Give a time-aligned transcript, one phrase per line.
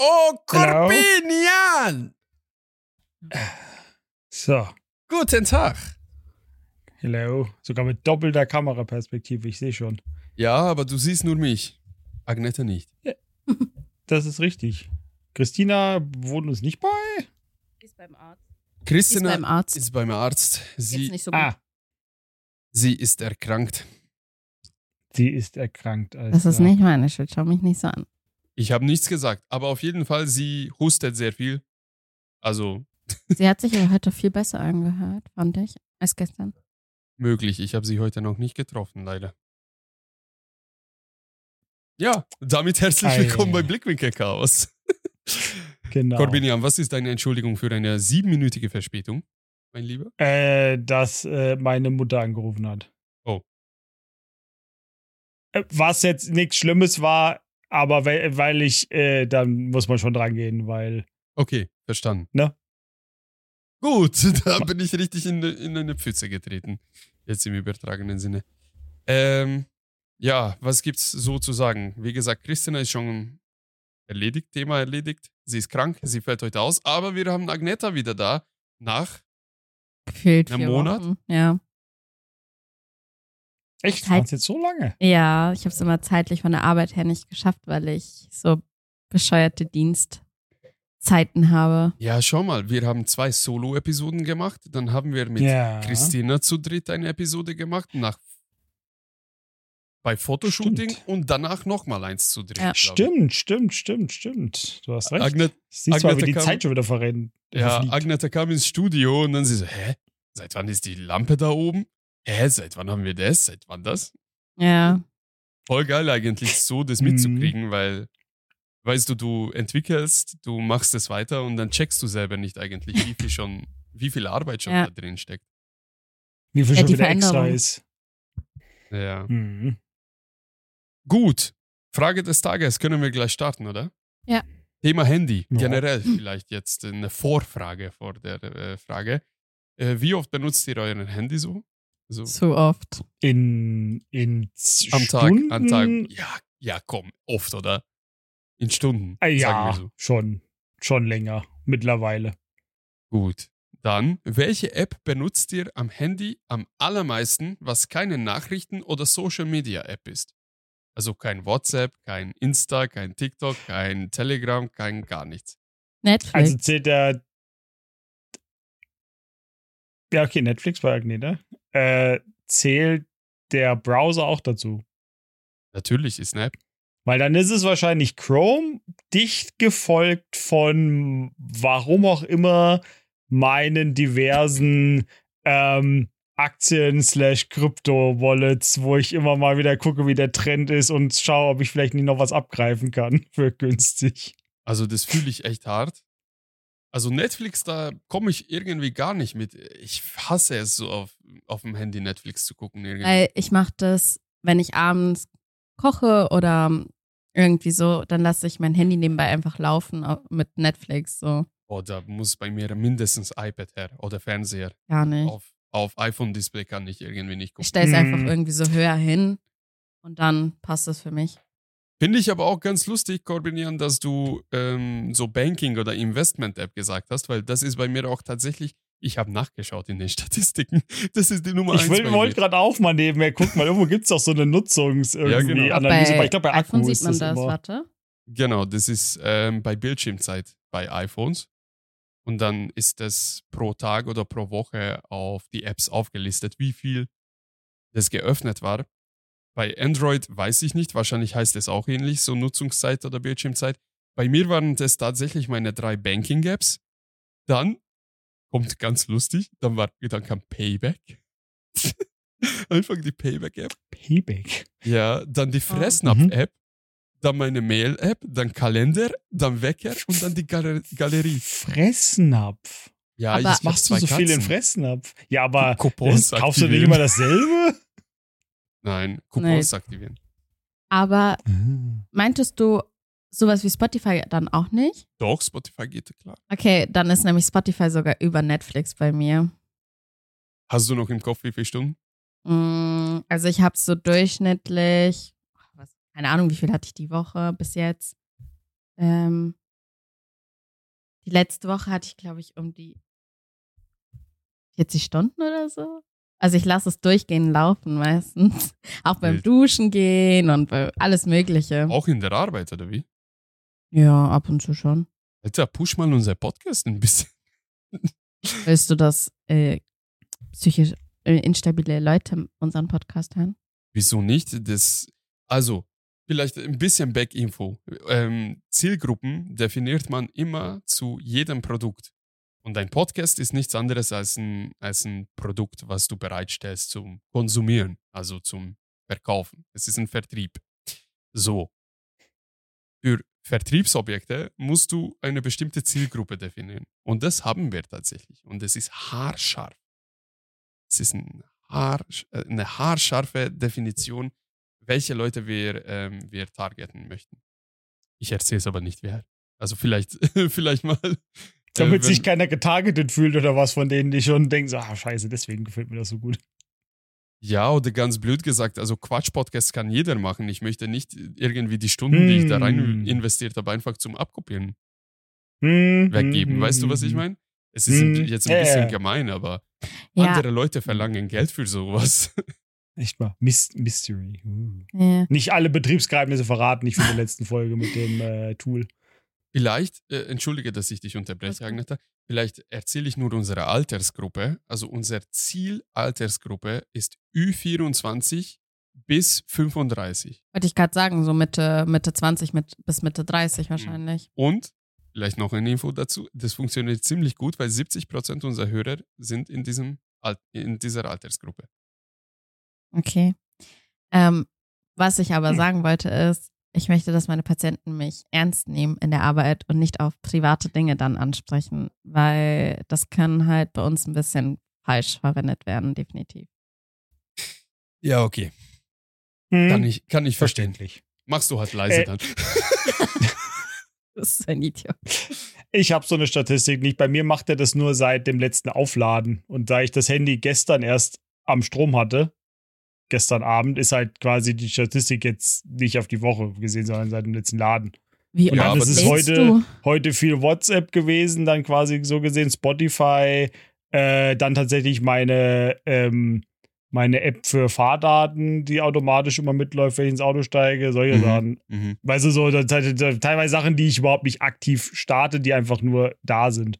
[0.00, 2.14] Oh, Corbinian!
[4.30, 4.68] So,
[5.08, 5.76] Guten Tag.
[6.98, 7.48] hello.
[7.62, 10.00] Sogar mit doppelter Kameraperspektive, ich sehe schon.
[10.36, 11.80] Ja, aber du siehst nur mich.
[12.26, 12.90] Agneta nicht.
[14.06, 14.88] Das ist richtig.
[15.34, 16.88] Christina wohnt uns nicht bei?
[17.82, 18.42] Ist beim Arzt.
[18.80, 19.76] Ist Christina beim Arzt.
[19.76, 20.60] ist beim Arzt.
[20.76, 21.40] Sie, nicht so gut.
[21.40, 21.56] Ah,
[22.70, 23.86] sie ist erkrankt.
[25.12, 26.14] sie ist erkrankt.
[26.16, 27.30] alles das ist nicht meine Schuld.
[27.34, 28.06] Schau mich nicht so an.
[28.58, 31.62] Ich habe nichts gesagt, aber auf jeden Fall, sie hustet sehr viel.
[32.42, 32.84] Also
[33.28, 36.52] Sie hat sich aber heute viel besser angehört, fand ich, als gestern.
[37.20, 37.60] möglich.
[37.60, 39.34] Ich habe sie heute noch nicht getroffen, leider.
[42.00, 43.18] Ja, damit herzlich Ei.
[43.20, 44.68] willkommen bei Blickwinkel Chaos.
[45.90, 46.18] Genau.
[46.18, 49.22] Corbinian, was ist deine Entschuldigung für eine siebenminütige Verspätung,
[49.72, 50.10] mein Lieber?
[50.18, 52.92] Äh, dass äh, meine Mutter angerufen hat.
[53.24, 53.40] Oh.
[55.52, 60.12] Äh, Was jetzt nichts Schlimmes war, aber weil, weil ich, äh, dann muss man schon
[60.12, 61.04] dran gehen, weil.
[61.34, 62.28] Okay, verstanden.
[62.32, 62.54] Ne?
[63.80, 66.80] Gut, da bin ich richtig in, in eine Pfütze getreten.
[67.24, 68.42] Jetzt im übertragenen Sinne.
[69.06, 69.66] Ähm,
[70.18, 71.94] ja, was gibt's so zu sagen?
[71.96, 73.38] Wie gesagt, Christina ist schon
[74.08, 75.30] erledigt, Thema erledigt.
[75.44, 78.44] Sie ist krank, sie fällt heute aus, aber wir haben Agneta wieder da.
[78.80, 79.20] Nach,
[80.08, 81.02] Gefühlt Ein vier Monat?
[81.02, 81.18] Wochen.
[81.28, 81.60] Ja.
[83.82, 84.08] Echt?
[84.08, 84.94] Halt- War's jetzt so lange?
[85.00, 88.60] Ja, ich habe es immer zeitlich von der Arbeit her nicht geschafft, weil ich so
[89.10, 91.92] bescheuerte Dienstzeiten habe.
[91.98, 94.60] ja, schau mal, wir haben zwei Solo-Episoden gemacht.
[94.70, 95.80] Dann haben wir mit ja.
[95.80, 98.18] Christina zu dritt eine Episode gemacht, nach
[100.02, 101.08] bei Fotoshooting Stimmt.
[101.08, 102.58] und danach nochmal eins zu dritt.
[102.58, 102.74] Ja.
[102.74, 104.80] Stimmt, stimmt, stimmt, stimmt.
[104.86, 105.22] Du hast recht.
[105.22, 107.32] Agnet, Siehst du mal, wie Agneta die kam- Zeit schon wieder verrennt.
[107.52, 107.92] Ja, verfliegt.
[107.94, 109.94] Agneta kam ins Studio und dann sie so, hä?
[110.34, 111.86] Seit wann ist die Lampe da oben?
[112.28, 113.46] Hä, seit wann haben wir das?
[113.46, 114.12] Seit wann das?
[114.58, 115.02] Ja.
[115.66, 117.08] Voll geil eigentlich, so das Mhm.
[117.08, 118.06] mitzukriegen, weil,
[118.84, 122.96] weißt du, du entwickelst, du machst es weiter und dann checkst du selber nicht eigentlich,
[123.06, 124.84] wie viel schon, wie viel Arbeit schon Ja.
[124.86, 125.44] da drin steckt.
[126.54, 127.54] Wie viel Ja, schon die wieder extra Veränderung.
[127.54, 127.82] ist.
[128.90, 129.26] Ja.
[129.28, 129.78] Mhm.
[131.06, 131.54] Gut.
[131.94, 133.90] Frage des Tages, können wir gleich starten, oder?
[134.26, 134.42] Ja.
[134.82, 135.58] Thema Handy, Ja.
[135.58, 139.22] generell vielleicht jetzt eine Vorfrage vor der äh, Frage.
[139.76, 141.62] Äh, wie oft benutzt ihr euren Handy so?
[142.08, 143.04] So Zu oft.
[143.20, 144.50] In, in
[144.90, 145.52] am Tag, Stunden?
[145.52, 145.88] am Tag.
[146.10, 147.84] Ja, ja, komm, oft, oder?
[148.58, 149.16] In Stunden.
[149.20, 149.90] Sagen ja, wir so.
[149.96, 150.42] schon.
[150.80, 151.44] Schon länger.
[151.64, 152.34] Mittlerweile.
[153.10, 153.48] Gut.
[153.82, 160.34] Dann, welche App benutzt ihr am Handy am allermeisten, was keine Nachrichten- oder Social-Media-App ist?
[160.94, 165.56] Also kein WhatsApp, kein Insta, kein TikTok, kein Telegram, kein gar nichts.
[166.02, 166.34] Netflix.
[166.34, 167.24] Also zählt der.
[170.12, 171.38] Ja, okay, Netflix bei Agneta.
[171.78, 173.06] Äh, zählt
[173.52, 174.82] der Browser auch dazu.
[175.72, 176.54] Natürlich ist App.
[177.04, 178.80] Weil dann ist es wahrscheinlich Chrome,
[179.14, 182.80] dicht gefolgt von warum auch immer
[183.28, 185.06] meinen diversen
[185.44, 191.14] ähm, Aktien slash Krypto-Wallets, wo ich immer mal wieder gucke, wie der Trend ist und
[191.14, 194.34] schaue, ob ich vielleicht nicht noch was abgreifen kann für günstig.
[194.64, 196.02] Also das fühle ich echt hart.
[196.90, 199.54] Also Netflix, da komme ich irgendwie gar nicht mit.
[199.54, 202.84] Ich hasse es so auf, auf dem Handy Netflix zu gucken.
[202.84, 203.04] Irgendwie.
[203.06, 205.26] Weil ich mache das, wenn ich abends
[205.76, 206.70] koche oder
[207.34, 211.18] irgendwie so, dann lasse ich mein Handy nebenbei einfach laufen au- mit Netflix.
[211.20, 214.72] So Oh, da muss bei mir mindestens iPad her oder Fernseher.
[214.88, 215.28] gar nicht.
[215.28, 217.68] Auf, auf iPhone-Display kann ich irgendwie nicht Ich gucken.
[217.68, 218.26] stelle es einfach Mhm.
[218.26, 219.38] irgendwie so höher hin
[220.02, 221.38] und dann passt es für mich.
[222.00, 227.10] Finde ich aber auch ganz lustig, Corbinian, dass du ähm, so Banking- oder Investment-App gesagt
[227.10, 230.82] hast, weil das ist bei mir auch tatsächlich, ich habe nachgeschaut in den Statistiken.
[231.14, 232.42] Das ist die Nummer Ich eins will- bei wollte mir.
[232.42, 236.22] gerade auch mal nebenher gucken, weil irgendwo gibt es doch so eine Nutzungs irgendwie genau.
[236.24, 237.46] Ich glaube, bei Akku sieht man das, das, immer.
[237.46, 237.84] warte.
[238.26, 241.48] Genau, das ist ähm, bei Bildschirmzeit bei iPhones.
[242.26, 247.06] Und dann ist das pro Tag oder pro Woche auf die Apps aufgelistet, wie viel
[247.94, 248.84] das geöffnet war.
[249.56, 253.78] Bei Android weiß ich nicht, wahrscheinlich heißt es auch ähnlich, so Nutzungszeit oder Bildschirmzeit.
[254.14, 256.80] Bei mir waren das tatsächlich meine drei Banking-Apps.
[257.46, 257.78] Dann
[258.50, 261.20] kommt ganz lustig, dann, war, dann kam Payback.
[262.68, 263.74] Einfach die Payback-App.
[263.90, 264.64] Payback.
[264.84, 265.60] Ja, dann die Ah.
[265.76, 266.52] Fressnapf-App,
[267.20, 271.40] dann meine Mail-App, dann Kalender, dann Wecker und dann die Galer Galerie.
[271.40, 272.90] Fressnapf.
[273.16, 274.40] Ja, Aber- ich machst du so viel in.
[274.40, 275.12] Fressnapf?
[275.28, 277.76] Ja, aber Coupons das, kaufst du nicht immer dasselbe?
[278.82, 280.18] Nein, Coupons aktivieren.
[280.88, 282.04] Aber Ah.
[282.12, 282.80] meintest du
[283.30, 285.06] sowas wie Spotify dann auch nicht?
[285.18, 286.36] Doch, Spotify geht klar.
[286.50, 289.50] Okay, dann ist nämlich Spotify sogar über Netflix bei mir.
[290.70, 291.96] Hast du noch im Kopf wie viele Stunden?
[292.44, 295.34] Mm, Also ich habe so durchschnittlich,
[295.74, 298.16] was, keine Ahnung, wie viel hatte ich die Woche bis jetzt?
[298.96, 299.54] Ähm,
[301.26, 302.96] Die letzte Woche hatte ich, glaube ich, um die
[304.76, 306.02] 40 Stunden oder so.
[306.40, 308.74] Also ich lasse es durchgehen laufen meistens.
[309.04, 309.42] Auch beim.
[309.42, 311.86] Duschen gehen und bei alles Mögliche.
[311.90, 313.04] Auch in der Arbeit, oder wie?
[313.90, 315.06] Ja, ab und zu schon.
[315.42, 317.30] Alter, push mal unser Podcast ein bisschen.
[318.64, 319.80] Willst du, dass äh,
[320.52, 320.94] psychisch
[321.24, 323.56] äh, instabile Leute unseren Podcast hören?
[323.94, 324.68] Wieso nicht?
[324.68, 325.06] Das,
[325.46, 325.86] also,
[326.26, 327.78] vielleicht ein bisschen Back-Info.
[328.08, 332.12] Ähm, Zielgruppen definiert man immer zu jedem Produkt.
[332.62, 337.22] Und ein Podcast ist nichts anderes als ein, als ein Produkt, was du bereitstellst zum
[337.32, 338.76] Konsumieren, also zum
[339.06, 339.64] Verkaufen.
[339.72, 340.58] Es ist ein Vertrieb.
[341.32, 341.70] So.
[343.02, 346.84] Für Vertriebsobjekte musst du eine bestimmte Zielgruppe definieren.
[347.02, 348.44] Und das haben wir tatsächlich.
[348.44, 349.74] Und es ist haarscharf.
[350.90, 354.30] Es ist ein haar, äh, eine haarscharfe Definition,
[354.80, 357.40] welche Leute wir, ähm, wir targeten möchten.
[358.20, 359.24] Ich erzähle es aber nicht wer.
[359.58, 360.12] Also vielleicht,
[360.50, 360.98] vielleicht mal.
[361.02, 361.16] äh,
[361.74, 364.96] Damit wenn- sich keiner getargetet fühlt oder was von denen, die schon denken, so, ah,
[364.96, 366.38] scheiße, deswegen gefällt mir das so gut.
[367.40, 370.48] Ja, oder ganz blöd gesagt, also Quatsch-Podcasts kann jeder machen.
[370.48, 373.06] Ich möchte nicht irgendwie die Stunden, die ich da rein Hm.
[373.06, 374.74] investiert habe, einfach zum Abkopieren
[375.62, 376.54] Hm, weggeben.
[376.54, 377.36] hm, weißt du, was ich meine?
[377.72, 379.62] Es ist Hm, jetzt ein bisschen gemein, aber
[380.14, 382.34] Ja, andere Leute verlangen Geld für sowas.
[382.96, 383.36] Echt mal.
[383.38, 384.40] Mys Mystery.
[384.44, 384.82] Uh.
[384.92, 385.26] ja.
[385.28, 388.88] Nicht alle Betriebsgeheimnisse verraten, nicht für die letzten Folge mit dem äh, Tool.
[389.52, 391.64] Vielleicht, äh, entschuldige, dass ich dich unterbreche.
[391.64, 391.96] Agneta,
[392.26, 394.60] vielleicht erzähle ich nur unsere Altersgruppe.
[394.68, 398.58] Also unsere Zielaltersgruppe ist Ü24
[399.06, 400.42] bis 35.
[400.52, 404.30] Wollte ich gerade sagen, so Mitte, Mitte 20 mit, bis Mitte 30 wahrscheinlich.
[404.34, 404.70] Und,
[405.12, 409.62] vielleicht noch eine Info dazu, das funktioniert ziemlich gut, weil 70% unserer Hörer sind in,
[409.64, 409.98] diesem,
[410.52, 411.68] in dieser Altersgruppe.
[412.92, 413.34] Okay.
[414.12, 414.46] Ähm,
[414.96, 415.56] was ich aber Hm.
[415.56, 419.78] sagen wollte ist, ich möchte, dass meine Patienten mich ernst nehmen in der Arbeit und
[419.78, 425.20] nicht auf private Dinge dann ansprechen, weil das kann halt bei uns ein bisschen falsch
[425.20, 426.48] verwendet werden, definitiv.
[428.00, 428.52] Ja, okay.
[429.52, 430.72] Hm, Kann ich, kann ich verstehen.
[430.74, 431.02] verständlich.
[431.26, 432.18] Machst du halt leise Äh, dann.
[434.14, 434.96] Das ist ein Idiot.
[435.70, 436.96] Ich habe so eine Statistik nicht.
[436.96, 439.44] Bei mir macht er das nur seit dem letzten Aufladen.
[439.46, 442.32] Und da ich das Handy gestern erst am Strom hatte,
[443.08, 447.24] gestern Abend, ist halt quasi die Statistik jetzt nicht auf die Woche gesehen, sondern seit
[447.26, 447.92] dem letzten Laden.
[448.32, 449.62] Wie Ja, aber das ist heute- du?
[449.84, 453.48] Heute viel WhatsApp gewesen, dann quasi so gesehen Spotify,
[453.90, 456.42] äh, dann tatsächlich meine, ähm,
[456.90, 461.22] meine App für Fahrdaten, die automatisch immer mitläuft, wenn ich ins Auto steige, solche Mhm.
[461.22, 461.60] Sachen.
[461.68, 461.96] Mhm.
[462.02, 466.50] Weißt du, so teilweise Sachen, die ich überhaupt nicht aktiv starte, die einfach nur da
[466.50, 466.78] sind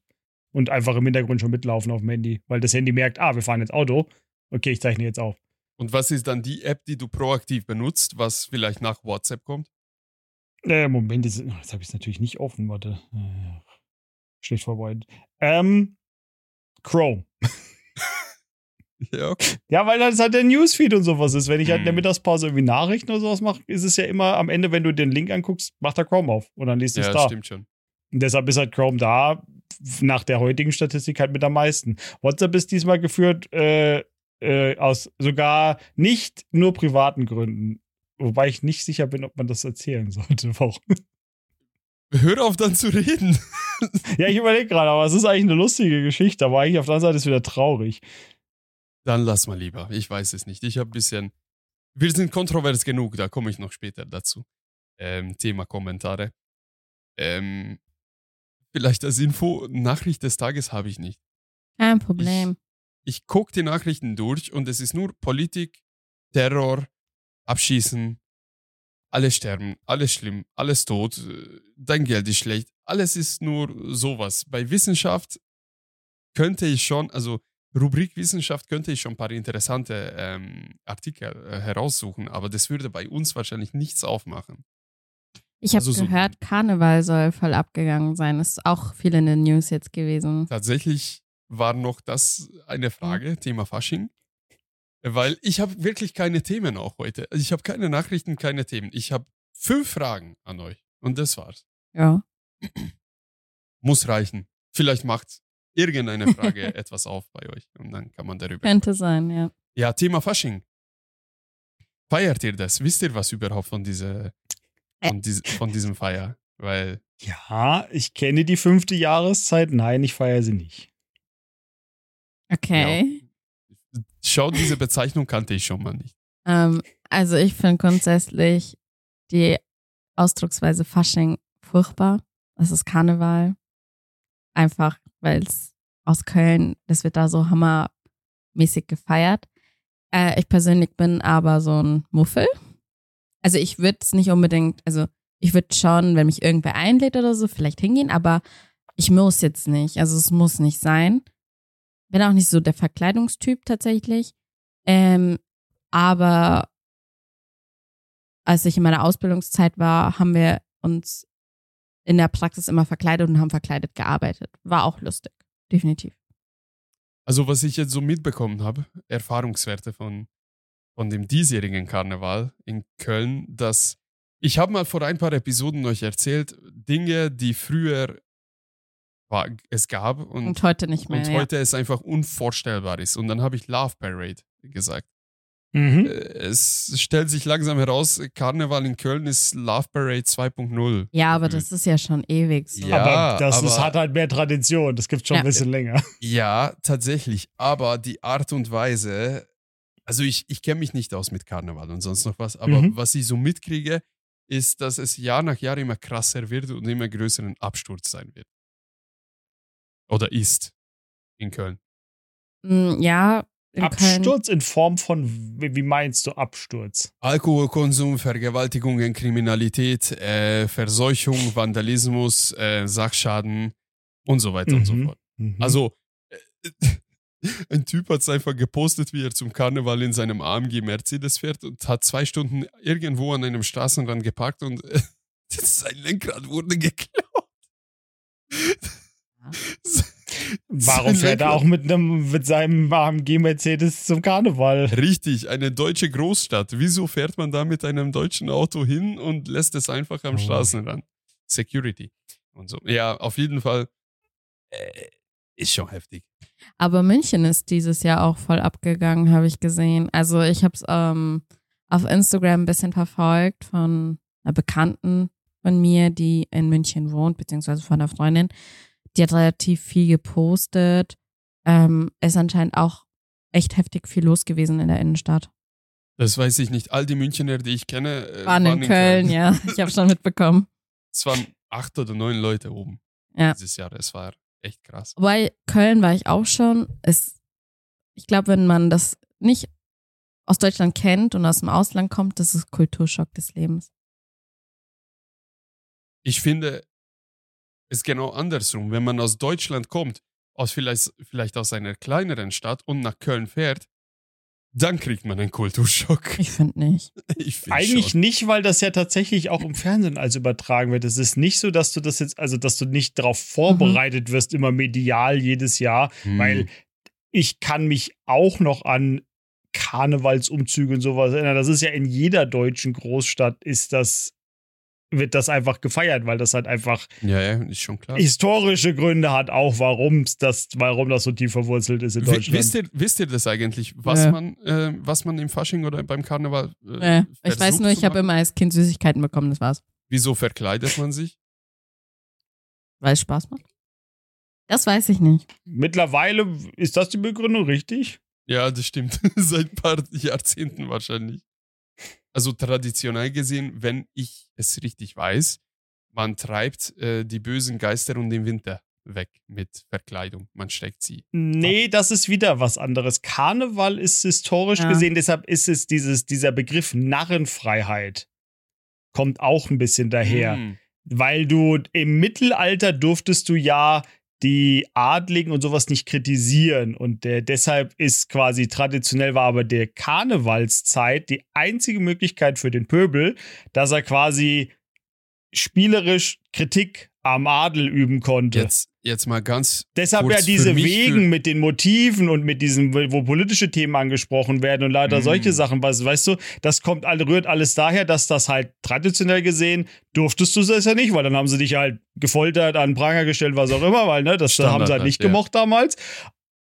[0.52, 3.42] und einfach im Hintergrund schon mitlaufen auf dem Handy, weil das Handy merkt, ah, wir
[3.42, 4.06] fahren jetzt Auto.
[4.50, 5.36] Okay, ich zeichne jetzt auf.
[5.80, 9.68] Und was ist dann die App, die du proaktiv benutzt, was vielleicht nach WhatsApp kommt?
[10.64, 12.98] Äh, Moment, das, das habe ich natürlich nicht offen, warte.
[13.14, 13.60] Äh,
[14.40, 15.06] schlecht vorbereitet.
[15.40, 15.96] Ähm,
[16.82, 17.24] Chrome.
[19.12, 19.56] Ja, okay.
[19.68, 21.46] Ja, weil das halt der Newsfeed und sowas ist.
[21.46, 21.96] Wenn ich halt in der Hm.
[21.96, 25.12] Mittagspause irgendwie Nachrichten oder sowas mache, ist es ja immer am Ende, wenn du den
[25.12, 27.26] Link anguckst, macht er Chrome auf und dann liest du es Ja, da.
[27.26, 27.66] stimmt schon.
[28.12, 29.40] Und deshalb ist halt Chrome da,
[30.00, 31.94] nach der heutigen Statistik halt mit am meisten.
[32.22, 34.02] WhatsApp ist diesmal geführt äh,
[34.40, 37.80] äh, aus sogar nicht nur privaten Gründen.
[38.18, 40.58] Wobei ich nicht sicher bin, ob man das erzählen sollte.
[40.58, 40.82] Warum?
[42.12, 43.38] Hör auf dann zu reden.
[44.18, 46.94] ja, ich überlege gerade, aber es ist eigentlich eine lustige Geschichte, aber eigentlich auf der
[46.94, 48.00] anderen Seite ist es wieder traurig.
[49.04, 49.88] Dann lass mal lieber.
[49.90, 50.64] Ich weiß es nicht.
[50.64, 51.32] Ich habe ein bisschen.
[51.94, 54.44] Wir sind kontrovers genug, da komme ich noch später dazu.
[54.98, 56.32] Ähm, Thema Kommentare.
[57.18, 57.78] Ähm,
[58.72, 61.20] vielleicht als Info, Nachricht des Tages habe ich nicht.
[61.78, 62.56] Kein Problem.
[63.08, 65.80] Ich gucke die Nachrichten durch und es ist nur Politik,
[66.34, 66.86] Terror,
[67.46, 68.20] Abschießen,
[69.10, 71.18] alle sterben, alles schlimm, alles tot,
[71.74, 74.44] dein Geld ist schlecht, alles ist nur sowas.
[74.46, 75.40] Bei Wissenschaft
[76.34, 77.40] könnte ich schon, also
[77.74, 82.90] Rubrik Wissenschaft könnte ich schon ein paar interessante ähm, Artikel äh, heraussuchen, aber das würde
[82.90, 84.66] bei uns wahrscheinlich nichts aufmachen.
[85.60, 88.38] Ich habe also so- gehört, Karneval soll voll abgegangen sein.
[88.38, 90.46] Ist auch viel in den News jetzt gewesen.
[90.46, 94.10] Tatsächlich war noch das eine Frage, Thema Fasching.
[95.02, 97.30] Weil ich habe wirklich keine Themen auch heute.
[97.30, 98.90] Also ich habe keine Nachrichten, keine Themen.
[98.92, 100.84] Ich habe fünf Fragen an euch.
[101.00, 101.66] Und das war's.
[101.94, 102.22] Ja.
[103.80, 104.48] Muss reichen.
[104.74, 105.40] Vielleicht macht
[105.74, 107.68] irgendeine Frage etwas auf bei euch.
[107.78, 108.68] Und dann kann man darüber.
[108.68, 109.52] Könnte sein, ja.
[109.76, 110.64] Ja, Thema Fasching.
[112.10, 112.82] Feiert ihr das?
[112.82, 114.32] Wisst ihr was überhaupt von, dieser,
[115.02, 116.36] von, dies, von diesem Feier?
[116.56, 119.70] Weil Ja, ich kenne die fünfte Jahreszeit.
[119.70, 120.92] Nein, ich feiere sie nicht.
[122.50, 123.22] Okay.
[124.24, 126.16] schau, diese Bezeichnung kannte ich schon mal nicht.
[126.46, 128.78] Ähm, also ich finde grundsätzlich
[129.30, 129.56] die
[130.16, 132.20] Ausdrucksweise Fasching furchtbar.
[132.56, 133.54] Das ist Karneval.
[134.54, 135.74] Einfach, weil es
[136.04, 139.44] aus Köln, das wird da so hammermäßig gefeiert.
[140.12, 142.46] Äh, ich persönlich bin aber so ein Muffel.
[143.42, 145.06] Also ich würde es nicht unbedingt, also
[145.38, 148.40] ich würde schon, wenn mich irgendwer einlädt oder so, vielleicht hingehen, aber
[148.96, 149.98] ich muss jetzt nicht.
[149.98, 151.22] Also es muss nicht sein.
[152.08, 154.34] Bin auch nicht so der Verkleidungstyp tatsächlich.
[154.86, 155.38] Ähm,
[155.90, 156.68] aber
[158.44, 161.26] als ich in meiner Ausbildungszeit war, haben wir uns
[162.04, 164.50] in der Praxis immer verkleidet und haben verkleidet gearbeitet.
[164.64, 165.32] War auch lustig,
[165.70, 166.14] definitiv.
[167.26, 170.28] Also was ich jetzt so mitbekommen habe, Erfahrungswerte von,
[170.94, 173.98] von dem diesjährigen Karneval in Köln, dass
[174.40, 178.18] ich habe mal vor ein paar Episoden euch erzählt, Dinge, die früher
[179.28, 181.20] war, es gab und, Und heute nicht mehr.
[181.20, 181.34] und ja.
[181.34, 183.16] heute es einfach unvorstellbar ist.
[183.16, 185.06] Und dann habe ich Love Parade gesagt.
[185.72, 186.06] Mhm.
[186.06, 191.08] Äh, Es stellt sich langsam heraus, Karneval in Köln ist Love Parade 2.0.
[191.12, 192.86] Ja, aber das ist ja schon ewig so.
[192.86, 194.96] Ja, aber das ist, aber- hat halt mehr Tradition.
[194.96, 195.42] Das gibt schon Ja.
[195.42, 196.02] ein bisschen länger.
[196.20, 197.48] Ja, tatsächlich.
[197.58, 199.46] Aber die Art und Weise,
[200.06, 202.96] also ich, ich kenne mich nicht aus mit Karneval und sonst noch was, aber Mhm.
[202.96, 204.00] was ich so mitkriege,
[204.50, 208.46] ist, dass es Jahr nach Jahr immer krasser wird und immer größeren Absturz sein wird.
[210.08, 210.72] Oder ist
[211.38, 211.78] in Köln.
[212.64, 213.84] Mm, Ja, in Köln.
[213.84, 215.28] Absturz in Form von,
[215.60, 217.12] wie meinst du Absturz?
[217.20, 223.72] Alkoholkonsum, Vergewaltigungen, Kriminalität, äh, Verseuchung, Vandalismus, äh, Sachschaden
[224.26, 225.04] und so weiter und so Mhm.
[225.04, 225.18] fort.
[225.36, 225.56] Mhm.
[225.60, 225.92] Also,
[226.30, 226.70] äh,
[227.70, 231.62] ein Typ hat es einfach gepostet, wie er zum Karneval in seinem AMG Mercedes fährt
[231.62, 235.00] und hat zwei Stunden irgendwo an einem Straßenrand geparkt und äh,
[235.50, 237.46] sein Lenkrad wurde geklaut.
[240.68, 244.86] Warum fährt er auch mit, einem, mit seinem AMG Mercedes zum Karneval?
[244.86, 246.78] Richtig, eine deutsche Großstadt.
[246.78, 250.38] Wieso fährt man da mit einem deutschen Auto hin und lässt es einfach am Oh.
[250.38, 251.04] Straßenrand?
[251.46, 252.10] Security
[252.52, 252.78] und so.
[252.84, 253.88] Ja, auf jeden Fall
[254.70, 255.06] äh,
[255.56, 256.24] ist schon heftig.
[256.76, 260.08] Aber München ist dieses Jahr auch voll abgegangen, habe ich gesehen.
[260.12, 261.42] Also ich habe es ähm,
[261.88, 265.30] auf Instagram ein bisschen verfolgt von einer Bekannten
[265.62, 268.48] von mir, die in München wohnt, beziehungsweise von einer Freundin.
[269.16, 271.14] Die hat relativ viel gepostet.
[271.66, 273.04] Ähm, ist anscheinend auch
[273.52, 275.50] echt heftig viel los gewesen in der Innenstadt.
[276.18, 276.92] Das weiß ich nicht.
[276.92, 279.52] All die Münchner, die ich kenne, äh, Waren in Köln, ja.
[279.72, 280.66] Ich habe schon mitbekommen.
[281.12, 283.00] Es waren acht oder neun Leute oben
[283.36, 283.52] Ja.
[283.54, 283.92] dieses Jahr.
[283.92, 285.14] Es war echt krass.
[285.16, 286.88] Wobei Köln war ich auch schon.
[287.02, 287.40] Es,
[288.14, 289.68] ich glaube, wenn man das nicht
[290.46, 293.92] aus Deutschland kennt und aus dem Ausland kommt, das ist Kulturschock des Lebens.
[296.24, 296.82] Ich finde
[297.90, 298.90] es genau andersrum.
[298.90, 300.20] Wenn man aus Deutschland kommt,
[300.54, 303.86] aus vielleicht, vielleicht aus einer kleineren Stadt und nach Köln fährt,
[304.72, 306.22] dann kriegt man einen Kulturschock.
[306.38, 307.12] Ich finde nicht.
[307.36, 308.20] Ich finde Eigentlich schon.
[308.20, 311.04] nicht, weil das ja tatsächlich auch im Fernsehen als übertragen wird.
[311.04, 314.52] Es ist nicht so, dass du das jetzt, also dass du nicht darauf vorbereitet wirst,
[314.54, 316.38] immer medial jedes Jahr, Hm.
[316.38, 316.66] weil
[317.32, 319.22] ich kann mich auch noch an
[319.72, 321.54] Karnevalsumzüge und sowas erinnern.
[321.54, 324.32] Das ist ja in jeder deutschen Großstadt ist das,
[325.10, 328.18] wird das einfach gefeiert, weil das halt einfach Ja, ja, ist schon klar.
[328.18, 332.52] historische Gründe hat, auch warum's das, warum das so tief verwurzelt ist in Deutschland.
[332.58, 334.30] Wisst ihr, wisst ihr das eigentlich, was, Ja.
[334.32, 338.04] man, äh, was man im Fasching oder beim Karneval äh, Äh, ich weiß nur, ich
[338.04, 339.82] habe immer als Kind Süßigkeiten bekommen, das war's.
[340.10, 341.38] Wieso verkleidet man sich?
[343.00, 343.64] Weil es Spaß macht.
[344.68, 345.54] Das weiß ich nicht.
[345.64, 346.46] Mittlerweile
[346.76, 348.20] ist das die Begründung richtig?
[348.46, 349.20] Ja, das stimmt.
[349.36, 351.42] Seit ein paar Jahrzehnten wahrscheinlich.
[352.32, 355.58] Also traditionell gesehen, wenn ich es richtig weiß,
[356.12, 360.48] man treibt äh, die bösen Geister und den Winter weg mit Verkleidung.
[360.52, 361.24] Man steckt sie.
[361.32, 363.22] Nee, das ist wieder was anderes.
[363.22, 364.88] Karneval ist historisch Ja.
[364.88, 368.28] gesehen, deshalb ist es dieses, dieser Begriff Narrenfreiheit.
[369.12, 370.54] Kommt auch ein bisschen daher.
[370.56, 370.78] Hm.
[371.04, 374.02] Weil du im Mittelalter durftest du ja
[374.42, 376.94] die Adligen und sowas nicht kritisieren.
[376.94, 382.86] Und der, deshalb ist quasi traditionell war aber der Karnevalszeit die einzige Möglichkeit für den
[382.86, 383.36] Pöbel,
[383.72, 384.72] dass er quasi
[385.52, 388.60] spielerisch Kritik am Adel üben konnte.
[388.60, 389.86] Jetzt, jetzt mal ganz.
[389.96, 394.84] Deshalb ja diese Wegen mit den Motiven und mit diesen, wo politische Themen angesprochen werden
[394.84, 395.22] und leider Mm.
[395.22, 399.88] solche Sachen, was, weißt du, das kommt, rührt alles daher, dass das halt traditionell gesehen,
[400.12, 403.56] durftest du das ja nicht, weil dann haben sie dich halt gefoltert, an Pranger gestellt,
[403.56, 405.28] was auch immer, weil, ne, das Standard haben sie halt halt, nicht ja.
[405.28, 405.96] gemocht damals.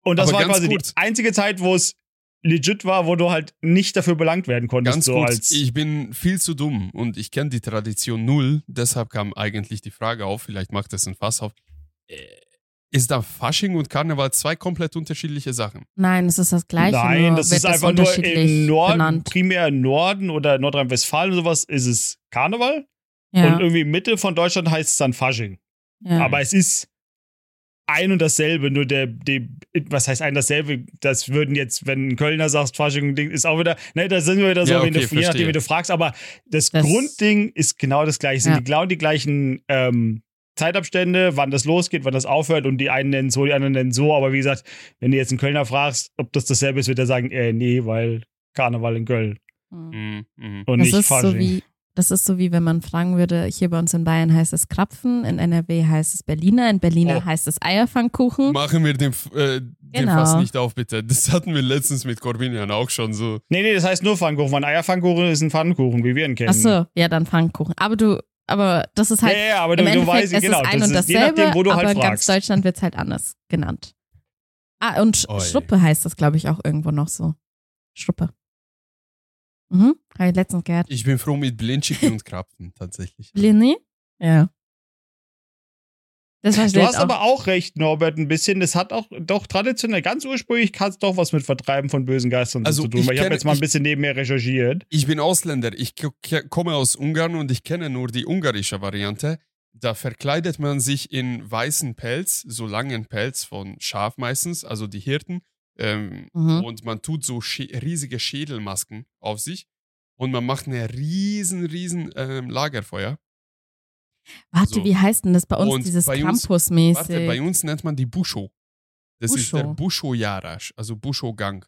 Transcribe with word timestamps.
Und 0.04 0.18
das 0.18 0.30
Aber 0.30 0.40
war 0.40 0.46
quasi 0.46 0.68
kurz. 0.68 0.94
die 0.94 0.98
einzige 0.98 1.34
Zeit, 1.34 1.60
wo 1.60 1.76
es 1.76 1.94
legit 2.42 2.86
war, 2.86 3.06
wo 3.06 3.16
du 3.16 3.32
halt 3.32 3.54
nicht 3.62 3.96
dafür 3.98 4.16
belangt 4.16 4.48
werden 4.48 4.70
konntest, 4.70 4.96
Ganz 4.96 5.06
so 5.06 5.14
kurz, 5.14 5.30
als. 5.30 5.52
ich 5.52 5.74
bin 5.74 6.14
viel 6.14 6.40
zu 6.40 6.54
dumm 6.54 6.90
und 6.92 7.18
ich 7.18 7.32
kenne 7.32 7.50
die 7.50 7.60
Tradition 7.60 8.24
null. 8.24 8.64
Deshalb 8.68 9.10
kam 9.10 9.34
eigentlich 9.34 9.82
die 9.82 9.92
Frage 9.92 10.26
auf, 10.26 10.44
vielleicht 10.44 10.72
macht 10.72 10.94
das 10.94 11.06
ein 11.06 11.16
Fass 11.16 11.42
auf. 11.42 11.52
Äh, 12.10 12.18
Ist 12.92 13.12
da 13.12 13.22
Fasching 13.22 13.76
und 13.76 13.90
Karneval 13.90 14.32
zwei 14.32 14.56
komplett 14.56 14.96
unterschiedliche 14.96 15.54
Sachen? 15.54 15.84
Nein, 15.96 16.26
es 16.26 16.40
ist 16.40 16.52
das 16.52 16.68
Gleiche. 16.68 16.98
Nein, 16.98 17.28
nur 17.28 17.36
das 17.38 17.52
wird 17.52 17.60
ist 17.60 17.66
einfach 17.66 17.94
nur 17.94 18.14
im 18.24 18.66
Norden, 18.66 18.94
benannt. 18.94 19.30
primär 19.30 19.68
im 19.68 19.82
Norden 19.82 20.30
oder 20.32 20.58
Nordrhein-Westfalen 20.58 21.32
und 21.32 21.38
sowas 21.38 21.64
ist 21.66 21.86
es 21.86 22.18
Karneval. 22.32 22.88
Ja, 23.32 23.54
Und 23.54 23.60
irgendwie 23.62 23.84
Mitte 23.84 24.18
von 24.18 24.34
Deutschland 24.34 24.72
heißt 24.72 24.90
es 24.90 24.98
dann 24.98 25.14
Fasching. 25.14 25.60
ja. 26.04 26.26
Aber 26.26 26.42
es 26.42 26.52
ist 26.52 26.88
ein 27.86 28.12
und 28.12 28.20
dasselbe, 28.22 28.70
nur 28.72 28.86
der, 28.86 29.08
die, 29.08 29.50
was 29.90 30.08
heißt 30.08 30.22
ein 30.22 30.34
dasselbe? 30.36 30.86
Das 31.00 31.30
würden 31.30 31.56
jetzt, 31.56 31.86
wenn 31.88 32.10
ein 32.10 32.16
Kölner 32.16 32.48
sagst, 32.50 32.76
Fasching 32.76 33.16
ist 33.18 33.46
auch 33.48 33.60
wieder, 33.60 33.78
ne, 33.96 34.08
da 34.08 34.22
sind 34.22 34.38
wir 34.40 34.50
wieder 34.52 34.66
so, 34.68 34.74
Ja, 34.74 34.82
wenn 34.84 34.96
okay, 34.96 35.08
du, 35.08 35.16
je 35.16 35.26
nachdem, 35.28 35.48
wie 35.48 35.52
du 35.52 35.62
fragst, 35.62 35.90
aber 35.92 36.14
das, 36.48 36.70
Das- 36.72 36.84
Grundding 36.86 37.50
ist 37.50 37.78
genau 37.80 38.06
das 38.06 38.18
gleiche. 38.20 38.38
Es 38.38 38.44
Sind 38.44 38.54
Ja. 38.54 38.58
die, 38.60 38.64
genau 38.64 38.86
die 38.86 38.98
gleichen 38.98 39.64
ähm, 39.68 40.22
Zeitabstände, 40.60 41.36
wann 41.38 41.52
das 41.52 41.66
losgeht, 41.66 42.06
wann 42.06 42.14
das 42.14 42.26
aufhört 42.26 42.66
und 42.66 42.78
die 42.78 42.90
einen 42.90 43.10
nennen 43.10 43.30
so, 43.32 43.46
die 43.46 43.54
anderen 43.54 43.74
nennen 43.74 43.92
so, 43.92 44.14
aber 44.14 44.32
wie 44.32 44.38
gesagt, 44.38 44.64
wenn 45.00 45.12
du 45.12 45.18
jetzt 45.18 45.32
einen 45.32 45.40
Kölner 45.40 45.66
fragst, 45.66 46.12
ob 46.18 46.32
das 46.34 46.46
dasselbe 46.46 46.80
ist, 46.80 46.88
wird 46.88 47.00
er 47.00 47.06
sagen, 47.08 47.32
äh, 47.32 47.52
nee, 47.54 47.86
weil 47.86 48.22
Karneval 48.54 48.96
in 48.96 49.06
Köln 49.06 49.40
Mhm. 49.72 49.92
Mhm, 49.92 50.26
mhm. 50.38 50.64
und 50.66 50.80
Das 50.80 50.88
nicht 50.88 50.98
ist, 51.00 51.08
Fasching. 51.08 51.32
so 51.32 51.38
wie, 51.38 51.64
das 51.94 52.10
ist 52.12 52.26
so 52.26 52.38
wie, 52.40 52.52
wenn 52.52 52.64
man 52.64 52.82
fragen 52.82 53.18
würde, 53.18 53.46
hier 53.46 53.70
bei 53.70 53.78
uns 53.78 53.94
in 53.94 54.04
Bayern 54.04 54.34
heißt 54.34 54.52
es 54.54 54.68
Krapfen, 54.68 55.26
in 55.26 55.38
NRW 55.38 55.86
heißt 55.86 56.16
es 56.16 56.24
Berliner, 56.24 56.70
in 56.72 56.80
Berliner 56.80 57.18
Oh. 57.22 57.26
heißt 57.26 57.48
es 57.48 57.58
Eierpfannkuchen. 57.62 58.52
Machen 58.52 58.84
wir 58.84 58.94
den, 58.94 59.12
äh, 59.36 59.60
den 59.62 59.76
Genau. 59.92 60.14
Fass 60.14 60.36
nicht 60.38 60.56
auf, 60.58 60.74
bitte. 60.76 61.04
Das 61.04 61.32
hatten 61.32 61.54
wir 61.54 61.62
letztens 61.62 62.06
mit 62.06 62.20
Corbinian 62.20 62.72
auch 62.72 62.90
schon 62.90 63.14
so. 63.14 63.40
Nee, 63.50 63.62
nee, 63.64 63.74
das 63.74 63.84
heißt 63.86 64.02
nur 64.04 64.18
Pfannkuchen. 64.18 64.56
Ein 64.56 64.64
Eierpfannkuchen 64.64 65.26
ist 65.30 65.42
ein 65.42 65.52
Pfannkuchen, 65.52 66.04
wie 66.04 66.16
wir 66.16 66.26
ihn 66.26 66.36
kennen. 66.36 66.50
Ach 66.50 66.54
so, 66.56 66.86
ja, 66.96 67.08
dann 67.08 67.26
Pfannkuchen. 67.28 67.74
Aber 67.78 67.96
du, 67.96 68.20
aber 68.50 68.90
das 68.96 69.12
ist 69.12 69.22
Ja, 69.22 69.28
halt, 69.28 69.38
ja, 69.38 69.64
aber 69.64 69.74
im 69.74 69.80
du, 69.80 69.84
du 69.86 69.90
Endeffekt 70.00 70.24
weißt, 70.24 70.34
ist 70.34 70.42
genau, 70.42 70.62
es 70.62 70.68
ein 70.68 70.80
das 70.80 70.90
und 70.90 70.96
je 71.08 71.14
dasselbe, 71.16 71.42
nachdem, 71.42 71.56
wo 71.56 71.64
du 71.64 71.72
aber 71.72 71.88
halt 71.88 71.96
in 71.98 72.02
ganz. 72.02 72.26
Deutschland 72.26 72.64
wird 72.64 72.78
es 72.78 72.84
halt 72.84 72.96
anders 72.98 73.36
genannt. 73.48 73.96
Ah, 74.80 75.02
und 75.02 75.18
Sch 75.18 75.28
Oi. 75.30 75.40
Schruppe 75.42 75.82
heißt 75.82 76.06
das, 76.06 76.16
glaube 76.16 76.38
ich, 76.38 76.48
auch 76.50 76.60
irgendwo 76.64 76.92
noch 76.92 77.08
so. 77.08 77.36
Schruppe. 77.94 78.30
Mhm, 79.72 79.96
habe 80.18 80.30
ich 80.30 80.36
letztens 80.36 80.64
gehört. 80.64 80.88
Ich 80.90 81.04
bin 81.04 81.20
froh 81.20 81.38
mit 81.38 81.58
Blindschicki 81.58 82.08
und 82.08 82.26
Krapfen, 82.26 82.74
tatsächlich. 82.74 83.32
Blini? 83.34 83.78
Ja. 84.20 84.50
Das 86.42 86.56
Du 86.56 86.62
versteht 86.62 86.84
hast 86.84 86.96
auch. 86.98 87.02
aber 87.02 87.22
auch 87.22 87.48
recht, 87.48 87.78
Norbert, 87.78 88.18
ein 88.18 88.28
bisschen. 88.30 88.60
Das 88.62 88.74
hat 88.76 88.94
auch 88.94 89.08
doch 89.20 89.46
traditionell, 89.48 90.02
ganz 90.02 90.24
ursprünglich 90.26 90.72
hat 90.80 90.92
es 90.92 90.98
doch 90.98 91.18
was 91.18 91.34
mit 91.34 91.44
Vertreiben 91.44 91.90
von 91.90 92.06
bösen 92.06 92.30
Geistern 92.30 92.66
Also 92.66 92.84
zu 92.84 92.88
tun. 92.90 93.02
ich 93.02 93.10
ich 93.10 93.20
habe 93.20 93.34
jetzt 93.34 93.44
mal 93.44 93.52
ein 93.54 93.60
bisschen 93.60 93.84
nebenher 93.84 94.16
recherchiert. 94.16 94.86
Ich 94.90 95.06
bin 95.06 95.20
Ausländer. 95.20 95.72
Ich 95.78 95.94
komme 96.50 96.76
aus 96.76 96.96
Ungarn 96.96 97.36
und 97.36 97.52
ich 97.52 97.64
kenne 97.64 97.90
nur 97.90 98.08
die 98.08 98.26
ungarische 98.26 98.82
Variante. 98.82 99.38
Da 99.74 99.94
verkleidet 99.94 100.60
man 100.60 100.80
sich 100.80 101.12
in 101.12 101.50
weißen 101.50 101.96
Pelz, 101.96 102.42
so 102.48 102.66
langen 102.68 103.06
Pelz 103.06 103.44
von 103.44 103.76
Schaf 103.80 104.18
meistens, 104.18 104.64
also 104.64 104.88
die 104.88 105.00
Hirten. 105.00 105.42
Ähm, 105.78 106.28
Mhm. 106.34 106.64
Und 106.64 106.84
man 106.86 107.02
tut 107.02 107.24
so 107.26 107.38
schä- 107.40 107.82
riesige 107.82 108.20
Schädelmasken 108.20 109.06
auf 109.20 109.40
sich. 109.40 109.68
Und 110.18 110.32
man 110.32 110.46
macht 110.46 110.68
eine 110.68 110.92
riesen, 110.94 111.66
riesen 111.66 112.12
ähm, 112.16 112.50
Lagerfeuer. 112.50 113.18
Warte, 114.52 114.76
so. 114.76 114.84
wie 114.84 114.96
heißt 114.96 115.26
denn 115.26 115.34
das 115.34 115.46
bei 115.46 115.58
uns, 115.58 115.74
Und 115.74 115.86
dieses? 115.86 116.08
Warte, 116.98 117.28
bei 117.28 117.42
uns 117.42 117.64
nennt 117.64 117.84
man 117.84 117.96
die 117.96 118.06
Busho. 118.06 118.52
Das 119.20 119.36
ist 119.36 119.52
der 119.54 119.64
Busho. 119.64 120.14
Busho-Jarasch, 120.14 120.74
also 120.76 120.96
Busho-Gang. 120.96 121.66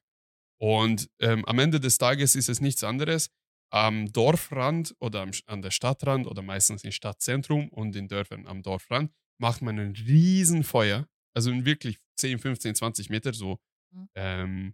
Und 0.59 1.09
ähm, 1.19 1.43
am 1.45 1.59
Ende 1.59 1.79
des 1.79 1.97
Tages 1.97 2.35
ist 2.35 2.49
es 2.49 2.61
nichts 2.61 2.83
anderes. 2.83 3.29
Am 3.71 4.11
Dorfrand 4.11 4.95
oder 4.99 5.21
am, 5.21 5.31
an 5.47 5.61
der 5.61 5.71
Stadtrand 5.71 6.27
oder 6.27 6.41
meistens 6.41 6.83
im 6.83 6.91
Stadtzentrum 6.91 7.69
und 7.69 7.95
in 7.95 8.07
Dörfern 8.07 8.45
am 8.45 8.61
Dorfrand 8.61 9.11
macht 9.39 9.61
man 9.61 9.79
ein 9.79 9.95
Riesenfeuer. 9.95 11.07
Also 11.33 11.51
in 11.51 11.65
wirklich 11.65 11.97
10, 12.17 12.39
15, 12.39 12.75
20 12.75 13.09
Meter 13.09 13.33
so. 13.33 13.59
Mhm. 13.91 14.09
Ähm, 14.15 14.73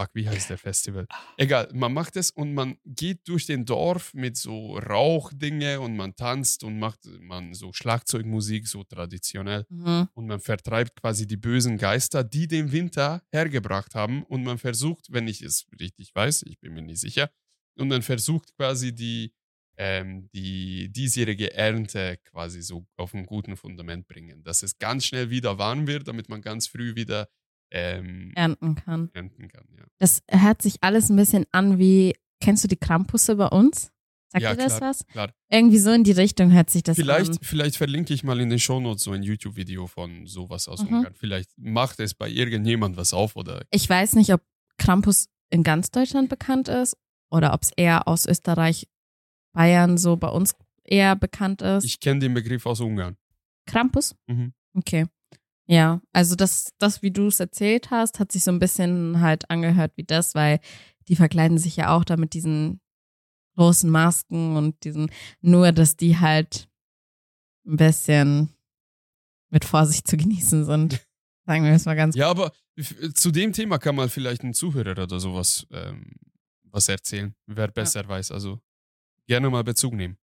fuck, 0.00 0.10
wie 0.14 0.28
heißt 0.28 0.50
der 0.50 0.58
Festival? 0.58 1.06
Egal, 1.36 1.68
man 1.74 1.92
macht 1.92 2.16
es 2.16 2.30
und 2.30 2.54
man 2.54 2.78
geht 2.84 3.28
durch 3.28 3.46
den 3.46 3.64
Dorf 3.64 4.14
mit 4.14 4.36
so 4.36 4.76
Rauchdinge 4.78 5.80
und 5.80 5.96
man 5.96 6.14
tanzt 6.16 6.64
und 6.64 6.78
macht 6.78 7.00
man 7.20 7.54
so 7.54 7.72
Schlagzeugmusik, 7.72 8.66
so 8.66 8.84
traditionell 8.84 9.66
Mhm. 9.68 10.08
und 10.14 10.26
man 10.26 10.40
vertreibt 10.40 11.00
quasi 11.00 11.26
die 11.26 11.36
bösen 11.36 11.76
Geister, 11.78 12.24
die 12.24 12.48
den 12.48 12.72
Winter 12.72 13.22
hergebracht 13.32 13.94
haben 13.94 14.22
und 14.24 14.42
man 14.42 14.58
versucht, 14.58 15.06
wenn 15.10 15.28
ich 15.28 15.42
es 15.42 15.66
richtig 15.78 16.14
weiß, 16.14 16.42
ich 16.44 16.58
bin 16.60 16.72
mir 16.74 16.82
nicht 16.82 17.00
sicher, 17.00 17.30
und 17.78 17.88
man 17.88 18.02
versucht 18.02 18.54
quasi 18.56 18.94
die, 18.94 19.32
ähm, 19.76 20.28
die 20.34 20.90
diesjährige 20.92 21.54
Ernte 21.54 22.18
quasi 22.24 22.62
so 22.62 22.86
auf 22.96 23.14
einen 23.14 23.26
guten 23.26 23.56
Fundament 23.56 24.06
bringen, 24.08 24.42
dass 24.44 24.62
es 24.62 24.78
ganz 24.78 25.04
schnell 25.06 25.30
wieder 25.30 25.58
warm 25.58 25.86
wird, 25.86 26.08
damit 26.08 26.28
man 26.28 26.42
ganz 26.42 26.66
früh 26.66 26.94
wieder 26.96 27.28
ähm, 27.70 28.32
Ernten 28.34 28.74
kann. 28.74 29.10
ernten 29.14 29.48
kann. 29.48 29.64
Ja, 29.78 29.84
Das 29.98 30.22
hört 30.30 30.62
sich 30.62 30.76
alles 30.80 31.08
ein 31.10 31.16
bisschen 31.16 31.44
an 31.52 31.78
wie, 31.78 32.14
kennst 32.40 32.64
du 32.64 32.68
die 32.68 32.76
Krampusse 32.76 33.36
bei 33.36 33.46
uns? 33.46 33.90
Sagt 34.32 34.42
Ja, 34.44 34.50
dir 34.54 34.62
das 34.64 34.76
klar, 34.78 34.90
was? 34.90 35.06
klar. 35.08 35.32
Irgendwie 35.50 35.78
so 35.78 35.90
in 35.90 36.04
die 36.04 36.12
Richtung 36.12 36.52
hört 36.52 36.70
sich 36.70 36.82
das 36.84 36.96
Vielleicht, 36.96 37.30
an. 37.32 37.38
vielleicht 37.42 37.76
verlinke 37.76 38.14
ich 38.14 38.22
mal 38.22 38.40
in 38.40 38.48
den 38.48 38.58
Shownotes 38.60 39.02
so 39.04 39.10
ein 39.12 39.22
YouTube-Video 39.24 39.86
von 39.88 40.26
sowas 40.26 40.68
aus 40.68 40.82
Mhm. 40.84 40.94
Ungarn. 40.98 41.14
Vielleicht 41.14 41.50
macht 41.58 41.98
es 42.00 42.14
bei 42.14 42.28
irgendjemand 42.28 42.96
was 42.96 43.12
auf 43.12 43.34
oder 43.36 43.64
Ich 43.70 43.88
weiß 43.88 44.14
nicht, 44.14 44.32
ob 44.32 44.40
Krampus 44.78 45.26
in 45.50 45.62
ganz 45.64 45.90
Deutschland 45.90 46.28
bekannt 46.28 46.68
ist 46.68 46.96
oder 47.30 47.52
ob 47.54 47.62
es 47.62 47.72
eher 47.76 48.06
aus 48.06 48.24
Österreich, 48.26 48.86
Bayern 49.52 49.98
so 49.98 50.16
bei 50.16 50.28
uns 50.28 50.54
eher 50.84 51.16
bekannt 51.16 51.60
ist. 51.62 51.84
ich 51.84 51.98
kenne 51.98 52.20
den 52.20 52.34
Begriff 52.34 52.66
aus 52.66 52.80
Ungarn. 52.80 53.16
Krampus? 53.66 54.14
Mhm. 54.28 54.52
Okay. 54.74 55.06
Ja, 55.70 56.02
also 56.12 56.34
das, 56.34 56.72
das, 56.78 57.00
wie 57.00 57.12
du 57.12 57.28
es 57.28 57.38
erzählt 57.38 57.92
hast, 57.92 58.18
hat 58.18 58.32
sich 58.32 58.42
so 58.42 58.50
ein 58.50 58.58
bisschen 58.58 59.20
halt 59.20 59.48
angehört 59.50 59.92
wie 59.94 60.02
das, 60.02 60.34
weil 60.34 60.58
die 61.06 61.14
verkleiden 61.14 61.58
sich 61.58 61.76
ja 61.76 61.94
auch 61.94 62.04
da 62.04 62.16
mit 62.16 62.34
diesen 62.34 62.80
großen 63.54 63.88
Masken 63.88 64.56
und 64.56 64.82
diesen, 64.82 65.12
nur 65.40 65.70
dass 65.70 65.96
die 65.96 66.18
halt 66.18 66.68
ein 67.64 67.76
bisschen 67.76 68.50
mit 69.50 69.64
Vorsicht 69.64 70.08
zu 70.08 70.16
genießen 70.16 70.64
sind. 70.64 71.06
Sagen 71.46 71.62
wir 71.62 71.70
es 71.70 71.84
mal 71.84 71.94
ganz 71.94 72.16
Ja, 72.16 72.28
aber 72.28 72.52
zu 73.14 73.30
dem 73.30 73.52
Thema 73.52 73.78
kann 73.78 73.94
mal 73.94 74.08
vielleicht 74.08 74.42
ein 74.42 74.54
Zuhörer 74.54 75.00
oder 75.00 75.20
sowas 75.20 75.68
ähm, 75.70 76.16
was 76.64 76.88
erzählen, 76.88 77.32
wer 77.46 77.68
besser 77.68 78.08
weiß. 78.08 78.32
Also 78.32 78.60
gerne 79.28 79.48
mal 79.48 79.62
Bezug 79.62 79.94
nehmen. 79.94 80.18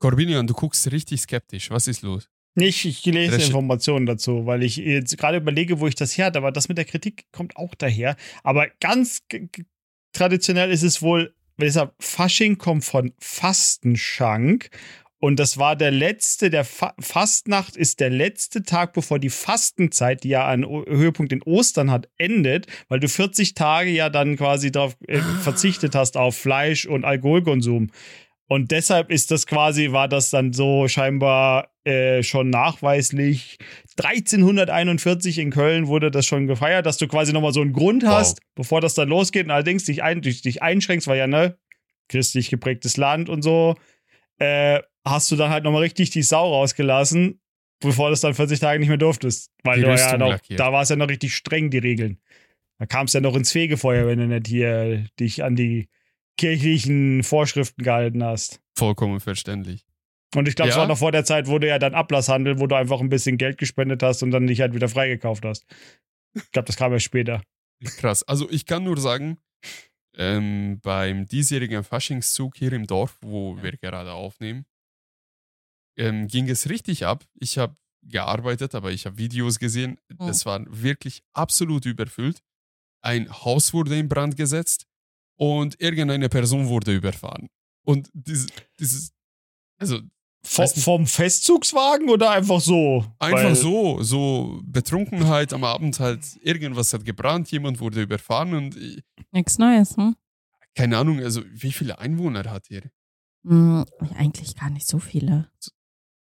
Corbinian, 0.00 0.48
du 0.48 0.54
guckst 0.54 0.90
richtig 0.90 1.20
skeptisch. 1.20 1.70
Was 1.70 1.86
ist 1.86 2.02
los? 2.02 2.28
Nicht, 2.54 2.84
ich 2.84 3.04
lese 3.04 3.36
Informationen 3.46 4.06
dazu, 4.06 4.46
weil 4.46 4.62
ich 4.62 4.76
jetzt 4.76 5.16
gerade 5.18 5.38
überlege, 5.38 5.80
wo 5.80 5.88
ich 5.88 5.94
das 5.96 6.16
her 6.16 6.26
hatte, 6.26 6.38
aber 6.38 6.52
das 6.52 6.68
mit 6.68 6.78
der 6.78 6.84
Kritik 6.84 7.24
kommt 7.32 7.56
auch 7.56 7.74
daher. 7.74 8.16
Aber 8.42 8.68
ganz 8.80 9.22
traditionell 10.12 10.70
ist 10.70 10.82
es 10.84 11.02
wohl, 11.02 11.34
deshalb, 11.58 11.92
Fasching 11.98 12.56
kommt 12.58 12.84
von 12.84 13.12
Fastenschank 13.18 14.70
und 15.18 15.40
das 15.40 15.56
war 15.56 15.74
der 15.74 15.90
letzte, 15.90 16.50
der 16.50 16.64
Fa 16.64 16.94
Fastnacht 17.00 17.76
ist 17.76 17.98
der 18.00 18.10
letzte 18.10 18.62
Tag, 18.62 18.92
bevor 18.92 19.18
die 19.18 19.30
Fastenzeit, 19.30 20.22
die 20.22 20.28
ja 20.28 20.46
einen 20.46 20.66
O- 20.66 20.84
Höhepunkt 20.86 21.32
in 21.32 21.42
Ostern 21.42 21.90
hat, 21.90 22.10
endet, 22.18 22.66
weil 22.88 23.00
du 23.00 23.08
40 23.08 23.54
Tage 23.54 23.88
ja 23.90 24.10
dann 24.10 24.36
quasi 24.36 24.70
darauf 24.70 24.96
äh, 25.08 25.18
verzichtet 25.40 25.94
hast 25.94 26.18
auf 26.18 26.36
Fleisch 26.36 26.84
und 26.84 27.06
Alkoholkonsum. 27.06 27.90
Und 28.48 28.70
deshalb 28.72 29.10
ist 29.10 29.30
das 29.30 29.46
quasi, 29.46 29.92
war 29.92 30.06
das 30.06 30.30
dann 30.30 30.52
so 30.52 30.86
scheinbar 30.86 31.70
äh, 31.84 32.22
schon 32.22 32.50
nachweislich. 32.50 33.58
1341 33.96 35.38
in 35.38 35.50
Köln 35.50 35.86
wurde 35.86 36.10
das 36.10 36.26
schon 36.26 36.46
gefeiert, 36.46 36.86
dass 36.86 36.98
du 36.98 37.08
quasi 37.08 37.32
nochmal 37.32 37.52
so 37.52 37.60
einen 37.62 37.72
Grund 37.72 38.02
Wow. 38.02 38.10
hast, 38.10 38.40
bevor 38.54 38.80
das 38.80 38.94
dann 38.94 39.08
losgeht 39.08 39.46
und 39.46 39.50
allerdings 39.50 39.84
dich, 39.84 40.02
ein, 40.02 40.20
dich, 40.22 40.42
dich 40.42 40.62
einschränkst, 40.62 41.06
weil 41.08 41.18
ja, 41.18 41.26
ne, 41.26 41.56
christlich 42.08 42.50
geprägtes 42.50 42.96
Land 42.96 43.28
und 43.28 43.42
so, 43.42 43.76
äh, 44.38 44.80
hast 45.06 45.30
du 45.30 45.36
dann 45.36 45.50
halt 45.50 45.64
nochmal 45.64 45.82
richtig 45.82 46.10
die 46.10 46.22
Sau 46.22 46.50
rausgelassen, 46.52 47.40
bevor 47.80 48.10
das 48.10 48.20
dann 48.20 48.34
40 48.34 48.60
Tage 48.60 48.78
nicht 48.78 48.88
mehr 48.88 48.98
durftest. 48.98 49.50
Weil 49.62 49.76
Die 49.80 49.82
du 49.84 49.88
ja 49.94 50.16
noch, 50.18 50.30
lackiert. 50.30 50.60
da 50.60 50.72
war 50.72 50.82
es 50.82 50.88
ja 50.90 50.96
noch 50.96 51.08
richtig 51.08 51.34
streng, 51.34 51.70
die 51.70 51.78
Regeln. 51.78 52.20
Da 52.78 52.86
kam 52.86 53.06
es 53.06 53.12
ja 53.12 53.20
noch 53.20 53.36
ins 53.36 53.52
Fegefeuer, 53.52 54.06
wenn 54.06 54.18
du 54.18 54.26
nicht 54.26 54.46
hier 54.48 55.06
dich 55.18 55.42
an 55.44 55.56
die 55.56 55.88
kirchlichen 56.36 57.22
Vorschriften 57.22 57.82
gehalten 57.82 58.22
hast. 58.24 58.60
Vollkommen 58.76 59.20
verständlich. 59.20 59.86
Und 60.34 60.48
ich 60.48 60.56
glaube, 60.56 60.70
es 60.70 60.74
Ja. 60.74 60.80
war 60.80 60.88
noch 60.88 60.98
vor 60.98 61.12
der 61.12 61.24
Zeit, 61.24 61.46
wo 61.46 61.58
du 61.58 61.68
ja 61.68 61.78
dann 61.78 61.94
Ablasshandel, 61.94 62.58
wo 62.58 62.66
du 62.66 62.74
einfach 62.74 63.00
ein 63.00 63.08
bisschen 63.08 63.38
Geld 63.38 63.56
gespendet 63.58 64.02
hast 64.02 64.22
und 64.22 64.30
dann 64.32 64.46
dich 64.46 64.60
halt 64.60 64.74
wieder 64.74 64.88
freigekauft 64.88 65.44
hast. 65.44 65.64
Ich 66.34 66.50
glaube, 66.50 66.66
das 66.66 66.76
kam 66.76 66.92
ja 66.92 66.98
später. 66.98 67.42
Krass. 67.98 68.22
Also 68.24 68.50
ich 68.50 68.66
kann 68.66 68.82
nur 68.82 68.98
sagen, 69.00 69.38
ähm, 70.16 70.80
beim 70.82 71.26
diesjährigen 71.26 71.84
Faschingszug 71.84 72.56
hier 72.56 72.72
im 72.72 72.86
Dorf, 72.86 73.16
wo 73.20 73.62
wir 73.62 73.76
gerade 73.76 74.12
aufnehmen, 74.12 74.64
ähm, 75.96 76.26
ging 76.26 76.48
es 76.48 76.68
richtig 76.68 77.06
ab. 77.06 77.24
Ich 77.34 77.58
habe 77.58 77.76
gearbeitet, 78.02 78.74
aber 78.74 78.90
ich 78.90 79.06
habe 79.06 79.18
Videos 79.18 79.58
gesehen. 79.58 79.98
Mhm. 80.08 80.26
Das 80.26 80.44
war 80.46 80.64
wirklich 80.68 81.22
absolut 81.32 81.86
überfüllt. 81.86 82.42
Ein 83.02 83.30
Haus 83.30 83.72
wurde 83.72 83.96
in 83.96 84.08
Brand 84.08 84.36
gesetzt 84.36 84.86
und 85.36 85.80
irgendeine 85.80 86.28
Person 86.28 86.68
wurde 86.68 86.94
überfahren. 86.94 87.48
Und 87.84 88.08
dieses, 88.12 88.46
dieses 88.78 89.12
also 89.78 89.98
V 90.46 90.62
Weiß 90.62 90.76
nicht. 90.76 90.84
vom 90.84 91.06
Festzugswagen 91.06 92.10
oder 92.10 92.30
einfach 92.30 92.60
so? 92.60 93.04
Einfach 93.18 93.44
Weil- 93.44 93.54
so, 93.56 94.02
so 94.02 94.60
Betrunkenheit 94.64 95.52
am 95.54 95.64
Abend 95.64 95.98
halt, 96.00 96.20
irgendwas 96.42 96.92
hat 96.92 97.04
gebrannt, 97.06 97.50
jemand 97.50 97.80
wurde 97.80 98.02
überfahren 98.02 98.52
und 98.54 98.76
ich, 98.76 99.02
nichts 99.32 99.56
Neues, 99.58 99.96
hm? 99.96 100.14
keine 100.74 100.98
Ahnung, 100.98 101.18
also 101.20 101.42
wie 101.50 101.72
viele 101.72 101.98
Einwohner 101.98 102.44
hat 102.50 102.70
ihr? 102.70 102.82
Hm, 103.46 103.84
eigentlich 104.16 104.54
gar 104.54 104.68
nicht 104.70 104.86
so 104.86 104.98
viele. 104.98 105.50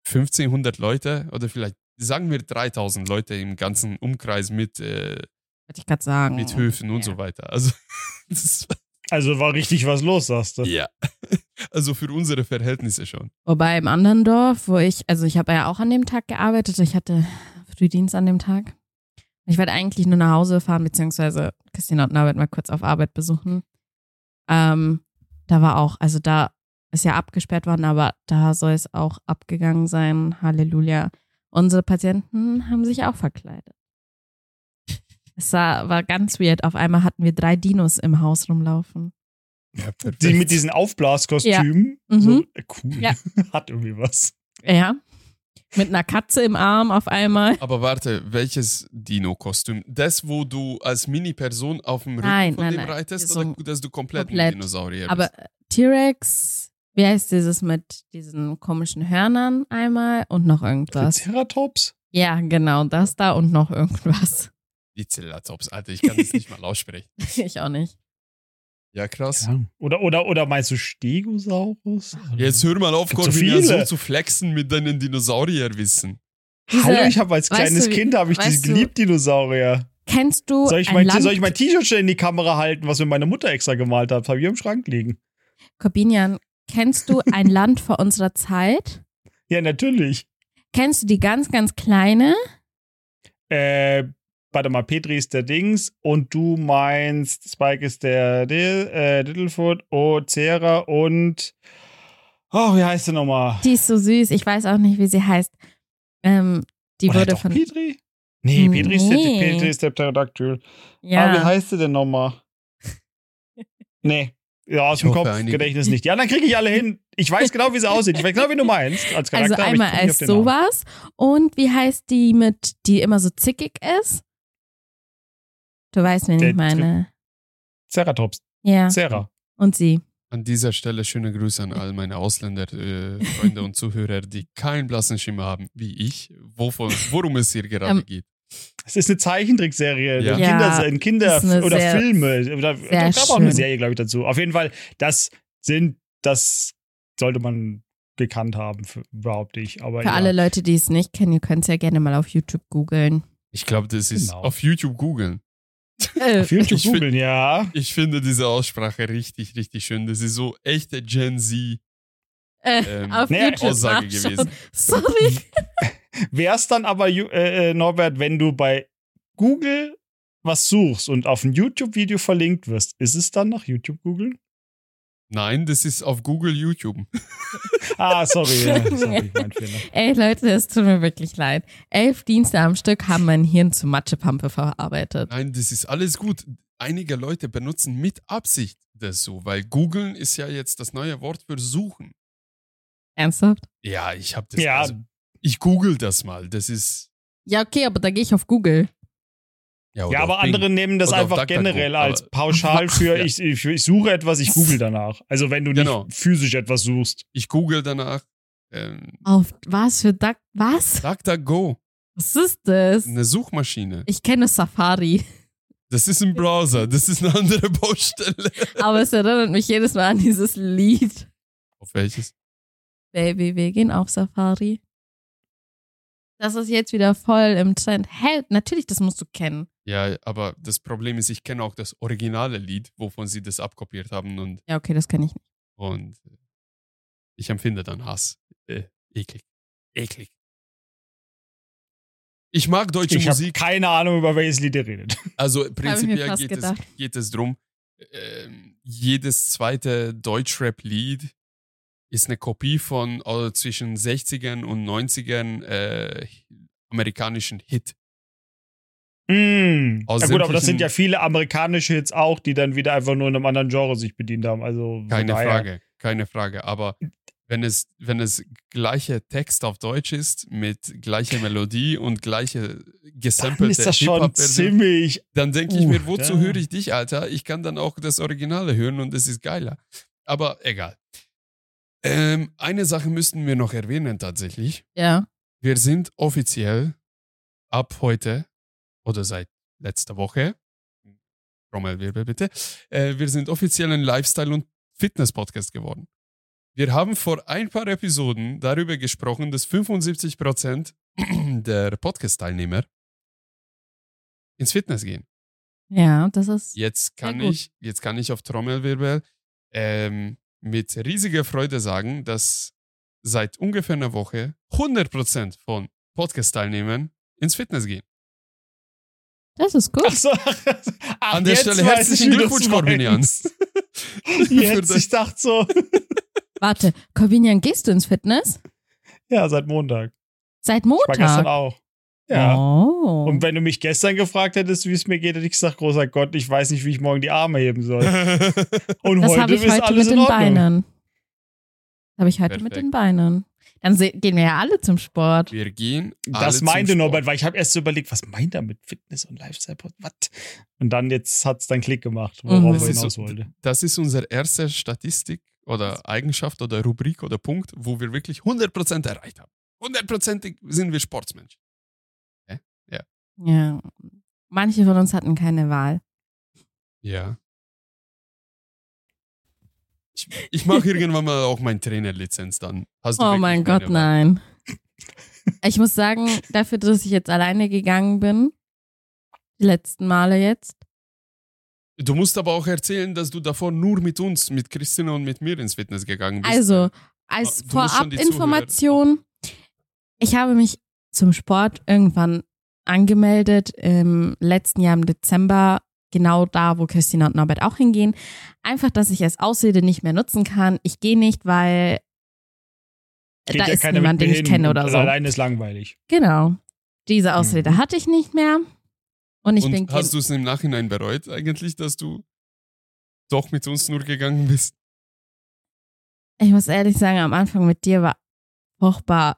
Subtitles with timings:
[0.07, 5.85] 1500 Leute oder vielleicht sagen wir 3000 Leute im ganzen Umkreis mit, äh, Wollte ich
[5.85, 6.35] gerade sagen.
[6.35, 7.03] mit Höfen und Ja.
[7.13, 7.51] so weiter.
[7.51, 7.71] Also,
[8.29, 8.77] das war,
[9.11, 10.63] Also war richtig was los, sagst du.
[10.63, 10.87] ja.
[11.69, 13.29] Also für unsere Verhältnisse schon.
[13.45, 16.79] Wobei im anderen Dorf, wo ich, also ich habe ja auch an dem Tag gearbeitet,
[16.79, 17.23] ich hatte
[17.77, 18.75] Frühdienst an dem Tag.
[19.45, 23.13] Ich wollte eigentlich nur nach Hause fahren, beziehungsweise Christina und Norbert mal kurz auf Arbeit
[23.13, 23.61] besuchen.
[24.49, 25.01] Ähm,
[25.45, 26.51] da war auch, also da
[26.91, 30.41] ist ja abgesperrt worden, aber da soll es auch abgegangen sein.
[30.41, 31.09] Halleluja.
[31.51, 33.75] Unsere Patienten haben sich auch verkleidet.
[35.41, 36.63] Es war, war ganz weird.
[36.63, 39.11] Auf einmal hatten wir drei Dinos im Haus rumlaufen.
[39.75, 39.85] Ja,
[40.21, 41.97] Die mit diesen Aufblaskostümen.
[42.09, 42.15] Ja.
[42.17, 42.21] Mhm.
[42.21, 43.01] So, äh, cool.
[43.01, 43.13] Ja.
[43.53, 44.33] Hat irgendwie was.
[44.63, 44.95] Ja.
[45.77, 47.55] Mit einer Katze im Arm auf einmal.
[47.61, 49.83] Aber warte, welches Dino-Kostüm?
[49.87, 52.89] Das, wo du als Mini-Person auf dem Rücken Nein, von nein, dem nein.
[52.89, 54.47] reitest So oder dass du komplett, komplett.
[54.47, 55.49] ein Dinosaurier Aber bist?
[55.69, 61.15] T-Rex, wie heißt dieses mit diesen komischen Hörnern einmal und noch irgendwas?
[61.15, 61.95] Triceratops?
[62.11, 64.51] Ja, genau, das da und noch irgendwas.
[64.97, 67.07] Die Zellatops, Alter, ich kann das nicht mal aussprechen.
[67.37, 67.97] Ich auch nicht.
[68.93, 69.45] Ja, krass.
[69.47, 69.61] Ja.
[69.77, 72.17] Oder, oder, oder meinst du Stegosaurus?
[72.35, 76.19] Jetzt hör mal auf, Gibt so zu flexen mit deinen Dinosaurierwissen.
[76.83, 79.89] Hallo, ich habe als weißt kleines du, Kind habe ich die geliebt, Dinosaurier.
[80.05, 82.57] Kennst du Soll ich, ein mein, Land, soll ich mein T-Shirt schnell in die Kamera
[82.57, 84.27] halten, was mir meine Mutter extra gemalt hat?
[84.27, 85.17] Habe ich im Schrank liegen.
[85.77, 86.37] Corbinian,
[86.69, 89.03] kennst du ein Land vor unserer Zeit?
[89.49, 90.27] Ja, natürlich.
[90.73, 92.35] Kennst du die ganz, ganz kleine?
[93.49, 94.05] Äh,
[94.51, 99.83] warte mal, Petri ist der Dings und du meinst, Spike ist der Dil, äh, Littlefoot,
[99.91, 101.53] Ozera und.
[102.53, 103.59] Oh, wie heißt der nochmal?
[103.63, 105.53] Die ist so süß, ich weiß auch nicht, wie sie heißt.
[106.23, 106.63] Ähm,
[106.99, 107.51] die Oder wurde von.
[107.51, 107.97] Petri?
[108.43, 109.15] Nee, Petri ist, der.
[109.17, 110.59] Petri ist der Pterodactyl.
[110.61, 112.33] Ah, wie Ja, heißt sie denn nochmal?
[114.03, 114.33] nee.
[114.67, 116.05] Ja, aus Ich dem Kopf, einige- Gedächtnis nicht.
[116.05, 116.99] Ja, dann kriege ich alle hin.
[117.15, 118.17] Ich weiß genau, wie sie aussieht.
[118.17, 119.05] Ich weiß genau, wie du meinst.
[119.15, 120.83] Als also Charakter, aber ich einmal als sowas.
[121.17, 124.21] Und wie heißt die mit, die immer so zickig ist?
[125.91, 127.07] Du weißt, wen ich meine.
[127.91, 128.39] Ceratops.
[128.63, 128.89] Ja.
[128.89, 129.29] Cera.
[129.57, 129.99] Und sie.
[130.29, 134.87] An dieser Stelle schöne Grüße an all meine Ausländer, äh, Freunde und Zuhörer, die keinen
[134.87, 138.23] blassen Schimmer haben, wie ich, wovon, worum es hier gerade Ähm, geht.
[138.85, 140.21] Es ist eine Zeichentrickserie.
[140.21, 140.35] Ja.
[140.35, 142.61] Eine Ja, Kinder, Kinder oder sehr- Filme.
[142.61, 142.73] Da
[143.11, 143.51] gab auch eine.
[143.51, 144.25] Serie, glaube ich, dazu.
[144.25, 145.29] Auf jeden Fall, das
[145.61, 146.71] sind, das
[147.19, 147.83] sollte man
[148.17, 149.83] gekannt haben, für- behaupte ich.
[149.83, 150.13] Aber Für ja.
[150.13, 153.23] alle Leute, die es nicht kennen, ihr könnt es ja gerne mal auf YouTube googeln.
[153.51, 154.43] Ich glaube, das ist Genau.
[154.43, 155.41] auf YouTube googeln.
[156.15, 157.69] Äh, Auf YouTube Ich find- googeln, ja.
[157.73, 160.05] Ich finde diese Aussprache richtig, richtig schön.
[160.07, 161.79] Das ist so echte Gen Z.
[162.63, 164.35] äh, Ähm, auf naja, YouTube Aussage nachschauen.
[164.35, 164.49] gewesen.
[164.71, 165.37] Sorry.
[166.31, 168.87] Wär's dann aber, äh, äh, Norbert, wenn du bei
[169.35, 169.97] Google
[170.43, 174.37] was suchst und auf ein YouTube-Video verlinkt wirst, ist es dann nach YouTube googeln?
[175.33, 176.97] Nein, das ist auf Google YouTube.
[177.97, 179.77] Ah, sorry, ja, sorry, mein Fehler.
[179.91, 181.65] Ey, Leute, es tut mir wirklich leid.
[181.89, 185.29] Elf Dienste am Stück haben mein Hirn zu Matschepampe verarbeitet.
[185.29, 186.45] Nein, das ist alles gut.
[186.79, 191.43] Einige Leute benutzen mit Absicht das so, weil googeln ist ja jetzt das neue Wort
[191.45, 192.13] für suchen.
[193.15, 193.65] Ernsthaft?
[193.83, 194.63] Ja, ich habe das.
[194.63, 194.95] Ja, Also,
[195.41, 196.47] ich google das mal.
[196.47, 197.09] Das ist.
[197.45, 198.87] Ja, okay, aber da gehe ich auf Google.
[199.93, 203.25] Ja, ja, aber andere nehmen das Oder einfach generell als pauschal für Ja.
[203.25, 205.19] ich, ich, ich suche etwas, ich google danach.
[205.27, 206.05] Also wenn du Genau.
[206.05, 207.23] nicht physisch etwas suchst.
[207.33, 208.23] Ich google danach.
[208.71, 210.37] Ähm, Auf was für Duck?
[210.53, 211.01] Was?
[211.01, 211.77] DuckDuckGo,
[212.15, 213.05] Was ist das?
[213.05, 214.03] eine Suchmaschine.
[214.05, 215.25] Ich kenne Safari,
[215.89, 216.87] Das ist ein Browser.
[216.87, 218.49] Das ist eine andere Baustelle.
[218.79, 221.27] aber es erinnert mich jedes Mal an dieses Lied.
[221.79, 222.33] Auf welches?
[223.11, 224.79] Baby, wir gehen auf Safari.
[226.41, 228.07] Das ist jetzt wieder voll im Trend.
[228.11, 228.41] Hä?
[228.49, 229.67] Natürlich, das musst du kennen.
[229.85, 234.11] Ja, aber das Problem ist, ich kenne auch das originale Lied, wovon sie das abkopiert
[234.11, 235.45] haben und, Ja, okay, das kenne ich nicht.
[235.75, 236.37] und äh,
[237.35, 238.39] ich empfinde dann Hass.
[238.67, 239.43] Äh, eklig.
[239.95, 240.31] Eklig.
[242.53, 243.53] Ich mag deutsche Ich habe Musik.
[243.53, 245.15] keine Ahnung, über welches Lied ihr redet.
[245.37, 247.55] Also prinzipiell geht es, geht es drum,
[248.11, 251.29] ähm, jedes zweite Deutschrap-Lied
[252.11, 256.27] ist eine Kopie von äh, zwischen 60ern und 90ern äh,
[256.89, 257.95] amerikanischen Hit.
[259.27, 260.01] Mm.
[260.09, 263.29] Ja gut, aber das sind ja viele amerikanische Hits auch, die dann wieder einfach nur
[263.29, 264.61] in einem anderen Genre sich bedient haben.
[264.61, 266.65] Also Keine daher- Frage, keine Frage.
[266.65, 266.97] Aber
[267.47, 272.83] wenn es, wenn es gleiche Text auf Deutsch ist, mit gleicher Melodie und gleiche Dann
[273.19, 275.21] gesampelte ist das schon ziemlich.
[275.33, 276.39] dann denke ich mir, wozu ja.
[276.39, 277.29] höre ich dich, Alter?
[277.29, 279.77] Ich kann dann auch das Originale hören und es ist geiler.
[280.25, 280.97] Aber egal.
[282.03, 284.85] Ähm, eine Sache müssten wir noch erwähnen tatsächlich.
[284.95, 285.27] Ja.
[285.61, 286.95] Wir sind offiziell
[287.69, 288.45] ab heute
[289.05, 290.55] oder seit letzter Woche,
[291.71, 292.49] Trommelwirbel bitte,
[292.89, 296.07] äh, wir sind offiziell ein Lifestyle- und Fitness-Podcast geworden.
[296.73, 300.93] Wir haben vor ein paar Episoden darüber gesprochen, dass 75%
[301.63, 302.85] der Podcast-Teilnehmer
[304.57, 305.25] ins Fitness gehen.
[305.89, 306.75] Ja, das ist.
[306.75, 309.21] Jetzt kann ich, jetzt kann ich auf Trommelwirbel
[309.73, 312.73] ähm, mit riesiger Freude sagen, dass
[313.23, 318.03] seit ungefähr einer Woche 100% von Podcast-Teilnehmern ins Fitness gehen.
[319.57, 320.05] Das ist gut.
[320.07, 320.31] Ach so.
[321.19, 323.23] Ach, An der Stelle herzlichen Glückwunsch, Corbinian.
[323.93, 325.67] Für Jetzt, ich dachte so.
[326.59, 328.59] Warte, Corbinian, gehst du ins Fitness?
[329.29, 330.13] Ja, seit Montag.
[330.61, 331.45] Seit Ich war gestern Montag.
[331.47, 331.80] auch.
[332.31, 332.55] Ja.
[332.57, 333.25] Oh.
[333.27, 336.07] Und wenn du mich gestern gefragt hättest, wie es mir geht, hätte ich gesagt, großer
[336.07, 338.03] Gott, ich weiß nicht, wie ich morgen die Arme heben soll.
[339.03, 340.37] Und das heute habe ich ist heute alles mit in den Ordnung.
[340.37, 340.83] Beinen.
[342.17, 342.77] Habe ich heute mit Perfekt.
[342.77, 343.45] den Beinen.
[343.83, 345.51] Dann gehen wir ja alle zum Sport.
[345.51, 346.13] Wir gehen.
[346.31, 346.97] alle Das zum meinte Sport.
[346.99, 349.75] Norbert, weil ich habe erst so überlegt, was meint er mit Fitness und Lifestyle?
[349.97, 350.11] Was?
[350.79, 352.67] Und dann jetzt hat es dann Klick gemacht, worauf Mhm.
[352.67, 353.47] er Das ist, hinaus so, wollte.
[353.63, 359.07] das ist unsere erste Statistik oder Eigenschaft oder Rubrik oder Punkt, wo wir wirklich 100%
[359.07, 359.51] erreicht haben.
[359.81, 361.59] 100% sind wir Sportsmenschen.
[363.43, 363.81] Ja.
[364.49, 366.01] Manche von uns hatten keine Wahl.
[367.01, 367.37] Ja.
[370.13, 372.85] Ich, ich mache irgendwann mal auch meine Trainerlizenz dann.
[373.03, 373.91] Oh mein Gott, Wahl.
[373.91, 374.41] nein.
[375.63, 378.53] Ich muss sagen, dafür, dass ich jetzt alleine gegangen bin,
[379.59, 380.77] die letzten Male jetzt,
[382.03, 385.41] Du musst aber auch erzählen, dass du davor nur mit uns, mit Christina und mit
[385.41, 386.53] mir ins Fitness gegangen bist.
[386.53, 386.89] Also,
[387.27, 389.23] als Vorabinformation,
[390.17, 390.79] ich habe mich
[391.11, 392.43] zum Sport irgendwann
[392.85, 398.15] angemeldet im letzten Jahr im Dezember, genau da, wo Christina und Norbert auch hingehen.
[398.63, 400.79] Einfach, dass ich als Ausrede nicht mehr nutzen kann.
[400.83, 401.99] Ich gehe nicht, weil
[403.47, 404.97] Geht da ja ist niemand, den ich kenne oder so.
[404.97, 405.97] Alleine ist langweilig.
[406.07, 406.55] Genau.
[407.07, 407.77] Diese Ausrede Mhm.
[407.77, 408.59] hatte ich nicht mehr.
[409.43, 412.23] Und ich bin und hast du es im Nachhinein bereut eigentlich, dass du
[413.31, 414.75] doch mit uns nur gegangen bist?
[416.39, 418.17] ich muss ehrlich sagen, am Anfang mit dir war
[418.79, 419.37] furchtbar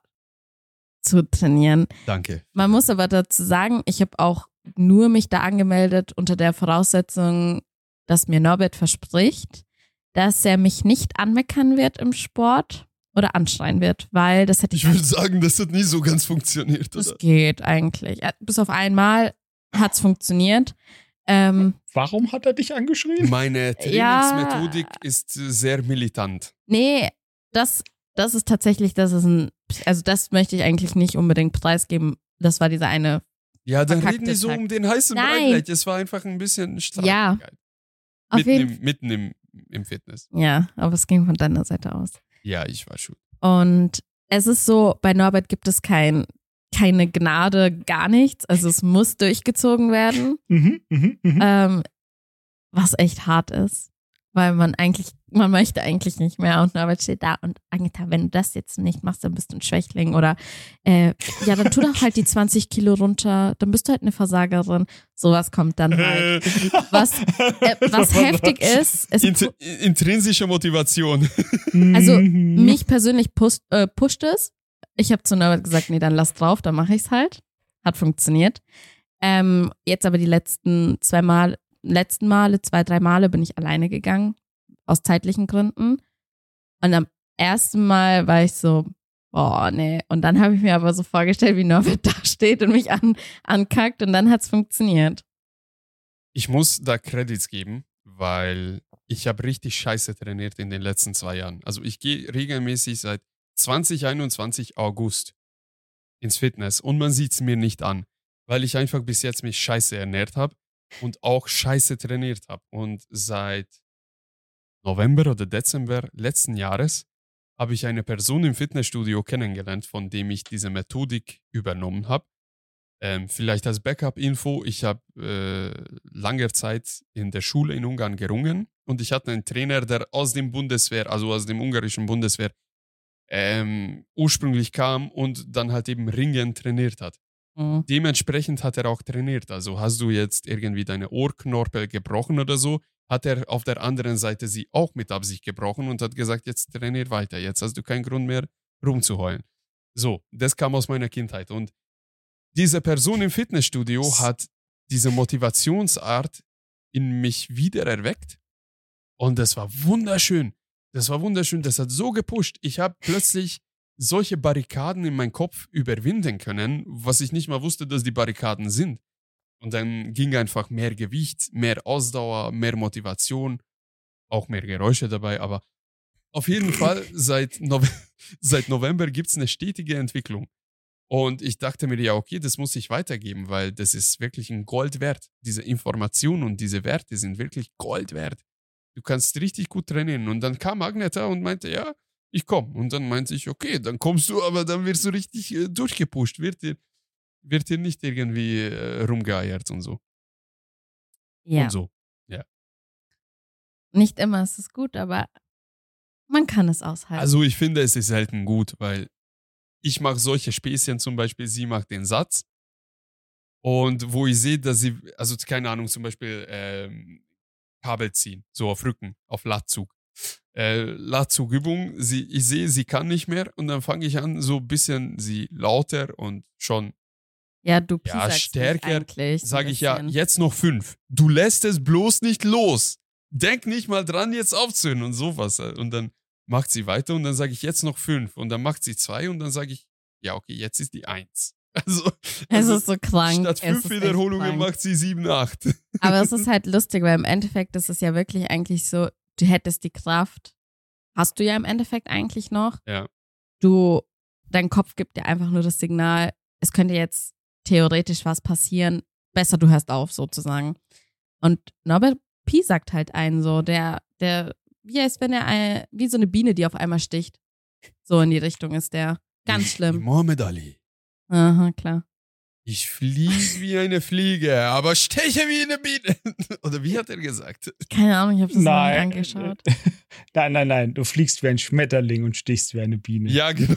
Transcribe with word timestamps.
zu 1.03 1.29
trainieren. 1.29 1.87
Danke. 2.05 2.43
Man 2.53 2.71
muss 2.71 2.89
aber 2.89 3.07
dazu 3.07 3.43
sagen, 3.43 3.81
ich 3.85 4.01
habe 4.01 4.17
auch 4.19 4.47
nur 4.77 5.09
mich 5.09 5.29
da 5.29 5.39
angemeldet 5.41 6.13
unter 6.15 6.35
der 6.35 6.53
Voraussetzung, 6.53 7.61
dass 8.07 8.27
mir 8.27 8.39
Norbert 8.39 8.75
verspricht, 8.75 9.63
dass 10.13 10.45
er 10.45 10.57
mich 10.57 10.83
nicht 10.85 11.19
anmeckern 11.19 11.77
wird 11.77 11.97
im 11.97 12.13
Sport 12.13 12.87
oder 13.15 13.35
anschreien 13.35 13.81
wird, 13.81 14.07
weil 14.11 14.45
das 14.45 14.63
hätte 14.63 14.75
ich. 14.75 14.83
Ich 14.85 14.89
würde 14.91 15.03
sagen, 15.03 15.41
das 15.41 15.59
hat 15.59 15.71
nie 15.71 15.83
so 15.83 16.01
ganz 16.01 16.25
funktioniert, 16.25 16.95
das 16.95 17.09
oder? 17.09 17.17
geht 17.17 17.61
eigentlich. 17.61 18.21
Ja, 18.21 18.31
Bis 18.39 18.57
auf 18.59 18.69
einmal 18.69 19.33
hat's 19.75 19.99
funktioniert. 19.99 20.73
Ähm, 21.27 21.75
Warum 21.93 22.31
hat 22.31 22.45
er 22.45 22.53
dich 22.53 22.75
angeschrien? 22.75 23.29
Meine 23.29 23.75
Ja. 23.89 24.29
Trainingsmethodik 24.31 24.87
ist 25.03 25.37
äh, 25.37 25.51
sehr 25.51 25.81
militant. 25.83 26.53
nee, 26.65 27.09
das, 27.53 27.83
das 28.15 28.33
ist 28.33 28.47
tatsächlich, 28.47 28.93
das 28.93 29.11
ist 29.11 29.23
ein, 29.25 29.49
also 29.85 30.01
das 30.01 30.31
möchte 30.31 30.55
ich 30.55 30.63
eigentlich 30.63 30.95
nicht 30.95 31.15
unbedingt 31.15 31.53
preisgeben. 31.53 32.15
Das 32.39 32.59
war 32.59 32.69
dieser 32.69 32.87
eine 32.87 33.21
Ja, 33.65 33.85
dann 33.85 33.99
reden 34.05 34.25
die 34.25 34.35
so 34.35 34.47
Tag. 34.49 34.57
um 34.59 34.67
den 34.67 34.87
heißen 34.87 35.15
Nein. 35.15 35.51
Brei. 35.51 35.63
Es 35.71 35.85
war 35.85 35.97
einfach 35.97 36.25
ein 36.25 36.37
bisschen 36.37 36.73
Ja. 37.01 37.37
Streitigkeit. 37.37 37.53
Auf 38.29 38.37
Mitten, 38.37 38.49
jeden 38.51 38.69
im, 38.77 38.83
mitten 38.83 39.11
im, 39.11 39.31
im 39.69 39.85
Fitness. 39.85 40.27
Ja, 40.33 40.67
aber 40.75 40.93
es 40.95 41.05
ging 41.07 41.25
von 41.25 41.35
deiner 41.35 41.63
Seite 41.65 41.93
aus. 41.95 42.11
Ja, 42.41 42.65
ich 42.65 42.89
war 42.89 42.97
schon. 42.97 43.15
Und 43.41 43.99
es 44.29 44.47
ist 44.47 44.65
so, 44.65 44.97
bei 45.01 45.13
Norbert 45.13 45.47
gibt 45.49 45.67
es 45.67 45.81
kein, 45.81 46.25
keine 46.75 47.07
Gnade, 47.09 47.71
gar 47.71 48.09
nichts. 48.09 48.45
Also 48.45 48.67
es 48.69 48.81
muss 48.81 49.15
durchgezogen 49.17 49.91
werden, 49.91 50.37
Mhm, 50.47 50.81
mhm, 50.89 51.19
mhm. 51.21 51.39
ähm, 51.41 51.83
was 52.71 52.93
echt 52.97 53.27
hart 53.27 53.51
ist. 53.51 53.91
Weil 54.35 54.53
man 54.55 54.73
eigentlich, 54.75 55.07
man 55.31 55.51
möchte 55.51 55.83
eigentlich 55.83 56.17
nicht 56.17 56.39
mehr 56.39 56.61
und 56.63 56.73
Norbert 56.73 57.03
steht 57.03 57.21
da 57.21 57.35
und 57.41 57.59
Agneta, 57.69 58.05
wenn 58.09 58.23
du 58.23 58.29
das 58.29 58.55
jetzt 58.55 58.79
nicht 58.79 59.03
machst, 59.03 59.23
dann 59.23 59.35
bist 59.35 59.51
du 59.51 59.57
ein 59.57 59.61
Schwächling 59.61 60.15
oder 60.15 60.35
äh, 60.83 61.13
ja, 61.45 61.55
dann 61.55 61.69
tu 61.69 61.81
doch 61.81 62.01
halt 62.01 62.15
die 62.15 62.23
20 62.25 62.69
Kilo 62.69 62.95
runter, 62.95 63.53
dann 63.59 63.69
bist 63.69 63.87
du 63.87 63.91
halt 63.91 64.01
eine 64.01 64.11
Versagerin. 64.11 64.85
Sowas 65.13 65.51
kommt 65.51 65.79
dann 65.79 65.95
halt. 65.95 66.43
Was, 66.91 67.13
äh, 67.21 67.75
was 67.91 68.13
heftig 68.19 68.59
ist, 68.61 69.13
Int 69.23 69.41
intrinsische 69.59 70.47
Motivation. 70.47 71.29
Also, 71.95 72.13
Mhm. 72.19 72.65
mich 72.65 72.85
persönlich 72.85 73.33
pusht, 73.35 73.61
äh, 73.69 73.87
pusht 73.87 74.23
es. 74.23 74.51
Ich 74.95 75.11
habe 75.11 75.23
zu 75.23 75.35
Norbert 75.35 75.63
gesagt, 75.63 75.89
nee, 75.89 75.99
dann 75.99 76.13
lass 76.15 76.33
drauf, 76.33 76.61
dann 76.61 76.75
mache 76.75 76.93
ich's 76.95 77.09
halt. 77.11 77.39
Hat 77.83 77.97
funktioniert. 77.97 78.59
Ähm, 79.21 79.71
jetzt 79.85 80.05
aber 80.05 80.17
die 80.17 80.25
letzten 80.25 80.97
zwei 81.01 81.21
Mal, 81.21 81.57
letzten 81.83 82.27
Male, 82.27 82.61
zwei, 82.61 82.83
drei 82.83 82.99
Male 82.99 83.29
bin 83.29 83.43
ich 83.43 83.57
alleine 83.57 83.89
gegangen. 83.89 84.35
Aus 84.85 85.03
zeitlichen 85.03 85.47
Gründen. 85.47 86.01
Und 86.81 86.93
am 86.93 87.07
ersten 87.37 87.85
Mal 87.85 88.27
war 88.27 88.43
ich 88.43 88.53
so, 88.53 88.85
boah, 89.31 89.71
nee. 89.71 90.01
Und 90.09 90.21
dann 90.21 90.39
habe 90.41 90.55
ich 90.55 90.61
mir 90.61 90.75
aber 90.75 90.93
so 90.93 91.03
vorgestellt, 91.03 91.57
wie 91.57 91.63
Norbert 91.63 92.05
da 92.05 92.13
steht 92.25 92.61
und 92.63 92.71
mich 92.71 92.91
an, 92.91 93.15
ankackt 93.43 94.01
und 94.01 94.13
dann 94.13 94.29
hat's 94.29 94.49
funktioniert. 94.49 95.23
Ich 96.33 96.49
muss 96.49 96.81
da 96.81 96.97
Credits 96.97 97.47
geben, 97.47 97.85
weil 98.03 98.81
ich 99.07 99.27
habe 99.27 99.43
richtig 99.43 99.75
scheiße 99.75 100.15
trainiert 100.15 100.57
in 100.57 100.69
den 100.69 100.81
letzten 100.81 101.13
zwei 101.13 101.37
Jahren. 101.37 101.61
Also 101.63 101.83
ich 101.83 101.99
gehe 101.99 102.33
regelmäßig 102.33 103.01
seit 103.01 103.21
2021 103.55 104.77
August 104.77 105.35
ins 106.19 106.37
Fitness 106.37 106.81
und 106.81 106.97
man 106.97 107.11
sieht 107.11 107.33
es 107.33 107.41
mir 107.41 107.55
nicht 107.55 107.83
an, 107.83 108.05
weil 108.47 108.63
ich 108.63 108.77
einfach 108.77 109.03
bis 109.03 109.21
jetzt 109.21 109.43
mich 109.43 109.59
scheiße 109.59 109.95
ernährt 109.95 110.35
habe 110.35 110.55
und 111.01 111.21
auch 111.23 111.47
scheiße 111.47 111.97
trainiert 111.97 112.47
habe. 112.47 112.63
Und 112.71 113.03
seit 113.09 113.67
November 114.83 115.31
oder 115.31 115.45
Dezember 115.45 116.09
letzten 116.13 116.57
Jahres 116.57 117.05
habe 117.59 117.73
ich 117.73 117.85
eine 117.85 118.03
Person 118.03 118.43
im 118.43 118.55
Fitnessstudio 118.55 119.23
kennengelernt, 119.23 119.85
von 119.85 120.09
dem 120.09 120.31
ich 120.31 120.43
diese 120.43 120.69
Methodik 120.69 121.41
übernommen 121.51 122.09
habe. 122.09 122.25
Ähm, 123.01 123.27
vielleicht 123.27 123.67
als 123.67 123.81
Backup-Info, 123.81 124.63
ich 124.63 124.83
habe 124.83 125.01
äh, 125.17 125.97
lange 126.11 126.49
Zeit 126.51 127.03
in 127.13 127.31
der 127.31 127.41
Schule 127.41 127.75
in 127.75 127.85
Ungarn 127.85 128.15
gerungen 128.15 128.67
und 128.85 129.01
ich 129.01 129.11
hatte 129.11 129.31
einen 129.31 129.45
Trainer, 129.45 129.81
der 129.81 130.07
aus 130.11 130.33
dem 130.33 130.51
Bundeswehr, 130.51 131.11
also 131.11 131.33
aus 131.33 131.45
dem 131.45 131.59
ungarischen 131.61 132.05
Bundeswehr, 132.05 132.51
ähm, 133.29 134.05
ursprünglich 134.15 134.71
kam 134.71 135.09
und 135.11 135.55
dann 135.55 135.71
halt 135.71 135.89
eben 135.89 136.07
Ringen 136.07 136.55
trainiert 136.55 137.01
hat. 137.01 137.19
Mhm. 137.55 137.85
Dementsprechend 137.87 138.63
hat 138.63 138.77
er 138.77 138.87
auch 138.87 139.01
trainiert. 139.01 139.51
Also 139.51 139.79
hast 139.79 140.01
du 140.01 140.09
jetzt 140.09 140.47
irgendwie 140.47 140.85
deine 140.85 141.09
Ohrknorpel 141.09 141.87
gebrochen 141.87 142.39
oder 142.39 142.57
so, 142.57 142.81
hat 143.09 143.25
er 143.25 143.47
auf 143.49 143.63
der 143.63 143.81
anderen 143.81 144.17
Seite 144.17 144.47
sie 144.47 144.67
auch 144.71 144.95
mit 144.95 145.11
Absicht 145.11 145.43
gebrochen 145.43 145.89
und 145.89 146.01
hat 146.01 146.15
gesagt, 146.15 146.45
jetzt 146.47 146.73
trainier 146.73 147.09
weiter, 147.09 147.37
jetzt 147.37 147.61
hast 147.61 147.77
du 147.77 147.83
keinen 147.83 148.03
Grund 148.03 148.25
mehr 148.25 148.47
rumzuheulen. 148.85 149.43
So, 149.95 150.23
das 150.31 150.55
kam 150.55 150.73
aus 150.73 150.87
meiner 150.87 151.09
Kindheit 151.09 151.51
und 151.51 151.71
diese 152.55 152.81
Person 152.81 153.21
im 153.21 153.31
Fitnessstudio 153.31 154.03
hat 154.19 154.47
diese 154.89 155.11
Motivationsart 155.11 156.43
in 156.93 157.21
mich 157.21 157.55
wieder 157.55 157.85
erweckt 157.85 158.39
und 159.19 159.39
das 159.39 159.55
war 159.57 159.69
wunderschön. 159.83 160.53
Das 160.93 161.09
war 161.09 161.21
wunderschön, 161.21 161.61
das 161.63 161.79
hat 161.79 161.89
so 161.89 162.11
gepusht. 162.11 162.57
Ich 162.61 162.79
habe 162.79 162.95
plötzlich 162.99 163.59
solche 163.97 164.37
Barrikaden 164.37 165.05
in 165.05 165.15
meinem 165.15 165.31
Kopf 165.31 165.67
überwinden 165.71 166.37
können, 166.37 166.83
was 166.87 167.21
ich 167.21 167.31
nicht 167.31 167.47
mal 167.47 167.61
wusste, 167.61 167.87
dass 167.87 168.03
die 168.03 168.11
Barrikaden 168.11 168.69
sind. 168.69 168.99
Und 169.61 169.73
dann 169.73 170.13
ging 170.13 170.35
einfach 170.35 170.69
mehr 170.69 170.93
Gewicht, 170.93 171.49
mehr 171.53 171.85
Ausdauer, 171.85 172.51
mehr 172.51 172.75
Motivation, 172.75 173.61
auch 174.29 174.49
mehr 174.49 174.61
Geräusche 174.61 175.07
dabei, 175.07 175.39
aber 175.39 175.61
auf 176.33 176.47
jeden 176.47 176.73
Fall 176.73 177.05
seit, 177.13 177.61
Nove 177.61 177.87
seit 178.41 178.67
November 178.67 179.07
gibt 179.07 179.29
es 179.29 179.37
eine 179.37 179.47
stetige 179.47 179.97
Entwicklung. 179.97 180.47
Und 181.09 181.43
ich 181.43 181.59
dachte 181.59 181.85
mir, 181.85 181.99
ja, 182.01 182.15
okay, 182.15 182.39
das 182.39 182.57
muss 182.57 182.75
ich 182.75 182.89
weitergeben, 182.89 183.47
weil 183.47 183.71
das 183.71 183.93
ist 183.93 184.19
wirklich 184.19 184.49
ein 184.49 184.65
Gold 184.65 184.99
wert. 184.99 185.27
Diese 185.41 185.61
Informationen 185.61 186.43
und 186.43 186.59
diese 186.59 186.83
Werte 186.83 187.17
sind 187.17 187.37
wirklich 187.37 187.69
Gold 187.77 188.13
wert. 188.13 188.41
Du 188.95 189.01
kannst 189.03 189.39
richtig 189.39 189.69
gut 189.69 189.87
trainieren. 189.87 190.27
Und 190.27 190.41
dann 190.41 190.57
kam 190.57 190.81
Agneta 190.81 191.27
und 191.27 191.43
meinte, 191.43 191.69
ja, 191.69 191.93
ich 192.33 192.45
komme. 192.45 192.73
Und 192.73 192.91
dann 192.91 193.07
meinte 193.07 193.35
ich, 193.35 193.47
okay, 193.47 193.79
dann 193.79 193.99
kommst 193.99 194.29
du, 194.29 194.43
aber 194.43 194.65
dann 194.65 194.85
wirst 194.85 195.05
du 195.05 195.09
richtig 195.09 195.53
äh, 195.53 195.69
durchgepusht. 195.69 196.39
Wird 196.39 196.61
dir, 196.61 196.77
wird 197.41 197.69
dir 197.69 197.77
nicht 197.77 198.03
irgendwie 198.03 198.61
äh, 198.61 199.03
rumgeeiert 199.03 199.69
und 199.71 199.81
so. 199.81 199.99
Ja. 201.45 201.63
Und 201.63 201.71
so. 201.71 201.89
Nicht 203.93 204.19
immer 204.19 204.41
ist 204.41 204.57
es 204.57 204.69
gut, 204.69 204.95
aber 204.97 205.29
man 206.27 206.47
kann 206.47 206.67
es 206.67 206.81
aushalten. 206.81 207.21
Also 207.21 207.43
ich 207.43 207.55
finde, 207.55 207.81
es 207.81 207.95
ist 207.95 208.07
selten 208.07 208.43
gut, 208.43 208.73
weil 208.79 209.07
ich 209.81 210.01
mache 210.01 210.17
solche 210.17 210.51
Späßchen 210.51 210.99
zum 210.99 211.15
Beispiel, 211.15 211.45
sie 211.47 211.67
macht 211.67 211.91
den 211.91 212.05
Satz. 212.05 212.43
Und 213.61 214.11
wo 214.11 214.25
ich 214.25 214.39
sehe, 214.39 214.59
dass 214.59 214.79
sie, 214.79 214.99
also 215.17 215.35
keine 215.37 215.69
Ahnung, 215.69 215.87
zum 215.87 216.03
Beispiel 216.03 216.45
ähm, 216.49 217.23
Kabel 217.81 218.11
ziehen, 218.11 218.43
so 218.51 218.69
auf 218.69 218.83
Rücken, 218.83 219.15
auf 219.27 219.45
Latzug. 219.45 219.95
Äh, 220.55 220.83
Latzugübung, 220.83 221.93
sie, 221.97 222.23
ich 222.23 222.45
sehe, 222.45 222.69
sie 222.69 222.85
kann 222.85 223.07
nicht 223.07 223.27
mehr 223.27 223.51
und 223.55 223.67
dann 223.67 223.81
fange 223.81 224.05
ich 224.05 224.19
an, 224.19 224.41
so 224.41 224.57
ein 224.57 224.67
bisschen 224.67 225.17
sie 225.17 225.49
lauter 225.51 226.17
und 226.17 226.45
schon 226.57 226.93
ja, 227.65 227.79
du 227.79 227.97
ja, 228.05 228.29
stärker, 228.29 229.05
sage 229.37 229.71
ich 229.71 229.79
ja, 229.79 230.01
jetzt 230.01 230.37
noch 230.37 230.53
fünf. 230.53 230.97
Du 231.07 231.29
lässt 231.29 231.63
es 231.63 231.81
bloß 231.81 232.21
nicht 232.21 232.43
los. 232.43 232.97
Denk 233.29 233.65
nicht 233.65 233.87
mal 233.87 234.03
dran, 234.03 234.33
jetzt 234.33 234.53
aufzuhören 234.53 235.01
und 235.01 235.13
sowas. 235.13 235.59
Und 235.59 235.91
dann 235.91 236.11
macht 236.45 236.71
sie 236.71 236.85
weiter 236.87 237.15
und 237.15 237.23
dann 237.23 237.33
sage 237.33 237.53
ich 237.53 237.61
jetzt 237.61 237.83
noch 237.83 237.97
fünf 237.97 238.35
und 238.35 238.49
dann 238.49 238.61
macht 238.61 238.83
sie 238.83 238.97
zwei 238.97 239.29
und 239.29 239.39
dann 239.39 239.49
sage 239.49 239.71
ich, 239.71 239.87
ja, 240.21 240.35
okay, 240.35 240.53
jetzt 240.53 240.79
ist 240.79 240.93
die 240.93 241.07
eins. 241.07 241.55
Also, 241.75 242.11
Es 242.21 242.45
also 242.49 242.75
ist 242.75 242.85
so 242.85 242.95
krank. 243.01 243.39
statt 243.39 243.59
fünf 243.59 243.89
Wiederholungen 243.89 244.59
macht 244.59 244.79
sie 244.79 244.93
sieben, 244.93 245.27
acht. 245.27 245.67
Aber 246.01 246.21
es 246.21 246.31
ist 246.31 246.45
halt 246.45 246.67
lustig, 246.67 247.01
weil 247.01 247.17
im 247.17 247.25
Endeffekt 247.25 247.75
ist 247.75 247.89
es 247.89 247.99
ja 247.99 248.13
wirklich 248.13 248.51
eigentlich 248.51 248.87
so, 248.87 249.07
du 249.39 249.45
hättest 249.45 249.83
die 249.83 249.89
Kraft, 249.89 250.55
hast 251.15 251.39
du 251.39 251.43
ja 251.43 251.55
im 251.55 251.65
Endeffekt 251.65 252.09
eigentlich 252.09 252.51
noch. 252.51 252.79
Ja. 252.87 253.07
Du, 253.59 254.01
dein 254.49 254.69
Kopf 254.69 254.95
gibt 254.95 255.17
dir 255.17 255.25
einfach 255.25 255.49
nur 255.49 255.61
das 255.61 255.79
Signal, 255.79 256.33
es 256.59 256.71
könnte 256.71 256.93
jetzt 256.93 257.33
theoretisch 257.65 258.25
was 258.25 258.41
passieren. 258.41 259.03
Besser, 259.33 259.57
du 259.57 259.67
hörst 259.67 259.89
auf, 259.89 260.11
sozusagen. 260.11 260.75
Und 261.41 261.59
Norbert 261.83 262.17
Pi 262.45 262.61
sagt 262.61 262.93
halt 262.93 263.15
einen 263.15 263.41
so, 263.41 263.61
der, 263.61 264.01
der, 264.19 264.55
wie 264.83 265.01
heißt, 265.01 265.21
wenn 265.21 265.33
er, 265.33 265.45
ein, 265.45 265.85
wie 265.91 266.07
so 266.07 266.17
eine 266.17 266.27
Biene, 266.27 266.53
die 266.53 266.65
auf 266.65 266.75
einmal 266.75 266.99
sticht. 266.99 267.39
So 268.03 268.21
in 268.21 268.29
die 268.29 268.37
Richtung 268.37 268.73
ist 268.73 268.93
der. 268.93 269.19
Ganz 269.45 269.71
schlimm. 269.71 270.01
Mohammed 270.01 270.41
Ali. 270.41 270.79
Aha, 271.29 271.71
klar. 271.71 272.05
Ich 272.65 272.89
fliege 272.89 273.59
wie 273.59 273.77
eine 273.77 273.99
Fliege, 273.99 274.57
aber 274.61 274.95
steche 274.95 275.41
wie 275.41 275.63
eine 275.63 275.77
Biene. 275.77 276.15
Oder 276.63 276.81
wie 276.83 276.97
hat 276.97 277.09
er 277.09 277.17
gesagt? 277.17 277.73
Keine 277.89 278.17
Ahnung, 278.17 278.37
ich 278.37 278.41
habe 278.41 278.53
das 278.53 278.61
noch 278.61 278.71
nicht 278.71 278.93
Nein. 278.95 278.99
angeschaut. 279.01 279.59
Nein, 280.33 280.51
nein, 280.53 280.67
nein. 280.69 280.93
Du 280.93 281.03
fliegst 281.03 281.43
wie 281.43 281.47
ein 281.49 281.57
Schmetterling 281.57 282.23
und 282.23 282.37
stichst 282.37 282.73
wie 282.73 282.79
eine 282.81 282.97
Biene. 282.97 283.29
Ja, 283.31 283.51
genau. 283.53 283.73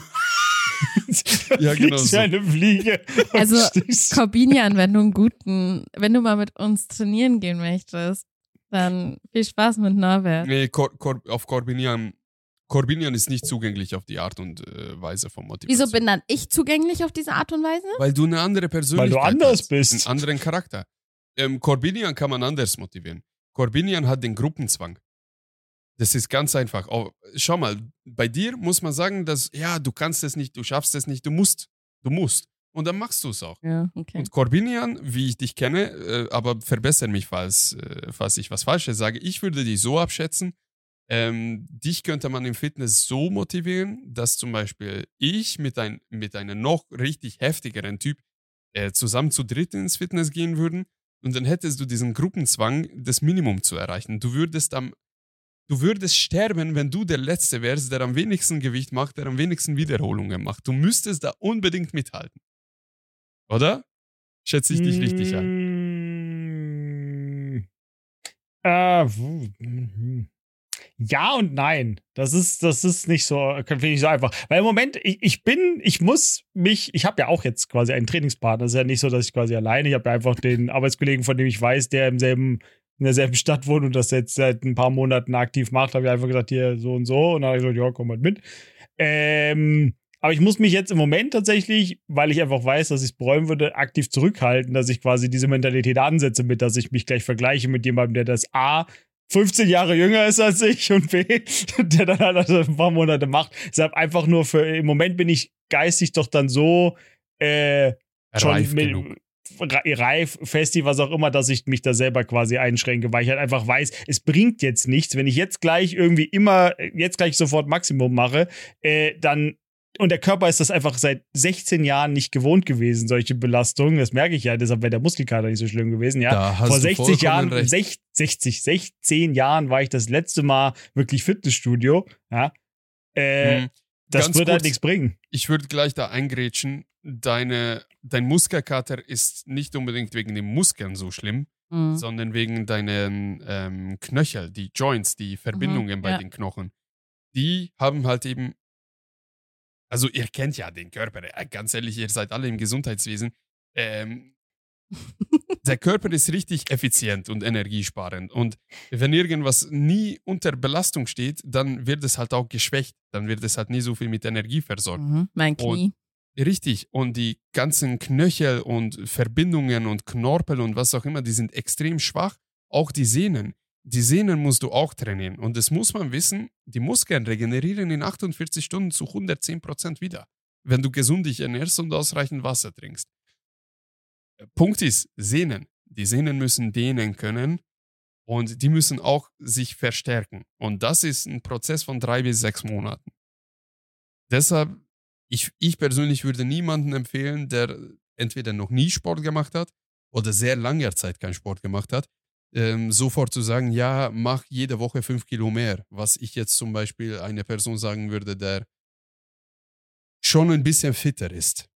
du 1.07 1.55
Ja, 1.63 1.73
genau 1.73 1.97
fliegst 1.97 2.07
so. 2.11 2.17
wie 2.17 2.21
eine 2.21 2.41
Fliege. 2.43 3.01
und 3.33 3.39
Also, 3.39 3.79
Corbinian, 4.15 4.77
wenn 4.77 4.93
du 4.93 4.99
einen 5.01 5.11
guten, 5.11 5.85
wenn 5.95 6.13
du 6.13 6.21
mal 6.21 6.37
mit 6.37 6.57
uns 6.59 6.87
trainieren 6.87 7.39
gehen 7.39 7.57
möchtest, 7.57 8.25
dann 8.69 9.17
viel 9.31 9.43
Spaß 9.43 9.77
mit 9.77 9.95
Norbert. 9.95 10.47
Nee, 10.47 10.67
Cor 10.69 10.97
Cor 10.97 11.21
auf 11.27 11.45
Corbinian. 11.47 12.13
Corbinian 12.67 13.13
ist 13.13 13.29
nicht 13.29 13.45
zugänglich 13.45 13.95
auf 13.95 14.05
die 14.05 14.19
Art 14.19 14.39
und 14.39 14.67
äh, 14.67 15.01
Weise 15.01 15.29
von 15.29 15.45
Motivation. 15.45 15.87
Wieso 15.87 15.91
bin 15.91 16.05
dann 16.05 16.21
ich 16.27 16.49
zugänglich 16.49 17.03
auf 17.03 17.11
diese 17.11 17.33
Art 17.33 17.51
und 17.53 17.63
Weise? 17.63 17.87
Weil 17.97 18.13
du 18.13 18.25
eine 18.25 18.41
andere 18.41 18.67
Persönlichkeit 18.67 19.23
anders 19.23 19.59
hast, 19.59 19.69
bist. 19.69 19.93
Einen 19.93 20.07
anderen 20.07 20.39
Charakter. 20.39 20.85
Ähm, 21.37 21.59
Corbinian 21.59 22.13
kann 22.15 22.29
man 22.29 22.43
anders 22.43 22.77
motivieren. 22.77 23.23
Corbinian 23.53 24.07
hat 24.07 24.23
den 24.23 24.35
Gruppenzwang. 24.35 24.99
Das 25.97 26.13
ist 26.13 26.29
ganz 26.29 26.55
einfach. 26.55 26.87
Oh, 26.89 27.11
schau 27.35 27.57
mal, 27.57 27.77
bei 28.05 28.27
dir 28.27 28.55
muss 28.55 28.81
man 28.81 28.93
sagen, 28.93 29.25
dass, 29.25 29.49
ja, 29.53 29.79
du 29.79 29.91
kannst 29.91 30.23
es 30.23 30.35
nicht, 30.35 30.55
du 30.55 30.63
schaffst 30.63 30.93
es 30.93 31.07
nicht, 31.07 31.25
du 31.25 31.31
musst. 31.31 31.67
Du 32.03 32.11
musst. 32.11 32.47
Und 32.73 32.85
dann 32.85 32.97
machst 32.99 33.23
du 33.23 33.29
es 33.29 33.41
auch. 33.41 33.57
Ja, 33.63 33.89
okay. 33.95 34.19
Und 34.19 34.29
Corbinian, 34.29 34.99
wie 35.01 35.29
ich 35.29 35.37
dich 35.37 35.55
kenne, 35.55 35.89
äh, 35.89 36.29
aber 36.29 36.61
verbessere 36.61 37.09
mich, 37.09 37.25
falls, 37.25 37.73
äh, 37.73 38.11
falls 38.11 38.37
ich 38.37 38.51
was 38.51 38.63
Falsches 38.63 38.97
sage, 38.97 39.17
ich 39.17 39.41
würde 39.41 39.63
dich 39.63 39.81
so 39.81 39.99
abschätzen, 39.99 40.53
ähm, 41.09 41.65
dich 41.69 42.03
könnte 42.03 42.29
man 42.29 42.45
im 42.45 42.55
Fitness 42.55 43.05
so 43.07 43.29
motivieren, 43.29 44.01
dass 44.13 44.37
zum 44.37 44.51
Beispiel 44.51 45.07
ich 45.17 45.59
mit, 45.59 45.77
ein, 45.77 46.01
mit 46.09 46.35
einem 46.35 46.61
noch 46.61 46.85
richtig 46.91 47.37
heftigeren 47.39 47.99
Typ 47.99 48.19
äh, 48.73 48.91
zusammen 48.91 49.31
zu 49.31 49.43
dritt 49.43 49.73
ins 49.73 49.97
Fitness 49.97 50.31
gehen 50.31 50.57
würden 50.57 50.85
und 51.23 51.35
dann 51.35 51.45
hättest 51.45 51.79
du 51.79 51.85
diesen 51.85 52.13
Gruppenzwang, 52.13 52.87
das 52.95 53.21
Minimum 53.21 53.63
zu 53.63 53.75
erreichen. 53.77 54.19
Du 54.19 54.33
würdest 54.33 54.73
am 54.73 54.93
Du 55.69 55.81
würdest 55.81 56.15
sterben, 56.17 56.75
wenn 56.75 56.91
du 56.91 57.03
der 57.03 57.17
Letzte 57.17 57.61
wärst, 57.61 57.91
der 57.91 57.99
am 57.99 58.15
wenigsten 58.15 58.61
Gewicht 58.61 58.93
macht, 58.93 59.17
der 59.17 59.25
am 59.27 59.37
wenigsten 59.37 59.75
Wiederholungen 59.75 60.41
macht. 60.41 60.65
Du 60.65 60.71
müsstest 60.71 61.25
da 61.25 61.33
unbedingt 61.39 61.93
mithalten. 61.93 62.39
Oder? 63.49 63.83
Schätze 64.47 64.73
ich 64.73 64.81
dich 64.81 64.99
richtig 65.01 65.35
an. 65.35 65.45
Mm. 67.55 67.67
Äh, 68.63 69.05
w- 69.05 69.49
mhm. 69.59 70.29
Ja 70.97 71.35
und 71.35 71.53
nein. 71.53 71.99
Das 72.13 72.33
ist, 72.33 72.63
das 72.63 72.83
ist 72.83 73.07
nicht 73.07 73.25
so, 73.25 73.55
finde 73.65 73.87
ich 73.87 73.99
so 73.99 74.07
einfach. 74.07 74.31
Weil 74.49 74.59
im 74.59 74.65
Moment, 74.65 74.99
ich, 75.03 75.17
ich 75.21 75.43
bin, 75.43 75.79
ich 75.83 76.01
muss 76.01 76.43
mich, 76.53 76.93
ich 76.93 77.05
habe 77.05 77.21
ja 77.21 77.27
auch 77.27 77.43
jetzt 77.43 77.69
quasi 77.69 77.93
einen 77.93 78.07
Trainingspartner. 78.07 78.65
Es 78.65 78.73
ist 78.73 78.77
ja 78.77 78.83
nicht 78.83 78.99
so, 78.99 79.09
dass 79.09 79.25
ich 79.25 79.33
quasi 79.33 79.55
alleine, 79.55 79.89
ich 79.89 79.95
habe 79.95 80.09
ja 80.09 80.15
einfach 80.15 80.35
den 80.35 80.69
Arbeitskollegen, 80.69 81.23
von 81.23 81.37
dem 81.37 81.47
ich 81.47 81.61
weiß, 81.61 81.89
der 81.89 82.07
im 82.07 82.19
selben, 82.19 82.59
in 82.99 83.05
derselben 83.05 83.35
Stadt 83.35 83.67
wohnt 83.67 83.85
und 83.85 83.95
das 83.95 84.11
jetzt 84.11 84.35
seit 84.35 84.63
ein 84.63 84.75
paar 84.75 84.89
Monaten 84.89 85.35
aktiv 85.35 85.71
macht, 85.71 85.93
habe 85.93 86.05
ich 86.05 86.11
einfach 86.11 86.27
gesagt, 86.27 86.49
hier 86.49 86.77
so 86.77 86.93
und 86.93 87.05
so. 87.05 87.35
Und 87.35 87.41
dann 87.41 87.49
habe 87.49 87.57
ich 87.57 87.63
gesagt, 87.63 87.77
ja, 87.77 87.91
komm 87.91 88.09
halt 88.09 88.21
mit. 88.21 88.41
Ähm, 88.97 89.93
aber 90.19 90.33
ich 90.33 90.39
muss 90.39 90.57
mich 90.57 90.73
jetzt 90.73 90.91
im 90.91 90.97
Moment 90.97 91.33
tatsächlich, 91.33 91.99
weil 92.07 92.31
ich 92.31 92.41
einfach 92.41 92.63
weiß, 92.63 92.87
dass 92.87 93.01
ich 93.01 93.11
es 93.11 93.13
bereuen 93.15 93.47
würde, 93.49 93.75
aktiv 93.75 94.09
zurückhalten, 94.09 94.73
dass 94.73 94.89
ich 94.89 94.99
quasi 94.99 95.29
diese 95.29 95.47
Mentalität 95.47 95.99
ansetze, 95.99 96.43
mit 96.43 96.61
dass 96.61 96.75
ich 96.75 96.91
mich 96.91 97.05
gleich 97.05 97.23
vergleiche 97.23 97.67
mit 97.67 97.85
jemandem, 97.85 98.15
der 98.15 98.23
das 98.25 98.45
A 98.51 98.87
15 99.29 99.67
Jahre 99.67 99.95
jünger 99.95 100.25
ist 100.25 100.39
als 100.39 100.61
ich 100.61 100.91
und 100.91 101.11
B, 101.11 101.23
der 101.77 102.05
dann 102.05 102.19
halt 102.19 102.37
also 102.37 102.59
ein 102.59 102.77
paar 102.77 102.91
Monate 102.91 103.27
macht. 103.27 103.51
Deshalb 103.67 103.93
einfach 103.93 104.27
nur 104.27 104.45
für, 104.45 104.65
im 104.65 104.85
Moment 104.85 105.17
bin 105.17 105.29
ich 105.29 105.51
geistig 105.69 106.13
doch 106.13 106.27
dann 106.27 106.49
so 106.49 106.97
äh, 107.39 107.93
schon 108.35 108.51
Reif 108.51 108.73
mit, 108.73 108.95
reif, 109.99 110.37
festi, 110.43 110.85
was 110.85 110.99
auch 110.99 111.11
immer, 111.11 111.31
dass 111.31 111.49
ich 111.49 111.65
mich 111.65 111.81
da 111.81 111.93
selber 111.93 112.23
quasi 112.23 112.57
einschränke, 112.57 113.11
weil 113.11 113.23
ich 113.23 113.29
halt 113.29 113.39
einfach 113.39 113.65
weiß, 113.65 113.91
es 114.07 114.19
bringt 114.19 114.61
jetzt 114.61 114.87
nichts, 114.87 115.15
wenn 115.15 115.27
ich 115.27 115.35
jetzt 115.35 115.61
gleich 115.61 115.93
irgendwie 115.93 116.25
immer, 116.25 116.73
jetzt 116.93 117.17
gleich 117.17 117.37
sofort 117.37 117.67
Maximum 117.67 118.13
mache, 118.13 118.47
äh, 118.81 119.13
dann 119.19 119.57
und 119.99 120.09
der 120.09 120.19
Körper 120.19 120.47
ist 120.49 120.59
das 120.59 120.71
einfach 120.71 120.97
seit 120.97 121.23
16 121.33 121.83
Jahren 121.83 122.13
nicht 122.13 122.31
gewohnt 122.31 122.65
gewesen, 122.65 123.07
solche 123.07 123.35
Belastungen. 123.35 123.97
Das 123.97 124.13
merke 124.13 124.35
ich 124.35 124.43
ja, 124.43 124.57
deshalb 124.57 124.81
wäre 124.81 124.91
der 124.91 124.99
Muskelkater 124.99 125.47
nicht 125.49 125.59
so 125.59 125.67
schlimm 125.67 125.91
gewesen, 125.91 126.21
ja. 126.21 126.53
Vor 126.55 126.67
du 126.67 126.73
60 126.81 126.95
vollkommen 126.97 127.19
Jahren, 127.23 127.53
recht. 127.53 127.69
sech- 127.73 127.97
60, 128.13 128.61
16 128.63 129.33
Jahren 129.33 129.69
war 129.69 129.81
ich 129.81 129.89
das 129.89 130.09
letzte 130.09 130.43
Mal 130.43 130.73
wirklich 130.95 131.23
Fitnessstudio, 131.23 132.05
ja. 132.31 132.51
Äh, 133.15 133.61
Mhm. 133.61 133.69
das 134.09 134.25
Ganz 134.25 134.37
wird 134.37 134.47
halt 134.49 134.57
kurz. 134.59 134.63
nichts 134.63 134.79
bringen. 134.79 135.17
Ich 135.31 135.49
würde 135.49 135.67
gleich 135.67 135.93
da 135.93 136.07
eingrätschen. 136.09 136.85
Deine, 137.03 137.83
dein 138.01 138.25
Muskelkater 138.25 139.07
ist 139.07 139.47
nicht 139.47 139.75
unbedingt 139.75 140.13
wegen 140.13 140.35
den 140.35 140.45
Muskeln 140.45 140.95
so 140.95 141.09
schlimm, 141.11 141.47
Mhm. 141.69 141.95
sondern 141.97 142.33
wegen 142.33 142.65
deinen 142.65 143.43
ähm, 143.47 143.97
Knöchel, 143.99 144.49
die 144.51 144.71
Joints, 144.75 145.15
die 145.15 145.37
Verbindungen 145.37 146.01
bei 146.01 146.11
ja. 146.11 146.17
den 146.17 146.29
Knochen. 146.29 146.71
Die 147.35 147.71
haben 147.77 148.05
halt 148.07 148.25
eben, 148.25 148.53
also 149.89 150.09
ihr 150.09 150.27
kennt 150.27 150.57
ja 150.57 150.71
den 150.71 150.91
Körper, 150.91 151.23
äh, 151.23 151.45
ganz 151.45 151.73
ehrlich, 151.73 151.97
ihr 151.97 152.09
seid 152.09 152.31
alle 152.31 152.47
im 152.47 152.57
Gesundheitswesen. 152.57 153.31
Ähm, 153.75 154.33
der 155.65 155.77
Körper 155.77 156.11
ist 156.11 156.31
richtig 156.31 156.71
effizient 156.71 157.29
und 157.29 157.43
energiesparend. 157.43 158.31
Und 158.31 158.57
wenn 158.89 159.13
irgendwas 159.13 159.67
nie 159.69 160.19
unter 160.23 160.53
Belastung 160.53 161.07
steht, 161.07 161.41
dann 161.43 161.87
wird 161.87 162.03
es 162.03 162.17
halt 162.17 162.33
auch 162.33 162.47
geschwächt. 162.47 162.95
Dann 163.11 163.27
wird 163.27 163.43
es 163.43 163.57
halt 163.57 163.69
nie 163.69 163.81
so 163.81 163.95
viel 163.95 164.09
mit 164.09 164.23
Energie 164.25 164.61
versorgt. 164.61 165.03
Mhm. 165.03 165.29
Mein 165.33 165.57
Knie. 165.57 165.93
Richtig. 166.37 166.87
Und 166.91 167.17
die 167.17 167.39
ganzen 167.53 167.99
Knöchel 167.99 168.61
und 168.61 169.09
Verbindungen 169.09 169.87
und 169.87 170.05
Knorpel 170.05 170.61
und 170.61 170.75
was 170.75 170.93
auch 170.93 171.05
immer, 171.05 171.21
die 171.21 171.31
sind 171.31 171.53
extrem 171.53 171.99
schwach. 171.99 172.37
Auch 172.69 172.91
die 172.91 173.05
Sehnen. 173.05 173.53
Die 173.87 174.01
Sehnen 174.01 174.41
musst 174.41 174.63
du 174.63 174.71
auch 174.71 174.93
trainieren. 174.93 175.39
Und 175.39 175.55
das 175.55 175.71
muss 175.71 175.93
man 175.93 176.11
wissen, 176.11 176.49
die 176.65 176.81
Muskeln 176.81 177.25
regenerieren 177.25 177.89
in 177.89 178.03
48 178.03 178.63
Stunden 178.65 178.91
zu 178.91 179.07
110 179.07 179.61
Prozent 179.61 180.01
wieder. 180.01 180.27
Wenn 180.63 180.81
du 180.81 180.91
gesund 180.91 181.25
dich 181.25 181.39
ernährst 181.39 181.79
und 181.79 181.93
ausreichend 181.93 182.43
Wasser 182.43 182.73
trinkst. 182.73 183.07
Punkt 184.55 184.81
ist, 184.81 185.09
Sehnen. 185.15 185.67
Die 185.85 186.05
Sehnen 186.05 186.37
müssen 186.37 186.73
dehnen 186.73 187.15
können 187.15 187.61
und 188.27 188.61
die 188.61 188.69
müssen 188.69 188.99
auch 188.99 189.29
sich 189.39 189.75
verstärken. 189.75 190.43
Und 190.57 190.83
das 190.83 191.05
ist 191.05 191.25
ein 191.25 191.41
Prozess 191.41 191.83
von 191.83 192.01
drei 192.01 192.23
bis 192.23 192.41
sechs 192.41 192.65
Monaten. 192.65 193.09
Deshalb 194.29 194.77
ich, 195.29 195.51
ich 195.59 195.77
persönlich 195.77 196.23
würde 196.23 196.45
niemanden 196.45 196.93
empfehlen, 196.93 197.49
der 197.49 197.77
entweder 198.15 198.53
noch 198.53 198.69
nie 198.69 198.89
Sport 198.89 199.23
gemacht 199.23 199.55
hat 199.55 199.71
oder 200.11 200.33
sehr 200.33 200.55
lange 200.55 200.93
Zeit 200.95 201.19
keinen 201.19 201.33
Sport 201.33 201.61
gemacht 201.61 201.93
hat, 201.93 202.07
ähm, 202.53 202.91
sofort 202.91 203.33
zu 203.33 203.41
sagen, 203.41 203.71
ja, 203.71 204.09
mach 204.13 204.43
jede 204.49 204.79
Woche 204.79 205.03
fünf 205.03 205.25
Kilo 205.25 205.49
mehr. 205.49 205.85
Was 205.89 206.17
ich 206.17 206.35
jetzt 206.35 206.57
zum 206.57 206.73
Beispiel 206.73 207.19
einer 207.19 207.43
Person 207.43 207.77
sagen 207.77 208.11
würde, 208.11 208.35
der 208.35 208.65
schon 210.23 210.51
ein 210.51 210.63
bisschen 210.63 210.93
fitter 210.93 211.31
ist. 211.31 211.69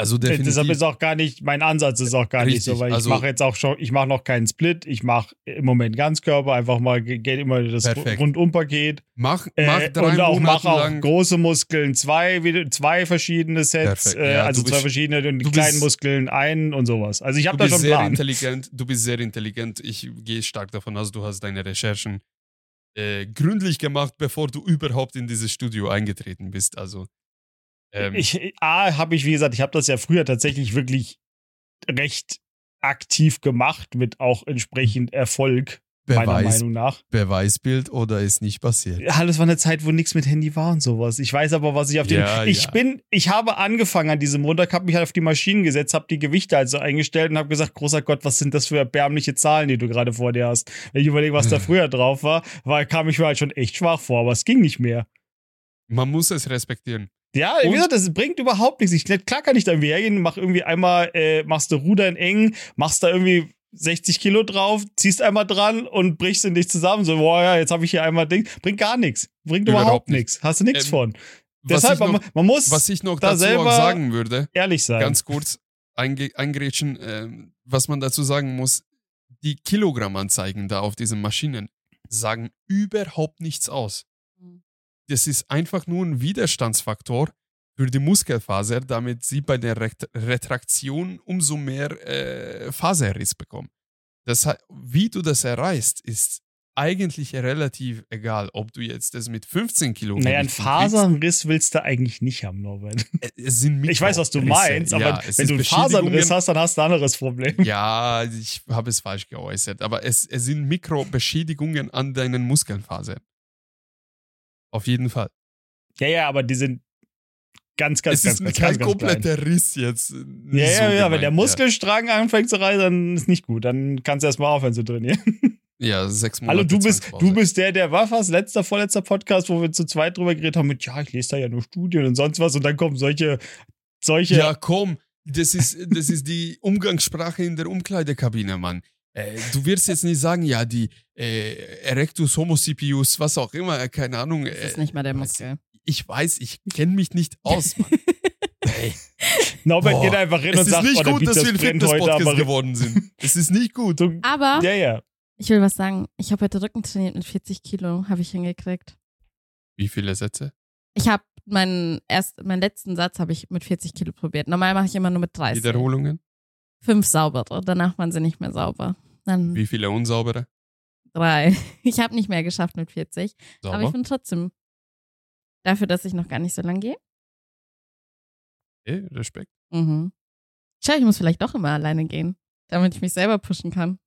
Also 0.00 0.16
definitiv. 0.18 0.46
Deshalb 0.46 0.68
ist 0.70 0.82
auch 0.82 0.98
gar 0.98 1.14
nicht, 1.14 1.42
mein 1.42 1.60
Ansatz 1.62 2.00
ist 2.00 2.14
auch 2.14 2.28
gar 2.28 2.46
Richtig, 2.46 2.54
nicht 2.54 2.64
so, 2.64 2.78
weil 2.80 2.92
also- 2.92 3.08
ich 3.10 3.14
mache 3.14 3.26
jetzt 3.26 3.42
auch 3.42 3.54
schon, 3.54 3.76
ich 3.78 3.92
mache 3.92 4.06
noch 4.08 4.24
keinen 4.24 4.46
Split, 4.46 4.86
ich 4.86 5.02
mache 5.02 5.34
im 5.44 5.64
Moment 5.64 5.96
Ganzkörper, 5.96 6.54
einfach 6.54 6.78
mal, 6.80 7.02
geht 7.02 7.26
immer 7.26 7.62
das 7.62 7.84
Perfekt. 7.84 8.18
Rundum-Paket. 8.20 9.02
Mach, 9.14 9.46
mach 9.58 9.80
Äh, 9.80 9.90
drei 9.90 10.12
und 10.14 10.20
auch 10.20 10.40
Monate 10.40 10.66
mache 10.66 10.68
auch 10.96 11.00
große 11.02 11.36
Muskeln, 11.36 11.94
zwei, 11.94 12.40
zwei 12.70 13.04
verschiedene 13.04 13.64
Sets, 13.64 14.14
äh, 14.14 14.32
ja, 14.34 14.44
also 14.44 14.62
du 14.62 14.68
zwei 14.68 14.76
bist- 14.76 14.80
verschiedene 14.82 15.28
und 15.28 15.38
die 15.40 15.50
kleinen 15.50 15.72
bist- 15.72 15.82
Muskeln 15.82 16.28
einen 16.30 16.72
und 16.72 16.86
sowas. 16.86 17.20
Also 17.20 17.38
ich 17.38 17.46
habe 17.46 17.58
da 17.58 17.64
bist 17.64 17.74
schon 17.74 17.82
sehr 17.82 17.96
Plan. 17.96 18.06
intelligent. 18.12 18.70
Du 18.72 18.86
bist 18.86 19.04
sehr 19.04 19.20
intelligent. 19.20 19.80
Ich 19.84 20.08
gehe 20.24 20.42
stark 20.42 20.70
davon 20.70 20.96
aus, 20.96 21.12
du 21.12 21.22
hast 21.22 21.40
deine 21.40 21.64
Recherchen 21.64 22.20
äh, 22.96 23.26
gründlich 23.26 23.78
gemacht, 23.78 24.14
bevor 24.18 24.48
du 24.48 24.64
überhaupt 24.66 25.14
in 25.14 25.26
dieses 25.28 25.52
Studio 25.52 25.88
eingetreten 25.88 26.50
bist. 26.50 26.76
Also 26.76 27.06
ähm, 27.92 28.14
Ich, 28.14 28.54
A, 28.60 28.96
habe 28.96 29.14
ich, 29.14 29.24
wie 29.24 29.32
gesagt, 29.32 29.54
ich 29.54 29.60
habe 29.60 29.72
das 29.72 29.86
ja 29.86 29.96
früher 29.96 30.24
tatsächlich 30.24 30.74
wirklich 30.74 31.18
recht 31.88 32.40
aktiv 32.80 33.40
gemacht, 33.40 33.94
mit 33.94 34.20
auch 34.20 34.46
entsprechend 34.46 35.12
Erfolg, 35.12 35.80
meiner 36.06 36.26
Beweis, 36.26 36.58
Meinung 36.58 36.72
nach. 36.72 37.02
Beweisbild 37.10 37.90
oder 37.90 38.20
ist 38.20 38.42
nicht 38.42 38.60
passiert. 38.60 39.00
Ja, 39.00 39.24
das 39.24 39.38
war 39.38 39.44
eine 39.44 39.56
Zeit, 39.56 39.84
wo 39.84 39.92
nichts 39.92 40.14
mit 40.14 40.26
Handy 40.26 40.54
war 40.56 40.72
und 40.72 40.82
sowas. 40.82 41.18
Ich 41.18 41.32
weiß 41.32 41.52
aber, 41.52 41.74
was 41.74 41.90
ich 41.90 42.00
auf 42.00 42.06
den. 42.06 42.20
Ja, 42.20 42.44
ich 42.44 42.64
ja. 42.64 42.70
bin, 42.70 43.02
ich 43.10 43.28
habe 43.28 43.56
angefangen 43.58 44.10
an 44.10 44.18
diesem 44.18 44.42
Montag, 44.42 44.72
habe 44.72 44.86
mich 44.86 44.94
halt 44.94 45.04
auf 45.04 45.12
die 45.12 45.20
Maschinen 45.20 45.62
gesetzt, 45.62 45.94
habe 45.94 46.06
die 46.10 46.18
Gewichte 46.18 46.56
also 46.56 46.78
eingestellt 46.78 47.30
und 47.30 47.38
habe 47.38 47.48
gesagt, 47.48 47.74
großer 47.74 48.02
Gott, 48.02 48.24
was 48.24 48.38
sind 48.38 48.54
das 48.54 48.66
für 48.66 48.78
erbärmliche 48.78 49.34
Zahlen, 49.34 49.68
die 49.68 49.78
du 49.78 49.88
gerade 49.88 50.12
vor 50.12 50.32
dir 50.32 50.48
hast? 50.48 50.70
Wenn 50.92 51.02
ich 51.02 51.08
überlege, 51.08 51.34
was 51.34 51.48
da 51.48 51.58
früher 51.60 51.88
drauf 51.88 52.22
war, 52.22 52.42
war, 52.64 52.84
kam 52.84 53.08
ich 53.08 53.18
mir 53.18 53.26
halt 53.26 53.38
schon 53.38 53.50
echt 53.52 53.76
schwach 53.76 54.00
vor, 54.00 54.20
aber 54.20 54.32
es 54.32 54.44
ging 54.44 54.60
nicht 54.60 54.80
mehr. 54.80 55.06
Man 55.88 56.10
muss 56.10 56.30
es 56.30 56.48
respektieren. 56.50 57.10
Ja, 57.34 57.56
wie 57.62 57.70
gesagt, 57.70 57.92
das 57.92 58.12
bringt 58.12 58.38
überhaupt 58.40 58.80
nichts. 58.80 58.94
Ich, 58.94 59.04
klar 59.04 59.42
kann 59.42 59.56
ich 59.56 59.64
da 59.64 59.72
irgendwie 59.72 59.88
hergehen, 59.88 60.20
mach 60.20 60.36
irgendwie 60.36 60.64
einmal, 60.64 61.10
äh, 61.14 61.44
machst 61.44 61.70
du 61.70 61.76
Rudern 61.76 62.16
eng, 62.16 62.54
machst 62.76 63.02
da 63.02 63.08
irgendwie 63.08 63.52
60 63.72 64.18
Kilo 64.18 64.42
drauf, 64.42 64.82
ziehst 64.96 65.22
einmal 65.22 65.46
dran 65.46 65.86
und 65.86 66.18
brichst 66.18 66.44
in 66.44 66.54
dich 66.54 66.68
zusammen. 66.68 67.04
So, 67.04 67.16
boah, 67.18 67.42
ja, 67.42 67.56
jetzt 67.56 67.70
habe 67.70 67.84
ich 67.84 67.92
hier 67.92 68.02
einmal 68.02 68.26
Ding. 68.26 68.48
Bringt 68.62 68.78
gar 68.78 68.96
nichts. 68.96 69.28
Bringt 69.44 69.68
Überhaupt 69.68 69.86
überhaupt 69.86 70.08
nicht. 70.08 70.18
nichts. 70.18 70.42
Hast 70.42 70.60
du 70.60 70.64
nichts 70.64 70.86
Ähm, 70.86 70.90
von. 70.90 71.14
Deshalb, 71.62 72.00
noch, 72.00 72.12
man, 72.12 72.20
man 72.34 72.46
muss 72.46 72.70
was 72.70 72.88
ich 72.88 73.02
noch 73.02 73.20
da 73.20 73.28
dazu 73.28 73.40
selber 73.40 73.70
sagen 73.72 74.12
würde, 74.12 74.48
ehrlich 74.54 74.82
sein. 74.84 74.98
ganz 75.00 75.24
kurz 75.24 75.58
eingrätschen, 75.94 76.98
ähm, 77.00 77.52
was 77.64 77.86
man 77.88 78.00
dazu 78.00 78.22
sagen 78.22 78.56
muss, 78.56 78.82
die 79.42 79.56
Kilogrammanzeigen 79.56 80.68
da 80.68 80.80
auf 80.80 80.96
diesen 80.96 81.20
Maschinen 81.20 81.68
sagen 82.08 82.50
überhaupt 82.66 83.40
nichts 83.40 83.68
aus. 83.68 84.06
Das 85.10 85.26
ist 85.26 85.50
einfach 85.50 85.86
nur 85.86 86.06
ein 86.06 86.20
Widerstandsfaktor 86.20 87.30
für 87.76 87.86
die 87.86 87.98
Muskelfaser, 87.98 88.80
damit 88.80 89.24
sie 89.24 89.40
bei 89.40 89.58
der 89.58 89.76
Retraktion 90.14 91.18
umso 91.24 91.56
mehr 91.56 91.90
äh, 92.06 92.70
Faserriss 92.70 93.34
bekommen. 93.34 93.68
Das, 94.26 94.46
wie 94.68 95.08
du 95.08 95.22
das 95.22 95.44
erreichst, 95.44 96.00
ist 96.02 96.42
eigentlich 96.76 97.34
relativ 97.34 98.04
egal, 98.10 98.48
ob 98.52 98.72
du 98.72 98.80
jetzt 98.80 99.14
das 99.14 99.28
mit 99.28 99.44
15 99.44 99.94
Kilo 99.94 100.18
naja, 100.18 100.38
einen. 100.38 100.48
Fasernriss 100.48 101.46
willst 101.46 101.74
du 101.74 101.82
eigentlich 101.82 102.22
nicht 102.22 102.44
haben, 102.44 102.62
Norbert. 102.62 103.06
Äh, 103.20 103.30
Es 103.36 103.60
sind 103.60 103.84
Ich 103.88 104.00
weiß, 104.00 104.16
was 104.18 104.30
du 104.30 104.40
meinst, 104.40 104.94
aber 104.94 105.04
Ja, 105.04 105.20
wenn 105.36 105.46
du 105.48 105.54
einen 105.54 105.64
Fasernriss 105.64 106.30
hast, 106.30 106.48
dann 106.48 106.58
hast 106.58 106.76
du 106.76 106.82
ein 106.82 106.92
anderes 106.92 107.16
Problem. 107.16 107.60
Ja, 107.62 108.22
ich 108.22 108.62
habe 108.68 108.90
es 108.90 109.00
falsch 109.00 109.26
geäußert, 109.28 109.82
aber 109.82 110.04
es, 110.04 110.24
es 110.26 110.44
sind 110.44 110.68
Mikrobeschädigungen 110.68 111.90
an 111.90 112.14
deinen 112.14 112.42
Muskelfasern. 112.42 113.20
Auf 114.70 114.86
jeden 114.86 115.10
Fall. 115.10 115.28
Ja, 115.98 116.08
ja, 116.08 116.28
aber 116.28 116.42
die 116.42 116.54
sind 116.54 116.82
ganz, 117.76 118.02
ganz, 118.02 118.18
es 118.18 118.24
ganz, 118.24 118.40
ist 118.40 118.44
ganz, 118.44 118.56
kein 118.56 118.66
ganz, 118.66 118.78
ganz 118.78 118.90
kompletter 118.90 119.46
Riss 119.46 119.74
jetzt. 119.74 120.10
Ja, 120.10 120.66
So 120.66 120.82
ja, 120.82 120.92
ja, 120.92 121.10
wenn 121.10 121.20
der 121.20 121.30
Muskelstrang 121.30 122.08
anfängt 122.10 122.50
zu 122.50 122.60
reißen, 122.60 122.80
dann 122.80 123.16
ist 123.16 123.28
nicht 123.28 123.46
gut. 123.46 123.64
Dann 123.64 124.02
kannst 124.02 124.22
du 124.22 124.26
erstmal 124.26 124.54
aufhören 124.54 124.74
zu 124.74 124.84
trainieren. 124.84 125.18
Ja, 125.78 125.88
ja 126.04 126.08
sechs 126.08 126.40
Monate. 126.40 126.58
Hallo, 126.58 126.68
du 126.68 126.78
bist, 126.78 127.10
du 127.18 127.32
bist 127.32 127.56
der, 127.56 127.72
der 127.72 127.90
war 127.90 128.06
fast 128.06 128.30
letzter, 128.30 128.64
vorletzter 128.64 129.02
Podcast, 129.02 129.48
wo 129.48 129.62
wir 129.62 129.72
zu 129.72 129.84
zweit 129.84 130.18
drüber 130.18 130.34
geredet 130.34 130.56
haben 130.56 130.68
mit, 130.68 130.84
ja, 130.84 131.00
ich 131.00 131.12
lese 131.12 131.30
da 131.30 131.36
ja 131.38 131.48
nur 131.48 131.62
Studien 131.62 132.04
und 132.04 132.14
sonst 132.14 132.38
was 132.38 132.54
und 132.54 132.64
dann 132.64 132.76
kommen 132.76 132.96
solche, 132.96 133.38
solche, 134.04 134.36
Ja, 134.36 134.54
komm, 134.54 134.98
das 135.24 135.54
ist, 135.54 135.78
das 135.88 136.10
ist 136.10 136.28
die 136.28 136.58
Umgangssprache 136.60 137.44
in 137.44 137.56
der 137.56 137.66
Umkleidekabine, 137.66 138.58
Mann. 138.58 138.82
Äh, 139.12 139.38
du 139.52 139.64
wirst 139.64 139.88
jetzt 139.88 140.04
nicht 140.04 140.18
sagen, 140.20 140.42
ja, 140.42 140.64
die 140.64 140.88
äh, 141.16 141.54
Erectus 141.82 142.36
Homocipius, 142.36 143.18
was 143.18 143.36
auch 143.38 143.52
immer, 143.54 143.80
äh, 143.80 143.88
keine 143.88 144.18
Ahnung. 144.18 144.44
Das 144.44 144.56
ist 144.58 144.76
Äh, 144.76 144.80
nicht 144.80 144.94
mal 144.94 145.02
der 145.02 145.14
Muskel. 145.14 145.58
ich 145.84 146.06
weiß, 146.06 146.38
ich 146.38 146.60
kenne 146.72 146.92
mich 146.92 147.12
nicht 147.14 147.36
aus, 147.42 147.76
Mann. 147.76 147.90
Norbert 149.64 149.94
Boah, 149.94 150.02
geht 150.02 150.14
einfach 150.14 150.40
hin 150.40 150.54
Es 150.54 150.60
und 150.60 150.66
ist 150.66 150.70
sagt, 150.72 150.84
nicht 150.84 151.06
oh, 151.06 151.12
gut, 151.12 151.26
dass 151.26 151.36
wir 151.36 151.48
ein 151.48 151.58
Fitness-Podcast 151.58 152.20
aber 152.26 152.34
geworden 152.36 152.74
sind. 152.74 153.10
Es 153.16 153.36
ist 153.36 153.50
nicht 153.50 153.74
gut. 153.74 154.00
Aber 154.22 154.60
ja, 154.62 154.72
ja. 154.72 155.02
ich 155.36 155.48
will 155.48 155.60
was 155.60 155.74
sagen. 155.74 156.06
Ich 156.16 156.32
habe 156.32 156.44
heute 156.44 156.62
Rücken 156.62 156.82
trainiert 156.82 157.14
mit 157.14 157.24
40 157.24 157.62
Kilo, 157.62 158.04
habe 158.08 158.20
ich 158.20 158.30
hingekriegt. 158.30 158.96
Wie 159.76 159.88
viele 159.88 160.14
Sätze? 160.14 160.52
Ich 160.94 161.08
habe 161.08 161.22
meinen 161.46 162.00
erst, 162.08 162.42
meinen 162.42 162.60
letzten 162.60 162.96
Satz 162.96 163.18
habe 163.18 163.32
ich 163.32 163.50
mit 163.50 163.64
40 163.64 163.94
Kilo 163.94 164.12
probiert. 164.12 164.48
Normal 164.48 164.74
mache 164.74 164.86
ich 164.86 164.94
immer 164.94 165.10
nur 165.10 165.20
mit 165.20 165.36
30. 165.36 165.62
Wiederholungen? 165.62 166.20
Fünf 166.82 167.06
saubere. 167.06 167.60
Danach 167.64 167.98
waren 167.98 168.12
sie 168.12 168.20
nicht 168.20 168.40
mehr 168.40 168.52
sauber. 168.52 168.96
Dann 169.24 169.54
Wie 169.54 169.66
viele 169.66 169.90
unsaubere? 169.90 170.46
drei. 171.12 171.54
Ich 171.82 171.98
habe 172.00 172.14
nicht 172.14 172.28
mehr 172.28 172.42
geschafft 172.42 172.76
mit 172.76 172.90
40. 172.90 173.34
Aber 173.64 173.78
ich 173.78 173.80
Sauber? 173.86 173.92
bin 173.92 174.04
trotzdem 174.04 174.52
dafür, 175.64 175.86
dass 175.86 176.04
ich 176.04 176.14
noch 176.14 176.28
gar 176.28 176.38
nicht 176.38 176.54
so 176.54 176.62
lang 176.62 176.80
gehe. 176.80 176.96
Okay, 178.86 179.06
Respekt. 179.12 179.50
Mhm. 179.70 180.12
Schau, 180.82 180.94
ich 180.94 181.04
muss 181.04 181.18
vielleicht 181.18 181.42
doch 181.42 181.54
immer 181.54 181.70
alleine 181.70 182.06
gehen, 182.06 182.36
damit 182.68 182.94
ich 182.94 183.02
mich 183.02 183.12
selber 183.12 183.38
pushen 183.38 183.70
kann. 183.70 183.98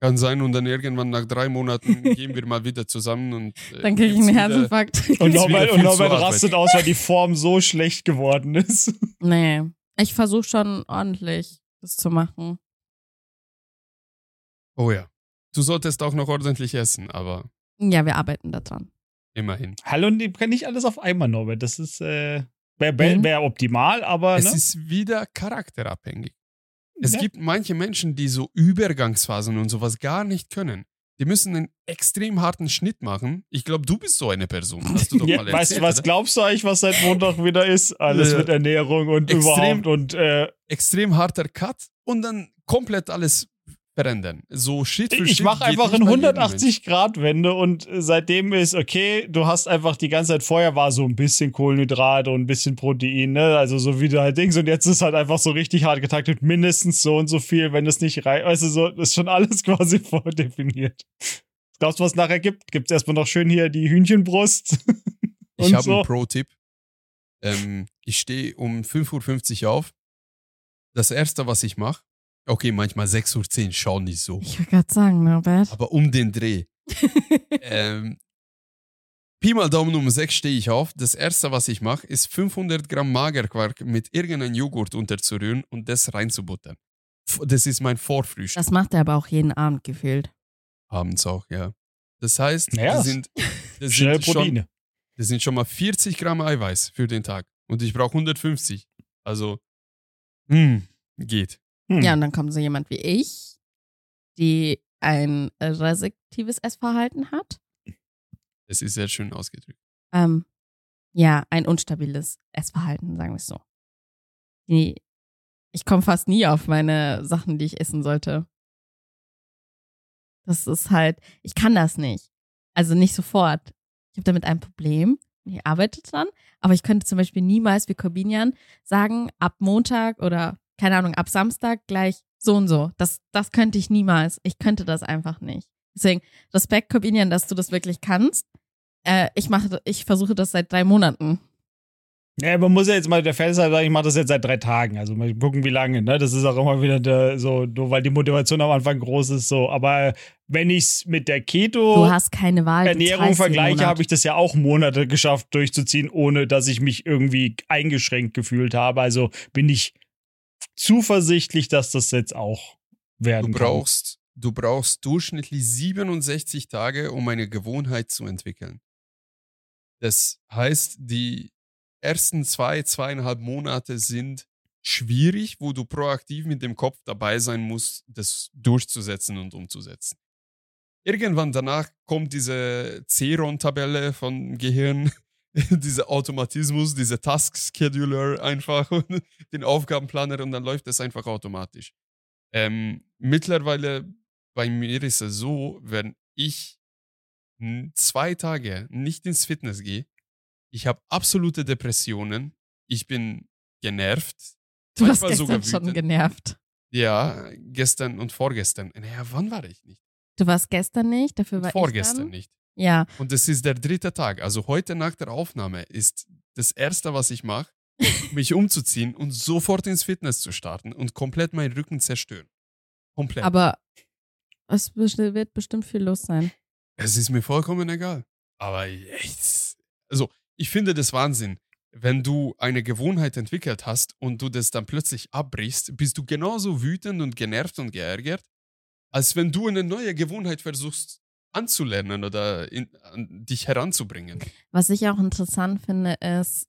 Kann 0.00 0.18
sein 0.18 0.42
und 0.42 0.52
dann 0.52 0.66
irgendwann 0.66 1.10
nach 1.10 1.24
drei 1.24 1.48
Monaten 1.48 2.02
gehen 2.14 2.34
wir 2.34 2.44
mal 2.46 2.64
wieder 2.64 2.86
zusammen 2.86 3.32
und 3.32 3.54
äh, 3.72 3.80
Dann 3.82 3.96
kriege 3.96 4.12
ich 4.12 4.20
einen 4.20 4.36
Herzinfarkt. 4.36 5.08
Und 5.20 5.32
Norbert, 5.34 5.70
und 5.72 5.82
Norbert 5.82 6.12
rastet 6.12 6.52
aus, 6.52 6.74
weil 6.74 6.82
die 6.82 6.94
Form 6.94 7.34
so 7.34 7.60
schlecht 7.60 8.04
geworden 8.04 8.54
ist. 8.56 8.92
nee. 9.20 9.62
Ich 9.98 10.12
versuche 10.12 10.42
schon 10.42 10.84
ordentlich 10.88 11.62
das 11.86 11.96
zu 11.96 12.10
machen. 12.10 12.58
Oh 14.76 14.90
ja. 14.90 15.08
Du 15.54 15.62
solltest 15.62 16.02
auch 16.02 16.12
noch 16.14 16.28
ordentlich 16.28 16.74
essen, 16.74 17.10
aber 17.10 17.44
Ja, 17.78 18.04
wir 18.04 18.16
arbeiten 18.16 18.52
da 18.52 18.60
dran. 18.60 18.90
immerhin. 19.34 19.76
Hallo, 19.84 20.08
und 20.08 20.18
die 20.18 20.32
kann 20.32 20.50
nicht 20.50 20.66
alles 20.66 20.84
auf 20.84 20.98
einmal, 20.98 21.28
Norbert. 21.28 21.62
Das 21.62 21.78
ist, 21.78 22.00
äh, 22.00 22.44
wäre 22.78 22.98
wär, 22.98 23.16
Mhm. 23.18 23.24
wär 23.24 23.42
optimal, 23.42 24.02
aber, 24.04 24.36
Es 24.36 24.44
ne? 24.46 24.50
ist 24.56 24.88
wieder 24.88 25.26
charakterabhängig. 25.26 26.34
Es 27.00 27.12
Ja. 27.12 27.20
gibt 27.20 27.36
manche 27.36 27.74
Menschen, 27.74 28.14
die 28.16 28.28
so 28.28 28.50
Übergangsphasen 28.54 29.56
und 29.58 29.68
sowas 29.68 29.98
gar 29.98 30.24
nicht 30.24 30.50
können. 30.50 30.84
Die 31.18 31.24
müssen 31.24 31.56
einen 31.56 31.68
extrem 31.86 32.40
harten 32.42 32.68
Schnitt 32.68 33.00
machen. 33.02 33.44
Ich 33.50 33.64
glaube, 33.64 33.86
du 33.86 33.96
bist 33.98 34.18
so 34.18 34.28
eine 34.30 34.46
Person. 34.46 34.82
Hast 34.92 35.12
du 35.12 35.18
doch 35.20 35.26
Ja, 35.26 35.38
mal 35.38 35.46
weißt 35.52 35.70
du, 35.70 35.74
erzählt, 35.76 35.82
was 35.82 36.02
glaubst 36.02 36.36
du 36.36 36.42
eigentlich, 36.42 36.64
was 36.64 36.80
seit 36.80 37.00
Montag 37.02 37.42
wieder 37.42 37.64
ist? 37.66 37.92
Alles 38.00 38.32
Ja. 38.32 38.38
mit 38.38 38.48
Ernährung 38.48 39.08
und 39.08 39.30
Extrem- 39.30 39.40
überhaupt 39.80 39.86
und 39.86 40.14
äh, 40.14 40.48
Extrem 40.68 41.16
harter 41.16 41.44
Cut 41.48 41.76
und 42.04 42.22
dann 42.22 42.48
komplett 42.66 43.08
alles 43.10 43.48
verändern. 43.96 44.42
So 44.50 44.84
Schritt 44.84 45.14
für 45.14 45.24
ich 45.24 45.36
Schritt. 45.36 45.44
mache 45.44 45.60
geht 45.60 45.68
einfach 45.68 45.92
eine 45.92 46.04
bei 46.04 46.10
jedem 46.10 46.34
Menschen. 46.34 46.58
180-Grad-Wende 46.58 47.54
und 47.54 47.88
äh, 47.88 48.02
seitdem 48.02 48.52
ist 48.52 48.74
okay, 48.74 49.26
du 49.28 49.46
hast 49.46 49.68
einfach 49.68 49.96
die 49.96 50.10
ganze 50.10 50.32
Zeit 50.32 50.42
vorher 50.42 50.76
war 50.76 50.92
so 50.92 51.04
ein 51.04 51.16
bisschen 51.16 51.50
Kohlenhydrate 51.50 52.30
und 52.30 52.42
ein 52.42 52.46
bisschen 52.46 52.76
Protein, 52.76 53.32
ne? 53.32 53.56
Also 53.56 53.78
so 53.78 53.98
wie 54.00 54.08
du 54.08 54.20
halt 54.20 54.36
Dings 54.36 54.56
und 54.58 54.68
jetzt 54.68 54.86
ist 54.86 55.00
halt 55.00 55.14
einfach 55.14 55.38
so 55.38 55.50
richtig 55.50 55.84
hart 55.84 56.02
getaktet, 56.02 56.42
mindestens 56.42 57.00
so 57.00 57.16
und 57.16 57.28
so 57.28 57.38
viel, 57.38 57.72
wenn 57.72 57.86
es 57.86 58.00
nicht 58.00 58.26
reicht. 58.26 58.44
Weißt 58.44 58.62
du, 58.62 58.68
so, 58.68 58.88
ist 58.88 59.14
schon 59.14 59.28
alles 59.28 59.62
quasi 59.64 59.98
vordefiniert. 59.98 61.02
Glaubst 61.78 61.98
du, 61.98 62.04
was 62.04 62.12
es 62.12 62.16
nachher 62.16 62.40
gibt? 62.40 62.70
Gibt 62.70 62.90
es 62.90 62.94
erstmal 62.94 63.14
noch 63.14 63.26
schön 63.26 63.48
hier 63.48 63.70
die 63.70 63.90
Hühnchenbrust? 63.90 64.78
Ich 65.58 65.72
habe 65.72 65.82
so. 65.82 65.94
einen 65.94 66.04
Pro-Tipp. 66.04 66.48
Ähm, 67.42 67.86
ich 68.04 68.18
stehe 68.18 68.54
um 68.56 68.82
5.50 68.82 69.64
Uhr 69.64 69.70
auf. 69.70 69.94
Das 70.94 71.10
erste, 71.10 71.46
was 71.46 71.62
ich 71.62 71.78
mache, 71.78 72.02
okay, 72.46 72.72
manchmal 72.72 73.06
6.10 73.06 73.66
Uhr, 73.66 73.72
schau 73.72 74.00
nicht 74.00 74.20
so. 74.20 74.40
Ich 74.40 74.58
will 74.58 74.66
gerade 74.66 74.92
sagen, 74.92 75.24
Norbert. 75.24 75.72
Aber 75.72 75.92
um 75.92 76.10
den 76.10 76.32
Dreh. 76.32 76.64
ähm, 77.62 78.16
Pi 79.40 79.52
mal 79.54 79.68
Daumen 79.68 79.94
um 79.94 80.08
6 80.08 80.34
stehe 80.34 80.56
ich 80.56 80.70
auf. 80.70 80.92
Das 80.94 81.14
erste, 81.14 81.52
was 81.52 81.68
ich 81.68 81.80
mache, 81.82 82.06
ist 82.06 82.32
500 82.32 82.88
Gramm 82.88 83.12
Magerquark 83.12 83.82
mit 83.82 84.08
irgendeinem 84.12 84.54
Joghurt 84.54 84.94
unterzurühren 84.94 85.64
und 85.68 85.88
das 85.88 86.12
reinzubuttern. 86.14 86.76
Das 87.44 87.66
ist 87.66 87.80
mein 87.80 87.96
Vorfrühstück. 87.96 88.62
Das 88.62 88.70
macht 88.70 88.94
er 88.94 89.00
aber 89.00 89.16
auch 89.16 89.26
jeden 89.26 89.52
Abend 89.52 89.84
gefühlt. 89.84 90.32
Abends 90.88 91.26
auch, 91.26 91.48
ja. 91.50 91.72
Das 92.20 92.38
heißt, 92.38 92.72
Naja, 92.74 92.94
das 92.94 93.04
sind, 93.04 93.28
das 93.80 93.92
Schnell 93.92 94.22
sind 94.22 94.32
schon. 94.32 94.66
Das 95.16 95.28
sind 95.28 95.42
schon 95.42 95.54
mal 95.54 95.64
40 95.64 96.18
Gramm 96.18 96.40
Eiweiß 96.40 96.90
für 96.90 97.06
den 97.06 97.22
Tag. 97.22 97.46
Und 97.68 97.82
ich 97.82 97.92
brauche 97.92 98.12
150. 98.12 98.86
Also, 99.24 99.58
hm, 100.48 100.86
geht. 101.18 101.58
Hm. 101.88 102.02
Ja, 102.02 102.14
und 102.14 102.20
dann 102.20 102.32
kommt 102.32 102.52
so 102.52 102.60
jemand 102.60 102.90
wie 102.90 102.96
ich, 102.96 103.58
die 104.38 104.82
ein 105.00 105.50
restriktives 105.60 106.58
Essverhalten 106.58 107.30
hat. 107.30 107.60
Das 108.68 108.82
ist 108.82 108.94
sehr 108.94 109.08
schön 109.08 109.32
ausgedrückt. 109.32 109.78
Ähm, 110.12 110.44
ja, 111.12 111.44
ein 111.50 111.66
unstabiles 111.66 112.40
Essverhalten, 112.52 113.16
sagen 113.16 113.32
wir 113.32 113.36
es 113.36 113.46
so. 113.46 113.60
Die, 114.68 115.00
ich 115.72 115.84
komme 115.84 116.02
fast 116.02 116.28
nie 116.28 116.46
auf 116.46 116.66
meine 116.66 117.24
Sachen, 117.24 117.58
die 117.58 117.66
ich 117.66 117.80
essen 117.80 118.02
sollte. 118.02 118.46
Das 120.44 120.66
ist 120.66 120.90
halt, 120.90 121.20
ich 121.42 121.54
kann 121.54 121.74
das 121.74 121.98
nicht. 121.98 122.32
Also 122.74 122.94
nicht 122.94 123.14
sofort. 123.14 123.74
Ich 124.12 124.18
habe 124.18 124.24
damit 124.24 124.44
ein 124.44 124.60
Problem. 124.60 125.18
Ich 125.44 125.64
arbeite 125.64 126.02
dran, 126.02 126.28
aber 126.60 126.74
ich 126.74 126.82
könnte 126.82 127.06
zum 127.06 127.18
Beispiel 127.18 127.42
niemals 127.42 127.88
wie 127.88 127.94
Corbinian 127.94 128.54
sagen, 128.82 129.30
ab 129.38 129.56
Montag 129.60 130.20
oder 130.20 130.58
keine 130.78 130.96
Ahnung, 130.96 131.14
ab 131.14 131.28
Samstag 131.28 131.86
gleich 131.86 132.22
so 132.38 132.54
und 132.54 132.68
so. 132.68 132.90
Das, 132.96 133.20
das 133.32 133.52
könnte 133.52 133.78
ich 133.78 133.90
niemals. 133.90 134.40
Ich 134.42 134.58
könnte 134.58 134.84
das 134.84 135.02
einfach 135.02 135.40
nicht. 135.40 135.68
Deswegen 135.94 136.20
Respekt, 136.52 136.90
Corbinian, 136.90 137.30
dass 137.30 137.46
du 137.46 137.54
das 137.54 137.72
wirklich 137.72 138.00
kannst. 138.00 138.46
Äh, 139.04 139.28
ich 139.34 139.48
mache, 139.48 139.80
ich 139.84 140.04
versuche 140.04 140.34
das 140.34 140.50
seit 140.50 140.70
drei 140.72 140.84
Monaten. 140.84 141.40
Ja, 142.38 142.58
man 142.58 142.70
muss 142.70 142.86
ja 142.86 142.94
jetzt 142.94 143.08
mal 143.08 143.22
der 143.22 143.32
Fan 143.32 143.54
sein, 143.54 143.70
sagen, 143.70 143.86
ich 143.86 143.90
mache 143.90 144.04
das 144.04 144.16
jetzt 144.16 144.28
seit 144.28 144.44
drei 144.44 144.58
Tagen. 144.58 144.98
Also 144.98 145.14
mal 145.14 145.32
gucken, 145.34 145.64
wie 145.64 145.70
lange. 145.70 146.02
Ne? 146.02 146.18
Das 146.18 146.34
ist 146.34 146.44
auch 146.44 146.58
immer 146.58 146.82
wieder 146.82 147.00
der, 147.00 147.38
so, 147.38 147.64
nur 147.64 147.90
weil 147.90 148.02
die 148.02 148.10
Motivation 148.10 148.60
am 148.60 148.70
Anfang 148.70 149.00
groß 149.00 149.30
ist. 149.30 149.48
So, 149.48 149.70
aber 149.70 150.12
wenn 150.46 150.68
ich 150.68 150.84
es 150.84 151.06
mit 151.06 151.28
der 151.28 151.40
Keto 151.40 151.94
Du 151.94 152.10
hast 152.10 152.30
keine 152.30 152.66
Wahl. 152.66 152.88
Ernährung 152.88 153.34
vergleiche, 153.34 153.86
habe 153.86 154.02
ich 154.02 154.08
das 154.08 154.22
ja 154.22 154.34
auch 154.34 154.54
Monate 154.54 155.06
geschafft 155.06 155.46
durchzuziehen, 155.52 156.10
ohne 156.10 156.46
dass 156.46 156.68
ich 156.68 156.82
mich 156.82 157.06
irgendwie 157.06 157.56
eingeschränkt 157.68 158.34
gefühlt 158.34 158.74
habe. 158.74 159.00
Also 159.00 159.30
bin 159.54 159.70
ich 159.70 159.94
zuversichtlich, 160.76 161.68
dass 161.68 161.90
das 161.90 162.10
jetzt 162.10 162.34
auch 162.34 162.76
Du 163.18 163.26
werden 163.26 163.52
brauchst, 163.52 164.18
du 164.34 164.52
brauchst 164.52 165.04
durchschnittlich 165.04 165.66
67 165.66 166.68
Tage, 166.68 167.12
um 167.12 167.26
eine 167.28 167.48
Gewohnheit 167.48 168.10
zu 168.10 168.26
entwickeln. 168.26 168.80
Das 170.00 170.38
heißt, 170.52 170.96
die 170.98 171.52
ersten 172.02 172.44
zwei, 172.44 172.82
zweieinhalb 172.82 173.40
Monate 173.40 173.98
sind 173.98 174.46
schwierig, 174.82 175.56
wo 175.60 175.72
du 175.72 175.84
proaktiv 175.84 176.44
mit 176.46 176.62
dem 176.62 176.76
Kopf 176.76 177.00
dabei 177.04 177.38
sein 177.38 177.62
musst, 177.62 178.04
das 178.06 178.50
durchzusetzen 178.52 179.38
und 179.38 179.54
umzusetzen. 179.54 180.18
Irgendwann 181.04 181.52
danach 181.52 181.88
kommt 182.04 182.32
diese 182.32 183.04
Ceron-Tabelle 183.08 184.12
von 184.12 184.58
Gehirn, 184.58 185.10
dieser 185.70 186.10
Automatismus, 186.10 186.94
dieser 186.94 187.20
Task-Scheduler 187.20 188.42
einfach 188.42 188.90
und 188.90 189.06
den 189.52 189.64
Aufgabenplaner 189.64 190.40
und 190.40 190.52
dann 190.52 190.64
läuft 190.64 190.86
es 190.86 191.00
einfach 191.00 191.26
automatisch. 191.26 191.94
Ähm, 192.52 193.04
mittlerweile 193.18 194.12
bei 194.54 194.68
mir 194.68 195.02
ist 195.02 195.20
es 195.22 195.36
so, 195.36 195.80
wenn 195.82 196.14
ich 196.34 196.78
zwei 197.94 198.34
Tage 198.34 198.86
nicht 198.90 199.24
ins 199.24 199.46
Fitness 199.46 199.82
gehe, 199.82 200.06
ich 200.70 200.86
habe 200.86 201.00
absolute 201.08 201.64
Depressionen, 201.64 202.54
ich 202.86 203.06
bin 203.06 203.48
genervt. 203.82 204.36
Du 204.96 205.06
sogar 205.14 205.58
gestern 205.58 205.62
schon 205.62 205.92
genervt. 205.94 206.58
Ja, 206.90 207.50
gestern 207.56 208.18
und 208.18 208.32
vorgestern. 208.32 208.92
Naja, 208.94 209.26
wann 209.30 209.50
war 209.50 209.64
ich 209.64 209.82
nicht? 209.84 210.02
Du 210.36 210.46
warst 210.46 210.68
gestern 210.68 211.08
nicht, 211.08 211.38
dafür 211.38 211.62
war 211.62 211.70
vorgestern 211.70 212.16
ich 212.16 212.22
dann. 212.22 212.30
nicht. 212.30 212.52
Ja, 212.76 213.06
Und 213.18 213.32
es 213.32 213.48
ist 213.48 213.64
der 213.64 213.74
dritte 213.74 214.12
Tag. 214.12 214.42
Also 214.42 214.66
heute 214.66 214.94
nach 214.94 215.14
der 215.14 215.28
Aufnahme 215.28 215.82
ist 215.84 216.28
das 216.54 216.72
Erste, 216.72 217.14
was 217.14 217.30
ich 217.30 217.42
mache, 217.42 217.72
mich 218.32 218.52
umzuziehen 218.52 219.14
und 219.14 219.30
sofort 219.30 219.86
ins 219.86 220.04
Fitness 220.04 220.40
zu 220.40 220.52
starten 220.52 220.92
und 220.92 221.14
komplett 221.14 221.54
meinen 221.54 221.72
Rücken 221.72 222.00
zerstören. 222.00 222.48
Komplett. 223.14 223.44
aber 223.44 223.78
es 224.68 224.94
wird 224.94 225.54
bestimmt 225.54 225.86
viel 225.86 226.02
los 226.02 226.22
sein. 226.22 226.52
Es 226.96 227.16
ist 227.16 227.30
mir 227.30 227.40
vollkommen 227.40 227.88
egal. 227.88 228.26
Aber 228.58 228.86
echt, 228.86 229.76
also 230.10 230.30
ich 230.56 230.68
finde 230.68 230.92
das 230.92 231.12
Wahnsinn. 231.12 231.58
Wenn 231.92 232.22
du 232.22 232.54
eine 232.58 232.82
Gewohnheit 232.82 233.38
entwickelt 233.38 233.86
hast 233.86 234.16
und 234.18 234.42
du 234.42 234.50
das 234.50 234.70
dann 234.70 234.84
plötzlich 234.84 235.32
abbrichst, 235.32 235.96
bist 235.96 236.18
du 236.18 236.26
genauso 236.26 236.82
wütend 236.82 237.22
und 237.22 237.36
genervt 237.36 237.78
und 237.78 237.90
geärgert, 237.90 238.44
als 239.10 239.34
wenn 239.34 239.50
du 239.50 239.68
eine 239.68 239.82
neue 239.82 240.14
Gewohnheit 240.14 240.60
versuchst 240.60 241.22
anzulernen 241.56 242.24
oder 242.24 242.70
in, 242.70 242.88
an 243.12 243.44
dich 243.44 243.66
heranzubringen. 243.66 244.38
Was 244.70 244.90
ich 244.90 245.08
auch 245.08 245.18
interessant 245.18 245.80
finde, 245.80 246.14
ist, 246.20 246.68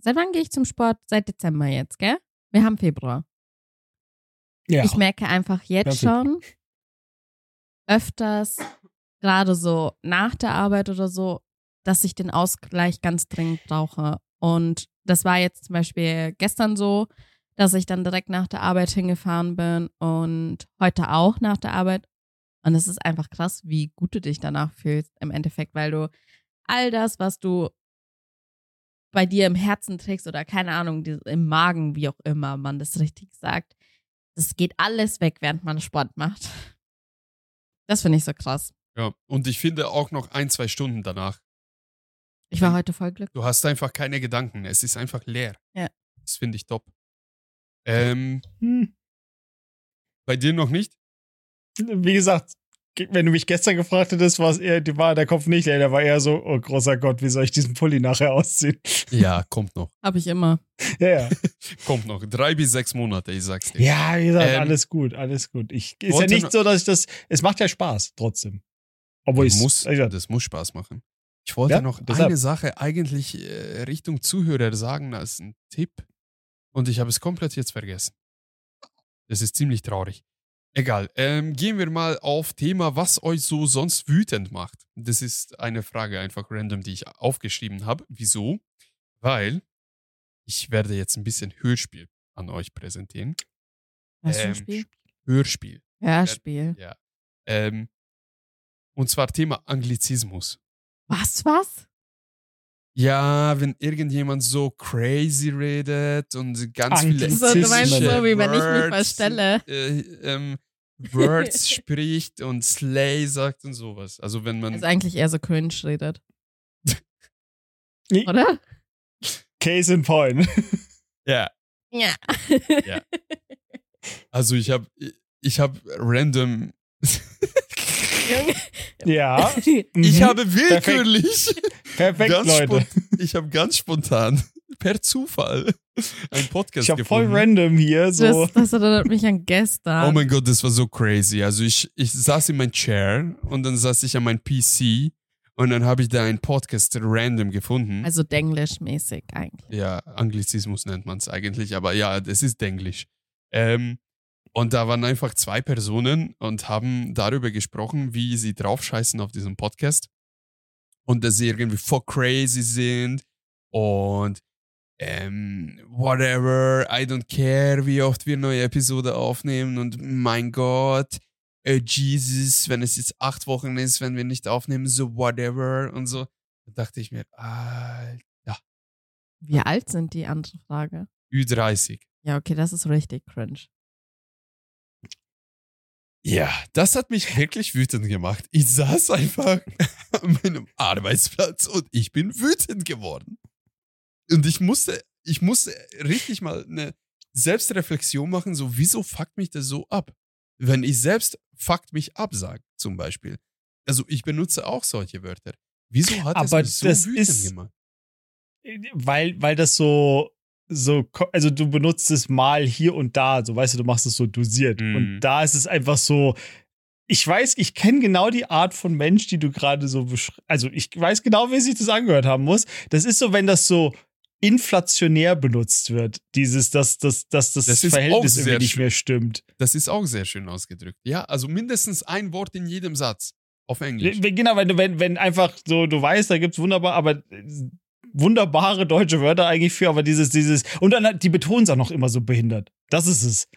seit 0.00 0.16
wann 0.16 0.32
gehe 0.32 0.42
ich 0.42 0.50
zum 0.50 0.64
Sport? 0.64 0.98
Seit 1.06 1.28
Dezember 1.28 1.66
jetzt, 1.66 1.98
gell? 1.98 2.18
Wir 2.50 2.64
haben 2.64 2.76
Februar. 2.76 3.24
Ja. 4.68 4.84
Ich 4.84 4.96
merke 4.96 5.26
einfach 5.26 5.62
jetzt 5.64 6.00
schon 6.00 6.40
öfters, 7.86 8.56
gerade 9.20 9.54
so 9.54 9.92
nach 10.02 10.34
der 10.34 10.52
Arbeit 10.52 10.88
oder 10.88 11.08
so, 11.08 11.40
dass 11.84 12.04
ich 12.04 12.14
den 12.14 12.30
Ausgleich 12.30 13.00
ganz 13.00 13.28
dringend 13.28 13.62
brauche. 13.66 14.18
Und 14.40 14.86
das 15.04 15.24
war 15.24 15.38
jetzt 15.38 15.64
zum 15.64 15.74
Beispiel 15.74 16.32
gestern 16.38 16.76
so, 16.76 17.08
dass 17.56 17.74
ich 17.74 17.86
dann 17.86 18.04
direkt 18.04 18.30
nach 18.30 18.48
der 18.48 18.62
Arbeit 18.62 18.90
hingefahren 18.90 19.56
bin 19.56 19.88
und 19.98 20.66
heute 20.80 21.10
auch 21.10 21.40
nach 21.40 21.56
der 21.56 21.72
Arbeit. 21.72 22.06
Und 22.64 22.74
es 22.74 22.86
ist 22.88 23.04
einfach 23.04 23.28
krass, 23.30 23.60
wie 23.64 23.88
gut 23.94 24.14
du 24.14 24.20
dich 24.20 24.40
danach 24.40 24.72
fühlst 24.72 25.12
im 25.20 25.30
Endeffekt, 25.30 25.74
weil 25.74 25.90
du 25.90 26.10
all 26.66 26.90
das, 26.90 27.18
was 27.18 27.38
du 27.38 27.68
bei 29.12 29.26
dir 29.26 29.46
im 29.46 29.54
Herzen 29.54 29.98
trägst 29.98 30.26
oder 30.26 30.44
keine 30.44 30.72
Ahnung, 30.72 31.04
im 31.04 31.46
Magen, 31.46 31.94
wie 31.94 32.08
auch 32.08 32.18
immer 32.24 32.56
man 32.56 32.78
das 32.78 32.98
richtig 32.98 33.32
sagt, 33.34 33.76
das 34.36 34.56
geht 34.56 34.72
alles 34.78 35.20
weg, 35.20 35.36
während 35.40 35.62
man 35.62 35.80
Sport 35.80 36.16
macht. 36.16 36.48
Das 37.86 38.02
finde 38.02 38.18
ich 38.18 38.24
so 38.24 38.32
krass. 38.32 38.72
Ja, 38.96 39.14
und 39.26 39.46
ich 39.46 39.58
finde 39.58 39.88
auch 39.88 40.10
noch 40.10 40.30
ein, 40.30 40.48
zwei 40.50 40.68
Stunden 40.68 41.02
danach. 41.02 41.40
Ich 42.50 42.60
war 42.60 42.72
heute 42.72 42.92
voll 42.92 43.12
glücklich. 43.12 43.34
Du 43.34 43.44
hast 43.44 43.64
einfach 43.66 43.92
keine 43.92 44.20
Gedanken. 44.20 44.64
Es 44.64 44.82
ist 44.82 44.96
einfach 44.96 45.24
leer. 45.26 45.56
Ja. 45.74 45.88
Das 46.20 46.36
finde 46.36 46.56
ich 46.56 46.66
top. 46.66 46.86
Ähm, 47.86 48.40
Hm. 48.60 48.96
bei 50.26 50.36
dir 50.36 50.52
noch 50.54 50.70
nicht? 50.70 50.96
Wie 51.78 52.12
gesagt, 52.14 52.52
ge- 52.94 53.08
wenn 53.10 53.26
du 53.26 53.32
mich 53.32 53.46
gestern 53.46 53.76
gefragt 53.76 54.12
hättest, 54.12 54.38
war 54.38 54.50
es 54.50 54.58
eher, 54.58 54.80
die 54.80 54.96
war 54.96 55.14
der 55.14 55.26
Kopf 55.26 55.46
nicht 55.46 55.66
leer, 55.66 55.78
der 55.78 55.90
war 55.92 56.02
eher 56.02 56.20
so, 56.20 56.42
oh 56.44 56.58
großer 56.60 56.96
Gott, 56.96 57.22
wie 57.22 57.28
soll 57.28 57.44
ich 57.44 57.50
diesen 57.50 57.74
Pulli 57.74 58.00
nachher 58.00 58.32
ausziehen? 58.32 58.78
Ja, 59.10 59.44
kommt 59.48 59.74
noch. 59.76 59.90
Habe 60.02 60.18
ich 60.18 60.26
immer. 60.26 60.58
Ja, 60.98 61.08
ja. 61.08 61.28
Kommt 61.86 62.06
noch. 62.06 62.24
Drei 62.26 62.54
bis 62.54 62.72
sechs 62.72 62.94
Monate, 62.94 63.30
ich 63.32 63.44
sag's 63.44 63.70
dir. 63.72 63.80
Ja, 63.80 64.18
wie 64.18 64.26
gesagt, 64.26 64.50
Ähm, 64.50 64.60
alles 64.60 64.88
gut, 64.88 65.14
alles 65.14 65.50
gut. 65.52 65.70
Ich, 65.70 65.96
ist 66.02 66.18
ja 66.20 66.26
nicht 66.26 66.50
so, 66.50 66.62
dass 66.64 66.80
ich 66.80 66.84
das, 66.84 67.06
es 67.28 67.42
macht 67.42 67.60
ja 67.60 67.68
Spaß 67.68 68.14
trotzdem. 68.16 68.60
Obwohl 69.24 69.46
ich 69.46 69.54
muss, 69.56 69.84
ja, 69.84 70.08
das 70.08 70.28
muss 70.28 70.42
Spaß 70.42 70.74
machen. 70.74 71.02
Ich 71.46 71.56
wollte 71.56 71.74
Ja, 71.74 71.80
noch 71.80 72.00
deshalb. 72.02 72.26
eine 72.28 72.36
Sache 72.36 72.76
eigentlich 72.78 73.38
äh, 73.40 73.82
Richtung 73.82 74.20
Zuhörer 74.20 74.74
sagen 74.74 75.14
als 75.14 75.38
ein 75.38 75.54
Tipp 75.70 75.90
und 76.72 76.88
ich 76.88 76.98
habe 76.98 77.10
es 77.10 77.20
komplett 77.20 77.54
jetzt 77.54 77.72
vergessen. 77.72 78.14
Das 79.28 79.40
ist 79.42 79.54
ziemlich 79.56 79.82
traurig. 79.82 80.24
Egal. 80.76 81.08
Ähm, 81.14 81.52
gehen 81.54 81.78
wir 81.78 81.88
mal 81.88 82.18
auf 82.18 82.52
Thema, 82.52 82.96
was 82.96 83.22
euch 83.22 83.42
so 83.42 83.64
sonst 83.66 84.08
wütend 84.08 84.50
macht. 84.50 84.84
Das 84.96 85.22
ist 85.22 85.58
eine 85.60 85.84
Frage 85.84 86.18
einfach 86.18 86.50
random, 86.50 86.82
die 86.82 86.92
ich 86.92 87.06
aufgeschrieben 87.06 87.86
habe. 87.86 88.04
Wieso? 88.08 88.58
Weil 89.20 89.62
ich 90.46 90.70
werde 90.70 90.94
jetzt 90.94 91.16
ein 91.16 91.24
bisschen 91.24 91.54
Hörspiel 91.62 92.08
an 92.34 92.50
euch 92.50 92.74
präsentieren. 92.74 93.36
Was 94.22 94.38
Ähm, 94.38 94.54
Spiel? 94.56 94.84
Hörspiel. 95.26 95.80
Hörspiel. 96.00 96.74
Ja. 96.78 96.96
Ähm, 97.46 97.88
und 98.96 99.08
zwar 99.08 99.28
Thema 99.28 99.62
Anglizismus. 99.66 100.58
Was, 101.08 101.44
was? 101.44 101.88
Ja, 102.96 103.58
wenn 103.60 103.74
irgendjemand 103.80 104.44
so 104.44 104.70
crazy 104.70 105.50
redet 105.50 106.34
und 106.36 106.72
ganz 106.74 107.00
viele. 107.00 107.28
So, 107.30 107.52
du 107.52 107.68
meinst 107.68 107.92
so, 107.92 108.00
wie 108.00 108.38
wenn 108.38 108.52
ich 108.52 108.60
mich 108.60 108.62
Words, 108.62 108.88
verstelle. 108.94 109.62
Äh, 109.66 109.98
ähm, 110.22 110.58
Words 110.98 111.68
spricht 111.74 112.40
und 112.40 112.64
Slay 112.64 113.26
sagt 113.26 113.64
und 113.64 113.74
sowas. 113.74 114.20
Also 114.20 114.44
wenn 114.44 114.60
man 114.60 114.74
Also 114.74 114.86
eigentlich 114.86 115.16
eher 115.16 115.28
so 115.28 115.38
cringe 115.40 115.74
redet. 115.82 116.22
Oder? 118.26 118.60
Case 119.58 119.92
in 119.92 120.02
point. 120.02 120.46
ja, 121.26 121.48
Ja. 121.90 122.14
also 124.30 124.54
ich 124.54 124.70
habe 124.70 124.86
ich 125.40 125.58
habe 125.58 125.80
random 125.96 126.72
Junge. 128.30 128.54
ja. 129.04 129.50
ich 129.64 129.86
Mhm. 129.94 130.22
habe 130.24 130.54
willkürlich 130.54 131.54
Perfekt, 131.96 132.30
ganz 132.30 132.48
Leute. 132.48 132.86
ich 133.18 133.34
habe 133.34 133.48
ganz 133.48 133.76
spontan 133.76 134.42
per 134.78 135.00
Zufall 135.00 135.72
einen 136.30 136.48
Podcast 136.48 136.86
Ich 136.86 136.90
habe 136.90 137.04
voll 137.04 137.22
gefunden. 137.26 137.58
random 137.58 137.78
hier 137.78 138.12
so. 138.12 138.46
Das, 138.46 138.52
das 138.52 138.72
erinnert 138.72 139.06
mich 139.06 139.24
an 139.24 139.44
gestern. 139.46 140.08
Oh 140.08 140.12
mein 140.12 140.26
Gott, 140.28 140.46
das 140.48 140.62
war 140.64 140.70
so 140.70 140.88
crazy. 140.88 141.42
Also 141.42 141.62
ich, 141.62 141.88
ich 141.94 142.12
saß 142.12 142.48
in 142.48 142.56
mein 142.56 142.72
Chair 142.72 143.34
und 143.42 143.62
dann 143.62 143.76
saß 143.76 144.02
ich 144.02 144.16
an 144.16 144.24
meinem 144.24 144.40
PC 144.42 145.12
Und 145.56 145.70
dann 145.70 145.84
habe 145.84 146.02
ich 146.02 146.08
da 146.08 146.24
einen 146.24 146.40
Podcast 146.40 146.98
random 147.00 147.52
gefunden. 147.52 148.04
Also 148.04 148.22
Denglisch-mäßig 148.24 149.22
eigentlich. 149.32 149.70
ja, 149.78 149.98
Anglizismus 150.00 150.84
nennt 150.86 151.06
man 151.06 151.18
es 151.18 151.28
eigentlich, 151.28 151.76
aber 151.76 151.92
ja, 151.92 152.18
das 152.20 152.42
ist 152.42 152.60
Denglisch. 152.60 153.06
Ähm, 153.52 153.98
und 154.56 154.72
da 154.72 154.86
waren 154.86 155.04
einfach 155.04 155.34
zwei 155.34 155.60
Personen 155.60 156.34
und 156.38 156.68
haben 156.68 157.12
darüber 157.12 157.50
gesprochen, 157.50 158.14
wie 158.14 158.36
sie 158.36 158.54
draufscheißen 158.54 159.20
auf 159.20 159.32
diesem 159.32 159.56
Podcast. 159.56 160.08
Und 161.06 161.24
dass 161.24 161.36
sie 161.36 161.48
irgendwie 161.48 161.76
voll 161.76 162.02
crazy 162.06 162.62
sind 162.62 163.24
und 163.70 164.38
ähm, 165.00 165.80
whatever, 165.88 166.86
I 166.88 167.02
don't 167.02 167.28
care, 167.28 167.84
wie 167.84 168.00
oft 168.00 168.26
wir 168.26 168.36
neue 168.36 168.62
Episode 168.62 169.16
aufnehmen 169.16 169.76
und 169.76 170.00
mein 170.00 170.52
Gott, 170.52 171.18
äh, 171.64 171.80
Jesus, 171.84 172.68
wenn 172.68 172.80
es 172.80 172.96
jetzt 172.96 173.14
acht 173.18 173.46
Wochen 173.46 173.76
ist, 173.76 174.00
wenn 174.00 174.16
wir 174.16 174.24
nicht 174.24 174.46
aufnehmen, 174.46 174.86
so 174.86 175.16
whatever 175.16 175.92
und 175.92 176.06
so. 176.06 176.26
Da 176.66 176.72
dachte 176.84 177.00
ich 177.00 177.10
mir, 177.10 177.24
Alter, 177.32 178.58
Wie 179.40 179.58
alt 179.58 179.90
sind 179.90 180.14
die 180.14 180.26
andere 180.26 180.58
Frage? 180.66 181.08
Ü30. 181.32 182.00
Ja, 182.22 182.36
okay, 182.36 182.54
das 182.54 182.72
ist 182.72 182.86
richtig 182.86 183.26
cringe. 183.26 183.66
Ja, 186.26 186.50
das 186.72 186.96
hat 186.96 187.10
mich 187.10 187.36
wirklich 187.36 187.74
wütend 187.74 188.08
gemacht. 188.08 188.46
Ich 188.50 188.66
saß 188.66 189.10
einfach 189.10 189.60
an 190.22 190.38
meinem 190.42 190.66
Arbeitsplatz 190.76 191.66
und 191.66 191.86
ich 191.90 192.12
bin 192.12 192.34
wütend 192.38 192.84
geworden. 192.86 193.38
Und 194.30 194.46
ich 194.46 194.58
musste, 194.60 195.04
ich 195.24 195.42
musste 195.42 195.72
richtig 196.02 196.40
mal 196.40 196.64
eine 196.64 196.94
Selbstreflexion 197.34 198.30
machen, 198.30 198.54
so 198.54 198.76
wieso 198.78 199.02
fuckt 199.02 199.36
mich 199.36 199.50
das 199.50 199.66
so 199.66 199.86
ab? 199.88 200.14
Wenn 200.58 200.82
ich 200.82 201.00
selbst 201.00 201.38
fuckt 201.56 201.92
mich 201.92 202.16
ab 202.16 202.34
sage, 202.34 202.62
zum 202.78 202.96
Beispiel. 202.96 203.36
Also 203.86 204.04
ich 204.08 204.22
benutze 204.22 204.66
auch 204.66 204.84
solche 204.84 205.22
Wörter. 205.22 205.52
Wieso 205.92 206.22
hat 206.24 206.36
Aber 206.36 206.60
es 206.60 206.64
mich 206.64 206.76
so 206.76 206.86
das 206.88 207.04
wütend 207.06 207.18
ist- 207.28 207.48
gemacht? 207.48 207.70
weil, 208.94 209.40
weil 209.42 209.56
das 209.56 209.76
so, 209.76 210.30
so, 210.68 211.08
also 211.32 211.50
du 211.50 211.68
benutzt 211.68 212.10
es 212.10 212.28
mal 212.28 212.66
hier 212.66 212.94
und 212.94 213.16
da, 213.16 213.44
so 213.44 213.54
weißt 213.54 213.74
du, 213.74 213.78
du 213.78 213.84
machst 213.84 214.06
es 214.06 214.16
so 214.16 214.26
dosiert. 214.26 214.80
Mhm. 214.80 214.96
Und 214.96 215.20
da 215.20 215.42
ist 215.42 215.54
es 215.54 215.66
einfach 215.66 215.96
so, 215.96 216.34
ich 217.06 217.26
weiß, 217.26 217.54
ich 217.58 217.74
kenne 217.74 218.00
genau 218.00 218.30
die 218.30 218.46
Art 218.46 218.74
von 218.74 218.94
Mensch, 218.94 219.26
die 219.26 219.38
du 219.38 219.50
gerade 219.50 219.88
so 219.88 220.04
beschreibst. 220.04 220.42
Also 220.46 220.68
ich 220.72 220.88
weiß 220.94 221.22
genau, 221.22 221.50
wie 221.50 221.60
sich 221.60 221.74
das 221.74 221.88
angehört 221.88 222.24
haben 222.24 222.44
muss. 222.44 222.64
Das 222.90 223.04
ist 223.04 223.18
so, 223.18 223.32
wenn 223.32 223.46
das 223.46 223.66
so 223.66 223.94
inflationär 224.40 225.36
benutzt 225.36 225.90
wird. 225.90 226.18
Dieses, 226.34 226.70
dass, 226.70 226.98
dass, 226.98 227.28
dass 227.28 227.52
das, 227.52 227.66
Das 227.66 227.80
Verhältnis 227.80 228.36
irgendwie 228.36 228.58
nicht 228.58 228.76
mehr 228.76 228.90
stimmt. 228.90 229.42
Das 229.58 229.74
ist 229.74 229.88
auch 229.88 230.04
sehr 230.06 230.24
schön 230.24 230.48
ausgedrückt. 230.48 230.98
Ja, 231.04 231.24
also 231.24 231.48
mindestens 231.48 232.02
ein 232.02 232.32
Wort 232.32 232.54
in 232.54 232.66
jedem 232.66 232.96
Satz. 232.96 233.32
Auf 233.66 233.80
Englisch. 233.80 234.20
Genau, 234.20 234.56
wenn 234.56 234.68
du, 234.68 234.76
wenn, 234.76 235.00
wenn 235.00 235.16
einfach 235.16 235.56
so, 235.66 235.86
du 235.86 236.00
weißt, 236.00 236.30
da 236.30 236.36
gibt's 236.36 236.58
wunderbar, 236.58 236.92
aber 236.92 237.22
äh, 237.30 237.42
wunderbare 238.14 238.86
deutsche 238.86 239.20
Wörter 239.20 239.46
eigentlich 239.46 239.72
für, 239.74 239.88
aber 239.90 240.02
dieses, 240.02 240.30
dieses, 240.30 240.62
und 240.80 240.92
dann, 240.92 241.04
hat- 241.06 241.22
die 241.22 241.28
betonen 241.28 241.64
es 241.64 241.70
auch 241.70 241.76
noch 241.76 241.90
immer 241.90 242.08
so 242.08 242.20
behindert. 242.22 242.72
Das 242.88 243.06
ist 243.06 243.22
es. 243.22 243.48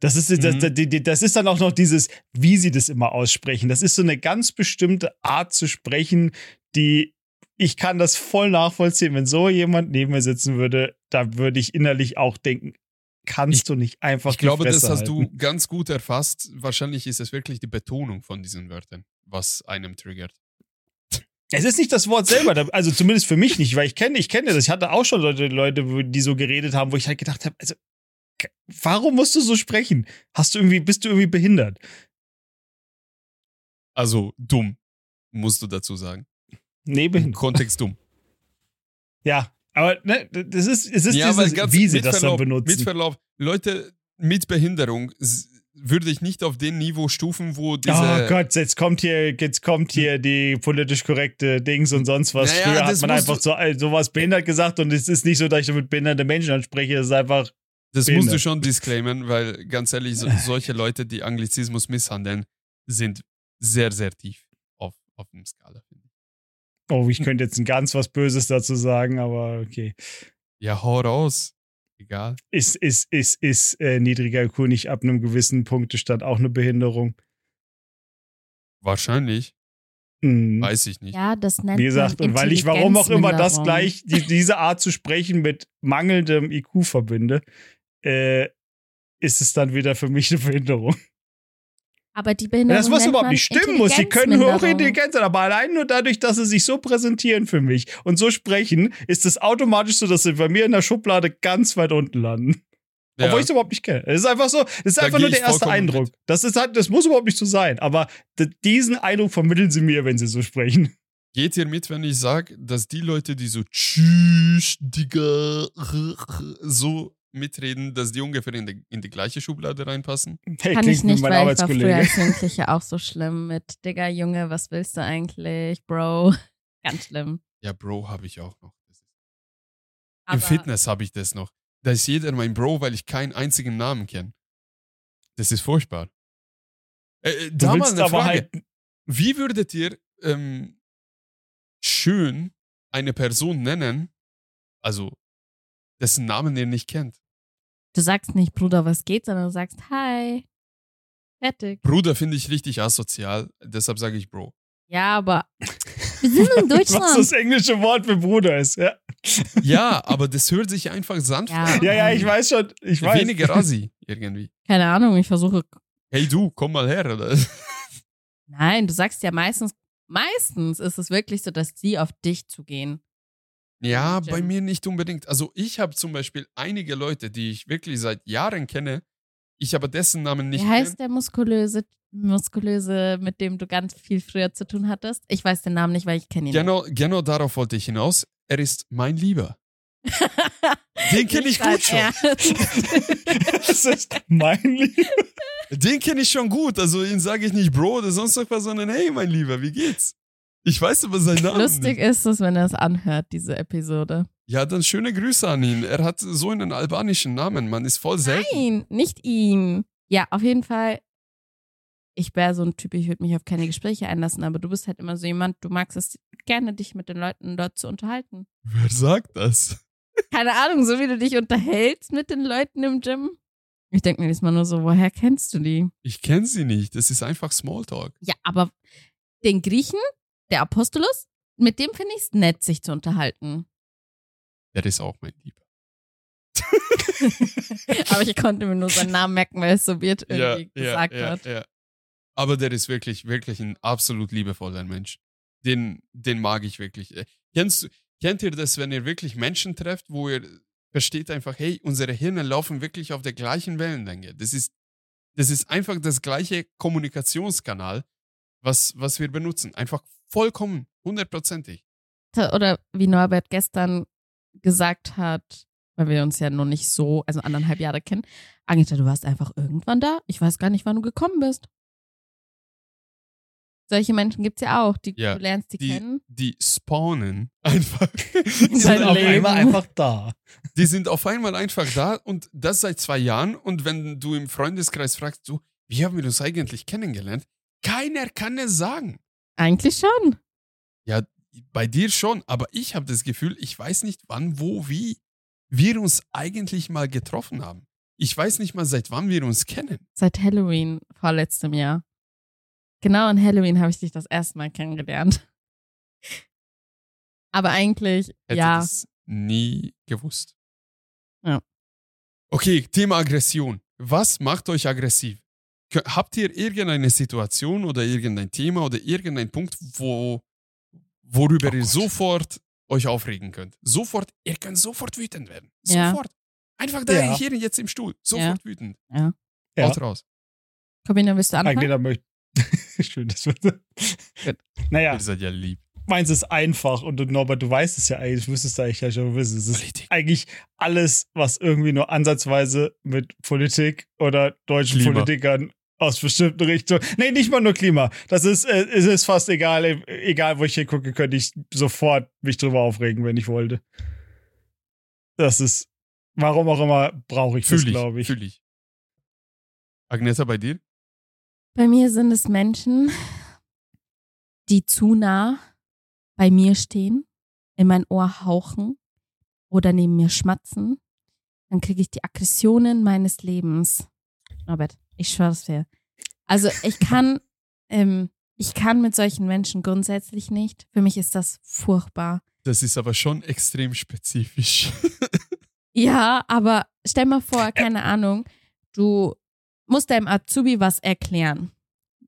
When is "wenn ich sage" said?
111.90-112.56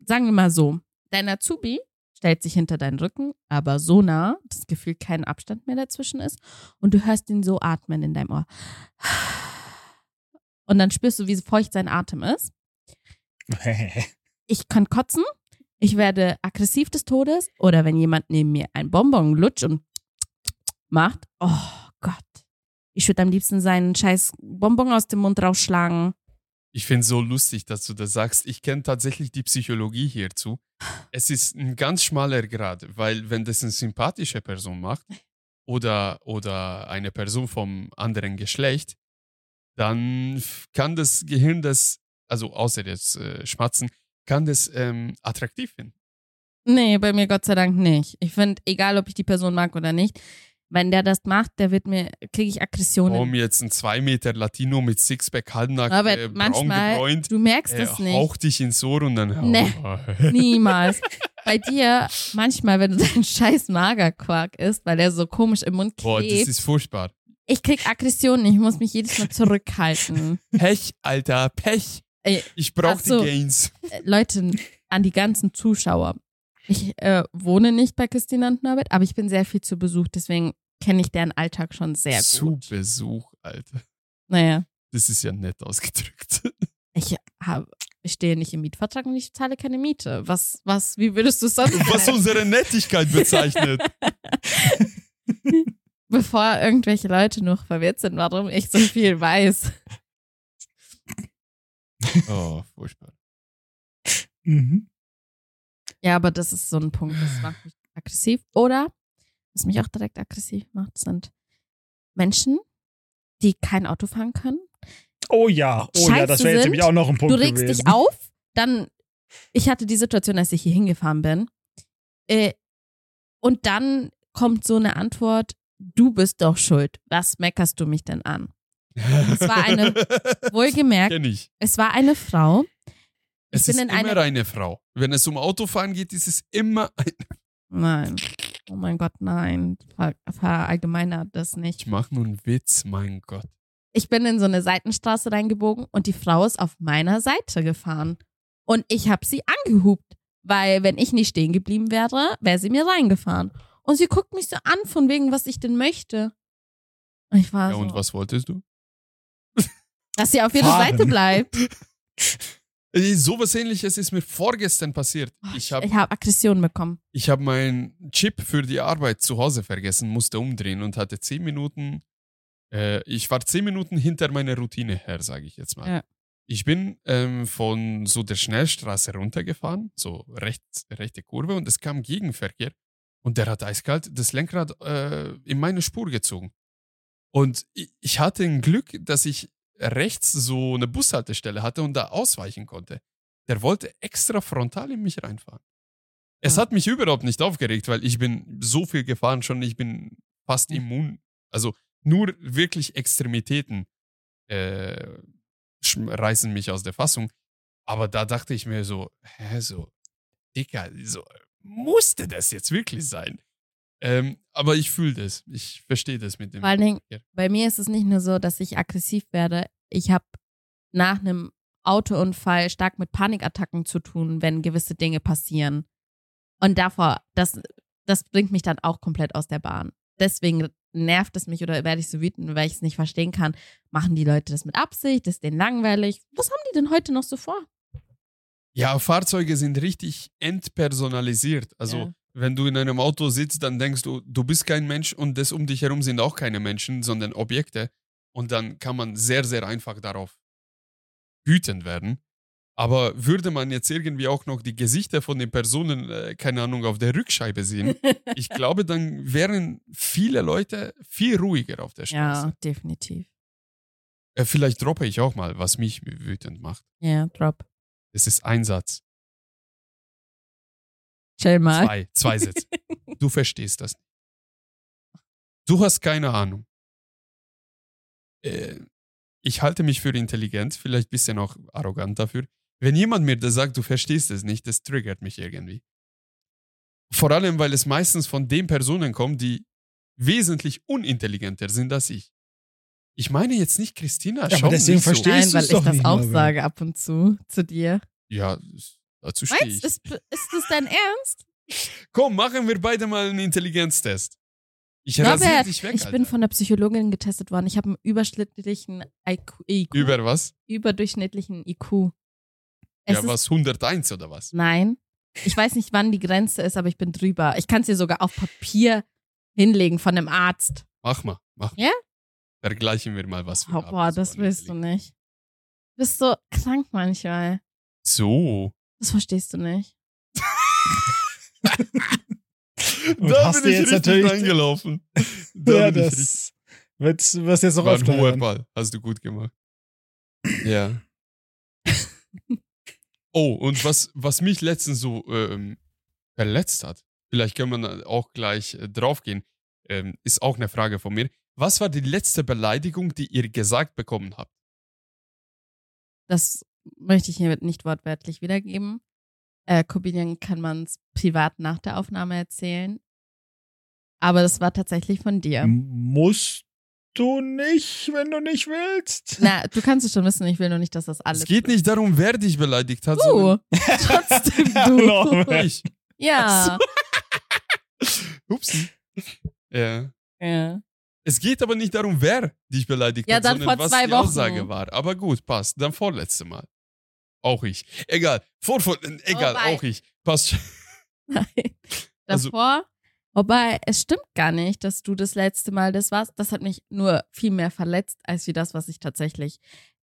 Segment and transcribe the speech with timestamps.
[0.07, 0.78] Sagen wir mal so,
[1.11, 1.80] dein Azubi
[2.16, 6.39] stellt sich hinter deinen Rücken, aber so nah, das Gefühl kein Abstand mehr dazwischen ist
[6.78, 8.47] und du hörst ihn so atmen in deinem Ohr.
[10.66, 12.53] Und dann spürst du, wie feucht sein Atem ist.
[14.49, 15.24] Ich kann kotzen,
[15.80, 19.82] ich werde aggressiv des Todes oder wenn jemand neben mir ein Bonbon lutscht und
[20.88, 21.51] macht, oh
[22.01, 22.14] Gott.
[22.94, 26.14] Ich würde am liebsten seinen scheiß Bonbon aus dem Mund rausschlagen.
[26.72, 28.47] Ich finde es so lustig, dass du das sagst.
[28.47, 30.59] Ich kenne tatsächlich die Psychologie hierzu.
[31.11, 35.07] Es ist ein ganz schmaler Grad, weil wenn das eine sympathische Person macht
[35.66, 38.97] oder, oder eine Person vom anderen Geschlecht,
[39.76, 40.42] dann
[40.72, 41.99] kann das Gehirn das,
[42.29, 43.91] also außer jetzt äh, Schmatzen,
[44.27, 45.95] kann das ähm, attraktiv finden.
[46.64, 48.16] Nee, bei mir Gott sei Dank nicht.
[48.20, 50.20] Ich finde, egal ob ich die Person mag oder nicht,
[50.68, 53.16] wenn der das macht, der wird mir, kriege ich Aggressionen.
[53.16, 57.74] Um jetzt ein 2 Meter Latino mit Sixpack halbnackt, Aber äh, manchmal, gebräunt, du merkst
[57.74, 58.14] äh, es nicht.
[58.14, 59.49] haucht dich ins Ohr und dann...
[59.49, 59.72] Nee.
[60.33, 61.01] Niemals.
[61.45, 65.95] Bei dir, manchmal, wenn du deinen scheiß Magerquark isst, weil der so komisch im Mund
[66.03, 67.12] Boah, das klebt, ist furchtbar.
[67.47, 70.41] ich krieg Aggressionen, ich muss mich jedes Mal zurückhalten.
[70.51, 72.03] Pech, Alter, Pech.
[72.27, 73.20] Ey, Ich brauch ach so.
[73.20, 73.72] die Gains.
[73.91, 74.51] Äh, Leute,
[74.89, 76.16] an die ganzen Zuschauer.
[76.68, 80.09] Ich äh, wohne nicht bei Christina und Norbert, aber ich bin sehr viel zu Besuch,
[80.09, 80.53] deswegen
[80.83, 82.68] kenne ich deren Alltag schon sehr Zu gut.
[82.68, 83.81] Besuch, Alter.
[84.29, 86.43] Naja, Das ist ja nett ausgedrückt.
[86.95, 87.68] ich, hab,
[88.03, 90.27] ich stehe nicht im Mietvertrag und ich zahle keine Miete.
[90.27, 93.81] Was, was, wie würdest du es sonst Was unsere Nettigkeit bezeichnet.
[96.09, 99.70] Bevor irgendwelche Leute noch verwirrt sind, warum ich so viel weiß.
[102.28, 103.12] Oh, furchtbar.
[104.44, 104.88] Mhm.
[106.02, 108.42] Ja, aber das ist so ein Punkt, das macht mich aggressiv.
[108.52, 108.92] Oder,
[109.54, 111.32] was mich auch direkt aggressiv macht, sind
[112.14, 112.58] Menschen,
[113.42, 114.60] die kein Auto fahren können.
[115.28, 117.84] Oh ja, oh ja, das wäre jetzt nämlich auch noch ein Punkt Du regst gewesen.
[117.84, 118.16] dich auf,
[118.54, 118.86] dann,
[119.52, 121.50] ich hatte die Situation, als ich hier hingefahren bin,
[122.28, 122.52] äh,
[123.40, 127.00] und dann kommt so eine Antwort, du bist doch schuld.
[127.06, 128.52] Was meckerst du mich denn an?
[128.97, 129.94] Es war eine-
[130.53, 131.51] Wohlgemerkt, Kenn ich.
[131.59, 132.64] es war eine Frau.
[133.51, 134.80] Ich Es bin ist immer eine- eine Frau.
[134.94, 137.12] Wenn es um Autofahren geht, ist es immer ein.
[137.68, 138.16] Nein.
[138.70, 139.76] Oh mein Gott, nein.
[139.94, 141.82] Ver verallgemeinert das nicht.
[141.82, 143.44] Ich mache nur einen Witz, mein Gott.
[143.92, 148.18] Ich bin in so eine Seitenstraße reingebogen und die Frau ist auf meiner Seite gefahren.
[148.66, 152.84] Und ich habe sie angehupt, weil wenn ich nicht stehen geblieben wäre, wäre sie mir
[152.86, 153.53] reingefahren.
[153.82, 156.32] Und sie guckt mich so an, von wegen, was ich denn möchte.
[157.32, 158.61] Ich war Ja, so, und was wolltest du?
[160.16, 160.90] Dass sie auf ihrer Fahren.
[160.92, 161.56] Seite bleibt.
[162.92, 165.30] Äh, Sowas ähnliches ist mir vorgestern passiert.
[165.54, 166.98] Ich habe Ich habe Aggression bekommen.
[167.12, 171.42] ich hab meinen Chip für die Arbeit zu Hause vergessen, musste umdrehen und hatte zehn
[171.44, 172.00] Minuten.
[172.72, 175.86] Äh, ich war zehn Minuten hinter meiner Routine her, sage ich jetzt mal.
[175.88, 176.04] Ja.
[176.48, 182.02] Ich bin ähm, von so der Schnellstraße runtergefahren, so rechts, rechte Kurve, und es kam
[182.02, 182.72] Gegenverkehr.
[183.22, 186.52] Und der hat eiskalt das Lenkrad äh, in meine Spur gezogen.
[187.32, 187.66] Und
[188.00, 193.01] ich hatte ein Glück, dass ich rechts so eine Bushaltestelle hatte und da ausweichen konnte.
[193.49, 195.62] Der wollte extra frontal in mich reinfahren.
[196.43, 196.62] Es Ah.
[196.62, 200.16] hat mich überhaupt nicht aufgeregt, weil ich bin so viel gefahren schon, ich bin
[200.47, 200.77] fast Ja.
[200.77, 201.20] immun.
[201.51, 203.87] Also nur wirklich Extremitäten
[204.49, 205.18] äh,
[205.97, 207.33] reißen mich aus der Fassung.
[207.87, 209.89] Aber da dachte ich mir so, hä, so,
[210.57, 211.24] Dicker, so,
[211.62, 213.41] musste das jetzt wirklich sein?
[214.01, 215.42] Ähm, aber ich fühle das.
[215.47, 216.61] Ich verstehe das mit dem.
[216.61, 217.01] Vor allen Dingen,
[217.32, 219.66] bei mir ist es nicht nur so, dass ich aggressiv werde.
[219.88, 220.24] Ich habe
[220.92, 225.86] nach einem Autounfall stark mit Panikattacken zu tun, wenn gewisse Dinge passieren.
[226.61, 227.61] Und davor, das,
[228.07, 229.92] das bringt mich dann auch komplett aus der Bahn.
[230.18, 233.55] Deswegen nervt es mich oder werde ich so wütend, weil ich es nicht verstehen kann.
[233.90, 235.26] Machen die Leute das mit Absicht?
[235.26, 236.22] Ist denen langweilig?
[236.32, 237.59] Was haben die denn heute noch so vor?
[238.72, 241.72] Ja, Fahrzeuge sind richtig entpersonalisiert.
[241.78, 242.12] Also, Ja.
[242.37, 245.53] Wenn du in einem Auto sitzt, dann denkst du, du bist kein Mensch und das
[245.53, 247.91] um dich herum sind auch keine Menschen, sondern Objekte.
[248.34, 250.39] Und dann kann man sehr, sehr einfach darauf
[251.47, 252.22] wütend werden.
[252.78, 256.84] Aber würde man jetzt irgendwie auch noch die Gesichter von den Personen, äh, keine Ahnung,
[256.84, 257.95] auf der Rückscheibe sehen,
[258.37, 262.49] ich glaube, dann wären viele Leute viel ruhiger auf der Straße.
[262.49, 263.26] ja, definitiv.
[264.34, 266.84] Äh, vielleicht droppe ich auch mal, was mich wütend macht.
[267.01, 267.64] Ja, drop.
[268.12, 269.05] Das ist ein Satz.
[271.41, 271.84] Chill mal.
[271.84, 272.66] Zwei, zwei Sätze.
[273.18, 273.95] Du verstehst das.
[275.66, 276.66] Du hast keine Ahnung.
[278.45, 278.80] Äh,
[279.43, 282.47] ich halte mich für intelligent, vielleicht ein bisschen auch arrogant dafür.
[282.80, 285.82] Wenn jemand mir das sagt, du verstehst es nicht, das triggert mich irgendwie.
[287.12, 289.64] Vor allem, weil es meistens von den Personen kommt, die
[290.20, 292.32] wesentlich unintelligenter sind als ich.
[293.18, 295.11] Ich meine jetzt nicht Christina, aber schau deswegen nicht so.
[295.11, 296.32] verstehe- Nein, weil ich das auch Marvin.
[296.32, 298.01] sage ab und zu zu dir.
[298.30, 298.59] Ja,
[299.27, 299.83] dazu stehe ich.
[299.85, 301.45] Ist, ist das dein Ernst?
[302.12, 304.39] Komm, machen wir beide mal einen Intelligenztest.
[305.09, 306.24] Ich rasiere dich weg, ich bin Alter.
[306.31, 307.66] von der Psychologin getestet worden.
[307.66, 310.55] Ich habe einen überschnittlichen IQ, IQ Über was?
[310.68, 312.11] überdurchschnittlichen IQ.
[313.05, 313.45] Es ja, was?
[313.51, 314.53] 101 oder was?
[314.53, 314.97] Nein.
[315.45, 317.57] Ich weiß nicht, wann die Grenze ist, aber ich bin drüber.
[317.57, 319.05] Ich kann es dir sogar auf Papier
[319.55, 320.87] hinlegen von einem Arzt.
[321.05, 321.85] Mach mal, mach mal.
[321.85, 321.93] Ja?
[322.64, 323.91] Vergleichen wir mal, was wir Oh, haben.
[323.91, 325.11] boah, das willst du nicht.
[325.11, 327.61] Du bist so krank manchmal.
[328.05, 328.72] So.
[328.99, 329.97] Das verstehst du nicht.
[333.18, 335.07] Und da hast bin du ich jetzt richtig natürlich- reingelaufen.
[335.59, 336.53] Da Ja, das
[336.99, 338.36] wird's, wirst jetzt noch War ein hoher.
[338.36, 338.66] Ball.
[338.76, 339.53] Hast du gut gemacht.
[340.64, 341.01] Ja.
[343.32, 345.76] oh, und was, was mich letztens so ähm,
[346.38, 349.44] verletzt hat, vielleicht können wir da auch gleich äh, draufgehen,
[349.88, 351.28] ähm, ist auch eine Frage von mir.
[351.57, 354.55] Was war die letzte Beleidigung, die ihr gesagt bekommen habt?
[356.28, 356.64] Das
[356.99, 359.01] möchte ich hier nicht wortwörtlich wiedergeben.
[359.66, 363.01] Äh, Corbinian kann man es privat nach der Aufnahme erzählen.
[364.20, 365.66] Aber das war tatsächlich von dir.
[365.66, 366.64] Musst
[367.14, 369.39] du nicht, wenn du nicht willst?
[369.41, 371.41] Na, du kannst es schon wissen, ich will nur nicht, dass das alles.
[371.43, 373.59] es geht nicht darum, wer dich beleidigt hat, Du.
[374.07, 374.72] Trotzdem
[375.45, 375.53] du.
[375.53, 375.82] ich.
[376.18, 376.78] Ja.
[378.49, 378.89] Upsi.
[379.70, 380.11] Ja.
[380.41, 380.80] ja.
[381.24, 384.07] Es geht aber nicht darum, wer dich beleidigt Ja, hat, dann sondern vor was zwei
[384.07, 384.28] die Wochen.
[384.28, 384.93] Aussage war.
[384.93, 385.80] Aber gut, passt.
[385.80, 386.66] Dann vorletzte Mal.
[387.47, 387.84] Auch ich.
[388.09, 388.42] Egal.
[388.61, 390.03] Vor, vor, egal, Wobei- auch ich.
[390.24, 390.57] Passt.
[391.28, 391.47] Nein.
[392.26, 392.84] Also- Davor.
[393.34, 396.32] Wobei, es stimmt gar nicht, dass du das letzte Mal das warst.
[396.36, 399.59] Das hat mich nur viel mehr verletzt, als wie das, was ich tatsächlich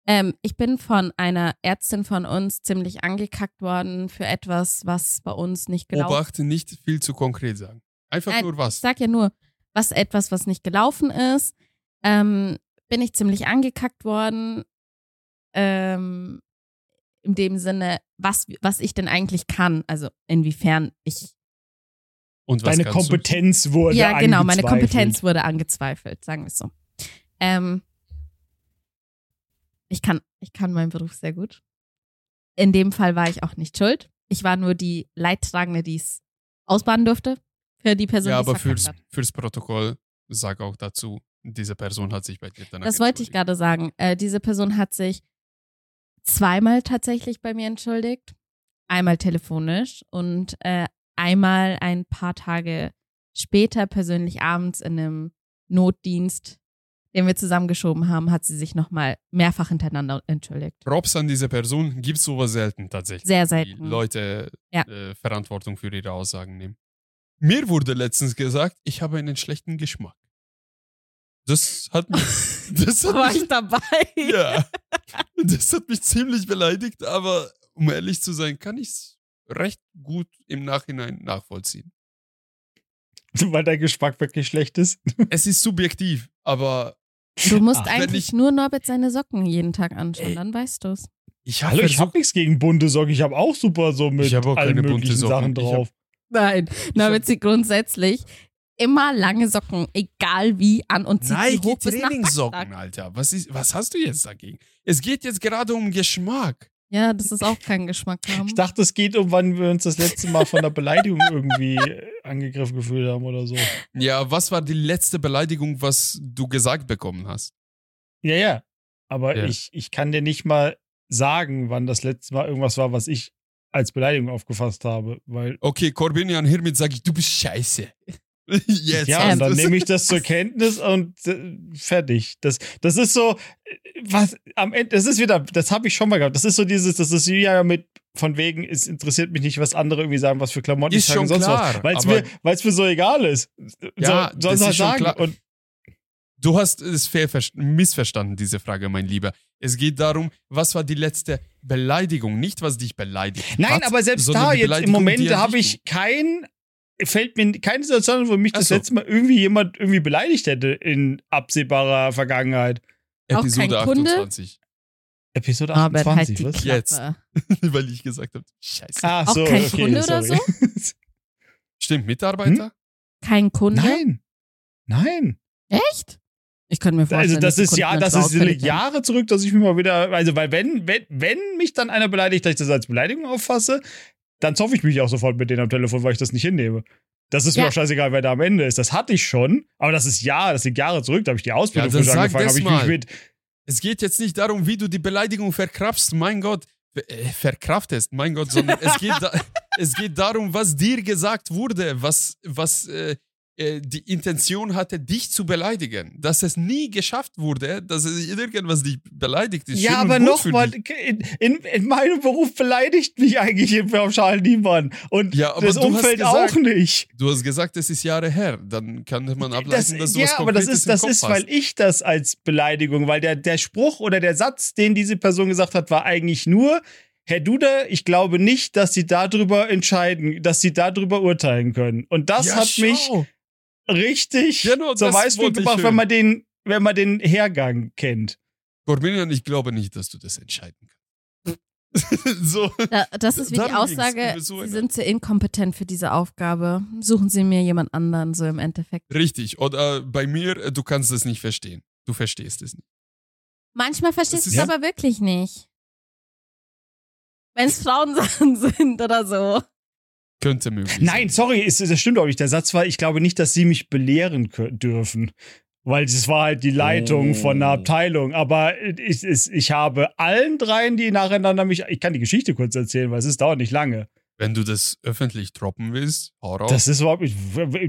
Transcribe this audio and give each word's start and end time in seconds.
Ähm, 0.06 0.34
ich 0.42 0.56
bin 0.58 0.78
von 0.78 1.12
einer 1.18 1.56
Ärztin 1.62 2.04
von 2.04 2.26
uns 2.26 2.62
ziemlich 2.62 3.04
angekackt 3.06 3.62
worden 3.62 4.10
für 4.10 4.26
etwas, 4.26 4.86
was 4.86 5.22
bei 5.22 5.32
uns 5.32 5.68
nicht 5.70 5.88
gelaufen 5.90 6.14
Obacht, 6.14 6.40
nicht 6.40 6.78
viel 6.84 7.02
zu 7.02 7.14
konkret 7.14 7.58
sagen. 7.58 7.82
Einfach 8.12 8.34
Nein, 8.34 8.44
nur 8.44 8.52
Ich 8.54 8.60
was. 8.60 8.82
sag 8.82 9.00
ja 9.00 9.08
nur, 9.08 9.32
was 9.74 9.92
etwas, 9.92 10.30
was 10.32 10.46
nicht 10.46 10.64
gelaufen 10.64 11.10
ist. 11.10 11.56
Ähm, 12.04 12.58
bin 12.90 13.02
ich 13.02 13.14
ziemlich 13.14 13.48
angekackt 13.48 14.04
worden. 14.06 14.64
Ähm, 15.54 16.42
in 17.24 17.36
dem 17.36 17.58
Sinne, 17.58 18.00
was, 18.18 18.46
was 18.62 18.80
ich 18.80 18.94
denn 18.94 19.08
eigentlich 19.08 19.48
kann. 19.48 19.84
Also 19.88 20.10
inwiefern 20.28 20.92
ich. 21.04 21.32
Und 22.46 22.64
was 22.64 22.78
Deine 22.78 22.84
kannst 22.84 23.10
du? 23.10 23.14
Kompetenz 23.14 23.72
wurde 23.72 23.96
ja, 23.96 24.20
genau, 24.20 24.44
meine. 24.44 24.62
Kompetenz 24.62 25.24
wurde 25.24 25.44
angezweifelt, 25.44 26.24
sagen 26.24 26.44
wir 26.44 26.48
es 26.48 26.58
so. 26.58 26.72
Ähm, 27.40 27.82
ich 29.88 30.02
kann, 30.02 30.22
ich 30.40 30.54
kann 30.54 30.74
meinen 30.74 30.90
Beruf 30.90 31.14
sehr 31.14 31.34
gut. 31.34 31.64
In 32.56 32.72
dem 32.72 32.92
Fall 32.92 33.16
war 33.16 33.30
ich 33.30 33.44
auch 33.44 33.56
nicht 33.56 33.78
schuld. 33.78 34.10
Ich 34.28 34.44
war 34.44 34.58
nur 34.58 34.76
die 34.76 35.08
Leidtragende, 35.16 35.84
die 35.84 35.96
es 35.96 36.22
ausbaden 36.66 37.06
durfte 37.06 37.38
für 37.78 37.96
die 37.96 38.08
Person, 38.08 38.32
Ja, 38.32 38.42
die 38.42 38.50
aber 38.50 38.60
fürs, 38.60 38.88
hat. 38.88 38.96
fürs 39.10 39.32
Protokoll 39.32 39.98
sag 40.30 40.62
auch 40.62 40.76
dazu, 40.76 41.20
diese 41.44 41.76
Person 41.76 42.14
hat 42.14 42.26
sich 42.26 42.40
bei 42.40 42.50
dir 42.50 42.66
danach 42.72 42.86
Das 42.86 43.00
wollte 43.00 43.22
ich 43.22 43.32
gerade 43.32 43.56
sagen. 43.56 43.92
Äh, 43.98 44.16
diese 44.16 44.40
Person 44.40 44.78
hat 44.78 44.94
sich 44.94 45.22
zweimal 46.24 46.82
tatsächlich 46.82 47.42
bei 47.42 47.54
mir 47.54 47.68
entschuldigt. 47.68 48.34
Einmal 48.88 49.18
telefonisch 49.18 50.04
und 50.12 50.56
äh, 50.60 50.86
einmal 51.16 51.78
ein 51.82 52.06
paar 52.06 52.36
Tage 52.36 52.92
später, 53.36 53.88
persönlich 53.88 54.42
abends 54.42 54.82
in 54.82 55.00
einem 55.00 55.32
Notdienst, 55.70 56.60
den 57.16 57.28
wir 57.28 57.36
zusammengeschoben 57.36 58.08
haben, 58.10 58.32
hat 58.32 58.44
sie 58.46 58.58
sich 58.58 58.76
nochmal 58.76 59.18
mehrfach 59.32 59.70
hintereinander 59.70 60.22
entschuldigt. 60.28 60.78
Props 60.84 61.16
an 61.16 61.28
diese 61.28 61.48
Person, 61.50 62.02
gibt 62.02 62.20
sowas 62.20 62.52
selten 62.52 62.90
tatsächlich. 62.90 63.28
Sehr 63.28 63.44
Die 63.44 63.50
selten. 63.50 63.86
Leute 63.86 64.52
Ja. 64.72 64.82
äh, 64.84 65.16
Verantwortung 65.16 65.78
für 65.78 65.94
ihre 65.94 66.12
Aussagen 66.12 66.58
nehmen. 66.58 66.76
Mir 67.40 67.68
wurde 67.70 67.94
letztens 67.94 68.36
gesagt, 68.36 68.78
ich 68.84 69.02
habe 69.02 69.18
einen 69.18 69.36
schlechten 69.36 69.78
Geschmack. 69.78 70.16
Das 71.46 71.90
hat 71.92 72.10
mich, 72.10 72.22
das 72.86 73.04
hat 73.04 73.14
War 73.16 73.28
mich 73.34 73.42
ich 73.44 73.48
dabei? 73.48 73.80
Ja. 74.16 74.66
Das 75.44 75.74
hat 75.74 75.88
mich 75.90 76.02
ziemlich 76.02 76.48
beleidigt, 76.48 77.04
aber 77.04 77.52
um 77.74 77.90
ehrlich 77.90 78.22
zu 78.22 78.32
sein, 78.34 78.58
kann 78.60 78.78
ich 78.78 78.90
es 78.90 79.18
recht 79.50 79.82
gut 80.02 80.28
im 80.48 80.64
Nachhinein 80.64 81.20
nachvollziehen. 81.24 81.92
Weil 83.34 83.64
dein 83.64 83.80
Geschmack 83.80 84.20
wirklich 84.20 84.48
schlecht 84.48 84.78
ist. 84.78 85.00
Es 85.30 85.48
ist 85.48 85.62
subjektiv, 85.62 86.30
aber 86.44 86.96
Du 87.50 87.60
musst 87.60 87.82
Ach, 87.82 87.86
wenn 87.88 88.04
eigentlich 88.04 88.28
ich- 88.28 88.34
nur 88.34 88.52
Norbert 88.52 88.86
seine 88.86 89.10
Socken 89.10 89.46
jeden 89.46 89.74
Tag 89.74 89.92
anschauen, 89.94 90.28
Ey. 90.28 90.36
dann 90.36 90.54
weißt 90.54 90.84
du's. 90.84 91.06
ich 91.44 91.64
Hallo, 91.64 91.78
habe 91.80 91.88
ich 91.88 92.00
habe 92.00 92.18
nichts 92.18 92.32
gegen 92.32 92.60
bunte 92.60 92.90
Socken. 92.90 93.10
Ich 93.10 93.22
habe 93.24 93.36
auch 93.36 93.56
super 93.56 93.92
so 93.92 94.12
mit 94.12 94.28
Ich 94.28 94.36
hab 94.36 94.46
auch 94.46 94.56
allen 94.56 94.70
keine 94.76 94.82
bunte 94.84 94.94
möglichen 95.08 95.18
Socken. 95.18 95.30
Sachen 95.36 95.52
Ich 95.58 95.64
hab- 95.64 95.74
drauf. 95.74 95.90
Nein, 96.30 96.70
Norbert 96.94 97.26
sieht 97.26 97.42
grundsätzlich 97.42 98.24
immer 98.78 99.14
lange 99.14 99.48
Socken, 99.48 99.88
egal 99.94 100.60
wie, 100.60 100.84
an 100.88 101.06
und 101.06 101.24
zieht 101.24 101.38
sie 101.38 101.56
Nike 101.56 101.66
hoch 101.66 101.80
bis 101.80 102.00
Trainingssocken. 102.00 102.74
Alter. 102.74 103.12
Was, 103.16 103.34
ist, 103.34 103.54
was 103.54 103.74
hast 103.74 103.94
du 103.94 103.98
jetzt 103.98 104.26
dagegen? 104.26 104.58
Es 104.84 105.02
geht 105.02 105.24
jetzt 105.24 105.42
gerade 105.42 105.74
um 105.74 105.92
Geschmack. 105.92 106.70
Ja, 106.90 107.12
das 107.12 107.32
ist 107.32 107.44
auch 107.44 107.58
kein 107.58 107.88
Geschmack 107.88 108.20
haben. 108.30 108.48
Ich 108.48 108.54
dachte, 108.54 108.84
es 108.84 108.94
geht 108.94 109.16
um, 109.16 109.32
wann 109.32 109.58
wir 109.58 109.72
uns 109.72 109.84
das 109.84 109.98
letzte 109.98 110.28
Mal 110.30 110.46
von 110.46 110.62
der 110.62 110.70
Beleidigung 110.70 111.20
irgendwie 111.32 111.76
äh, 111.76 112.06
angegriffen 112.24 112.76
gefühlt 112.76 113.10
haben 113.10 113.24
oder 113.24 113.48
so. 113.48 113.56
Ja, 113.94 114.30
was 114.30 114.52
war 114.52 114.62
die 114.62 114.74
letzte 114.74 115.18
Beleidigung, 115.18 115.82
was 115.82 116.20
du 116.22 116.48
gesagt 116.48 116.86
bekommen 116.86 117.28
hast? 117.28 117.56
Ja, 118.22 118.36
ja. 118.36 118.64
Aber 119.08 119.36
Ja. 119.36 119.46
Ich, 119.46 119.70
ich 119.72 119.90
kann 119.90 120.12
dir 120.12 120.22
nicht 120.22 120.46
mal 120.46 120.78
sagen, 121.10 121.70
wann 121.72 121.88
das 121.88 122.04
letzte 122.04 122.36
Mal 122.36 122.48
irgendwas 122.48 122.78
war, 122.78 122.92
was 122.92 123.08
ich 123.08 123.34
als 123.72 123.92
Beleidigung 123.92 124.30
aufgefasst 124.30 124.86
habe. 124.86 125.20
Weil, 125.26 125.58
Okay, 125.62 125.92
Corbinian, 125.92 126.46
hiermit 126.46 126.78
sage 126.78 126.94
ich, 126.94 127.02
du 127.04 127.12
bist 127.12 127.30
scheiße. 127.30 127.88
Jetzt 128.68 129.08
ja, 129.08 129.32
und 129.32 129.40
dann 129.40 129.54
nehme 129.54 129.78
ich 129.78 129.86
das 129.86 130.06
zur 130.06 130.20
Kenntnis 130.22 130.78
und 130.78 131.16
äh, 131.28 131.58
fertig. 131.76 132.36
Das, 132.42 132.58
das 132.82 132.98
ist 132.98 133.14
so, 133.14 133.38
äh, 133.64 133.76
was 134.04 134.36
am 134.56 134.74
Ende, 134.74 134.96
das 134.96 135.06
ist 135.06 135.20
wieder, 135.20 135.40
das 135.40 135.72
habe 135.72 135.88
ich 135.88 135.94
schon 135.94 136.10
mal 136.10 136.18
gehabt. 136.18 136.36
Das 136.36 136.44
ist 136.44 136.58
so 136.58 136.66
dieses, 136.66 136.96
das 136.96 137.12
ist 137.12 137.28
ja 137.28 137.64
mit, 137.64 137.88
von 138.16 138.38
wegen, 138.38 138.64
es 138.64 138.88
interessiert 138.88 139.32
mich 139.32 139.42
nicht, 139.42 139.58
was 139.60 139.74
andere 139.74 140.02
irgendwie 140.02 140.18
sagen, 140.18 140.40
was 140.40 140.52
für 140.52 140.62
Klamotten 140.62 140.96
Ist 140.96 141.08
ich 141.08 141.14
schon 141.14 141.28
sonst 141.28 141.46
klar, 141.46 141.76
was. 141.76 141.84
Weil 141.84 141.96
es 141.98 142.06
mir, 142.06 142.24
weil's 142.44 142.64
mir 142.64 142.72
so 142.72 142.86
egal 142.86 143.26
ist. 143.26 143.50
Ja, 143.98 144.32
so, 144.34 144.42
soll 144.42 144.52
das 144.52 144.66
halt 144.66 144.76
sagen. 144.76 144.98
klar. 145.04 145.20
Und 145.20 145.38
Du 146.44 146.60
hast 146.60 146.82
es 146.82 147.10
missverstanden, 147.54 148.36
diese 148.36 148.60
Frage, 148.60 148.90
mein 148.90 149.08
Lieber. 149.08 149.32
Es 149.60 149.78
geht 149.78 149.98
darum, 149.98 150.30
was 150.50 150.76
war 150.76 150.84
die 150.84 150.94
letzte 150.94 151.40
Beleidigung, 151.62 152.38
nicht 152.38 152.62
was 152.62 152.78
dich 152.78 152.98
beleidigt 152.98 153.58
Nein, 153.58 153.72
hat, 153.72 153.88
aber 153.88 154.04
selbst 154.04 154.28
da, 154.28 154.52
jetzt 154.52 154.82
im 154.82 154.92
Moment 154.92 155.34
habe 155.34 155.58
ich 155.58 155.86
kein, 155.86 156.46
fällt 157.04 157.38
mir 157.38 157.52
keine 157.60 157.84
Situation, 157.84 158.28
wo 158.28 158.38
mich 158.38 158.54
Ach 158.56 158.60
das 158.60 158.70
so. 158.70 158.76
letzte 158.76 158.94
Mal 158.94 159.04
irgendwie 159.06 159.40
jemand 159.40 159.78
irgendwie 159.80 160.00
beleidigt 160.00 160.48
hätte 160.48 160.70
in 160.70 161.22
absehbarer 161.30 162.12
Vergangenheit. 162.12 162.82
Auch 163.32 163.40
Episode 163.40 163.76
kein 163.76 163.86
Kunde? 163.86 164.12
28. 164.12 164.60
Episode 165.36 165.74
Norbert, 165.74 166.06
halt 166.06 166.30
28, 166.30 166.36
die 166.38 166.46
was? 166.46 166.62
Klappe. 166.62 166.78
Jetzt. 166.78 167.02
Weil 167.74 167.90
ich 167.90 168.04
gesagt 168.04 168.36
habe, 168.36 168.46
scheiße. 168.62 169.00
Ah, 169.04 169.24
Auch 169.24 169.34
so, 169.34 169.46
kein 169.46 169.66
okay, 169.66 169.82
Kunde 169.82 170.04
oder 170.04 170.24
sorry. 170.24 170.40
Stimmt, 171.82 172.06
Mitarbeiter? 172.06 172.72
Kein 173.22 173.52
Kunde? 173.52 173.82
Nein. 173.82 174.22
Nein. 174.86 175.40
Echt? 175.70 176.20
Ich 176.70 176.80
könnte 176.80 176.98
mir 176.98 177.08
vorstellen, 177.08 177.36
Also 177.36 177.40
das 177.40 177.58
ist 177.58 177.78
ja, 177.78 177.98
das 177.98 178.16
ist. 178.16 178.62
Jahre 178.62 179.02
zurück, 179.02 179.28
dass 179.28 179.44
ich 179.44 179.54
mich 179.54 179.64
mal 179.64 179.78
wieder, 179.78 180.12
also 180.12 180.36
weil 180.36 180.52
wenn, 180.52 180.88
wenn, 180.88 181.06
wenn 181.10 181.40
mich 181.58 181.74
dann 181.74 181.90
einer 181.90 182.08
beleidigt, 182.08 182.46
dass 182.46 182.52
ich 182.52 182.58
das 182.58 182.70
als 182.70 182.88
Beleidigung 182.88 183.26
auffasse, 183.26 183.82
dann 184.44 184.56
zoffe 184.56 184.76
ich 184.76 184.84
mich 184.84 185.00
auch 185.02 185.10
sofort 185.10 185.38
mit 185.38 185.50
denen 185.50 185.62
am 185.62 185.70
Telefon, 185.70 186.04
weil 186.04 186.12
ich 186.14 186.18
das 186.18 186.32
nicht 186.34 186.42
hinnehme. 186.44 186.84
Das 187.32 187.46
ist 187.46 187.56
mir 187.56 187.64
Ja. 187.64 187.70
auch 187.70 187.74
scheißegal, 187.74 188.12
wer 188.12 188.22
da 188.22 188.34
am 188.34 188.42
Ende 188.42 188.66
ist. 188.66 188.78
Das 188.78 188.92
hatte 188.92 189.14
ich 189.14 189.26
schon, 189.26 189.66
aber 189.80 189.92
das 189.92 190.06
ist 190.06 190.22
Jahre, 190.22 190.54
das 190.54 190.64
liegt 190.66 190.78
Jahre 190.78 191.02
zurück, 191.02 191.24
da 191.26 191.32
habe 191.32 191.38
ich 191.38 191.44
die 191.44 191.52
Ausbildung 191.52 191.92
Ja, 191.92 191.98
frisch 191.98 192.10
angefangen, 192.10 192.46
das 192.46 192.56
habe 192.56 192.60
ich 192.60 192.66
mich 192.82 192.88
mit, 192.88 193.06
Es 193.66 193.80
geht 193.80 194.02
jetzt 194.02 194.20
nicht 194.20 194.38
darum, 194.38 194.68
wie 194.68 194.78
du 194.78 194.88
die 194.90 195.00
Beleidigung 195.00 195.52
verkraftst, 195.54 196.14
mein 196.14 196.42
Gott, 196.42 196.66
äh, 196.96 197.24
verkraftest, 197.30 198.12
mein 198.14 198.36
Gott, 198.36 198.52
sondern 198.52 198.78
es 198.82 198.98
geht, 199.00 199.14
da, 199.22 199.32
es 199.80 199.94
geht 199.96 200.18
darum, 200.18 200.54
was 200.54 200.76
dir 200.76 201.02
gesagt 201.02 201.50
wurde, 201.50 202.00
was, 202.02 202.38
was 202.46 202.88
äh, 202.88 203.16
die 203.82 204.00
Intention 204.12 204.74
hatte, 204.74 205.00
dich 205.00 205.30
zu 205.32 205.46
beleidigen. 205.46 206.16
Dass 206.20 206.42
es 206.42 206.58
nie 206.58 206.90
geschafft 206.90 207.34
wurde, 207.38 207.82
dass 207.82 208.04
es 208.06 208.28
irgendwas 208.28 208.82
dich 208.82 208.98
beleidigt 209.12 209.70
ist. 209.70 209.80
Ja, 209.80 209.98
aber 209.98 210.18
nochmal, 210.20 210.72
in, 210.74 211.20
in, 211.40 211.56
in 211.58 211.88
meinem 211.88 212.20
Beruf 212.20 212.56
beleidigt 212.56 213.20
mich 213.20 213.40
eigentlich 213.40 213.74
im 213.74 213.88
pauschal 213.90 214.42
niemand. 214.42 214.94
Und 215.10 215.36
Ja, 215.36 215.54
das 215.60 215.78
Umfeld 215.78 216.18
gesagt- 216.18 216.52
auch 216.54 216.56
nicht. 216.60 217.10
Du 217.16 217.30
hast 217.30 217.44
gesagt, 217.44 217.78
es 217.78 217.90
ist 217.90 218.04
Jahre 218.04 218.30
her. 218.30 218.58
Dann 218.64 219.06
kann 219.06 219.26
man 219.38 219.54
ableiten, 219.54 219.70
dass 220.00 220.14
du 220.14 220.20
was 220.22 220.32
ja, 220.32 220.40
aber 220.40 220.52
das 220.52 220.68
ist, 220.68 220.88
das 220.88 221.04
ist, 221.04 221.22
hast. 221.24 221.30
weil 221.30 221.46
ich 221.48 221.76
das 221.76 222.02
als 222.02 222.36
Beleidigung, 222.36 223.08
weil 223.08 223.22
der, 223.22 223.36
der 223.36 223.58
Spruch 223.58 224.00
oder 224.00 224.20
der 224.20 224.36
Satz, 224.36 224.74
den 224.74 224.96
diese 224.96 225.16
Person 225.18 225.50
gesagt 225.50 225.76
hat, 225.76 225.92
war 225.92 226.06
eigentlich 226.06 226.48
nur, 226.48 226.82
Herr 227.26 227.40
Duda, 227.40 227.86
ich 227.88 228.04
glaube 228.04 228.38
nicht, 228.38 228.76
dass 228.76 228.94
Sie 228.94 229.06
darüber 229.06 229.70
entscheiden, 229.70 230.42
dass 230.44 230.60
Sie 230.60 230.74
darüber 230.74 231.22
urteilen 231.22 231.72
können. 231.72 232.06
Und 232.10 232.30
das 232.30 232.48
ja, 232.48 232.56
hat 232.58 232.78
mich 232.80 233.06
schau. 233.08 233.26
Richtig 233.90 234.62
Genau, 234.64 234.94
zur 234.96 235.10
gebracht, 235.12 235.78
hören. 235.78 235.84
wenn 235.84 235.96
man 235.96 236.08
den, 236.10 236.46
wenn 236.66 236.84
man 236.84 236.96
den 236.96 237.20
Hergang 237.20 237.92
kennt. 237.96 238.40
Corbinian, 238.88 239.30
ich 239.32 239.44
glaube 239.44 239.72
nicht, 239.72 239.96
dass 239.96 240.10
du 240.10 240.18
das 240.18 240.38
entscheiden 240.38 240.76
kannst. 241.46 241.60
so. 242.42 242.72
Da, 242.90 243.06
das 243.20 243.38
ist 243.38 243.52
wie 243.52 243.56
die. 243.56 243.62
Aussage, 243.62 244.36
so 244.40 244.64
Sie 244.64 244.70
sind 244.70 244.92
zu 244.92 245.04
inkompetent 245.04 245.76
für 245.76 245.86
diese 245.86 246.12
Aufgabe. 246.12 246.82
Suchen 247.02 247.30
Sie 247.30 247.44
mir 247.44 247.62
jemand 247.62 247.94
anderen, 247.94 248.34
so 248.34 248.46
im 248.46 248.58
Endeffekt. 248.60 249.14
Richtig. 249.14 249.60
Oder 249.60 250.02
bei 250.02 250.26
mir, 250.26 250.58
äh, 250.58 250.72
du 250.72 250.82
kannst 250.84 251.12
es 251.12 251.24
nicht 251.24 251.40
verstehen. 251.40 251.84
Du 252.06 252.14
verstehst 252.14 252.62
es 252.64 252.74
nicht. 252.74 252.88
Manchmal 253.76 254.12
verstehst 254.12 254.46
du 254.48 254.50
es 254.50 254.56
ist- 254.56 254.60
aber 254.62 254.82
wirklich 254.82 255.20
nicht. 255.22 255.70
Wenn 257.56 257.68
es 257.68 257.84
Frauensachen 257.84 258.56
sind 258.76 259.00
oder 259.02 259.26
so. 259.28 259.62
Könnte 260.44 260.72
möglich 260.72 261.00
Nein, 261.02 261.30
sein. 261.30 261.30
sorry, 261.30 261.60
ist, 261.62 261.80
das 261.82 262.00
stimmt 262.00 262.20
auch 262.20 262.26
nicht. 262.26 262.40
Der 262.40 262.48
Satz 262.48 262.74
war, 262.74 262.86
ich 262.86 262.98
glaube 262.98 263.22
nicht, 263.22 263.40
dass 263.40 263.54
Sie 263.54 263.66
mich 263.66 263.90
belehren 263.90 264.50
dürfen. 264.72 265.32
Weil 265.86 266.06
es 266.06 266.28
war 266.30 266.44
halt 266.46 266.64
die 266.64 266.70
Leitung 266.72 267.32
Oh. 267.32 267.34
von 267.34 267.58
einer 267.58 267.72
Abteilung. 267.72 268.34
Aber 268.34 268.74
ich, 268.82 269.24
ich, 269.24 269.52
ich 269.52 269.72
habe 269.72 270.18
allen 270.18 270.58
dreien, 270.58 270.96
die 270.96 271.12
nacheinander 271.12 271.66
mich. 271.66 271.84
Ich 271.90 272.00
kann 272.00 272.14
die 272.14 272.20
Geschichte 272.20 272.54
kurz 272.56 272.74
erzählen, 272.76 273.12
weil 273.12 273.20
es 273.20 273.26
ist 273.26 273.42
dauert 273.42 273.58
nicht 273.58 273.72
lange. 273.72 274.08
Wenn 274.38 274.54
du 274.54 274.64
das 274.64 274.98
öffentlich 275.04 275.52
droppen 275.54 275.92
willst, 275.94 276.32
hau 276.42 276.56
raus. 276.56 276.72
Das 276.72 276.88
ist 276.88 277.02
überhaupt 277.02 277.22
nicht. 277.22 277.36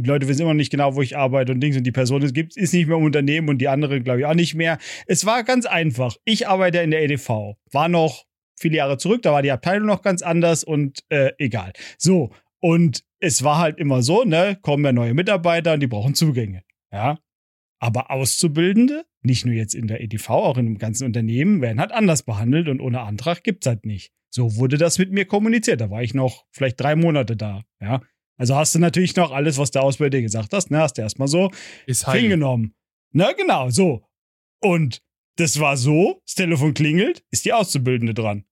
Leute 0.06 0.26
wissen 0.28 0.42
immer 0.42 0.54
nicht 0.54 0.70
genau, 0.70 0.94
wo 0.96 1.02
ich 1.02 1.16
arbeite 1.16 1.52
und 1.52 1.60
Dings. 1.60 1.76
Und 1.76 1.84
die 1.84 1.92
Person 1.92 2.20
ist, 2.22 2.34
gibt, 2.34 2.56
ist 2.56 2.74
nicht 2.74 2.88
mehr 2.88 2.96
im 2.98 3.04
Unternehmen 3.04 3.48
und 3.48 3.58
die 3.58 3.68
andere, 3.68 4.00
glaube 4.00 4.20
ich, 4.20 4.26
auch 4.26 4.34
nicht 4.34 4.54
mehr. 4.54 4.78
Es 5.06 5.24
war 5.24 5.44
ganz 5.44 5.64
einfach. 5.64 6.16
Ich 6.24 6.48
arbeite 6.48 6.78
in 6.78 6.90
der 6.90 7.02
EDV. 7.02 7.54
War 7.70 7.88
noch 7.88 8.24
viele 8.58 8.76
Jahre 8.76 8.98
zurück, 8.98 9.22
da 9.22 9.32
war 9.32 9.42
die 9.42 9.50
Abteilung 9.52 9.86
noch 9.86 10.02
ganz 10.02 10.22
anders 10.22 10.64
und 10.64 11.00
äh, 11.10 11.30
egal. 11.38 11.72
So. 11.98 12.30
Und 12.64 13.04
es 13.20 13.44
war 13.44 13.58
halt 13.58 13.78
immer 13.78 14.02
so, 14.02 14.24
ne, 14.24 14.56
kommen 14.62 14.86
ja 14.86 14.92
neue 14.92 15.12
Mitarbeiter 15.12 15.74
und 15.74 15.80
die 15.80 15.86
brauchen 15.86 16.14
Zugänge. 16.14 16.64
Ja. 16.90 17.18
Aber 17.78 18.10
Auszubildende 18.10 19.04
nicht 19.24 19.44
nur 19.44 19.54
jetzt 19.54 19.74
in 19.74 19.86
der 19.86 20.00
EDV, 20.00 20.30
auch 20.30 20.58
in 20.58 20.66
dem 20.66 20.78
ganzen 20.78 21.04
Unternehmen, 21.04 21.60
werden 21.60 21.80
halt 21.80 21.92
anders 21.92 22.22
behandelt 22.22 22.68
und 22.68 22.80
ohne 22.80 23.00
Antrag 23.00 23.42
gibt's 23.42 23.66
halt 23.66 23.84
nicht. 23.84 24.12
So 24.30 24.56
wurde 24.56 24.78
das 24.78 24.98
mit 24.98 25.12
mir 25.12 25.24
kommuniziert. 25.24 25.80
Da 25.80 25.90
war 25.90 26.02
ich 26.02 26.14
noch 26.14 26.44
vielleicht 26.50 26.80
drei 26.80 26.96
Monate 26.96 27.36
da. 27.36 27.64
Ja. 27.80 28.02
Also 28.36 28.56
hast 28.56 28.74
du 28.74 28.78
natürlich 28.78 29.16
noch 29.16 29.30
alles, 29.30 29.58
was 29.58 29.70
der 29.70 29.82
Ausbilder 29.82 30.20
gesagt 30.20 30.52
hast, 30.52 30.70
ne, 30.70 30.78
hast 30.78 30.98
du 30.98 31.02
erstmal 31.02 31.28
so 31.28 31.50
Ist 31.86 32.10
hingenommen. 32.10 32.74
Na, 33.12 33.32
genau, 33.32 33.70
so. 33.70 34.04
Und 34.60 35.02
das 35.36 35.60
war 35.60 35.76
so, 35.76 36.20
das 36.26 36.34
Telefon 36.34 36.74
klingelt, 36.74 37.24
ist 37.30 37.44
die 37.44 37.52
Auszubildende 37.52 38.14
dran. 38.14 38.44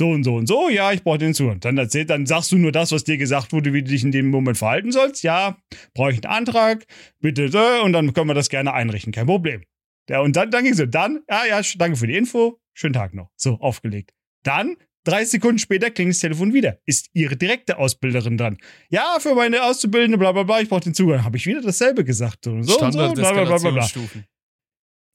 So 0.00 0.08
und 0.08 0.24
so 0.24 0.36
und 0.36 0.46
so, 0.46 0.70
ja, 0.70 0.92
ich 0.92 1.02
brauche 1.02 1.18
den 1.18 1.34
Zugang. 1.34 1.60
Dann 1.60 1.76
erzählt, 1.76 2.08
dann 2.08 2.24
sagst 2.24 2.50
du 2.52 2.56
nur 2.56 2.72
das, 2.72 2.90
was 2.90 3.04
dir 3.04 3.18
gesagt 3.18 3.52
wurde, 3.52 3.74
wie 3.74 3.82
du 3.82 3.90
dich 3.90 4.02
in 4.02 4.12
dem 4.12 4.30
Moment 4.30 4.56
verhalten 4.56 4.92
sollst. 4.92 5.22
Ja, 5.22 5.58
brauche 5.92 6.12
ich 6.12 6.24
einen 6.24 6.32
Antrag, 6.32 6.86
bitte, 7.20 7.50
äh, 7.52 7.84
und 7.84 7.92
dann 7.92 8.14
können 8.14 8.28
wir 8.28 8.32
das 8.32 8.48
gerne 8.48 8.72
einrichten, 8.72 9.12
kein 9.12 9.26
Problem. 9.26 9.62
Ja, 10.08 10.20
und 10.20 10.36
dann, 10.36 10.50
dann 10.50 10.64
ging 10.64 10.72
es 10.72 10.78
so, 10.78 10.86
dann, 10.86 11.20
ja, 11.28 11.44
ja, 11.44 11.60
danke 11.76 11.98
für 11.98 12.06
die 12.06 12.16
Info, 12.16 12.58
schönen 12.72 12.94
Tag 12.94 13.12
noch. 13.12 13.28
So, 13.36 13.58
aufgelegt. 13.60 14.12
Dann, 14.42 14.78
30 15.04 15.32
Sekunden 15.32 15.58
später, 15.58 15.90
klingelt 15.90 16.16
das 16.16 16.20
Telefon 16.20 16.54
wieder. 16.54 16.78
Ist 16.86 17.10
ihre 17.12 17.36
direkte 17.36 17.76
Ausbilderin 17.76 18.38
dran. 18.38 18.56
Ja, 18.88 19.18
für 19.20 19.34
meine 19.34 19.62
Auszubildende, 19.64 20.16
bla 20.16 20.32
bla 20.32 20.44
bla, 20.44 20.62
ich 20.62 20.70
brauche 20.70 20.80
den 20.80 20.94
Zugang. 20.94 21.24
Habe 21.24 21.36
ich 21.36 21.44
wieder 21.44 21.60
dasselbe 21.60 22.04
gesagt. 22.04 22.46
So, 22.46 22.52
und 22.52 22.62
so, 22.62 22.80
und 22.80 22.92
so, 22.92 22.98
bla 22.98 23.32
bla 23.32 23.44
bla 23.44 23.58
bla. 23.58 23.70
bla. 23.70 23.88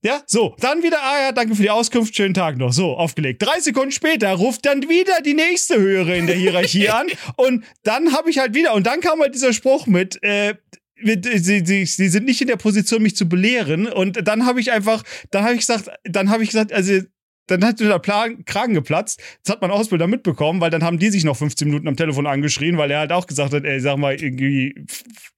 Ja, 0.06 0.22
so, 0.28 0.56
dann 0.60 0.84
wieder, 0.84 1.02
ah 1.02 1.20
ja, 1.20 1.32
danke 1.32 1.56
für 1.56 1.64
die 1.64 1.72
Auskunft, 1.72 2.16
schönen 2.16 2.36
Tag 2.36 2.58
noch. 2.58 2.72
So, 2.72 2.96
aufgelegt. 2.96 3.42
Drei 3.42 3.60
Sekunden 3.60 3.92
später 3.92 4.32
ruft 4.34 4.64
dann 4.68 4.88
wieder 4.88 5.20
die 5.26 5.34
nächste 5.34 5.80
Höhere 5.80 6.16
in 6.16 6.28
der 6.28 6.36
Hierarchie 6.36 6.90
an. 6.90 7.08
Und 7.38 7.66
dann 7.82 8.14
habe 8.14 8.30
ich 8.30 8.38
halt 8.38 8.54
wieder, 8.54 8.76
und 8.76 8.86
dann 8.86 9.02
kam 9.02 9.20
halt 9.20 9.34
dieser 9.34 9.52
Spruch 9.52 9.88
mit, 9.88 10.22
äh, 10.22 10.54
mit, 11.02 11.26
äh, 11.26 11.40
sie, 11.40 11.66
sie, 11.66 11.88
sie 11.88 12.10
sind 12.10 12.26
nicht 12.26 12.40
in 12.40 12.48
der 12.48 12.58
Position, 12.58 13.02
mich 13.02 13.16
zu 13.16 13.28
belehren. 13.28 13.88
Und 13.88 14.28
dann 14.28 14.46
habe 14.46 14.60
ich 14.60 14.72
einfach, 14.72 15.02
dann 15.32 15.44
habe 15.44 15.56
ich 15.56 15.62
gesagt, 15.62 15.90
dann 16.04 16.30
habe 16.30 16.44
ich 16.44 16.50
gesagt, 16.50 16.72
also 16.72 17.02
dann 17.48 17.64
hat 17.64 17.80
der 17.80 18.00
Plan, 18.00 18.44
Kragen 18.46 18.74
geplatzt. 18.74 19.22
Das 19.44 19.54
hat 19.54 19.62
mein 19.62 19.72
Ausbilder 19.72 20.08
mitbekommen, 20.08 20.62
weil 20.62 20.70
dann 20.72 20.84
haben 20.84 20.98
die 21.00 21.10
sich 21.10 21.24
noch 21.24 21.38
15 21.38 21.68
Minuten 21.68 21.88
am 21.88 21.96
Telefon 21.96 22.26
angeschrien, 22.28 22.78
weil 22.78 22.90
er 22.92 23.00
halt 23.00 23.12
auch 23.12 23.28
gesagt 23.28 23.54
hat, 23.54 23.64
ey, 23.64 23.80
sag 23.80 23.98
mal, 23.98 24.16
irgendwie 24.22 24.86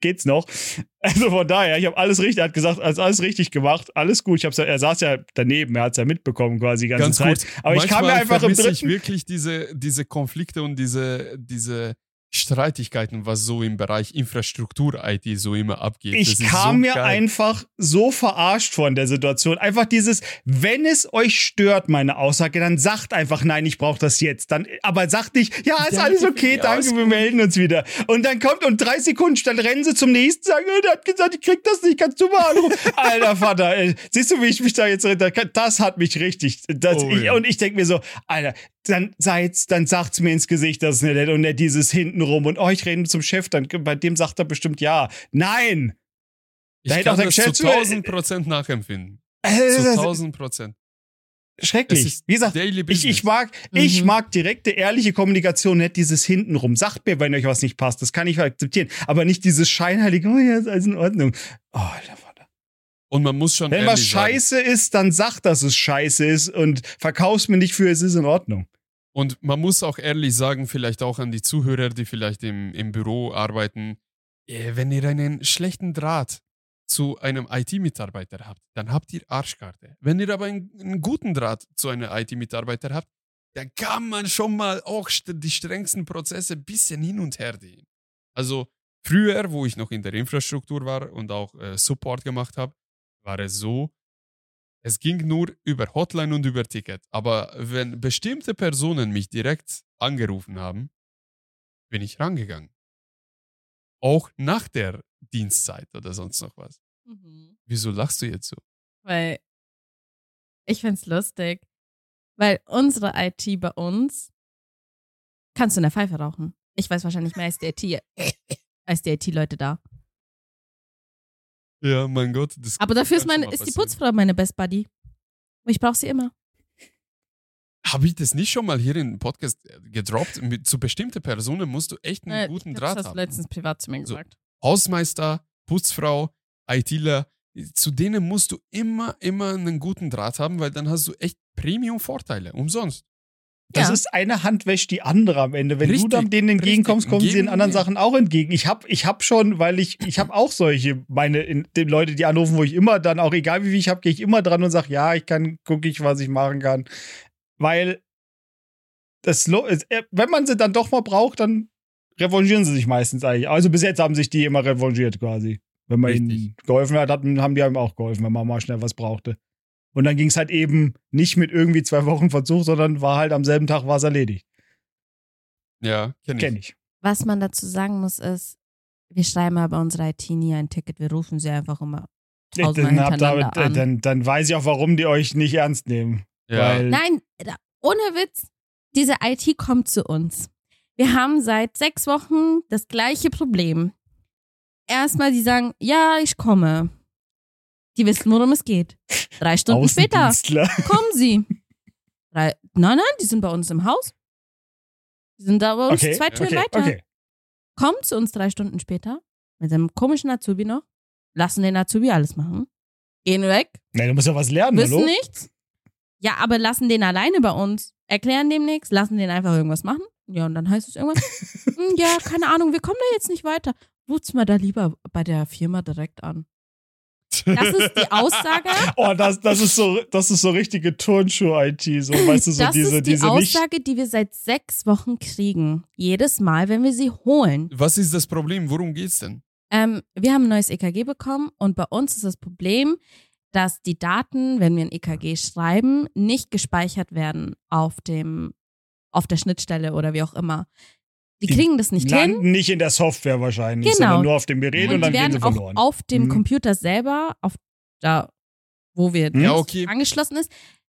geht's 0.02 0.26
noch. 0.26 0.46
Also 1.00 1.30
von 1.30 1.48
daher, 1.48 1.78
ich 1.78 1.86
habe 1.86 1.96
alles 1.96 2.20
richtig, 2.20 2.40
er 2.40 2.46
hat 2.46 2.54
gesagt, 2.54 2.82
also 2.82 3.04
alles 3.04 3.22
richtig 3.22 3.52
gemacht, 3.52 3.96
alles 3.96 4.24
gut. 4.24 4.40
Ich 4.40 4.46
hab's, 4.46 4.58
er 4.58 4.80
saß 4.80 5.00
ja 5.02 5.18
daneben, 5.36 5.76
er 5.76 5.84
hat's 5.84 5.98
ja 5.98 6.06
mitbekommen 6.06 6.60
quasi 6.60 6.86
die 6.86 6.90
ganze 6.90 7.04
Ganz 7.04 7.18
Zeit. 7.18 7.28
kurz. 7.28 7.46
Aber 7.64 7.76
ich 7.76 7.88
kam 7.88 8.02
mir 8.02 8.08
Manchmal 8.08 8.22
einfach 8.22 8.36
im 8.36 8.40
vermisse 8.56 8.62
ich 8.72 8.80
dritten. 8.80 8.90
wirklich 8.90 9.24
diese, 9.24 9.74
diese 9.74 10.04
Konflikte 10.06 10.64
und 10.64 10.76
diese, 10.78 11.38
diese 11.38 11.94
Streitigkeiten, 12.30 13.26
was 13.26 13.42
so 13.42 13.64
im 13.64 13.78
Bereich 13.78 14.14
Infrastruktur-IT 14.14 15.24
so 15.40 15.56
immer 15.56 15.82
abgeht. 15.82 16.14
Das 16.14 16.22
Ich 16.22 16.40
ist 16.40 16.50
kam 16.50 16.76
so 16.76 16.80
mir 16.80 16.94
geil. 16.94 17.04
einfach 17.04 17.64
so 17.78 18.12
verarscht 18.12 18.74
von 18.74 18.96
der 18.96 19.08
Situation. 19.08 19.58
Einfach 19.58 19.86
dieses, 19.86 20.22
wenn 20.46 20.86
es 20.86 21.12
euch 21.14 21.40
stört, 21.42 21.90
meine 21.90 22.18
Aussage, 22.18 22.60
dann 22.60 22.78
sagt 22.78 23.14
einfach, 23.14 23.44
nein, 23.44 23.66
ich 23.66 23.78
brauche 23.78 24.00
das 24.00 24.20
jetzt. 24.20 24.52
Dann, 24.52 24.68
aber 24.84 25.10
sagt 25.10 25.36
nicht, 25.36 25.66
ja, 25.66 25.76
ist 25.86 25.94
Danke 25.94 26.02
alles 26.04 26.24
okay, 26.26 26.60
danke, 26.62 26.96
wir 26.96 27.06
melden 27.06 27.40
uns 27.40 27.56
wieder. 27.58 27.84
Und 28.08 28.24
dann 28.26 28.40
kommt 28.40 28.64
und 28.66 28.78
drei 28.78 29.00
Sekunden, 29.00 29.40
dann 29.46 29.60
rennen 29.60 29.84
sie 29.84 29.94
zum 29.96 30.12
nächsten, 30.12 30.44
sagen, 30.44 30.66
äh, 30.78 30.82
der 30.82 30.92
hat 30.92 31.06
gesagt, 31.06 31.36
ich 31.36 31.42
krieg 31.42 31.64
das 31.64 31.82
nicht, 31.84 31.98
kannst 32.00 32.20
du 32.20 32.28
mal 32.28 32.52
anrufen. 32.52 32.78
Alter 32.96 33.36
Vater, 33.36 33.76
ey, 33.76 33.96
siehst 34.12 34.32
du, 34.32 34.42
wie 34.42 34.48
ich 34.48 34.62
mich 34.62 34.74
da 34.74 34.86
jetzt, 34.88 35.08
das 35.54 35.80
hat 35.80 35.98
mich 35.98 36.20
richtig, 36.20 36.62
das, 36.68 36.98
Oh, 37.04 37.10
ich, 37.10 37.24
ja. 37.24 37.34
und 37.34 37.46
ich 37.46 37.58
denk 37.58 37.76
mir 37.76 37.86
so, 37.86 38.00
Alter, 38.28 38.54
dann 38.88 39.14
seid's, 39.18 39.68
dann 39.68 39.86
sagt's 39.88 40.20
mir 40.20 40.32
ins 40.34 40.48
Gesicht, 40.48 40.82
das 40.84 40.98
ist 40.98 41.02
nicht 41.04 41.14
nett 41.16 41.30
und 41.30 41.42
nicht 41.42 41.60
dieses 41.60 41.92
hintenrum 41.92 42.46
und 42.46 42.58
oh, 42.58 42.70
ich 42.70 42.86
rede 42.86 43.04
zum 43.04 43.22
Chef, 43.22 43.50
dann 43.50 43.68
bei 43.68 43.96
dem 43.96 44.16
sagt 44.16 44.40
er 44.40 44.46
bestimmt 44.46 44.82
ja. 44.82 45.10
Nein! 45.32 45.94
Ich 46.84 46.90
Da 46.92 46.96
hätte 46.98 47.12
auch 47.12 47.16
kann 47.18 47.18
der 47.18 47.26
das 47.28 47.36
zu 47.36 47.42
Geschäftsführer- 47.42 47.74
1000 47.78 48.06
Prozent 48.06 48.48
nachempfinden. 48.48 49.22
Äh, 49.44 49.50
Zu 49.50 49.58
das 49.58 49.78
ist 49.86 49.98
1000 50.00 50.36
Prozent. 50.36 50.76
Es 51.60 51.70
schrecklich. 51.70 52.20
Wie 52.28 52.34
gesagt, 52.36 52.56
ich, 52.56 53.06
ich 53.06 53.24
mag, 53.24 53.50
ich 53.74 54.02
Mhm. 54.02 54.08
mag 54.08 54.32
direkte, 54.32 54.70
ehrliche 54.72 55.12
Kommunikation, 55.12 55.80
nicht 55.80 55.96
dieses 55.96 56.24
hintenrum. 56.24 56.76
Sagt 56.76 57.06
mir, 57.08 57.20
wenn 57.20 57.34
euch 57.34 57.46
was 57.46 57.64
nicht 57.64 57.78
passt. 57.78 58.02
Das 58.04 58.14
kann 58.14 58.28
ich 58.28 58.40
akzeptieren. 58.40 58.90
Aber 59.08 59.26
nicht 59.26 59.44
dieses 59.44 59.68
scheinheilige, 59.70 60.28
oh 60.30 60.38
ja, 60.38 60.58
ist 60.58 60.68
alles 60.68 60.86
in 60.86 60.96
Ordnung. 60.96 61.36
Oh, 61.74 61.80
Alter. 61.80 62.16
Und 63.10 63.24
man 63.24 63.38
muss 63.38 63.56
schon 63.56 63.72
Wenn 63.72 63.86
was 63.86 64.04
scheiße 64.04 64.60
ist, 64.60 64.94
dann 64.94 65.14
sagt, 65.14 65.46
dass 65.46 65.62
es 65.64 65.76
scheiße 65.76 66.26
ist 66.26 66.50
und 66.50 66.86
verkauf's 67.00 67.48
mir 67.48 67.56
nicht 67.58 67.74
für, 67.74 67.90
es 67.90 68.02
ist 68.02 68.16
in 68.16 68.26
Ordnung. 68.26 68.68
Und 69.18 69.42
man 69.42 69.60
muss 69.60 69.82
auch 69.82 69.98
ehrlich 69.98 70.36
sagen, 70.36 70.68
vielleicht 70.68 71.02
auch 71.02 71.18
an 71.18 71.32
die 71.32 71.42
Zuhörer, 71.42 71.90
die 71.90 72.06
vielleicht 72.06 72.44
im, 72.44 72.72
im 72.76 72.92
Büro 72.92 73.34
arbeiten, 73.34 73.98
äh, 74.48 74.76
wenn 74.76 74.92
ihr 74.92 75.04
einen 75.06 75.44
schlechten 75.44 75.96
Draht 75.96 76.44
zu 76.88 77.18
einem 77.18 77.48
IT-Mitarbeiter 77.50 78.46
habt, 78.46 78.62
dann 78.76 78.92
habt 78.92 79.12
ihr 79.14 79.24
Arschkarte. 79.28 79.98
Wenn 80.02 80.20
ihr 80.20 80.32
aber 80.32 80.46
einen, 80.46 80.72
einen 80.80 81.02
guten 81.02 81.34
Draht 81.34 81.68
zu 81.76 81.90
einem 81.90 82.12
IT-Mitarbeiter 82.12 82.94
habt, 82.94 83.08
dann 83.56 83.72
kann 83.76 84.08
man 84.08 84.28
schon 84.28 84.56
mal 84.56 84.84
auch 84.84 85.10
die 85.26 85.50
strengsten 85.50 86.06
Prozesse 86.06 86.54
ein 86.54 86.64
bisschen 86.64 87.02
hin 87.02 87.20
und 87.20 87.40
her 87.40 87.58
gehen. 87.58 87.88
Also 88.36 88.68
früher, 89.04 89.52
wo 89.52 89.66
ich 89.66 89.78
noch 89.78 89.90
in 89.90 90.04
der 90.04 90.14
Infrastruktur 90.14 90.86
war 90.86 91.12
und 91.12 91.32
auch 91.32 91.56
äh, 91.56 91.76
Support 91.76 92.24
gemacht 92.24 92.56
habe, 92.56 92.76
war 93.26 93.40
es 93.40 93.56
so, 93.56 93.90
es 94.88 95.00
ging 95.00 95.28
nur 95.28 95.54
über 95.66 95.94
Hotline 95.94 96.34
und 96.34 96.46
über 96.46 96.64
Ticket. 96.64 97.06
Aber 97.12 97.54
wenn 97.58 98.00
bestimmte 98.00 98.54
Personen 98.54 99.12
mich 99.12 99.30
direkt 99.30 99.84
angerufen 100.00 100.60
haben, 100.60 100.90
bin 101.92 102.02
ich 102.02 102.22
rangegangen. 102.22 102.74
Auch 104.02 104.32
nach 104.38 104.70
der 104.70 105.04
Dienstzeit 105.34 105.94
oder 105.94 106.14
sonst 106.14 106.42
noch 106.42 106.56
was. 106.56 106.80
Mhm. 107.06 107.58
Wieso 107.66 107.92
lachst 107.92 108.22
du 108.22 108.28
jetzt 108.28 108.48
so? 108.48 108.56
Weil 109.04 109.40
ich 110.66 110.80
find's 110.80 111.06
lustig, 111.06 111.68
weil 112.38 112.62
unsere 112.66 113.12
IT 113.16 113.60
bei 113.60 113.72
uns 113.72 114.32
kannst 115.54 115.76
du 115.76 115.80
in 115.80 115.84
der 115.84 115.92
Pfeife 115.92 116.16
rauchen. 116.16 116.56
Ich 116.76 116.90
weiß 116.90 117.04
wahrscheinlich 117.04 117.36
mehr 117.36 117.48
als 117.48 117.58
die 117.58 117.66
IT, 117.66 118.04
als 118.86 119.02
die 119.02 119.10
IT-Leute 119.10 119.58
da. 119.58 119.82
Ja, 121.82 122.08
mein 122.08 122.34
Gott. 122.34 122.56
Das 122.58 122.80
Aber 122.80 122.94
dafür 122.96 123.18
ist, 123.18 123.28
mal 123.28 123.42
ist 123.54 123.66
die. 123.68 123.72
Putzfrau 123.72 124.12
meine 124.12 124.34
Best 124.34 124.56
Buddy. 124.56 124.88
Und 125.64 125.72
ich 125.72 125.80
brauche 125.80 125.96
sie 125.96 126.08
immer. 126.08 126.32
Habe 127.86 128.06
ich 128.08 128.16
das 128.16 128.34
nicht 128.34 128.52
schon 128.52 128.66
mal 128.66 128.80
hier 128.80 128.96
im 128.98 129.18
Podcast 129.20 129.60
äh, 129.70 129.80
gedroppt? 129.90 130.42
Mit, 130.42 130.68
zu 130.68 130.80
bestimmten 130.80 131.22
Personen 131.22 131.70
musst 131.70 131.92
du 131.92 131.98
echt 132.02 132.26
einen 132.26 132.34
Äh, 132.46 132.48
guten 132.48 132.70
ich 132.70 132.76
glaub, 132.76 132.90
Draht 132.90 132.98
Das 132.98 132.98
hast 132.98 133.06
du 133.06 133.10
haben. 133.12 133.18
letztens 133.18 133.48
privat 133.48 133.82
zu 133.82 133.92
mir 133.92 134.06
So. 134.06 134.16
gesagt. 134.16 134.38
Hausmeister, 134.64 135.46
Putzfrau, 135.68 136.34
ITler, 136.70 137.28
zu 137.74 137.92
denen 137.92 138.28
musst 138.28 138.52
du 138.52 138.58
immer, 138.72 139.16
immer 139.20 139.54
einen 139.54 139.80
guten 139.80 140.10
Draht 140.10 140.40
haben, 140.40 140.60
weil 140.60 140.72
dann 140.72 140.90
hast 140.90 141.08
du 141.08 141.14
echt 141.14 141.38
Premium-Vorteile, 141.56 142.52
umsonst. 142.54 143.06
Das 143.74 143.90
Ja. 143.90 143.94
ist 143.94 144.14
eine 144.14 144.44
Hand 144.44 144.66
wäscht 144.66 144.92
die 144.92 145.02
andere 145.02 145.42
am 145.42 145.54
Ende. 145.54 145.80
Wenn 145.80 145.90
Richtig, 145.90 146.10
du 146.10 146.16
dann 146.16 146.30
denen 146.30 146.50
entgegenkommst, 146.50 147.10
kommen 147.10 147.22
sie 147.22 147.28
in 147.30 147.34
Geben 147.36 147.50
anderen 147.50 147.70
mir. 147.70 147.74
Sachen 147.74 147.98
auch 147.98 148.16
entgegen. 148.16 148.52
Ich 148.54 148.66
hab, 148.66 148.88
ich 148.88 149.06
hab 149.06 149.24
schon, 149.24 149.60
weil 149.60 149.80
ich, 149.80 150.00
ich 150.06 150.20
habe 150.20 150.34
auch 150.34 150.52
solche, 150.52 151.04
meine 151.10 151.40
in, 151.40 151.68
die 151.76 151.84
Leute, 151.84 152.16
die 152.16 152.26
anrufen, 152.26 152.56
wo 152.56 152.64
ich 152.64 152.74
immer 152.74 153.00
dann, 153.00 153.20
auch 153.20 153.34
egal 153.34 153.64
wie 153.66 153.70
viel 153.70 153.80
ich 153.80 153.90
habe, 153.90 154.00
gehe 154.02 154.12
ich 154.12 154.22
immer 154.22 154.42
dran 154.42 154.64
und 154.64 154.72
sage, 154.72 154.92
ja, 154.94 155.14
ich 155.16 155.26
kann, 155.26 155.58
gucke 155.66 155.88
ich, 155.90 156.00
was 156.00 156.20
ich 156.22 156.30
machen 156.30 156.60
kann. 156.60 156.86
Weil 157.58 158.02
das, 159.24 159.48
äh, 159.48 160.04
wenn 160.12 160.30
man 160.30 160.46
sie 160.48 160.56
dann 160.56 160.72
doch 160.72 160.92
mal 160.92 161.02
braucht, 161.02 161.42
dann 161.42 161.70
revanchieren 162.20 162.64
sie 162.64 162.74
sich 162.74 162.88
meistens 162.88 163.26
eigentlich. 163.26 163.50
Also 163.50 163.70
bis 163.70 163.82
jetzt 163.82 164.00
haben 164.00 164.16
sich 164.16 164.30
die 164.30 164.46
immer 164.46 164.64
revanchiert 164.64 165.20
quasi. 165.20 165.60
Wenn 165.88 166.00
man 166.00 166.14
ihnen 166.14 166.32
Richtig. 166.32 166.56
geholfen 166.66 166.98
hat, 166.98 167.10
haben 167.10 167.56
die 167.56 167.64
einem 167.64 167.78
auch 167.78 167.96
geholfen, 167.96 168.24
wenn 168.24 168.32
man 168.32 168.48
mal 168.48 168.62
schnell 168.62 168.82
was 168.82 168.94
brauchte. 168.94 169.38
Und 169.98 170.04
dann 170.04 170.16
ging 170.16 170.28
es 170.28 170.38
halt 170.38 170.52
eben 170.52 170.94
nicht 171.10 171.38
mit 171.38 171.52
irgendwie 171.52 171.82
zwei 171.82 172.06
Wochen 172.06 172.30
Verzug, 172.30 172.64
sondern 172.64 173.02
war 173.02 173.18
halt 173.18 173.32
am 173.34 173.44
selben 173.44 173.66
Tag 173.66 173.88
war 173.88 173.98
es 173.98 174.04
erledigt. 174.04 174.46
Ja, 175.82 176.14
kenne 176.24 176.38
ich. 176.38 176.40
Kenn 176.40 176.56
ich. 176.56 176.76
Was 177.02 177.26
man 177.26 177.40
dazu 177.40 177.66
sagen 177.66 178.00
muss, 178.00 178.20
ist, 178.20 178.60
wir 179.12 179.24
schreiben 179.24 179.58
aber 179.58 179.80
unserer 179.80 180.10
IT 180.10 180.30
nie 180.30 180.54
ein 180.54 180.70
Ticket. 180.70 181.00
Wir 181.00 181.12
rufen 181.12 181.40
sie 181.40 181.50
einfach 181.50 181.82
immer 181.82 182.06
tausendmal 182.56 182.96
Dann, 182.96 183.10
hintereinander 183.12 183.60
ihr- 183.60 183.66
an. 183.66 183.74
dann, 183.74 183.98
dann 184.02 184.26
weiß 184.26 184.50
ich 184.50 184.56
auch, 184.56 184.66
warum 184.66 184.98
die 184.98 185.08
euch 185.08 185.34
nicht 185.34 185.56
ernst 185.56 185.88
nehmen. 185.88 186.24
Ja. 186.48 186.60
Weil 186.60 186.90
Nein, 186.90 187.22
ohne 187.82 187.98
Witz, 188.14 188.48
diese 188.96 189.16
IT 189.24 189.58
kommt 189.58 189.88
zu 189.90 190.04
uns. 190.04 190.50
Wir 190.96 191.14
haben 191.14 191.42
seit 191.42 191.76
sechs 191.76 192.06
Wochen 192.06 192.60
das 192.70 192.88
gleiche 192.88 193.32
Problem. 193.32 193.94
Erstmal, 194.88 195.32
die 195.32 195.42
sagen, 195.42 195.74
ja, 195.80 196.18
ich 196.22 196.38
komme. 196.38 196.90
Die 197.98 198.06
wissen, 198.06 198.32
worum 198.32 198.52
es 198.52 198.64
geht. 198.64 198.98
Drei 199.40 199.58
Stunden 199.58 199.88
später 199.90 200.32
kommen 200.88 201.12
sie. 201.14 201.46
Drei, 202.32 202.54
nein, 202.74 202.98
nein, 202.98 203.16
die 203.20 203.26
sind 203.26 203.42
bei 203.42 203.50
uns 203.50 203.70
im 203.72 203.84
Haus. 203.86 204.14
Die 205.40 205.44
sind 205.44 205.62
da 205.62 205.76
bei 205.76 205.88
uns 205.90 206.02
Okay, 206.04 206.14
zwei 206.14 206.30
Türen 206.30 206.48
okay, 206.48 206.58
weiter. 206.58 206.80
okay. 206.80 207.04
Kommen 207.76 207.98
zu 208.04 208.16
uns 208.18 208.32
drei 208.32 208.50
Stunden 208.50 208.80
später 208.80 209.22
mit 209.60 209.72
einem 209.72 209.94
komischen 209.94 210.30
Azubi 210.30 210.66
noch, 210.66 210.84
lassen 211.36 211.62
den 211.64 211.76
Azubi 211.78 212.10
alles 212.12 212.36
machen, 212.36 212.68
gehen 213.24 213.44
weg, 213.44 213.72
Nee, 213.94 214.08
du 214.08 214.14
musst 214.14 214.28
ja 214.28 214.36
was 214.36 214.50
lernen, 214.52 214.78
wissen 214.78 214.96
hallo? 214.96 215.06
nichts. 215.06 215.50
Ja, 216.20 216.36
aber 216.38 216.58
lassen 216.58 216.90
den 216.90 217.04
alleine 217.04 217.40
bei 217.42 217.52
uns, 217.52 217.94
erklären 218.08 218.50
dem 218.50 218.66
nichts, 218.66 218.90
lassen 218.92 219.18
den 219.18 219.30
einfach 219.30 219.56
irgendwas 219.56 219.84
machen. 219.84 220.02
Ja, 220.28 220.46
und 220.48 220.56
dann 220.56 220.70
heißt 220.70 220.88
es 220.90 220.96
irgendwas, 220.96 221.24
"Hm, 221.66 221.96
ja, 221.98 222.18
keine 222.24 222.48
Ahnung, 222.50 222.74
wir 222.74 222.80
kommen 222.80 222.98
da 223.00 223.16
jetzt 223.16 223.30
nicht 223.30 223.44
weiter. 223.44 223.74
Ruf's 224.10 224.34
mal 224.34 224.46
da 224.46 224.56
lieber 224.56 224.96
bei 225.14 225.24
der 225.24 225.46
Firma 225.46 225.82
direkt 225.84 226.24
an. 226.24 226.46
Das 227.46 227.70
ist 227.70 227.94
die 227.98 228.12
Aussage. 228.12 228.70
Oh, 228.96 229.14
das, 229.16 229.40
das 229.40 229.60
ist 229.60 229.76
so, 229.76 230.00
das 230.12 230.32
ist 230.32 230.42
so 230.42 230.50
richtige 230.50 230.96
Turnschuh-IT, 230.96 231.84
so, 232.04 232.14
weißt 232.14 232.48
du, 232.48 232.52
so 232.52 232.64
das 232.64 232.74
diese, 232.74 232.98
ist 232.98 233.06
die 233.06 233.12
diese. 233.12 233.30
Aussage, 233.30 233.80
die 233.80 233.96
wir 233.96 234.08
seit 234.08 234.34
sechs 234.34 234.86
Wochen 234.86 235.20
kriegen. 235.20 235.84
Jedes 235.96 236.40
Mal, 236.40 236.68
wenn 236.70 236.84
wir 236.84 236.94
sie 236.94 237.12
holen. 237.12 237.70
Was 237.74 237.98
ist 237.98 238.14
das 238.14 238.26
Problem? 238.28 238.70
Worum 238.70 238.94
geht's 238.94 239.20
denn? 239.20 239.42
Ähm, 239.72 240.02
wir 240.16 240.34
haben 240.34 240.44
ein 240.44 240.50
neues 240.50 240.70
EKG 240.70 241.04
bekommen 241.04 241.50
und 241.58 241.76
bei 241.76 241.86
uns 241.90 242.16
ist 242.16 242.24
das 242.24 242.38
Problem, 242.38 242.98
dass 243.52 243.82
die 243.82 243.98
Daten, 244.00 244.60
wenn 244.60 244.76
wir 244.76 244.84
ein 244.84 244.92
EKG 244.92 245.36
schreiben, 245.36 246.08
nicht 246.16 246.52
gespeichert 246.52 247.14
werden 247.14 247.56
auf 247.70 248.02
dem, 248.02 248.54
auf 249.12 249.28
der 249.28 249.38
Schnittstelle 249.38 249.94
oder 249.94 250.14
wie 250.14 250.24
auch 250.24 250.34
immer. 250.34 250.68
Die 251.42 251.48
kriegen 251.48 251.78
das 251.78 251.92
nicht 251.92 252.10
hin. 252.10 252.32
landen 252.32 252.52
nicht 252.52 252.70
in 252.70 252.80
der 252.80 252.90
Software 252.90 253.40
wahrscheinlich, 253.40 253.94
Genau. 253.94 253.98
sondern 254.08 254.22
nur 254.24 254.34
auf 254.36 254.46
dem 254.48 254.60
Gerät 254.62 254.90
und, 254.90 254.96
Und 254.96 255.02
dann 255.02 255.12
die 255.14 255.20
gehen 255.20 255.32
sie 255.32 255.34
werden 255.34 255.44
auch 255.44 255.52
verloren. 255.54 255.78
auf 255.78 256.02
dem 256.04 256.24
Mhm. 256.24 256.30
Computer 256.30 256.74
selber, 256.76 257.36
auf 257.42 257.56
da, 258.02 258.32
wo 258.96 259.14
wir 259.14 259.28
Hm? 259.28 259.42
Ja, 259.42 259.52
das 259.52 259.60
okay. 259.60 259.86
angeschlossen 259.88 260.38
ist, 260.38 260.52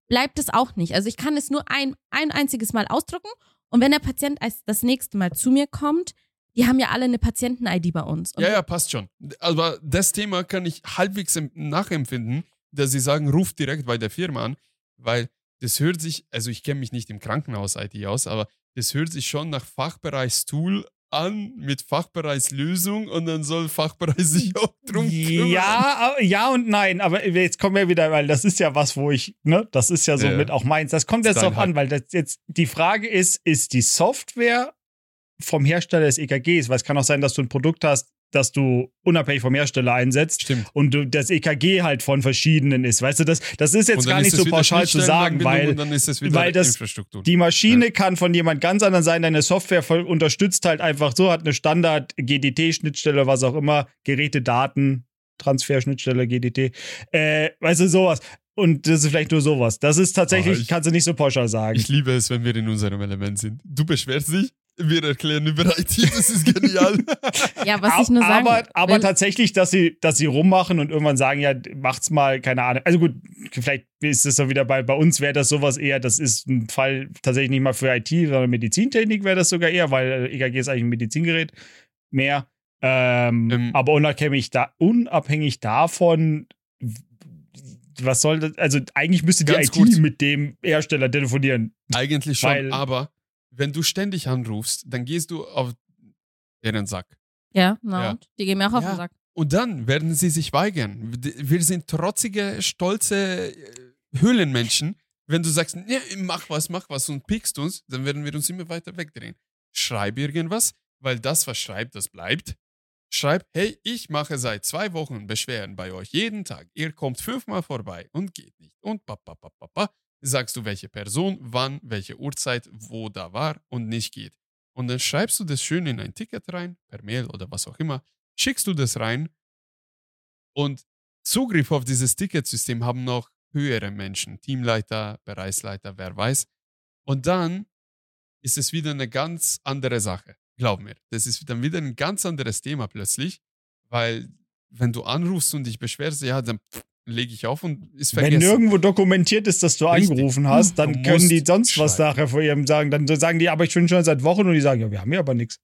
bleibt 0.08 0.38
es 0.38 0.50
auch 0.50 0.76
nicht. 0.76 0.94
Also 0.94 1.08
ich 1.08 1.16
kann 1.16 1.36
es 1.36 1.48
nur 1.50 1.64
ein, 1.70 1.94
ein 2.10 2.30
einziges 2.30 2.72
Mal 2.74 2.86
ausdrucken 2.88 3.28
und 3.70 3.80
wenn 3.80 3.90
der 3.90 4.00
Patient 4.00 4.40
als 4.42 4.62
das 4.64 4.82
nächste 4.82 5.16
Mal 5.16 5.32
zu 5.32 5.50
mir 5.50 5.66
kommt, 5.66 6.12
die 6.56 6.66
haben 6.66 6.78
ja 6.78 6.90
alle 6.90 7.06
eine 7.06 7.18
Patienten-ID 7.18 7.92
bei 7.92 8.02
uns. 8.02 8.32
Und 8.36 8.42
Ja, 8.42 8.50
ja, 8.50 8.62
passt 8.62 8.90
schon. 8.90 9.08
Aber 9.40 9.78
das 9.82 10.12
Thema 10.12 10.44
kann 10.44 10.66
ich 10.66 10.82
halbwegs 10.86 11.34
em- 11.36 11.50
nachempfinden, 11.54 12.44
dass 12.70 12.90
sie 12.92 13.00
sagen, 13.00 13.28
ruf 13.30 13.54
direkt 13.54 13.86
bei 13.86 13.98
der 13.98 14.10
Firma 14.10 14.44
an, 14.44 14.56
weil 14.96 15.28
das 15.64 15.80
hört 15.80 16.00
sich, 16.00 16.26
also 16.30 16.50
ich 16.50 16.62
kenne 16.62 16.80
mich 16.80 16.92
nicht 16.92 17.08
im 17.08 17.20
Krankenhaus-IT 17.20 18.04
aus, 18.04 18.26
aber 18.26 18.46
das 18.76 18.92
hört 18.92 19.10
sich 19.10 19.26
schon 19.26 19.48
nach 19.48 19.64
Fachbereichstool 19.64 20.86
an 21.10 21.54
mit 21.56 21.80
Fachbereichslösung 21.80 23.08
und 23.08 23.24
dann 23.24 23.44
soll 23.44 23.68
Fachbereich 23.68 24.16
sich 24.18 24.54
auch 24.56 24.74
drum 24.84 25.08
kümmern. 25.08 25.50
Ja, 25.50 26.14
ja 26.20 26.52
und 26.52 26.68
nein, 26.68 27.00
aber 27.00 27.26
jetzt 27.26 27.58
kommen 27.58 27.76
wir 27.76 27.88
wieder, 27.88 28.10
weil 28.10 28.26
das 28.26 28.44
ist 28.44 28.58
ja 28.58 28.74
was, 28.74 28.96
wo 28.96 29.10
ich, 29.10 29.36
ne, 29.42 29.66
das 29.70 29.90
ist 29.90 30.06
ja 30.06 30.18
so 30.18 30.26
Ja. 30.26 30.36
mit 30.36 30.50
auch 30.50 30.64
meins. 30.64 30.90
Das 30.90 31.06
kommt 31.06 31.24
jetzt 31.24 31.40
dein 31.40 31.54
an, 31.54 31.74
weil 31.74 31.88
das 31.88 32.02
jetzt 32.10 32.40
die 32.46 32.66
Frage 32.66 33.08
ist, 33.08 33.40
ist 33.44 33.72
die 33.72 33.82
Software 33.82 34.74
vom 35.40 35.64
Hersteller 35.64 36.06
des 36.06 36.18
EKGs, 36.18 36.68
weil 36.68 36.76
es 36.76 36.84
kann 36.84 36.98
auch 36.98 37.04
sein, 37.04 37.20
dass 37.20 37.34
du 37.34 37.42
ein 37.42 37.48
Produkt 37.48 37.84
hast, 37.84 38.10
das 38.34 38.52
du 38.52 38.90
unabhängig 39.02 39.40
vom 39.42 39.54
Hersteller 39.54 39.94
einsetzt 39.94 40.42
Stimmt. 40.42 40.66
und 40.72 40.92
du, 40.92 41.06
das 41.06 41.30
EKG 41.30 41.82
halt 41.82 42.02
von 42.02 42.22
verschiedenen 42.22 42.84
ist. 42.84 43.00
Weißt 43.02 43.20
du, 43.20 43.24
das, 43.24 43.40
das 43.58 43.74
ist 43.74 43.88
jetzt 43.88 44.06
gar 44.06 44.20
nicht 44.20 44.32
so 44.32 44.44
pauschal 44.44 44.86
zu 44.86 45.00
sagen, 45.00 45.42
weil 45.44 45.76
weil 45.76 46.52
das- 46.52 46.68
Infrastruktur. 46.68 47.22
die 47.22 47.36
Maschine 47.36 47.90
kann 47.90 48.16
von 48.16 48.34
jemand 48.34 48.60
ganz 48.60 48.82
anderen 48.82 49.04
sein. 49.04 49.22
Deine 49.22 49.42
Software 49.42 49.82
voll 49.82 50.00
unterstützt 50.02 50.64
halt 50.66 50.80
einfach 50.80 51.14
so, 51.16 51.30
hat 51.30 51.40
eine 51.42 51.52
Standard-GDT-Schnittstelle, 51.54 53.26
was 53.26 53.42
auch 53.42 53.54
immer, 53.54 53.86
Geräte-Daten, 54.04 55.04
Transfer-Schnittstelle, 55.38 56.26
GDT, 56.26 56.72
äh, 57.12 57.50
weißt 57.60 57.80
du, 57.80 57.88
sowas. 57.88 58.20
Und 58.56 58.86
das 58.86 59.02
ist 59.02 59.10
vielleicht 59.10 59.32
nur 59.32 59.40
sowas. 59.40 59.80
Das 59.80 59.98
ist 59.98 60.12
tatsächlich, 60.12 60.60
ich- 60.60 60.68
kannst 60.68 60.86
du 60.88 60.92
nicht 60.92 61.02
so 61.04 61.12
pauschal 61.14 61.48
sagen. 61.48 61.76
ich 61.78 61.88
liebe 61.88 62.12
es, 62.12 62.30
wenn 62.30 62.44
wir 62.44 62.54
in 62.54 62.68
unserem 62.68 63.00
Element 63.00 63.38
sind. 63.38 63.60
Du 63.64 63.84
beschwerst 63.84 64.28
dich, 64.32 64.52
wir 64.76 65.04
erklären 65.04 65.46
über 65.46 65.64
IT, 65.78 65.96
das 66.02 66.30
ist 66.30 66.44
genial. 66.52 66.98
ja, 67.64 67.80
was 67.80 68.02
ich 68.02 68.08
nur 68.08 68.22
sagen 68.22 68.46
aber, 68.46 68.64
aber 68.74 68.94
will, 68.94 69.00
tatsächlich, 69.00 69.52
dass 69.52 69.70
sie, 69.70 69.96
dass 70.00 70.16
sie 70.18 70.26
rummachen 70.26 70.80
und 70.80 70.90
irgendwann 70.90 71.16
sagen, 71.16 71.40
ja, 71.40 71.54
macht's 71.76 72.10
mal, 72.10 72.40
keine 72.40 72.62
Ahnung. 72.64 72.82
Also 72.84 72.98
gut, 72.98 73.14
vielleicht 73.52 73.86
ist 74.00 74.26
es 74.26 74.36
so 74.36 74.48
wieder 74.48 74.64
bei, 74.64 74.82
bei 74.82 74.94
uns 74.94 75.20
wäre 75.20 75.32
das 75.32 75.48
sowas 75.48 75.76
eher, 75.76 76.00
das 76.00 76.18
ist 76.18 76.48
ein 76.48 76.68
Fall 76.68 77.08
tatsächlich 77.22 77.50
nicht 77.50 77.60
mal 77.62 77.72
für 77.74 77.94
IT, 77.94 78.08
sondern 78.08 78.50
Medizintechnik 78.50 79.22
wäre 79.24 79.36
das 79.36 79.48
sogar 79.48 79.70
eher, 79.70 79.90
weil 79.90 80.28
EKG 80.32 80.58
ist 80.58 80.68
eigentlich 80.68 80.84
ein 80.84 80.88
Medizingerät 80.88 81.52
mehr. 82.10 82.48
Ähm, 82.82 83.50
Ähm. 83.50 83.70
aber 83.74 83.92
unabhängig, 83.92 84.50
da, 84.50 84.74
unabhängig 84.78 85.60
davon, 85.60 86.46
was 88.02 88.20
soll 88.20 88.40
das, 88.40 88.58
also 88.58 88.80
eigentlich 88.94 89.22
müsste 89.22 89.44
die 89.44 89.52
Ganz 89.52 89.68
IT 89.68 89.72
kurz. 89.72 89.96
mit 89.98 90.20
dem 90.20 90.56
Hersteller 90.62 91.10
telefonieren. 91.10 91.74
Eigentlich 91.94 92.40
schon, 92.40 92.50
Weil- 92.50 92.72
aber 92.72 93.10
wenn 93.56 93.72
du 93.72 93.82
ständig 93.82 94.28
anrufst, 94.28 94.84
dann 94.86 95.04
gehst 95.04 95.30
du 95.30 95.46
auf 95.46 95.72
deren 96.62 96.86
Sack. 96.86 97.06
ja, 97.52 97.78
na 97.82 98.04
Ja. 98.04 98.10
und? 98.12 98.28
Die 98.38 98.44
gehen 98.46 98.58
mir 98.58 98.68
auch 98.68 98.72
auf 98.74 98.82
Ja. 98.84 98.92
den 98.92 98.96
Sack. 98.96 99.12
Und 99.36 99.52
dann 99.52 99.86
werden 99.88 100.14
sie 100.14 100.30
sich 100.30 100.52
weigern. 100.52 101.12
Wir 101.22 101.62
sind 101.62 101.86
trotzige, 101.88 102.62
stolze 102.62 103.52
äh, 103.54 103.92
Höhlenmenschen. 104.18 104.96
Wenn 105.26 105.42
du 105.42 105.48
sagst, 105.48 105.74
nee, 105.76 105.98
mach 106.18 106.48
was, 106.50 106.68
mach 106.68 106.88
was 106.88 107.08
und 107.08 107.26
pickst 107.26 107.58
uns, 107.58 107.84
dann 107.88 108.04
werden 108.04 108.24
wir 108.24 108.34
uns 108.34 108.48
immer 108.50 108.68
weiter 108.68 108.96
wegdrehen. 108.96 109.34
Schreib 109.72 110.18
irgendwas, 110.18 110.72
weil 111.00 111.18
das, 111.18 111.46
was 111.46 111.58
schreibt, 111.58 111.94
das 111.94 112.08
bleibt. 112.08 112.54
Schreib, 113.12 113.46
hey, 113.54 113.78
ich 113.84 114.08
mache 114.08 114.38
seit 114.38 114.64
zwei 114.64 114.92
Wochen 114.92 115.26
Beschwerden 115.26 115.76
bei 115.76 115.92
euch 115.92 116.10
jeden 116.12 116.44
Tag. 116.44 116.68
Ihr 116.74 116.92
kommt 116.92 117.20
fünfmal 117.20 117.62
vorbei 117.62 118.08
und 118.12 118.34
geht 118.34 118.58
nicht. 118.60 118.76
Und 118.82 119.04
papapapapa. 119.06 119.90
Sagst 120.26 120.56
du, 120.56 120.64
welche 120.64 120.88
Person, 120.88 121.38
wann, 121.40 121.80
welche 121.82 122.18
Uhrzeit, 122.18 122.68
wo 122.72 123.08
da 123.08 123.32
war 123.32 123.60
und 123.68 123.88
nicht 123.88 124.14
geht. 124.14 124.32
Und 124.72 124.88
dann 124.88 124.98
schreibst 124.98 125.38
du 125.38 125.44
das 125.44 125.62
schön 125.62 125.86
in 125.86 126.00
ein 126.00 126.14
Ticket 126.14 126.50
rein, 126.52 126.76
per 126.88 127.02
Mail 127.02 127.26
oder 127.26 127.50
was 127.50 127.66
auch 127.68 127.78
immer 127.78 128.02
schickst 128.36 128.66
du 128.66 128.74
das 128.74 128.98
rein 128.98 129.28
und 130.54 130.84
Zugriff 131.22 131.70
auf 131.70 131.84
dieses 131.84 132.16
Ticketsystem 132.16 132.84
haben 132.84 133.04
noch 133.04 133.30
höhere 133.52 133.90
Menschen, 133.90 134.40
Teamleiter, 134.40 135.20
Bereichsleiter, 135.24 135.96
wer 135.96 136.16
weiß. 136.16 136.46
Und 137.04 137.26
dann 137.26 137.66
ist 138.42 138.58
es 138.58 138.72
wieder 138.72 138.90
eine 138.90 139.08
ganz 139.08 139.60
andere 139.64 140.00
Sache. 140.00 140.36
Glaub 140.56 140.80
mir, 140.80 140.96
das 141.10 141.26
ist 141.26 141.48
dann 141.48 141.62
wieder 141.62 141.78
ein 141.78 141.96
ganz 141.96 142.26
anderes 142.26 142.60
Thema 142.60 142.88
plötzlich, 142.88 143.40
weil 143.88 144.28
wenn 144.68 144.92
du 144.92 145.04
anrufst 145.04 145.54
und 145.54 145.64
dich 145.64 145.78
beschwerst, 145.78 146.22
ja, 146.22 146.42
dann 146.42 146.60
lege 147.06 147.32
ich 147.34 147.46
auf 147.46 147.62
und 147.62 147.92
ist 147.94 148.14
vergessen. 148.14 148.40
Wenn 148.40 148.48
nirgendwo 148.48 148.78
dokumentiert 148.78 149.46
ist, 149.46 149.62
dass 149.62 149.76
du 149.76 149.86
Richtig. 149.86 150.10
angerufen 150.12 150.48
hast, 150.48 150.78
dann 150.78 150.92
Du 150.94 151.02
können 151.02 151.28
die 151.28 151.42
sonst 151.44 151.76
was 151.78 151.96
schreiben. 151.96 152.10
nachher 152.10 152.28
vor 152.28 152.40
ihrem 152.42 152.66
sagen. 152.66 152.90
Dann 152.90 153.06
sagen 153.06 153.38
die, 153.38 153.48
aber 153.50 153.64
ich 153.64 153.74
bin 153.74 153.88
schon 153.88 154.02
seit 154.04 154.22
Wochen 154.22 154.46
und 154.46 154.54
die 154.54 154.60
sagen, 154.60 154.80
ja, 154.80 154.90
wir 154.90 155.00
haben 155.00 155.12
ja 155.12 155.20
aber 155.20 155.34
nichts. 155.34 155.58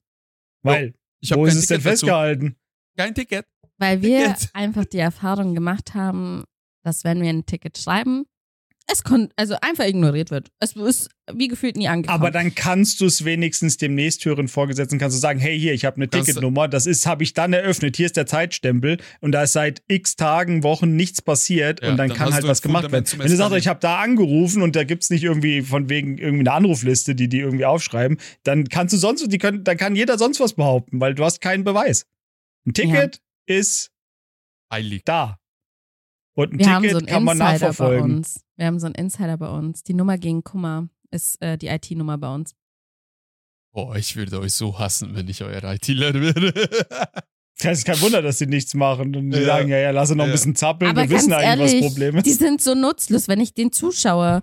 Weil, 0.63 0.95
ich 1.21 1.31
wo 1.31 1.37
kein 1.45 1.47
ist 1.49 1.57
es 1.57 1.67
denn 1.67 1.79
Ticket 1.79 1.93
dazu. 1.93 2.07
festgehalten? 2.07 2.57
Kein 2.97 3.15
Ticket. 3.15 3.47
Weil 3.79 4.03
wir 4.03 4.35
Ticket. 4.35 4.51
einfach 4.53 4.85
die 4.85 4.99
Erfahrung 4.99 5.55
gemacht 5.55 5.95
haben, 5.95 6.45
dass 6.83 7.05
wenn 7.05 7.23
wir 7.23 7.31
ein 7.31 7.47
Ticket 7.47 7.79
schreiben, 7.79 8.25
es 8.93 9.03
kon 9.03 9.29
also 9.37 9.57
einfach 9.61 9.85
ignoriert 9.85 10.31
wird. 10.31 10.51
Es 10.59 10.75
ist 10.77 11.09
wie 11.33 11.49
gefühlt 11.49 11.77
nie 11.77 11.89
angekommen. 11.89 12.21
Aber 12.21 12.31
dann 12.31 12.55
kannst 12.55 13.01
du 13.01 13.07
es 13.07 13.25
wenigstens 13.25 13.77
dem 13.77 13.95
nächsthöheren 13.95 14.49
Vorgesetzten 14.49 14.99
kannst 14.99 15.17
du 15.17 15.21
sagen, 15.21 15.39
hey, 15.39 15.59
hier, 15.59 15.73
ich 15.73 15.85
habe 15.85 15.97
eine 15.97 16.09
Ticketnummer, 16.09 16.69
das 16.69 16.87
ist, 16.87 17.07
habe 17.07 17.23
ich 17.23 17.35
dann 17.35 17.53
eröffnet, 17.53 17.97
hier 17.97 18.07
ist 18.07 18.17
der 18.17 18.27
Zeitstempel 18.27 18.99
und 19.21 19.33
da 19.33 19.45
ist 19.45 19.53
seit 19.53 19.83
x 19.87 20.17
Tagen, 20.17 20.63
Wochen 20.63 20.97
nichts 20.97 21.23
passiert 21.23 21.83
Ja, 21.83 21.91
und 21.91 21.97
dann, 21.97 22.09
dann 22.09 22.17
kann 22.17 22.35
halt 22.35 22.47
was 22.47 22.63
gemacht 22.63 22.91
werden. 22.91 23.07
Wenn 23.17 23.31
du 23.31 23.37
sagst, 23.37 23.57
ich 23.57 23.69
habe 23.69 23.81
da 23.81 24.01
angerufen 24.01 24.63
und 24.63 24.77
da 24.77 24.85
gibt's 24.85 25.11
nicht 25.11 25.23
irgendwie 25.23 25.63
von 25.63 25.89
wegen 25.89 26.19
irgendwie 26.19 26.41
eine 26.41 26.53
Anrufliste, 26.53 27.15
die 27.15 27.29
die 27.29 27.41
irgendwie 27.41 27.65
aufschreiben, 27.65 28.19
dann 28.43 28.69
kannst 28.69 28.93
du 28.95 28.99
sonst, 28.99 29.31
die 29.31 29.39
können, 29.39 29.65
dann 29.65 29.77
kann 29.77 29.95
jeder 29.95 30.19
sonst 30.19 30.41
was 30.41 30.55
behaupten, 30.55 31.01
weil 31.01 31.15
du 31.15 31.25
hast 31.25 31.41
keinen 31.41 31.65
Beweis. 31.65 32.07
Ein 32.67 32.75
Ticket 32.75 33.21
ist 33.47 33.91
Heilig. 34.73 35.03
da. 35.05 35.40
Und 36.41 36.53
ein 36.55 36.59
wir 36.59 36.67
haben 36.73 36.83
Ticket 36.83 36.93
so 36.93 36.99
einen 36.99 37.07
kann 37.07 37.25
man 37.25 37.37
Insider 37.37 37.49
bei 37.51 37.67
nachverfolgen. 37.69 38.17
uns. 38.17 38.41
Wir 38.57 38.67
haben 38.67 38.79
so 38.81 38.87
einen 38.87 38.95
Insider 38.95 39.37
bei 39.37 39.49
uns. 39.49 39.83
Die 39.83 39.95
Nummer 39.95 40.19
gegen 40.19 40.43
Kummer 40.45 40.89
ist 41.11 41.41
äh, 41.43 41.57
die 41.59 41.69
IT-Nummer 41.69 42.19
bei 42.19 42.35
uns. 42.35 42.55
Boah, 43.73 43.95
ich 43.97 44.17
würde 44.17 44.41
euch 44.41 44.55
so 44.55 44.79
hassen, 44.79 45.15
wenn 45.15 45.29
ich 45.29 45.43
euer 45.43 45.63
ITler 45.65 46.15
wäre. 46.15 46.53
Das 47.63 47.77
ist 47.77 47.85
kein 47.85 48.01
Wunder, 48.01 48.23
dass 48.23 48.39
sie 48.39 48.47
nichts 48.47 48.73
machen. 48.73 49.15
Und 49.15 49.33
die 49.33 49.39
Ja. 49.41 49.45
sagen, 49.45 49.69
ja, 49.69 49.77
ja, 49.77 49.91
lass 49.91 50.09
uns 50.11 50.17
noch 50.17 50.25
ein 50.25 50.31
bisschen 50.33 50.57
zappeln. 50.57 50.91
Aber 50.93 51.03
Wir 51.03 51.11
wissen 51.11 51.29
ganz 51.29 51.43
eigentlich, 51.45 51.61
was 51.67 51.73
ehrlich, 51.73 51.83
das 51.83 51.91
Problem 51.93 52.17
ist. 52.17 52.27
Die 52.27 52.33
sind 52.33 52.63
so 52.63 52.75
nutzlos, 52.75 53.29
wenn 53.29 53.39
ich 53.39 53.53
den 53.53 53.71
zuschaue. 53.71 54.43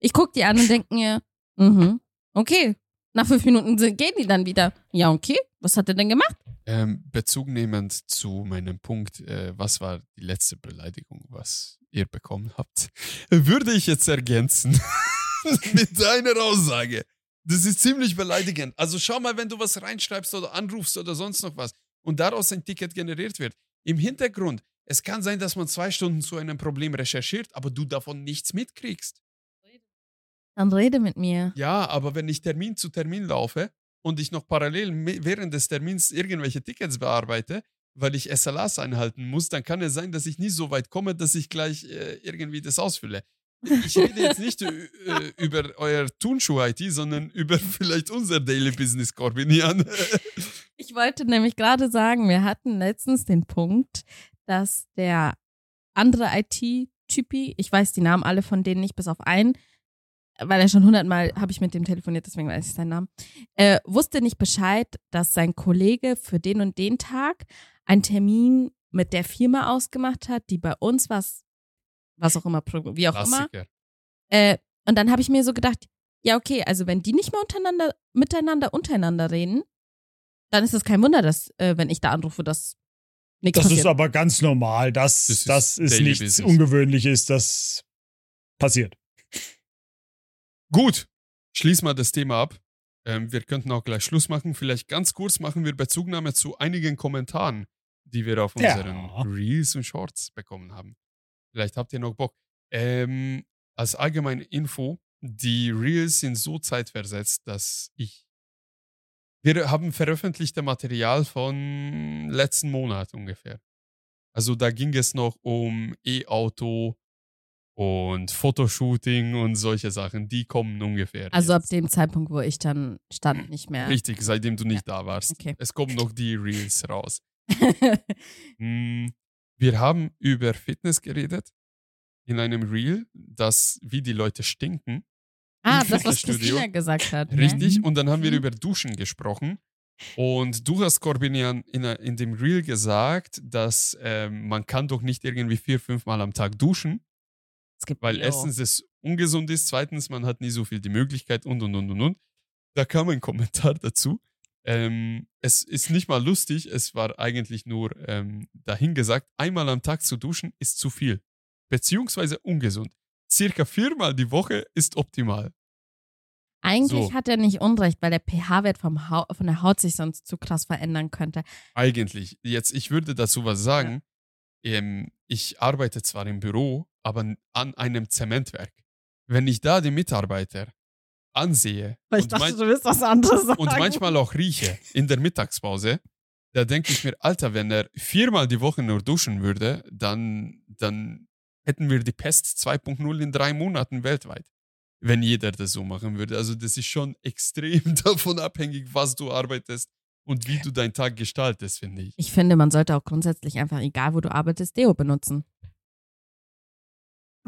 Ich 0.00 0.12
gucke 0.12 0.32
die 0.34 0.42
an 0.42 0.58
und 0.58 0.68
denke 0.68 0.92
mir, 0.92 1.22
mhm, 1.54 2.00
okay. 2.34 2.74
Nach 3.12 3.24
fünf 3.24 3.44
Minuten 3.44 3.76
gehen 3.96 4.10
die 4.18 4.26
dann 4.26 4.46
wieder. 4.46 4.72
Ja, 4.90 5.12
okay. 5.12 5.36
Was 5.60 5.76
hat 5.76 5.88
er 5.88 5.94
denn 5.94 6.08
gemacht? 6.08 6.34
Ähm, 6.68 7.04
Bezug 7.10 7.46
nehmend 7.46 7.92
zu 7.92 8.44
meinem 8.44 8.80
Punkt, 8.80 9.20
äh, 9.20 9.56
was 9.56 9.80
war 9.80 10.02
die 10.18 10.24
letzte 10.24 10.56
Beleidigung, 10.56 11.24
was 11.28 11.78
ihr 11.92 12.06
bekommen 12.06 12.52
habt, 12.56 12.88
würde 13.30 13.72
ich 13.72 13.86
jetzt 13.86 14.08
ergänzen 14.08 14.72
mit 15.74 16.00
deiner 16.00 16.36
Aussage. 16.42 17.04
Das 17.44 17.64
ist 17.64 17.80
ziemlich 17.80 18.16
beleidigend. 18.16 18.74
Also 18.76 18.98
schau 18.98 19.20
mal, 19.20 19.36
wenn 19.36 19.48
du 19.48 19.58
was 19.60 19.80
reinschreibst 19.80 20.34
oder 20.34 20.52
anrufst 20.54 20.96
oder 20.98 21.14
sonst 21.14 21.42
noch 21.42 21.56
was 21.56 21.70
und 22.02 22.18
daraus 22.18 22.50
ein 22.50 22.64
Ticket 22.64 22.94
generiert 22.94 23.38
wird. 23.38 23.54
Im 23.84 23.98
Hintergrund, 23.98 24.64
es 24.86 25.04
kann 25.04 25.22
sein, 25.22 25.38
dass 25.38 25.54
man 25.54 25.68
zwei 25.68 25.92
Stunden 25.92 26.20
zu 26.20 26.36
einem 26.36 26.58
Problem 26.58 26.94
recherchiert, 26.94 27.46
aber 27.52 27.70
du 27.70 27.84
davon 27.84 28.24
nichts 28.24 28.52
mitkriegst. 28.52 29.22
Dann 30.56 30.72
rede 30.72 30.98
mit 30.98 31.16
mir. 31.16 31.52
Ja, 31.54 31.88
aber 31.88 32.14
wenn 32.14 32.28
ich 32.28 32.40
Termin 32.40 32.76
zu 32.76 32.88
Termin 32.88 33.24
laufe 33.24 33.70
und 34.06 34.20
ich 34.20 34.30
noch 34.30 34.46
parallel 34.46 34.92
während 35.24 35.52
des 35.52 35.66
Termins 35.66 36.12
irgendwelche 36.12 36.62
Tickets 36.62 36.96
bearbeite, 36.96 37.64
weil 37.94 38.14
ich 38.14 38.30
SLAs 38.32 38.78
einhalten 38.78 39.28
muss, 39.28 39.48
dann 39.48 39.64
kann 39.64 39.82
es 39.82 39.94
sein, 39.94 40.12
dass 40.12 40.26
ich 40.26 40.38
nie 40.38 40.48
so 40.48 40.70
weit 40.70 40.90
komme, 40.90 41.16
dass 41.16 41.34
ich 41.34 41.48
gleich 41.48 41.82
äh, 41.90 42.20
irgendwie 42.22 42.60
das 42.60 42.78
ausfülle. 42.78 43.24
Ich 43.84 43.98
rede 43.98 44.20
jetzt 44.20 44.38
nicht 44.38 44.62
äh, 44.62 44.70
über 45.38 45.72
euer 45.78 46.06
Turnschuh-IT, 46.20 46.78
sondern 46.92 47.30
über 47.34 47.58
vielleicht 47.58 48.10
unser 48.10 48.38
Daily 48.38 48.70
Business, 48.70 49.12
Corbinian. 49.12 49.84
Ich 50.78 50.94
wollte 50.94 51.24
nämlich 51.24 51.56
gerade 51.56 51.90
sagen, 51.90 52.28
wir 52.28 52.44
hatten 52.44 52.78
letztens 52.78 53.24
den 53.24 53.46
Punkt, 53.46 54.02
dass 54.44 54.84
der 54.98 55.32
andere 55.94 56.28
IT-Typi, 56.34 57.54
ich 57.56 57.72
weiß 57.72 57.94
die 57.94 58.02
Namen 58.02 58.22
alle 58.22 58.42
von 58.42 58.62
denen 58.62 58.82
nicht, 58.82 58.94
bis 58.94 59.08
auf 59.08 59.22
einen, 59.22 59.54
weil 60.38 60.60
er 60.60 60.68
schon 60.68 60.84
hundertmal 60.84 61.32
habe 61.34 61.52
ich 61.52 61.60
mit 61.60 61.74
dem 61.74 61.84
telefoniert, 61.84 62.26
deswegen 62.26 62.48
weiß 62.48 62.66
ich 62.66 62.74
seinen 62.74 62.88
Namen, 62.88 63.08
äh, 63.54 63.80
wusste 63.84 64.20
nicht 64.20 64.38
Bescheid, 64.38 64.88
dass 65.10 65.34
sein 65.34 65.54
Kollege 65.54 66.16
für 66.16 66.38
den 66.38 66.60
und 66.60 66.78
den 66.78 66.98
Tag 66.98 67.44
einen 67.84 68.02
Termin 68.02 68.70
mit 68.90 69.12
der 69.12 69.24
Firma 69.24 69.74
ausgemacht 69.74 70.28
hat, 70.28 70.44
die 70.50 70.58
bei 70.58 70.74
uns 70.78 71.10
was, 71.10 71.44
was 72.16 72.36
auch 72.36 72.44
immer, 72.44 72.62
wie 72.66 73.08
auch 73.08 73.12
Klassiker. 73.12 73.48
immer. 73.52 73.66
Äh, 74.30 74.58
und 74.86 74.96
dann 74.96 75.10
habe 75.10 75.20
ich 75.20 75.28
mir 75.28 75.44
so 75.44 75.52
gedacht, 75.52 75.86
ja, 76.22 76.36
okay, 76.36 76.62
also 76.64 76.86
wenn 76.86 77.02
die 77.02 77.12
nicht 77.12 77.32
mehr 77.32 77.40
untereinander, 77.40 77.94
miteinander 78.12 78.74
untereinander 78.74 79.30
reden, 79.30 79.62
dann 80.50 80.64
ist 80.64 80.74
es 80.74 80.84
kein 80.84 81.02
Wunder, 81.02 81.22
dass, 81.22 81.50
äh, 81.58 81.76
wenn 81.76 81.90
ich 81.90 82.00
da 82.00 82.10
anrufe, 82.10 82.42
dass 82.42 82.76
nichts 83.40 83.56
das 83.56 83.64
passiert. 83.64 83.78
Das 83.78 83.84
ist 83.84 83.90
aber 83.90 84.08
ganz 84.08 84.42
normal. 84.42 84.92
Das, 84.92 85.26
das 85.26 85.38
ist, 85.38 85.48
das 85.48 85.78
ist 85.78 86.00
nichts 86.00 86.18
Business. 86.20 86.50
Ungewöhnliches. 86.50 87.26
Das 87.26 87.84
passiert. 88.58 88.94
Gut, 90.72 91.08
schließ 91.56 91.82
mal 91.82 91.94
das 91.94 92.12
Thema 92.12 92.42
ab. 92.42 92.58
Ähm, 93.06 93.32
wir 93.32 93.42
könnten 93.42 93.70
auch 93.72 93.84
gleich 93.84 94.04
Schluss 94.04 94.28
machen. 94.28 94.54
Vielleicht 94.54 94.88
ganz 94.88 95.14
kurz 95.14 95.38
machen 95.38 95.64
wir 95.64 95.76
Bezugnahme 95.76 96.34
zu 96.34 96.58
einigen 96.58 96.96
Kommentaren, 96.96 97.66
die 98.04 98.26
wir 98.26 98.42
auf 98.42 98.56
unseren 98.56 98.96
ja. 98.96 99.22
Reels 99.22 99.76
und 99.76 99.84
Shorts 99.84 100.32
bekommen 100.32 100.72
haben. 100.72 100.96
Vielleicht 101.52 101.76
habt 101.76 101.92
ihr 101.92 102.00
noch 102.00 102.14
Bock. 102.14 102.34
Ähm, 102.72 103.44
als 103.76 103.94
allgemeine 103.94 104.42
Info, 104.44 105.00
die 105.20 105.70
Reels 105.70 106.20
sind 106.20 106.36
so 106.36 106.58
zeitversetzt, 106.58 107.46
dass 107.46 107.92
ich. 107.94 108.26
Wir 109.42 109.70
haben 109.70 109.92
veröffentlichte 109.92 110.62
Material 110.62 111.24
von 111.24 112.28
letzten 112.30 112.70
Monat 112.72 113.14
ungefähr. 113.14 113.60
Also 114.32 114.56
da 114.56 114.72
ging 114.72 114.92
es 114.94 115.14
noch 115.14 115.36
um 115.42 115.94
E-Auto, 116.04 116.98
und 117.76 118.30
Fotoshooting 118.30 119.34
und 119.34 119.54
solche 119.54 119.90
Sachen, 119.90 120.28
die 120.28 120.46
kommen 120.46 120.80
ungefähr. 120.80 121.32
Also 121.32 121.52
jetzt. 121.52 121.64
ab 121.64 121.68
dem 121.68 121.88
Zeitpunkt, 121.88 122.30
wo 122.30 122.40
ich 122.40 122.58
dann 122.58 122.98
stand, 123.12 123.50
nicht 123.50 123.68
mehr. 123.70 123.88
Richtig, 123.88 124.22
seitdem 124.22 124.56
du 124.56 124.64
nicht 124.64 124.88
ja. 124.88 125.00
da 125.00 125.06
warst. 125.06 125.32
Okay. 125.32 125.54
Es 125.58 125.74
kommen 125.74 125.94
noch 125.94 126.10
die 126.12 126.34
Reels 126.34 126.88
raus. 126.88 127.20
Hm, 128.58 129.12
wir 129.58 129.78
haben 129.78 130.10
über 130.18 130.54
Fitness 130.54 131.02
geredet 131.02 131.50
in 132.24 132.40
einem 132.40 132.62
Reel, 132.62 133.06
das 133.12 133.78
wie 133.82 134.00
die 134.00 134.12
Leute 134.12 134.42
stinken. 134.42 135.04
Ah, 135.62 135.84
das, 135.84 136.04
was 136.04 136.22
Christina 136.22 136.66
gesagt 136.66 137.12
hat. 137.12 137.32
Ne? 137.32 137.42
Richtig, 137.42 137.84
und 137.84 137.94
dann 137.94 138.08
haben 138.08 138.22
wir 138.22 138.30
mhm. 138.30 138.38
über 138.38 138.50
Duschen 138.50 138.96
gesprochen. 138.96 139.58
Und 140.16 140.66
du 140.66 140.82
hast, 140.82 141.00
Corbinian, 141.00 141.62
in, 141.72 141.84
in 141.84 142.16
dem 142.16 142.32
Reel 142.32 142.62
gesagt, 142.62 143.40
dass 143.44 143.96
ähm, 144.00 144.48
man 144.48 144.64
kann 144.66 144.88
doch 144.88 145.02
nicht 145.02 145.24
irgendwie 145.24 145.56
vier, 145.56 145.78
fünf 145.78 146.06
Mal 146.06 146.20
am 146.20 146.32
Tag 146.32 146.58
duschen. 146.58 147.00
Weil 148.00 148.20
erstens 148.20 148.58
es 148.58 148.84
ungesund 149.00 149.50
ist, 149.50 149.68
zweitens 149.68 150.10
man 150.10 150.26
hat 150.26 150.40
nie 150.40 150.50
so 150.50 150.64
viel 150.64 150.80
die 150.80 150.88
Möglichkeit 150.88 151.46
und 151.46 151.62
und 151.62 151.74
und 151.74 151.90
und 151.90 152.00
und. 152.00 152.18
Da 152.74 152.84
kam 152.84 153.08
ein 153.08 153.20
Kommentar 153.20 153.74
dazu. 153.74 154.20
Ähm, 154.64 155.28
es 155.42 155.62
ist 155.62 155.90
nicht 155.90 156.08
mal 156.08 156.22
lustig, 156.22 156.66
es 156.66 156.94
war 156.94 157.18
eigentlich 157.20 157.66
nur 157.66 157.92
ähm, 158.08 158.48
dahingesagt, 158.52 159.28
einmal 159.36 159.68
am 159.68 159.80
Tag 159.80 160.02
zu 160.02 160.16
duschen 160.16 160.52
ist 160.58 160.78
zu 160.78 160.90
viel. 160.90 161.22
Beziehungsweise 161.68 162.38
ungesund. 162.40 162.90
Circa 163.30 163.64
viermal 163.64 164.14
die 164.14 164.30
Woche 164.30 164.66
ist 164.74 164.96
optimal. 164.96 165.52
Eigentlich 166.62 167.08
so. 167.08 167.12
hat 167.12 167.28
er 167.28 167.36
nicht 167.36 167.60
Unrecht, 167.60 167.98
weil 168.02 168.10
der 168.10 168.20
pH-Wert 168.20 168.78
von 168.78 168.98
der 169.40 169.62
Haut 169.62 169.78
sich 169.78 169.94
sonst 169.94 170.26
zu 170.26 170.36
krass 170.36 170.64
verändern 170.64 171.12
könnte. 171.12 171.42
Eigentlich. 171.74 172.38
Jetzt, 172.42 172.74
ich 172.74 172.90
würde 172.90 173.14
dazu 173.14 173.44
was 173.44 173.60
sagen. 173.60 174.02
Ja. 174.64 174.78
Ähm, 174.78 175.12
ich 175.28 175.60
arbeite 175.60 176.02
zwar 176.02 176.26
im 176.26 176.40
Büro, 176.40 176.88
aber 177.06 177.36
an 177.52 177.74
einem 177.74 178.10
Zementwerk. 178.10 178.72
Wenn 179.28 179.46
ich 179.46 179.60
da 179.60 179.80
die 179.80 179.92
Mitarbeiter 179.92 180.72
ansehe 181.32 181.96
Weil 182.10 182.20
ich 182.20 182.28
dachte, 182.28 182.56
du 182.56 182.66
willst 182.66 182.84
was 182.84 183.02
anderes 183.02 183.42
sagen. 183.46 183.60
und 183.60 183.78
manchmal 183.78 184.16
auch 184.16 184.34
rieche 184.34 184.76
in 184.92 185.06
der 185.06 185.20
Mittagspause, 185.20 186.00
da 186.52 186.64
denke 186.64 186.90
ich 186.90 187.04
mir, 187.04 187.14
Alter, 187.20 187.54
wenn 187.54 187.70
er 187.70 187.88
viermal 187.94 188.48
die 188.48 188.60
Woche 188.60 188.82
nur 188.82 189.02
duschen 189.02 189.40
würde, 189.40 189.84
dann, 189.92 190.62
dann 190.66 191.28
hätten 191.64 191.88
wir 191.90 192.00
die 192.00 192.12
Pest 192.12 192.46
2.0 192.66 193.20
in 193.20 193.30
drei 193.30 193.52
Monaten 193.52 194.02
weltweit. 194.02 194.46
Wenn 195.00 195.22
jeder 195.22 195.52
das 195.52 195.72
so 195.72 195.84
machen 195.84 196.18
würde. 196.18 196.36
Also 196.36 196.54
das 196.56 196.76
ist 196.76 196.86
schon 196.86 197.14
extrem 197.22 197.94
davon 198.02 198.40
abhängig, 198.40 198.92
was 198.92 199.14
du 199.14 199.30
arbeitest 199.30 199.90
und 200.26 200.48
wie 200.48 200.58
du 200.58 200.72
deinen 200.72 200.92
Tag 200.92 201.14
gestaltest, 201.14 201.78
finde 201.78 202.02
ich. 202.02 202.14
Ich 202.16 202.32
finde, 202.32 202.56
man 202.56 202.72
sollte 202.72 202.96
auch 202.96 203.04
grundsätzlich 203.04 203.58
einfach, 203.58 203.80
egal 203.80 204.14
wo 204.14 204.20
du 204.20 204.32
arbeitest, 204.32 204.76
Deo 204.76 204.92
benutzen. 204.92 205.44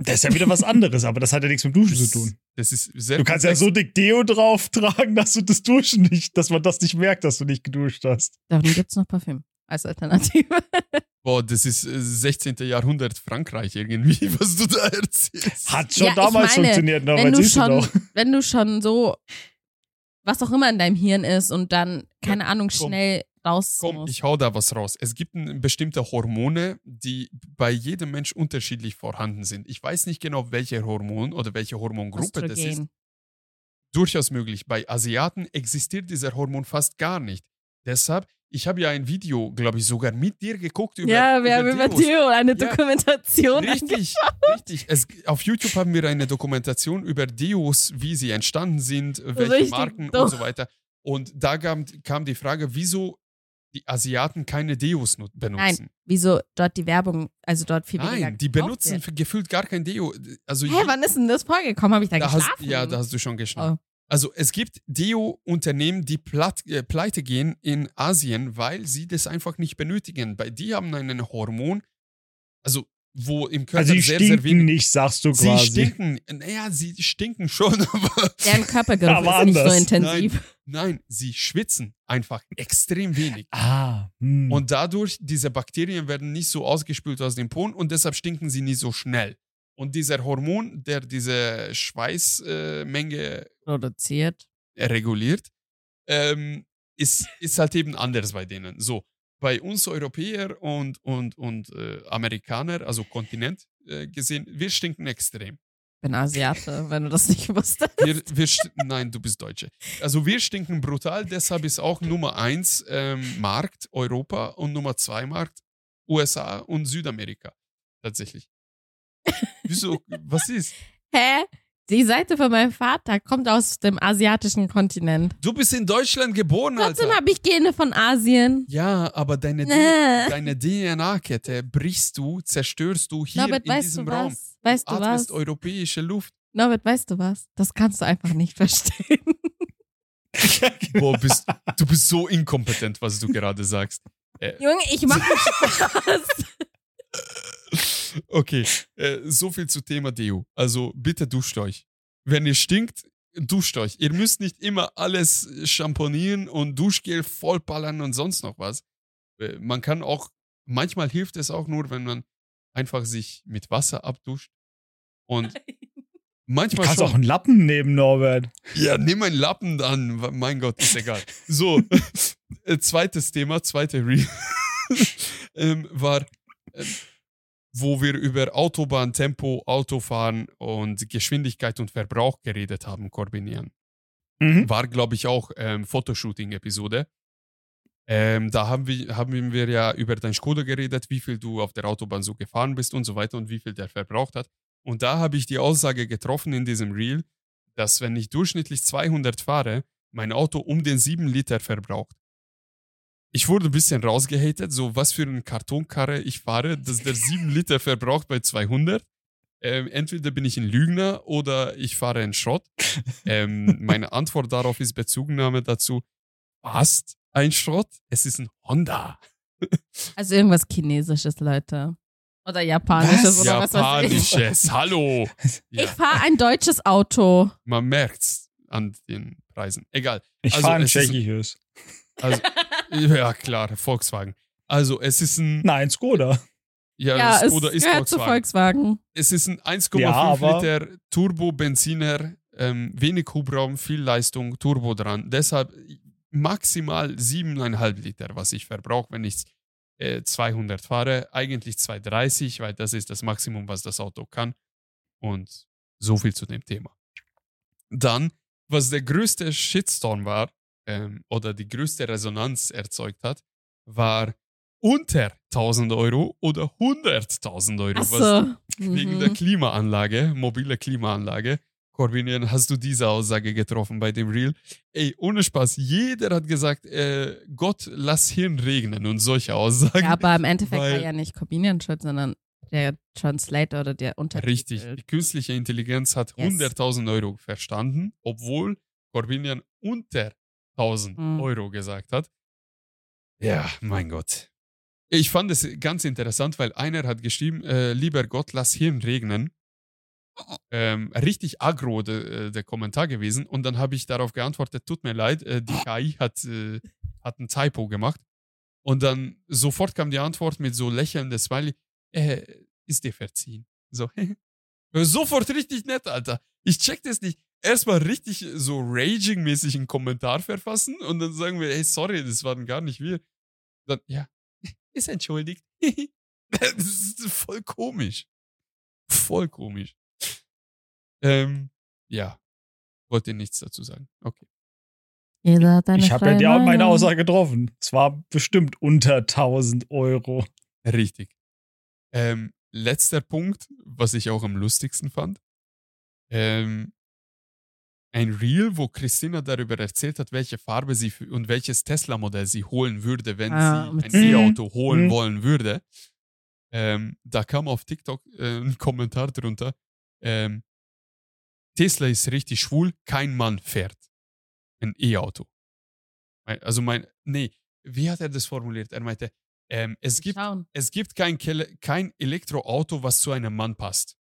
Das 0.05 0.17
ist 0.17 0.25
ja 0.25 0.35
wieder 0.35 0.49
was 0.49 0.63
anderes, 0.63 1.05
aber 1.05 1.21
das 1.21 1.33
hat 1.33 1.43
ja 1.43 1.49
nichts 1.49 1.65
mit 1.65 1.75
Duschen 1.75 1.99
das, 1.99 2.11
zu 2.11 2.19
tun. 2.19 2.39
Das 2.57 2.73
ist 2.73 2.91
sehr 2.95 3.19
du 3.19 3.25
kannst 3.25 3.45
ja 3.45 3.55
so 3.55 3.71
dick 3.71 3.95
Deo 3.95 4.23
drauf 4.23 4.69
tragen, 4.69 5.15
dass 5.15 5.33
du 5.33 5.43
das 5.43 5.63
Duschen 5.63 6.03
nicht, 6.05 6.37
dass 6.37 6.51
man 6.51 6.63
das 6.63 6.81
nicht 6.81 6.95
merkt, 6.95 7.25
dass 7.25 7.39
du 7.39 7.45
nicht 7.45 7.65
geduscht 7.65 8.05
hast. 8.05 8.39
Darum 8.49 8.73
gibt 8.73 8.91
es 8.91 8.97
noch 8.97 9.07
Parfüm 9.07 9.43
als 9.67 9.87
Alternative. 9.87 10.49
Boah, 11.25 11.43
das 11.43 11.67
ist 11.67 11.83
16. 11.83 12.57
Äh, 12.59 12.65
Jahrhundert 12.65 13.19
Frankreich 13.19 13.77
irgendwie, 13.77 14.31
was 14.41 14.57
du 14.57 14.67
da 14.67 14.87
erzählst. 14.87 15.73
Hat 15.73 15.93
schon 15.93 16.07
ja, 16.07 16.15
damals 16.15 16.57
meine, 16.57 16.69
funktioniert, 16.69 17.05
ne? 17.05 17.17
wenn, 17.17 17.33
du 17.33 17.45
schon, 17.45 17.81
du 17.81 17.89
wenn 18.15 18.33
du 18.33 18.43
schon 18.43 18.81
so, 18.81 19.17
was 20.25 20.43
auch 20.43 20.53
immer 20.53 20.71
in 20.71 20.79
deinem 20.79 20.97
Hirn 20.97 21.25
ist 21.25 21.51
und 21.51 21.73
dann, 21.73 22.05
keine 22.23 22.45
ja, 22.45 22.51
Ahnung, 22.51 22.71
schnell 22.71 23.23
raus 23.49 23.79
Komm, 23.81 23.97
muss. 23.97 24.11
ich 24.11 24.23
hau 24.23 24.37
da 24.37 24.55
was 24.55 24.75
raus. 24.75 24.97
Es 25.01 25.15
gibt 25.15 25.33
bestimmte 25.61 26.03
Hormone, 26.03 26.79
die 26.85 27.31
bei 27.57 27.71
jedem 27.71 28.11
Mensch 28.11 28.33
unterschiedlich 28.33 28.95
vorhanden 28.95 29.45
sind. 29.45 29.69
Ich 29.69 29.83
weiß 29.83 30.07
nicht 30.07 30.21
genau, 30.21 30.51
welche 30.51 30.85
Hormon 30.85 31.33
oder 31.33 31.55
welche 31.55 31.79
Hormongruppe 31.79 32.41
Östrogen. 32.41 32.49
das 32.49 32.59
ist. 32.59 32.83
Durchaus 33.93 34.31
möglich. 34.31 34.67
Bei 34.67 34.89
Asiaten 34.89 35.47
existiert 35.53 36.11
dieser 36.11 36.35
Hormon 36.35 36.65
fast 36.65 36.99
gar 36.99 37.21
nicht. 37.21 37.45
Deshalb, 37.87 38.27
ich 38.51 38.67
habe 38.67 38.83
ja 38.83 38.91
ein 38.91 39.09
Video, 39.09 39.51
glaube 39.53 39.79
ich, 39.79 39.87
sogar 39.87 40.13
mit 40.13 40.41
dir 40.43 40.59
geguckt 40.59 40.99
über 40.99 41.11
Ja, 41.11 41.43
wir 41.43 41.59
über 41.61 41.71
haben 41.71 41.89
über 41.89 41.89
Deo 41.89 42.29
eine 42.29 42.53
ja, 42.53 42.69
Dokumentation. 42.69 43.65
Richtig, 43.65 44.15
richtig. 44.55 44.85
Es, 44.89 45.07
auf 45.27 45.43
YouTube 45.43 45.75
haben 45.75 45.95
wir 45.95 46.05
eine 46.05 46.27
Dokumentation 46.27 47.03
über 47.03 47.27
Deos, 47.27 47.93
wie 47.95 48.15
sie 48.15 48.31
entstanden 48.31 48.79
sind, 48.79 49.23
welche 49.25 49.53
richtig, 49.53 49.71
Marken 49.71 50.11
doch. 50.11 50.25
und 50.25 50.31
so 50.31 50.41
weiter. 50.41 50.69
Und 51.03 51.33
da 51.35 51.57
kam, 51.57 51.87
kam 52.03 52.27
die 52.27 52.35
Frage, 52.35 52.75
wieso 52.75 53.19
die 53.79 53.89
Asiaten 53.89 54.47
keine 54.47 54.77
Deos 54.77 55.17
benutzen. 55.35 55.57
Nein, 55.57 55.91
wieso 56.05 56.41
dort 56.55 56.77
die 56.77 56.87
Werbung, 56.87 57.31
also 57.43 57.65
dort 57.65 57.87
viel 57.87 58.01
weniger 58.01 58.31
Nein, 58.31 58.39
die 58.39 58.49
benutzen 58.49 59.05
wird. 59.05 59.17
gefühlt 59.17 59.49
gar 59.49 59.65
kein 59.65 59.85
Deo. 59.85 60.13
Also 60.47 60.67
Hä, 60.67 60.83
wann 60.87 61.03
ist 61.03 61.17
denn 61.17 61.29
das 61.29 61.45
vorgekommen? 61.45 61.95
Habe 61.95 62.05
ich 62.05 62.11
da, 62.11 62.19
da 62.19 62.27
geschlafen? 62.27 62.51
Hast, 62.59 62.67
ja, 62.67 62.87
da 62.87 62.99
hast 62.99 63.13
du 63.13 63.19
schon 63.19 63.37
geschlafen. 63.37 63.79
Oh. 63.81 63.85
Also 64.11 64.33
es 64.35 64.53
gibt 64.53 64.81
Deo-Unternehmen, 64.87 66.05
die 66.05 66.17
platt, 66.17 66.67
äh, 66.67 66.83
pleite 66.83 67.23
gehen 67.23 67.57
in 67.61 67.91
Asien, 67.95 68.57
weil 68.57 68.87
sie 68.87 69.07
das 69.07 69.27
einfach 69.27 69.59
nicht 69.59 69.77
benötigen. 69.77 70.37
Bei 70.37 70.49
die 70.49 70.75
haben 70.75 70.95
einen 70.95 71.29
Hormon, 71.29 71.83
also 72.65 72.87
wo 73.15 73.47
im 73.47 73.67
Körper 73.67 73.79
also 73.79 73.95
sie 73.95 74.01
sehr, 74.01 74.17
stinken 74.17 74.43
sehr 74.43 74.45
wenig. 74.45 74.65
nicht, 74.65 74.91
sagst 74.91 75.25
du 75.25 75.33
quasi. 75.33 75.65
Sie 75.65 75.71
stinken, 75.73 76.21
naja, 76.31 76.71
sie 76.71 76.95
stinken 77.03 77.49
schon, 77.49 77.75
aber. 77.93 78.35
Deren 78.45 78.67
Körpergeruch 78.67 79.23
ist 79.23 79.29
anders. 79.29 79.47
nicht 79.75 79.89
so 79.89 79.97
intensiv. 79.97 80.33
Nein, 80.67 80.91
nein, 80.91 81.01
sie 81.09 81.33
schwitzen 81.33 81.95
einfach 82.07 82.43
extrem 82.57 83.17
wenig. 83.17 83.47
Ah. 83.51 84.11
Hm. 84.21 84.53
Und 84.53 84.71
dadurch, 84.71 85.19
diese 85.21 85.51
Bakterien 85.51 86.07
werden 86.09 86.33
nicht 86.33 86.49
so 86.49 86.65
ausgespült 86.65 87.21
aus 87.21 87.35
dem 87.35 87.49
Po 87.49 87.65
und 87.65 87.91
deshalb 87.91 88.15
stinken 88.15 88.51
sie 88.51 88.63
nicht 88.63 88.79
so 88.79 88.93
schnell. 88.93 89.37
Und 89.77 89.95
dieser 89.95 90.25
Hormon, 90.25 90.83
der 90.83 91.01
diese 91.01 91.73
Schweißmenge 91.73 93.17
äh, 93.17 93.45
produziert, 93.63 94.49
reguliert, 94.77 95.49
ähm, 96.09 96.65
ist, 96.97 97.29
ist 97.41 97.59
halt 97.59 97.75
eben 97.77 97.95
anders 97.95 98.33
bei 98.33 98.45
denen. 98.45 98.81
So 98.81 99.05
bei 99.41 99.61
uns 99.61 99.87
Europäer 99.87 100.61
und, 100.63 101.03
und, 101.05 101.37
und 101.39 101.71
äh, 101.71 102.03
Amerikaner, 102.09 102.87
also 102.87 103.05
Kontinent 103.05 103.67
äh, 103.87 104.07
gesehen, 104.07 104.47
wir 104.49 104.71
stinken 104.71 105.07
extrem. 105.07 105.59
Ich 105.97 106.03
bin 106.03 106.15
Asiate, 106.15 106.91
wenn 106.91 107.05
du 107.05 107.09
das 107.09 107.29
nicht 107.29 107.49
wusstest. 107.55 107.93
Wir, 107.99 108.23
wir 108.33 108.49
nein, 108.85 109.11
du 109.11 109.21
bist 109.21 109.41
Deutsche. 109.43 109.69
Also 110.01 110.25
wir 110.25 110.41
stinken 110.41 110.81
brutal, 110.81 111.25
deshalb 111.25 111.65
ist 111.65 111.79
auch 111.79 112.01
Nummer 112.01 112.37
eins 112.37 112.85
ähm, 112.89 113.41
Markt 113.41 113.89
Europa 113.93 114.49
und 114.49 114.73
Nummer 114.73 114.97
zwei 114.97 115.27
Markt 115.27 115.61
USA 116.09 116.59
und 116.59 116.87
Südamerika. 116.87 117.53
Tatsächlich. 118.03 118.49
Wieso? 119.65 120.03
Was 120.07 120.49
ist? 120.49 120.75
Hä? 121.13 121.45
Die 121.91 122.05
Seite 122.05 122.37
von 122.37 122.51
meinem 122.51 122.71
Vater 122.71 123.19
kommt 123.19 123.49
aus 123.49 123.79
dem 123.79 123.99
asiatischen 124.03 124.69
Kontinent. 124.69 125.35
Du 125.41 125.55
bist 125.55 125.73
in 125.73 125.87
Deutschland 125.87 126.35
geboren, 126.35 126.77
Trotzdem 126.77 127.07
Alter. 127.07 127.17
habe 127.17 127.31
ich 127.31 127.43
Gene 127.43 127.73
von 127.73 127.95
Asien. 127.95 128.67
Ja, 128.69 129.11
aber 129.15 129.39
deine, 129.39 129.63
äh. 129.63 130.29
deine 130.29 130.59
DNA-Kette 130.59 131.63
brichst 131.63 132.19
du, 132.19 132.43
zerstörst 132.43 133.11
du 133.11 133.25
hier 133.25 133.41
Norbert, 133.43 133.65
in 133.65 133.73
diesem 133.81 134.07
Raum. 134.07 134.31
Was? 134.31 134.59
Weißt 134.63 134.91
du, 134.91 134.97
du 134.97 135.01
was? 135.01 135.31
europäische 135.31 136.03
Luft. 136.03 136.35
Norbert, 136.53 136.85
weißt 136.85 137.11
du 137.11 137.19
was? 137.19 137.47
Das 137.55 137.73
kannst 137.73 138.03
du 138.03 138.05
einfach 138.05 138.35
nicht 138.35 138.55
verstehen. 138.55 139.21
Boah, 140.93 141.17
bist, 141.19 141.47
du 141.79 141.87
bist 141.87 142.07
so 142.07 142.29
inkompetent, 142.29 143.01
was 143.01 143.19
du 143.19 143.29
gerade 143.29 143.65
sagst. 143.65 144.03
Äh. 144.41 144.53
Junge, 144.63 144.83
ich 144.93 145.07
mache 145.07 145.23
Spaß. 145.69 146.23
Okay, 148.27 148.65
äh, 148.97 149.19
so 149.25 149.51
viel 149.51 149.67
zu 149.69 149.81
Thema 149.81 150.13
Deo. 150.13 150.47
Also 150.55 150.93
bitte 150.97 151.27
duscht 151.27 151.57
euch. 151.59 151.87
Wenn 152.25 152.47
ihr 152.47 152.55
stinkt, 152.55 153.07
duscht 153.35 153.77
euch. 153.77 153.97
Ihr 153.99 154.13
müsst 154.13 154.41
nicht 154.41 154.59
immer 154.61 154.91
alles 154.97 155.49
schamponieren 155.65 156.49
und 156.49 156.75
Duschgel 156.77 157.23
vollballern 157.23 158.01
und 158.01 158.13
sonst 158.13 158.43
noch 158.43 158.59
was. 158.59 158.83
Äh, 159.41 159.59
Man 159.61 159.81
kann 159.81 160.03
auch, 160.03 160.31
manchmal 160.67 161.09
hilft 161.09 161.37
es 161.37 161.51
auch 161.51 161.69
nur, 161.69 161.89
wenn 161.91 162.05
man 162.05 162.25
einfach 162.75 163.05
sich 163.05 163.43
mit 163.47 163.71
Wasser 163.71 164.05
abduscht. 164.05 164.51
Und 165.27 165.55
Du 165.55 166.55
manchmal 166.55 166.87
kannst 166.87 167.01
schon. 167.01 167.09
auch 167.11 167.15
einen 167.15 167.25
Lappen 167.25 167.67
nehmen, 167.67 167.95
Norbert. 167.95 168.49
Ja, 168.75 168.97
nimm 168.97 169.23
einen 169.23 169.37
Lappen 169.37 169.77
dann. 169.77 170.17
Mein 170.39 170.61
Gott, 170.61 170.81
ist 170.81 170.97
egal. 170.97 171.23
So, 171.47 171.83
äh, 172.65 172.79
zweites 172.79 173.33
Thema, 173.33 173.63
zweite 173.63 173.99
Reel 174.07 174.27
ähm, 175.55 175.87
war, 175.93 176.25
ähm, 176.73 176.87
wo 177.81 178.01
wir 178.01 178.15
über 178.15 178.55
Autobahn, 178.55 179.13
Tempo, 179.13 179.63
Autofahren 179.67 180.47
und 180.59 181.09
Geschwindigkeit 181.09 181.81
und 181.81 181.91
Verbrauch 181.91 182.41
geredet 182.43 182.87
haben, 182.87 183.11
koordinieren. 183.11 183.71
Mhm. 184.41 184.69
War, 184.69 184.87
glaube 184.87 185.15
ich, 185.15 185.27
auch 185.27 185.51
ähm, 185.57 185.85
Fotoshooting-Episode. 185.85 187.07
Ähm, 188.07 188.51
da 188.51 188.69
haben 188.69 188.87
wir, 188.87 189.17
haben 189.17 189.53
wir 189.53 189.69
ja 189.69 189.93
über 189.93 190.17
dein 190.17 190.33
Skoda 190.33 190.63
geredet, 190.63 191.11
wie 191.11 191.21
viel 191.21 191.39
du 191.39 191.61
auf 191.61 191.73
der 191.73 191.85
Autobahn 191.85 192.23
so 192.23 192.35
gefahren 192.35 192.75
bist 192.75 192.95
und 192.95 193.05
so 193.05 193.17
weiter 193.17 193.37
und 193.37 193.51
wie 193.51 193.59
viel 193.59 193.75
der 193.75 193.89
verbraucht 193.89 194.35
hat. 194.35 194.49
Und 194.83 195.03
da 195.03 195.19
habe 195.19 195.37
ich 195.37 195.47
die 195.47 195.59
Aussage 195.59 196.07
getroffen 196.07 196.53
in 196.55 196.65
diesem 196.65 196.93
Reel, 196.93 197.25
dass 197.75 198.01
wenn 198.01 198.17
ich 198.17 198.31
durchschnittlich 198.31 198.83
200 198.83 199.41
fahre, 199.41 199.85
mein 200.11 200.33
Auto 200.33 200.59
um 200.59 200.83
den 200.83 200.99
7 200.99 201.27
Liter 201.27 201.61
verbraucht. 201.61 202.17
Ich 203.33 203.49
wurde 203.49 203.67
ein 203.67 203.71
bisschen 203.73 204.03
rausgehatet, 204.03 204.73
so 204.73 204.97
was 204.97 205.13
für 205.13 205.23
eine 205.23 205.43
Kartonkarre 205.43 206.21
ich 206.21 206.41
fahre, 206.41 206.79
dass 206.79 207.03
der 207.03 207.15
7 207.15 207.51
Liter 207.51 207.79
verbraucht 207.81 208.29
bei 208.29 208.41
200. 208.41 209.03
Ähm, 209.61 209.89
entweder 209.89 210.31
bin 210.31 210.45
ich 210.45 210.57
ein 210.57 210.65
Lügner 210.69 211.27
oder 211.27 211.77
ich 211.77 211.97
fahre 211.97 212.21
einen 212.21 212.33
Schrott. 212.33 212.65
Ähm, 213.27 213.77
meine 213.81 214.13
Antwort 214.13 214.53
darauf 214.53 214.79
ist 214.81 214.93
Bezugnahme 214.95 215.63
dazu, 215.63 216.03
fast 216.65 217.17
ein 217.33 217.53
Schrott, 217.53 217.89
es 218.09 218.25
ist 218.25 218.39
ein 218.39 218.49
Honda. 218.65 219.19
Also 220.15 220.35
irgendwas 220.37 220.63
Chinesisches, 220.73 221.41
Leute. 221.41 221.97
Oder 222.47 222.61
Japanisches 222.63 223.25
Was? 223.25 223.41
oder 223.41 223.59
was 223.61 223.75
weiß 223.75 224.11
ich. 224.13 224.31
Japanisches, 224.33 224.71
hallo. 224.71 225.29
Ja, 225.71 225.85
Ich 225.85 225.91
fahre 225.91 226.23
ein 226.23 226.37
deutsches 226.37 226.85
Auto. 226.87 227.51
man 227.65 227.85
merkt's 227.87 228.49
an 228.69 228.95
den 229.09 229.37
Preisen. 229.53 229.85
Egal. 229.91 230.23
Ich 230.43 230.55
Also, 230.55 230.63
fahre 230.67 230.77
ein 230.77 230.83
es 230.85 230.95
ist- 230.95 231.11
tschechisches. 231.11 231.59
Also, 232.23 232.41
ja, 232.91 233.33
klar, 233.33 233.77
Volkswagen. 233.77 234.35
Also, 234.67 235.01
es 235.01 235.21
ist 235.21 235.39
ein. 235.39 235.61
Nein, 235.63 235.91
Skoda. 235.91 236.39
Ja, 236.99 237.17
Ja, 237.17 237.41
es 237.43 237.53
oder 237.53 237.73
ist 237.73 237.85
gehört 237.85 238.09
zu 238.09 238.17
Volkswagen. 238.17 238.81
Volkswagen. 238.83 238.99
Es 239.15 239.33
ist 239.33 239.49
ein 239.49 239.61
1,5 239.61 240.01
Ja, 240.01 240.35
Liter 240.35 240.89
Turbo-Benziner, 241.11 242.35
ähm, 242.57 242.91
wenig 242.95 243.27
Hubraum, 243.33 243.79
viel 243.79 244.01
Leistung, 244.01 244.59
Turbo 244.59 244.95
dran. 244.95 245.31
Deshalb 245.31 245.73
maximal 246.31 247.11
7,5 247.11 248.01
Liter, 248.03 248.29
was 248.33 248.53
ich 248.53 248.67
verbrauche, 248.67 249.07
wenn 249.11 249.25
ich 249.25 249.45
äh, 249.99 250.23
200 250.23 250.81
fahre. 250.81 251.29
Eigentlich 251.33 251.79
230, 251.79 252.61
weil 252.61 252.75
das 252.75 252.93
ist 252.93 253.11
das 253.11 253.23
Maximum, 253.23 253.69
was 253.69 253.83
das 253.83 254.01
Auto 254.01 254.27
kann. 254.27 254.55
Und 255.21 255.67
so 256.01 256.17
viel 256.17 256.35
zu 256.35 256.47
dem 256.47 256.65
Thema. 256.65 256.91
Dann, 257.91 258.33
was 258.69 258.91
der 258.91 259.03
größte 259.03 259.53
Shitstorm 259.53 260.25
war, 260.25 260.51
ähm, 260.89 261.23
oder 261.29 261.55
die 261.55 261.69
größte 261.69 262.09
Resonanz 262.09 262.71
erzeugt 262.71 263.23
hat, 263.23 263.43
war 263.87 264.35
unter 264.81 265.33
1000 265.53 265.93
Euro 265.93 266.37
oder 266.41 266.71
100.000 266.81 267.81
Euro. 267.83 267.99
was 268.01 268.13
Achso. 268.13 268.55
Wegen 268.79 269.19
der 269.19 269.29
Mhm. 269.31 269.35
Klimaanlage, 269.35 270.33
mobile 270.35 270.77
Klimaanlage. 270.79 271.59
Corbinian, 271.93 272.49
hast 272.53 272.71
du 272.71 272.77
diese 272.77 273.09
Aussage 273.09 273.53
getroffen 273.55 273.99
bei 273.99 274.13
dem 274.13 274.29
Reel? 274.29 274.53
Ey, 274.93 275.15
ohne 275.19 275.43
Spaß, 275.43 275.77
jeder 275.79 276.35
hat 276.37 276.47
gesagt, 276.47 276.87
äh, 276.87 277.37
Gott, 277.57 277.89
lass 277.93 278.31
Hirn 278.31 278.61
regnen 278.61 279.05
und 279.05 279.19
solche 279.19 279.55
Aussagen. 279.57 280.05
Ja, 280.05 280.11
aber 280.13 280.37
im 280.37 280.45
Endeffekt 280.45 280.81
Weil- 280.81 280.93
war 280.93 281.01
ja 281.01 281.13
nicht 281.13 281.35
Corbinian 281.35 281.81
schuld, 281.81 282.03
sondern 282.03 282.37
der 282.71 282.97
Translator 283.15 283.81
oder 283.81 283.95
der 283.95 284.17
Untertitel. 284.17 284.49
Richtig, 284.49 284.83
die 284.97 285.03
künstliche 285.03 285.55
Intelligenz 285.55 286.15
hat 286.15 286.35
Yes. 286.37 286.53
100.000 286.53 287.09
Euro 287.11 287.35
verstanden, 287.37 288.13
obwohl 288.23 288.77
Corbinian 289.13 289.63
unter 289.81 290.33
1000 290.79 291.19
Mhm. 291.19 291.41
Euro 291.41 291.71
gesagt 291.71 292.13
hat. 292.13 292.31
Ja, 293.41 293.71
mein 293.81 294.09
Gott. 294.09 294.51
Ich 295.11 295.31
fand 295.31 295.51
es 295.51 295.67
ganz 295.81 296.05
interessant, 296.05 296.59
weil 296.59 296.73
einer 296.75 297.05
hat 297.05 297.23
geschrieben, 297.23 297.65
äh, 297.65 297.93
lieber 297.93 298.25
Gott, 298.25 298.53
lass 298.53 298.73
Hirn 298.75 299.01
regnen. 299.03 299.51
Ähm, 300.71 301.11
richtig 301.15 301.61
aggro 301.61 302.03
de, 302.03 302.47
äh, 302.49 302.51
der 302.53 302.63
Kommentar 302.63 303.09
gewesen 303.09 303.45
und 303.45 303.65
dann 303.65 303.77
habe 303.77 303.97
ich 303.97 304.07
darauf 304.07 304.33
geantwortet, 304.33 304.87
tut 304.87 305.03
mir 305.03 305.13
leid, 305.13 305.43
äh, 305.43 305.61
die 305.61 305.73
KI 305.85 306.13
hat, 306.21 306.45
äh, 306.45 306.81
hat 307.23 307.41
ein 307.41 307.49
Typo 307.49 307.89
gemacht 307.89 308.21
und 308.85 309.03
dann 309.03 309.43
sofort 309.49 309.97
kam 309.97 310.13
die 310.13 310.21
Antwort 310.21 310.61
mit 310.61 310.77
so 310.77 310.91
lächelndes 310.91 311.45
Smiley, 311.45 311.75
äh, 312.13 312.43
ist 312.87 313.03
dir 313.03 313.13
verziehen. 313.13 313.67
So, 313.91 314.09
sofort 314.93 315.49
richtig 315.51 315.85
nett, 315.87 316.07
Alter. 316.07 316.41
Ich 316.65 316.79
check 316.79 317.03
das 317.03 317.21
nicht. 317.21 317.39
Erstmal 317.63 317.99
richtig 317.99 318.47
so 318.55 318.81
raging-mäßig 318.81 319.77
einen 319.77 319.87
Kommentar 319.87 320.41
verfassen 320.41 320.97
und 321.01 321.19
dann 321.19 321.33
sagen 321.33 321.61
wir, 321.61 321.69
hey, 321.69 321.83
sorry, 321.83 322.25
das 322.25 322.45
waren 322.45 322.67
gar 322.67 322.81
nicht 322.81 323.01
wir. 323.01 323.21
Dann, 323.87 324.01
ja, 324.07 324.29
ist 324.93 325.09
entschuldigt. 325.09 325.65
das 326.51 326.77
ist 326.77 327.27
voll 327.29 327.63
komisch. 327.63 328.27
Voll 329.11 329.49
komisch. 329.49 329.97
Ähm, 331.23 331.71
ja. 332.11 332.39
Wollte 333.11 333.35
nichts 333.35 333.59
dazu 333.59 333.83
sagen. 333.83 334.09
Okay. 334.23 334.47
Jeder 335.43 335.77
hat 335.77 335.89
eine 335.89 336.05
Ich 336.05 336.11
habe 336.11 336.27
ja 336.33 336.59
die, 336.59 336.65
meine. 336.65 336.85
Aussage 336.87 337.17
getroffen. 337.17 337.71
Es 337.81 337.93
war 337.93 338.23
bestimmt 338.31 338.81
unter 338.83 339.17
1000 339.17 339.91
Euro. 339.91 340.45
Richtig. 340.87 341.35
Ähm, 342.13 342.53
letzter 342.79 343.21
Punkt, 343.21 343.69
was 343.85 344.15
ich 344.15 344.31
auch 344.31 344.43
am 344.43 344.57
lustigsten 344.57 345.11
fand. 345.11 345.41
Ähm, 346.31 346.93
ein 348.15 348.33
Reel, 348.33 348.77
wo 348.77 348.89
Christina 348.89 349.43
darüber 349.43 349.79
erzählt 349.79 350.19
hat, 350.19 350.33
welche 350.33 350.59
Farbe 350.59 350.95
sie 350.95 351.11
für, 351.11 351.31
und 351.31 351.49
welches 351.49 351.85
Tesla-Modell 351.85 352.47
sie 352.47 352.65
holen 352.65 353.03
würde, 353.03 353.39
wenn 353.39 353.53
Ah, 353.53 353.93
sie 354.09 354.19
ein. 354.19 354.33
E-Auto 354.33 354.73
holen 354.73 355.07
Mhm. 355.07 355.11
wollen 355.11 355.43
würde. 355.43 355.83
Ähm, 356.73 357.17
da 357.25 357.45
kam 357.45 357.69
auf 357.69 357.85
TikTok 357.85 358.25
äh, 358.39 358.59
ein 358.61 358.77
Kommentar 358.79 359.31
drunter. 359.31 359.75
Ähm, 360.23 360.63
Tesla 361.77 362.09
ist 362.09 362.31
richtig 362.33 362.61
schwul, 362.61 362.93
kein 363.05 363.37
Mann 363.37 363.59
fährt 363.59 363.97
ein 364.81 364.95
E-Auto. 364.99 365.47
Also 366.45 366.83
mein, 366.83 367.07
nee, 367.25 367.53
wie 367.85 368.11
hat 368.11 368.21
er 368.21 368.29
das 368.31 368.47
formuliert? 368.47 368.93
Er 368.93 369.01
meinte, 369.01 369.31
ähm, 369.71 369.97
es 370.01 370.21
gibt 370.21 370.37
Schauen. 370.39 370.67
es 370.73 370.91
gibt 370.91 371.15
kein, 371.15 371.37
Kele- 371.39 371.77
kein 371.81 372.13
Elektroauto, 372.19 373.03
was 373.03 373.21
zu 373.21 373.33
einem 373.33 373.55
Mann 373.55 373.77
passt. 373.77 374.17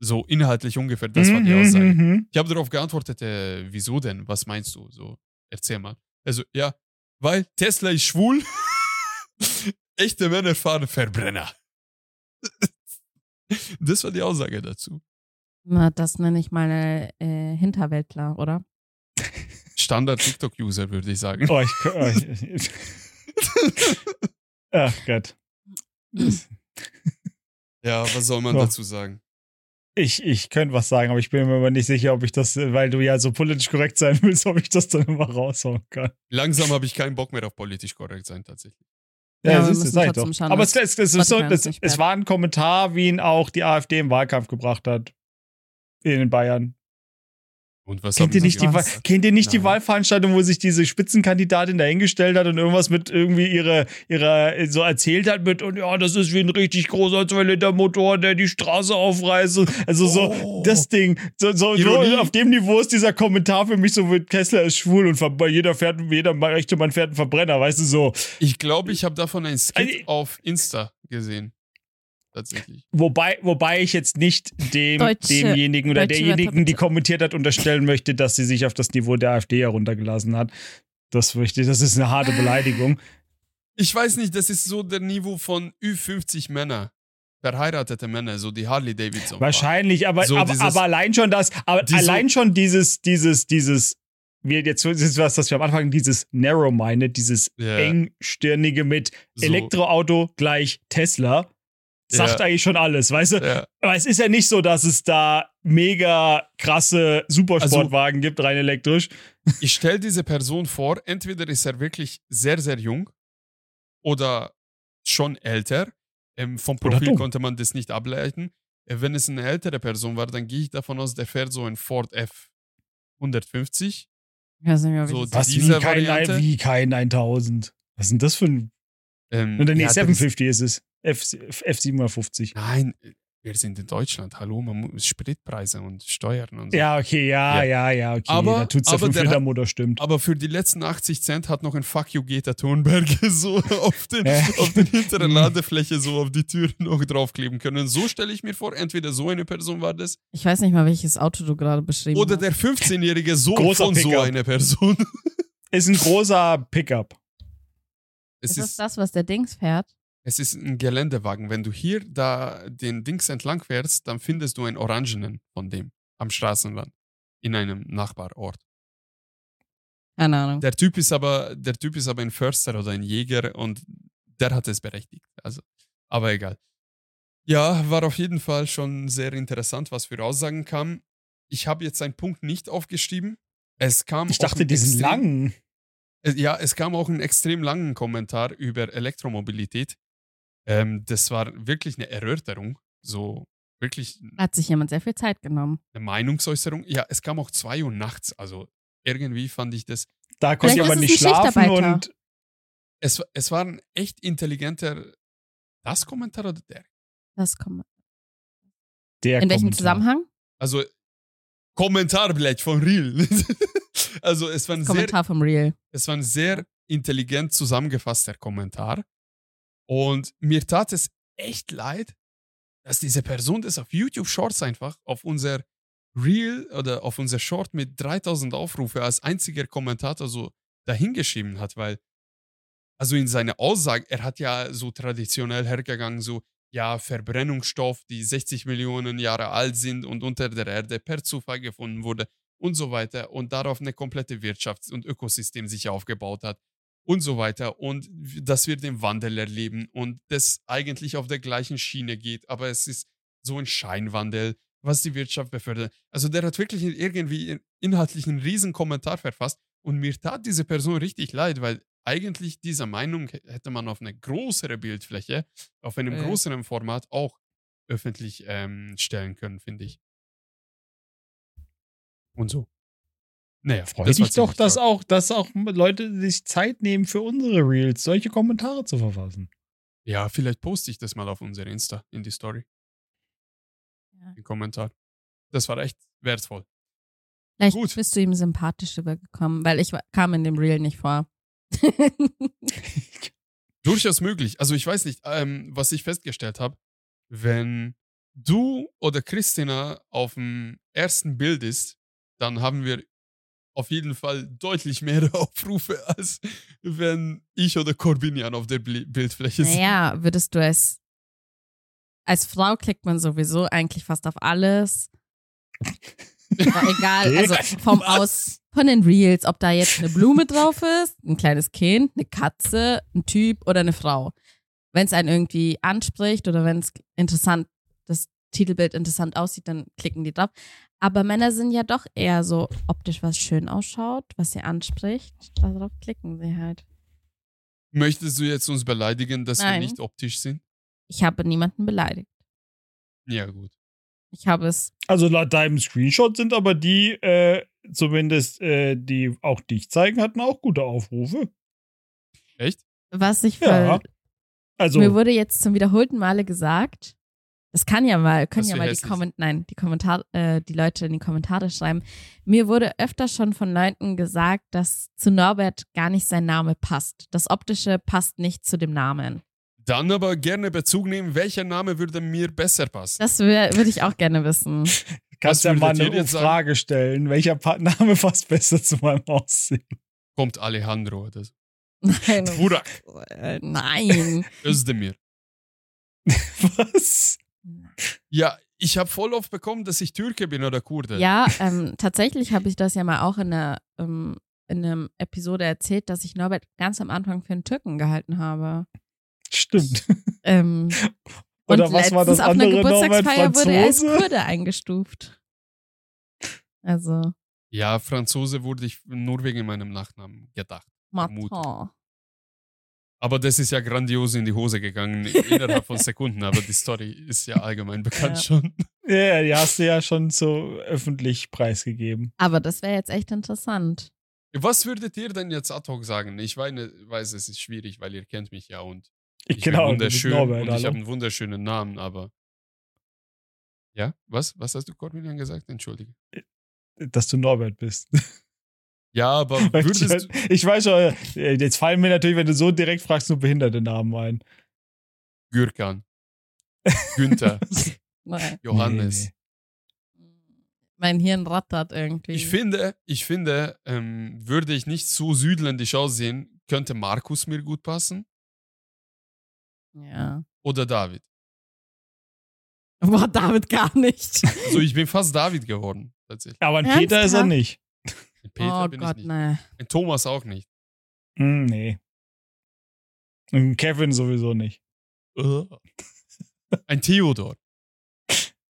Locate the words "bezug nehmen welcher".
370.70-371.64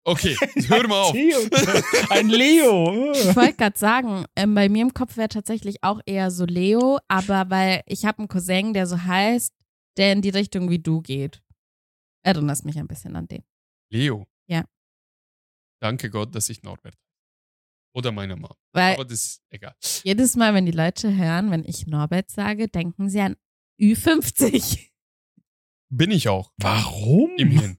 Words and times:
Okay, 0.05 0.35
hör 0.67 0.87
mal 0.87 1.01
auf. 1.01 1.15
Ein 2.09 2.27
Leo. 2.29 3.13
Ich 3.13 3.35
wollte 3.35 3.53
gerade 3.53 3.77
sagen, 3.79 4.25
ähm, 4.35 4.53
bei 4.53 4.67
mir 4.67 4.81
im 4.81 4.93
Kopf 4.93 5.15
wäre 5.15 5.29
tatsächlich 5.29 5.81
auch 5.81 6.01
eher 6.05 6.29
so 6.29 6.45
Leo, 6.45 6.99
aber 7.07 7.49
weil 7.49 7.83
ich 7.85 8.03
habe 8.05 8.19
einen 8.19 8.27
Cousin, 8.27 8.73
der 8.73 8.85
so 8.85 9.01
heißt, 9.01 9.53
der 9.97 10.11
in 10.11 10.21
die 10.21 10.29
Richtung 10.29 10.69
wie 10.69 10.79
du 10.79 11.01
geht. 11.01 11.41
Erinnerst 12.25 12.65
mich 12.65 12.77
ein 12.77 12.87
bisschen 12.87 13.15
an 13.15 13.27
den. 13.27 13.43
Leo. 13.89 14.27
Ja. 14.47 14.65
Danke 15.81 16.09
Gott, 16.09 16.35
dass 16.35 16.49
ich 16.49 16.63
Norbert. 16.63 16.95
Oder 17.93 18.11
meine 18.11 18.35
Mom. 18.35 18.53
Weil 18.71 18.95
Aber 18.95 19.05
das 19.05 19.13
ist 19.19 19.43
egal. 19.49 19.75
jedes 20.03 20.35
Mal, 20.35 20.53
wenn 20.53 20.65
die 20.65 20.71
Leute 20.71 21.15
hören, 21.15 21.51
wenn 21.51 21.63
ich 21.63 21.85
Norbert 21.87 22.29
sage, 22.31 22.67
denken 22.67 23.09
sie 23.09 23.21
an 23.21 23.35
Ü50. 23.79 24.89
Bin 25.89 26.09
ich 26.11 26.27
auch. 26.27 26.51
Warum? 26.57 27.31
Im 27.37 27.51
Hirn. 27.51 27.77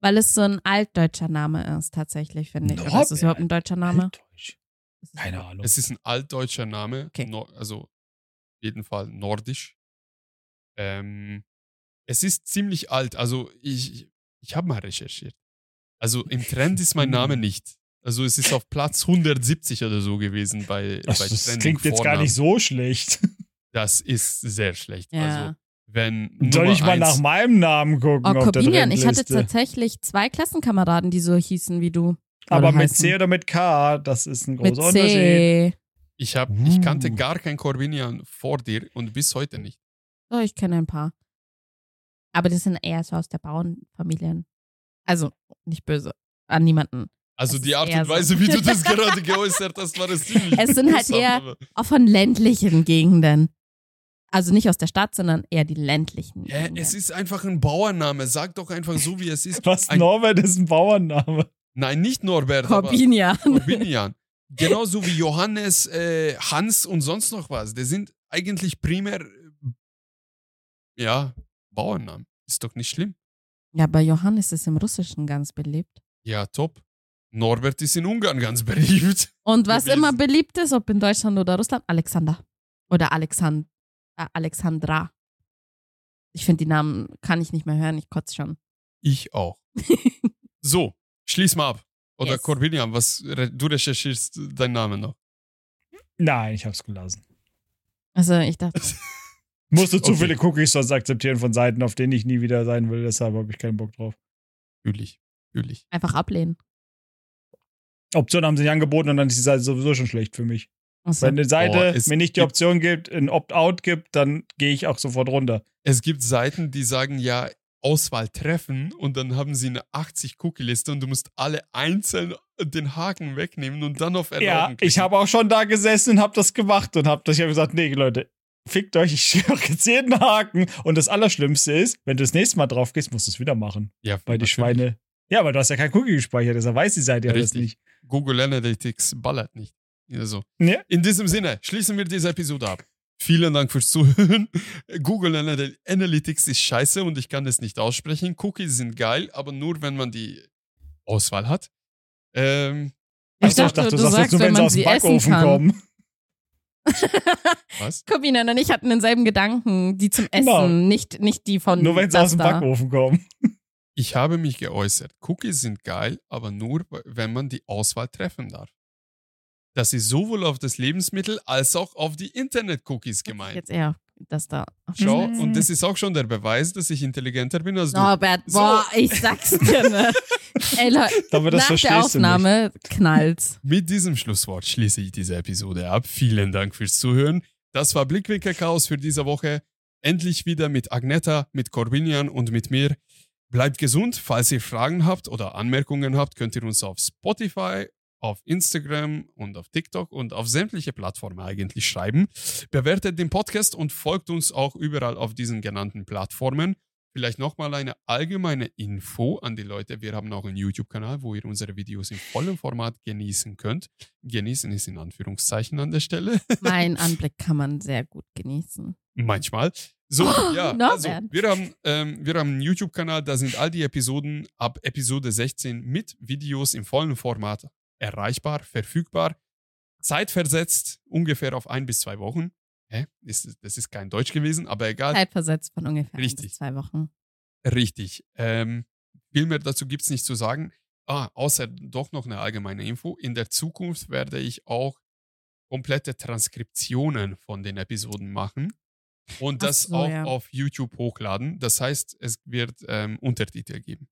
Weil 0.00 0.18
es 0.18 0.34
so 0.34 0.42
ein 0.42 0.60
altdeutscher 0.64 1.28
Name 1.28 1.78
ist, 1.78 1.94
tatsächlich, 1.94 2.50
finde 2.50 2.74
ich. 2.74 2.80
Oder 2.80 3.02
ist 3.02 3.10
es 3.12 3.22
Norbert? 3.22 3.22
überhaupt 3.22 3.40
ein 3.40 3.48
deutscher 3.48 3.76
Name? 3.76 4.02
Altdeutsch. 4.04 4.58
Keine 5.16 5.42
Ahnung. 5.44 5.64
Es 5.64 5.78
ist 5.78 5.90
ein 5.90 5.98
altdeutscher 6.02 6.66
Name. 6.66 7.06
Okay. 7.06 7.24
No, 7.26 7.42
also 7.56 7.82
auf 7.84 7.88
jeden 8.62 8.84
Fall 8.84 9.06
nordisch. 9.06 9.76
Ähm, 10.76 11.44
es 12.06 12.22
ist 12.22 12.46
ziemlich 12.46 12.90
alt. 12.90 13.16
Also 13.16 13.50
ich, 13.62 14.10
ich 14.42 14.54
habe 14.54 14.68
mal 14.68 14.78
recherchiert. 14.80 15.34
Also 15.98 16.24
im 16.26 16.42
Trend 16.42 16.78
ist 16.80 16.94
mein 16.94 17.08
Name 17.10 17.36
nicht. 17.38 17.78
Also 18.06 18.24
es 18.24 18.38
ist 18.38 18.52
auf 18.52 18.68
Platz 18.70 19.02
170 19.08 19.82
oder 19.84 20.00
so 20.00 20.16
gewesen 20.16 20.64
bei, 20.66 21.00
Das, 21.04 21.18
bei 21.18 21.26
das 21.28 21.44
Trending 21.44 21.60
klingt 21.60 21.84
jetzt 21.84 21.94
gar 21.96 22.04
Vornamen. 22.04 22.22
nicht 22.22 22.34
so 22.34 22.58
schlecht. 22.58 23.18
Das 23.72 24.00
ist 24.00 24.40
sehr 24.40 24.74
schlecht. 24.74 25.12
Ja. 25.12 25.22
Also 25.24 25.56
wenn 25.88 26.38
Soll 26.52 26.68
ich 26.70 26.80
mal 26.80 26.90
eins- 26.92 27.00
nach 27.00 27.18
meinem 27.18 27.58
Namen 27.58 28.00
gucken 28.00 28.22
Oh, 28.24 28.28
auf 28.28 28.34
der 28.50 28.62
Corbinian, 28.62 28.90
ich 28.90 29.04
hatte 29.06 29.24
tatsächlich 29.24 30.00
zwei 30.00 30.28
Klassenkameraden, 30.28 31.10
die 31.10 31.20
so 31.20 31.36
hießen 31.36 31.80
wie 31.80 31.90
du. 31.90 32.16
Aber 32.48 32.70
mit 32.72 32.82
heißen. 32.82 32.96
C 32.96 33.14
oder 33.14 33.26
mit 33.26 33.46
K, 33.46 33.98
das 33.98 34.26
ist 34.26 34.46
ein 34.46 34.54
Mit 34.56 34.76
großer 34.76 34.88
Unterschied. 34.88 35.08
C. 35.10 35.74
Ich, 36.16 36.36
hab, 36.36 36.50
ich 36.64 36.78
Uh. 36.78 36.80
kannte 36.80 37.10
gar 37.10 37.38
kein 37.38 37.56
Corbinian 37.56 38.22
vor 38.24 38.58
dir 38.58 38.88
und 38.94 39.12
bis 39.12 39.34
heute 39.34 39.58
nicht. 39.58 39.78
Oh, 40.30 40.38
ich 40.38 40.54
kenne 40.54 40.78
ein 40.78 40.86
paar. 40.86 41.12
Aber 42.32 42.48
das 42.48 42.62
sind 42.64 42.78
eher 42.82 43.02
so 43.04 43.16
aus 43.16 43.28
der 43.28 43.38
Bauernfamilien. 43.38 44.46
Also, 45.06 45.32
nicht 45.64 45.84
böse. 45.84 46.12
An 46.48 46.64
niemanden. 46.64 47.06
Also 47.38 47.56
Es 47.56 47.62
die 47.62 47.76
Art 47.76 47.88
und 47.92 48.04
so. 48.04 48.08
Weise, 48.08 48.40
wie 48.40 48.48
du 48.48 48.60
das 48.62 48.82
gerade 48.82 49.20
geäußert 49.22 49.76
hast, 49.78 49.98
war 49.98 50.08
das 50.08 50.24
ziemlich 50.24 50.58
Es 50.58 50.74
sind 50.74 50.94
halt 50.94 51.10
eher- 51.10 51.56
Auch 51.74 51.84
von 51.84 52.06
ländlichen 52.06 52.84
Gegenden. 52.84 53.50
Also 54.32 54.52
nicht 54.52 54.68
aus 54.68 54.76
der 54.78 54.86
Stadt, 54.86 55.14
sondern 55.14 55.44
eher 55.50 55.64
die 55.64 55.74
ländlichen. 55.74 56.44
Hä, 56.46 56.62
Gegenden. 56.62 56.76
es 56.82 56.94
ist 56.94 57.12
einfach 57.12 57.44
ein 57.44 57.60
Bauername. 57.60 58.26
Sag 58.26 58.54
doch 58.54 58.70
einfach 58.70 58.98
so, 58.98 59.18
wie 59.20 59.28
es 59.28 59.44
ist. 59.46 59.64
Was, 59.66 59.88
Ein- 59.88 59.98
Norbert 59.98 60.38
ist 60.38 60.56
ein 60.58 60.64
Bauernname. 60.66 61.48
Nein, 61.74 62.00
nicht 62.00 62.24
Norbert, 62.24 62.66
aber 62.70 62.88
Corbinian. 62.88 63.36
Corbinian. 63.42 64.14
Genauso 64.48 65.04
wie 65.04 65.10
Johannes, 65.16 65.86
äh, 65.88 66.36
Hans 66.38 66.86
und 66.86 67.02
sonst 67.02 67.32
noch 67.32 67.50
was. 67.50 67.74
Die 67.74 67.84
sind 67.84 68.14
eigentlich 68.30 68.80
primär, 68.80 69.20
äh, 69.20 69.72
ja, 70.98 71.34
Bauernnamen. 71.74 72.26
Ist 72.48 72.62
doch 72.64 72.74
nicht 72.74 72.88
schlimm. 72.88 73.14
Ja, 73.74 73.84
aber 73.84 74.00
Johannes 74.00 74.52
ist 74.52 74.66
im 74.66 74.76
Russischen 74.78 75.26
ganz 75.26 75.52
beliebt. 75.52 76.00
Ja, 76.24 76.46
top. 76.46 76.80
Norbert 77.36 77.80
ist 77.82 77.96
in 77.96 78.06
Ungarn 78.06 78.38
ganz 78.38 78.62
beliebt. 78.64 79.32
Und 79.44 79.66
was 79.66 79.84
Gewesen. 79.84 79.98
immer 79.98 80.12
beliebt 80.12 80.58
ist, 80.58 80.72
ob 80.72 80.88
in 80.90 81.00
Deutschland 81.00 81.38
oder 81.38 81.56
Russland, 81.56 81.84
Alexander. 81.86 82.44
Oder 82.90 83.12
Alexand 83.12 83.66
äh, 84.16 84.26
Alexandra. 84.32 85.12
Ich 86.32 86.44
finde, 86.44 86.64
die 86.64 86.68
Namen 86.68 87.08
kann 87.20 87.40
ich 87.40 87.52
nicht 87.52 87.66
mehr 87.66 87.76
hören, 87.76 87.98
ich 87.98 88.08
kotze 88.10 88.34
schon. 88.34 88.56
Ich 89.02 89.32
auch. 89.34 89.58
So, 90.62 90.94
schließ 91.26 91.54
mal 91.54 91.68
ab. 91.70 91.84
Oder 92.18 92.32
Yes. 92.32 92.42
Corbinian, 92.42 92.92
was 92.92 93.18
du 93.22 93.66
recherchierst 93.66 94.36
deinen 94.52 94.72
Namen 94.72 95.00
noch. 95.00 95.14
Nein, 96.18 96.54
ich 96.54 96.66
hab's 96.66 96.82
gelassen. 96.82 97.24
Also 98.14 98.36
ich 98.38 98.58
dachte, 98.58 98.80
Musst 99.70 99.92
du 99.92 100.00
zu 100.00 100.10
Okay. 100.12 100.22
viele 100.22 100.36
Cookies 100.40 100.72
sonst 100.72 100.90
akzeptieren 100.90 101.36
von 101.36 101.52
Seiten, 101.52 101.82
auf 101.84 101.94
denen 101.94 102.12
ich 102.14 102.24
nie 102.24 102.40
wieder 102.40 102.64
sein 102.64 102.90
will, 102.90 103.02
deshalb 103.04 103.34
habe 103.34 103.48
ich 103.52 103.58
keinen 103.58 103.76
Bock 103.76 103.92
drauf. 103.92 104.14
Fühl 104.84 105.00
ich. 105.00 105.20
Fühl 105.52 105.70
ich. 105.70 105.86
einfach 105.90 106.14
ablehnen. 106.14 106.56
Option 108.14 108.44
haben 108.44 108.56
sie 108.56 108.62
nicht 108.62 108.72
angeboten 108.72 109.08
und 109.10 109.16
dann 109.16 109.28
ist 109.28 109.36
die 109.36 109.42
Seite 109.42 109.62
sowieso 109.62 109.94
schon 109.94 110.06
schlecht 110.06 110.36
für 110.36 110.44
mich. 110.44 110.68
Achso. 111.04 111.26
Wenn 111.26 111.34
eine 111.34 111.44
Seite 111.48 111.78
Boah, 111.78 111.94
es 111.94 112.06
mir 112.06 112.16
nicht 112.16 112.36
die 112.36 112.40
Option 112.40 112.80
gibt, 112.80 113.10
ein 113.12 113.28
Opt-out 113.28 113.82
gibt, 113.82 114.08
dann 114.14 114.44
gehe 114.58 114.72
ich 114.72 114.86
auch 114.86 114.98
sofort 114.98 115.28
runter. 115.28 115.62
Es 115.84 116.02
gibt 116.02 116.22
Seiten, 116.22 116.70
die 116.70 116.82
sagen 116.82 117.18
ja 117.18 117.48
Auswahl 117.82 118.28
treffen 118.28 118.92
und 118.98 119.16
dann 119.16 119.36
haben 119.36 119.54
sie 119.54 119.68
eine 119.68 119.82
80-Cookie-Liste 119.92 120.90
und 120.92 121.00
du 121.00 121.06
musst 121.06 121.30
alle 121.36 121.60
einzeln 121.72 122.34
den 122.60 122.96
Haken 122.96 123.36
wegnehmen 123.36 123.82
und 123.84 124.00
dann 124.00 124.16
auf 124.16 124.30
Erlauben 124.30 124.46
Ja, 124.46 124.66
klicken. 124.68 124.88
ich 124.88 124.98
habe 124.98 125.18
auch 125.18 125.28
schon 125.28 125.48
da 125.48 125.64
gesessen 125.64 126.12
und 126.12 126.20
habe 126.20 126.32
das 126.34 126.54
gemacht 126.54 126.96
und 126.96 127.06
habe 127.06 127.22
das, 127.24 127.36
gesagt, 127.36 127.74
nee, 127.74 127.92
Leute, 127.92 128.30
fickt 128.68 128.96
euch, 128.96 129.12
ich 129.12 129.22
schwöre 129.26 129.60
jetzt 129.68 129.86
jeden 129.86 130.18
Haken. 130.18 130.66
Und 130.82 130.96
das 130.98 131.06
Allerschlimmste 131.08 131.72
ist, 131.72 131.98
wenn 132.04 132.16
du 132.16 132.24
das 132.24 132.32
nächste 132.34 132.56
Mal 132.56 132.66
drauf 132.66 132.92
gehst, 132.92 133.12
musst 133.12 133.26
du 133.28 133.30
es 133.30 133.38
wieder 133.38 133.54
machen. 133.54 133.92
ja, 134.02 134.18
Weil 134.26 134.38
die. 134.38 134.46
Schweine. 134.46 134.98
Ja, 135.28 135.40
aber 135.40 135.52
du 135.52 135.58
hast 135.58 135.70
ja 135.70 135.76
kein 135.76 135.92
Cookie 135.92 136.12
gespeichert, 136.14 136.56
deshalb 136.56 136.76
weiß 136.76 136.94
die 136.94 137.00
Seite 137.00 137.28
ja 137.28 137.34
das 137.34 137.52
nicht. 137.52 137.78
Google 138.06 138.40
Analytics 138.40 139.14
ballert 139.16 139.54
nicht. 139.54 139.74
Also, 140.12 140.42
Ja. 140.58 140.80
in 140.88 141.02
diesem 141.02 141.26
Sinne, 141.28 141.58
schließen 141.62 141.96
wir 141.96 142.04
diese 142.04 142.28
Episode 142.28 142.68
ab. 142.70 142.84
Vielen 143.18 143.54
Dank 143.54 143.72
fürs 143.72 143.90
Zuhören. 143.90 144.48
Google 145.02 145.34
Anal- 145.36 145.76
Analytics 145.88 146.48
ist 146.48 146.60
scheiße 146.60 147.02
und 147.02 147.16
ich 147.18 147.28
kann 147.28 147.46
es 147.46 147.60
nicht 147.60 147.78
aussprechen. 147.78 148.36
Cookies 148.38 148.76
sind 148.76 148.94
geil, 148.96 149.30
aber 149.32 149.52
nur, 149.52 149.80
wenn 149.82 149.96
man 149.96 150.10
die 150.12 150.40
Auswahl 151.06 151.48
hat. 151.48 151.70
Ähm, 152.34 152.92
Ich 153.40 153.46
Achso, 153.58 153.62
dachte, 153.62 153.88
du, 153.90 153.96
sagst 153.96 154.12
sagst, 154.16 154.32
nur, 154.32 154.40
wenn 154.42 154.54
wenn 154.56 154.68
sie 154.68 154.84
man 154.84 154.96
aus 154.96 155.08
dem 155.08 155.18
sie 155.18 155.28
essen 155.28 155.32
Backofen 155.32 155.32
kann. 155.32 155.42
kommen. 155.44 155.82
Was? 157.80 158.04
Corbinian 158.04 158.48
und 158.48 158.58
ich 158.58 158.70
hatten 158.70 158.88
denselben 158.88 159.24
Gedanken, 159.24 159.98
die 159.98 160.10
zum 160.10 160.26
Essen, 160.30 160.46
Genau. 160.46 160.68
nicht, 160.68 161.20
nicht 161.20 161.46
die 161.46 161.58
von 161.58 161.82
Nur 161.82 161.96
wenn 161.96 162.10
sie 162.10 162.18
aus 162.18 162.30
dem. 162.30 162.38
Backofen 162.38 162.88
kommen. 162.90 163.26
Ich 163.98 164.14
habe 164.14 164.36
mich 164.36 164.58
geäußert. 164.58 165.12
Cookies 165.26 165.62
sind 165.62 165.82
geil, 165.82 166.20
aber 166.28 166.50
nur, 166.50 166.84
wenn 167.06 167.32
man 167.32 167.48
die 167.48 167.62
Auswahl 167.66 168.08
treffen 168.08 168.50
darf. 168.50 168.68
Das 169.74 169.92
ist 169.92 170.08
sowohl 170.08 170.44
auf 170.44 170.58
das 170.58 170.78
Lebensmittel 170.78 171.40
als 171.46 171.74
auch 171.76 171.96
auf 171.96 172.14
die 172.16 172.28
Internet-Cookies 172.28 173.24
gemeint. 173.24 173.54
Jetzt 173.56 173.70
eher 173.70 173.96
das 174.28 174.48
da. 174.48 174.64
Schau, 174.94 175.26
Mhm. 175.28 175.40
und 175.40 175.56
das 175.56 175.68
ist 175.70 175.82
auch 175.84 175.96
schon 175.96 176.14
der 176.14 176.24
Beweis, 176.24 176.72
dass 176.72 176.88
ich 176.90 177.02
intelligenter 177.02 177.58
bin 177.60 177.76
als 177.78 177.92
du. 177.92 177.98
Norbert, 177.98 178.42
So. 178.46 178.58
boah, 178.58 178.84
ich 178.94 179.12
sag's 179.20 179.50
dir, 179.58 179.88
ne? 179.88 180.12
Ey, 180.78 180.88
Leute, 180.90 181.12
Aber 181.32 181.50
das 181.50 181.60
nach 181.62 181.68
der 181.68 181.78
verstehst 181.78 182.14
du 182.14 182.18
nicht. 182.18 182.26
Aufnahme 182.26 182.72
knallt's. 182.88 183.58
Mit 183.62 183.90
diesem 183.90 184.16
Schlusswort 184.16 184.64
schließe 184.64 185.00
ich 185.02 185.12
diese 185.12 185.36
Episode 185.36 185.90
ab. 185.90 186.06
Vielen 186.06 186.52
Dank 186.52 186.74
fürs 186.74 186.98
Zuhören. 186.98 187.42
Das 187.72 187.94
war 187.94 188.06
Blickwinkel 188.06 188.54
Chaos 188.54 188.86
für 188.86 188.96
diese 188.96 189.26
Woche. 189.26 189.62
Endlich 190.00 190.46
wieder 190.46 190.70
mit 190.70 190.92
Agneta, 190.92 191.48
mit 191.52 191.70
Corbinian 191.70 192.30
und 192.30 192.50
mit 192.52 192.70
mir. 192.70 192.96
Bleibt 193.56 193.78
gesund. 193.78 194.16
Falls 194.16 194.52
ihr 194.52 194.60
Fragen 194.60 195.06
habt 195.06 195.28
oder 195.28 195.54
Anmerkungen 195.54 196.14
habt, 196.14 196.36
könnt 196.36 196.54
ihr 196.56 196.62
uns 196.62 196.82
auf 196.82 196.98
Spotify, 196.98 197.86
auf 198.20 198.42
Instagram 198.44 199.30
und 199.34 199.56
auf 199.56 199.70
TikTok 199.70 200.12
und 200.12 200.34
auf 200.34 200.46
sämtliche 200.46 200.92
Plattformen 200.92 201.40
eigentlich 201.40 201.86
schreiben. 201.88 202.26
Bewertet 202.70 203.18
den 203.18 203.30
Podcast 203.30 203.74
und 203.74 203.94
folgt 203.94 204.28
uns 204.28 204.52
auch 204.52 204.76
überall 204.76 205.16
auf 205.16 205.32
diesen 205.32 205.62
genannten 205.62 206.04
Plattformen. 206.04 206.76
Vielleicht 207.16 207.38
nochmal 207.38 207.72
eine 207.72 207.94
allgemeine 208.04 208.66
Info 208.76 209.38
an 209.38 209.56
die 209.56 209.62
Leute. 209.62 210.02
Wir 210.02 210.12
haben 210.12 210.30
auch 210.34 210.44
einen 210.44 210.58
YouTube-Kanal, 210.58 211.22
wo 211.22 211.34
ihr 211.34 211.46
unsere 211.46 211.74
Videos 211.74 212.10
im 212.10 212.18
vollen 212.18 212.58
Format 212.58 213.02
genießen 213.04 213.56
könnt. 213.56 213.86
Genießen 214.22 214.70
ist 214.70 214.86
in 214.86 214.98
Anführungszeichen 214.98 215.80
an 215.80 215.90
der 215.90 216.00
Stelle. 216.00 216.38
Mein 216.60 216.98
Anblick 216.98 217.38
kann 217.38 217.56
man 217.56 217.80
sehr 217.80 218.04
gut 218.04 218.26
genießen. 218.34 218.94
Manchmal. 219.14 219.72
So, 220.10 220.24
ja, 220.24 220.72
also, 220.72 221.08
wir 221.30 221.48
haben, 221.48 221.72
ähm, 221.84 222.18
wir 222.20 222.34
haben 222.34 222.50
einen 222.50 222.60
YouTube-Kanal, 222.60 223.22
da 223.22 223.38
sind 223.38 223.58
all 223.58 223.70
die 223.70 223.82
Episoden 223.82 224.46
ab 224.58 224.78
Episode 224.82 225.32
16 225.32 225.80
mit 225.80 226.18
Videos 226.20 226.74
im 226.74 226.84
vollen 226.84 227.16
Format 227.16 227.66
erreichbar, 227.98 228.60
verfügbar, 228.62 229.40
zeitversetzt, 230.02 231.00
ungefähr 231.06 231.54
auf 231.54 231.70
ein 231.70 231.86
bis 231.86 232.00
zwei 232.00 232.18
Wochen. 232.18 232.50
Hä? 232.88 233.06
Ist, 233.22 233.56
das 233.62 233.76
ist 233.76 233.90
kein 233.90 234.10
Deutsch 234.10 234.32
gewesen, 234.32 234.66
aber 234.66 234.88
egal. 234.88 235.14
Zeitversetzt 235.14 235.72
von 235.74 235.86
ungefähr 235.86 236.18
Richtig. 236.18 236.54
zwei 236.54 236.74
Wochen. 236.74 237.10
Richtig. 237.66 238.24
Ähm, 238.36 238.84
viel 239.32 239.46
mehr 239.46 239.58
dazu 239.58 239.86
gibt 239.86 240.02
es 240.02 240.10
nicht 240.10 240.24
zu 240.24 240.34
sagen. 240.34 240.72
Ah, 241.06 241.30
außer 241.34 241.66
doch 241.66 242.12
noch 242.12 242.26
eine 242.26 242.38
allgemeine 242.38 242.84
Info. 242.84 243.16
In 243.16 243.34
der 243.34 243.50
Zukunft 243.50 244.08
werde 244.08 244.38
ich 244.38 244.66
auch 244.66 244.98
komplette 245.68 246.16
Transkriptionen 246.16 247.36
von 247.36 247.62
den 247.62 247.76
Episoden 247.76 248.32
machen 248.32 248.72
und 249.40 249.62
Ach 249.62 249.68
das 249.68 249.84
so, 249.84 249.96
auch 249.96 250.08
ja. 250.08 250.24
auf 250.24 250.48
YouTube 250.52 250.96
hochladen. 250.96 251.58
Das 251.58 251.80
heißt, 251.80 252.16
es 252.20 252.38
wird 252.44 252.84
ähm, 252.88 253.18
Untertitel 253.20 253.80
geben. 253.80 254.08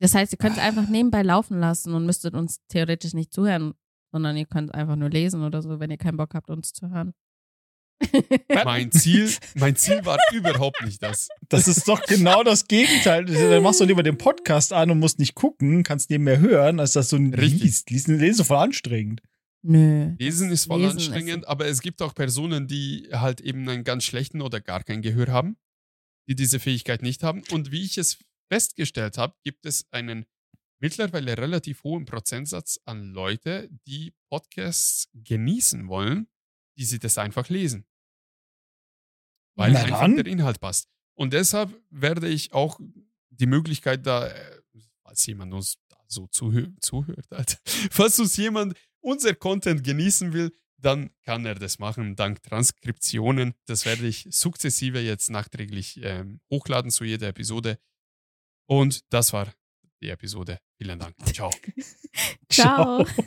Das 0.00 0.14
heißt, 0.14 0.32
ihr 0.32 0.38
könnt 0.38 0.56
es 0.56 0.62
einfach 0.62 0.88
nebenbei 0.88 1.22
laufen 1.22 1.58
lassen 1.58 1.94
und 1.94 2.04
müsstet 2.04 2.34
uns 2.34 2.60
theoretisch 2.68 3.14
nicht 3.14 3.32
zuhören, 3.32 3.74
sondern 4.12 4.36
ihr 4.36 4.46
könnt 4.46 4.74
einfach 4.74 4.96
nur 4.96 5.10
lesen 5.10 5.42
oder 5.42 5.62
so, 5.62 5.78
wenn 5.80 5.90
ihr 5.90 5.98
keinen 5.98 6.16
Bock 6.16 6.34
habt, 6.34 6.50
uns 6.50 6.72
zu 6.72 6.90
hören. 6.90 7.14
Mein 8.64 8.90
Ziel, 8.92 9.30
mein 9.54 9.76
Ziel 9.76 10.04
war 10.04 10.18
überhaupt 10.32 10.82
nicht 10.84 11.02
das. 11.02 11.28
Das 11.48 11.66
ist 11.68 11.86
doch 11.88 12.02
genau 12.04 12.42
das 12.42 12.66
Gegenteil. 12.68 13.24
Dann 13.24 13.62
machst 13.62 13.80
du 13.80 13.84
lieber 13.84 14.02
den 14.02 14.18
Podcast 14.18 14.72
an 14.72 14.90
und 14.90 14.98
musst 14.98 15.18
nicht 15.18 15.34
gucken, 15.34 15.82
kannst 15.82 16.10
nebenher 16.10 16.38
hören, 16.40 16.80
als 16.80 16.92
dass 16.92 17.08
du 17.08 17.16
Richtig. 17.16 17.62
liest. 17.62 17.90
Lesen, 17.90 18.18
lesen 18.18 18.40
ist 18.42 18.46
voll 18.46 18.56
anstrengend. 18.58 19.20
Nö. 19.62 20.14
Lesen 20.18 20.50
ist 20.50 20.66
voll 20.66 20.80
Lesen 20.80 20.98
ist- 20.98 21.08
anstrengend, 21.08 21.48
aber 21.48 21.66
es 21.66 21.80
gibt 21.80 22.00
auch 22.02 22.14
Personen, 22.14 22.68
die 22.68 23.08
halt 23.12 23.40
eben 23.40 23.68
einen 23.68 23.84
ganz 23.84 24.04
schlechten 24.04 24.40
oder 24.42 24.60
gar 24.60 24.84
kein 24.84 25.02
Gehör 25.02 25.28
haben, 25.28 25.56
die 26.28 26.36
diese 26.36 26.60
Fähigkeit 26.60 27.02
nicht 27.02 27.22
haben. 27.24 27.42
Und 27.50 27.72
wie 27.72 27.82
ich 27.82 27.98
es 27.98 28.18
festgestellt 28.50 29.18
habe, 29.18 29.34
gibt 29.44 29.66
es 29.66 29.86
einen 29.90 30.24
mittlerweile 30.80 31.36
relativ 31.36 31.82
hohen 31.82 32.04
Prozentsatz 32.04 32.78
an 32.84 33.02
Leute, 33.12 33.68
die 33.88 34.14
Podcasts 34.30 35.08
genießen 35.12 35.88
wollen, 35.88 36.28
die 36.78 36.84
sie 36.84 36.98
das 36.98 37.18
einfach 37.18 37.48
lesen. 37.48 37.84
Weil 39.56 39.72
Na 39.72 39.80
einfach 39.82 40.00
dann. 40.00 40.16
der 40.16 40.26
Inhalt 40.26 40.60
passt. 40.60 40.88
Und 41.14 41.32
deshalb 41.32 41.74
werde 41.90 42.28
ich 42.28 42.52
auch 42.52 42.78
die 43.30 43.46
Möglichkeit 43.46 44.06
da, 44.06 44.28
äh, 44.28 44.60
falls 45.02 45.26
jemand 45.26 45.52
uns 45.52 45.78
da 45.88 45.96
so 46.06 46.28
zuhö 46.28 46.68
zuhört, 46.80 47.26
Alter, 47.32 47.58
falls 47.90 48.18
uns 48.20 48.36
jemand 48.36 48.76
unser 49.00 49.34
Content 49.34 49.82
genießen 49.82 50.32
will, 50.32 50.56
dann 50.80 51.10
kann 51.24 51.44
er 51.44 51.56
das 51.56 51.80
machen, 51.80 52.14
dank 52.14 52.40
Transkriptionen. 52.44 53.54
Das 53.66 53.84
werde 53.84 54.06
ich 54.06 54.28
sukzessive 54.30 55.00
jetzt 55.00 55.28
nachträglich 55.28 56.00
ähm, 56.04 56.40
hochladen 56.50 56.92
zu 56.92 57.04
jeder 57.04 57.28
Episode. 57.28 57.80
Und 58.66 59.12
das 59.12 59.32
war 59.32 59.52
die 60.00 60.10
Episode. 60.10 60.60
Vielen 60.76 61.00
Dank. 61.00 61.16
Ciao. 61.34 61.50
Ciao. 62.48 63.04
Ciao. 63.04 63.24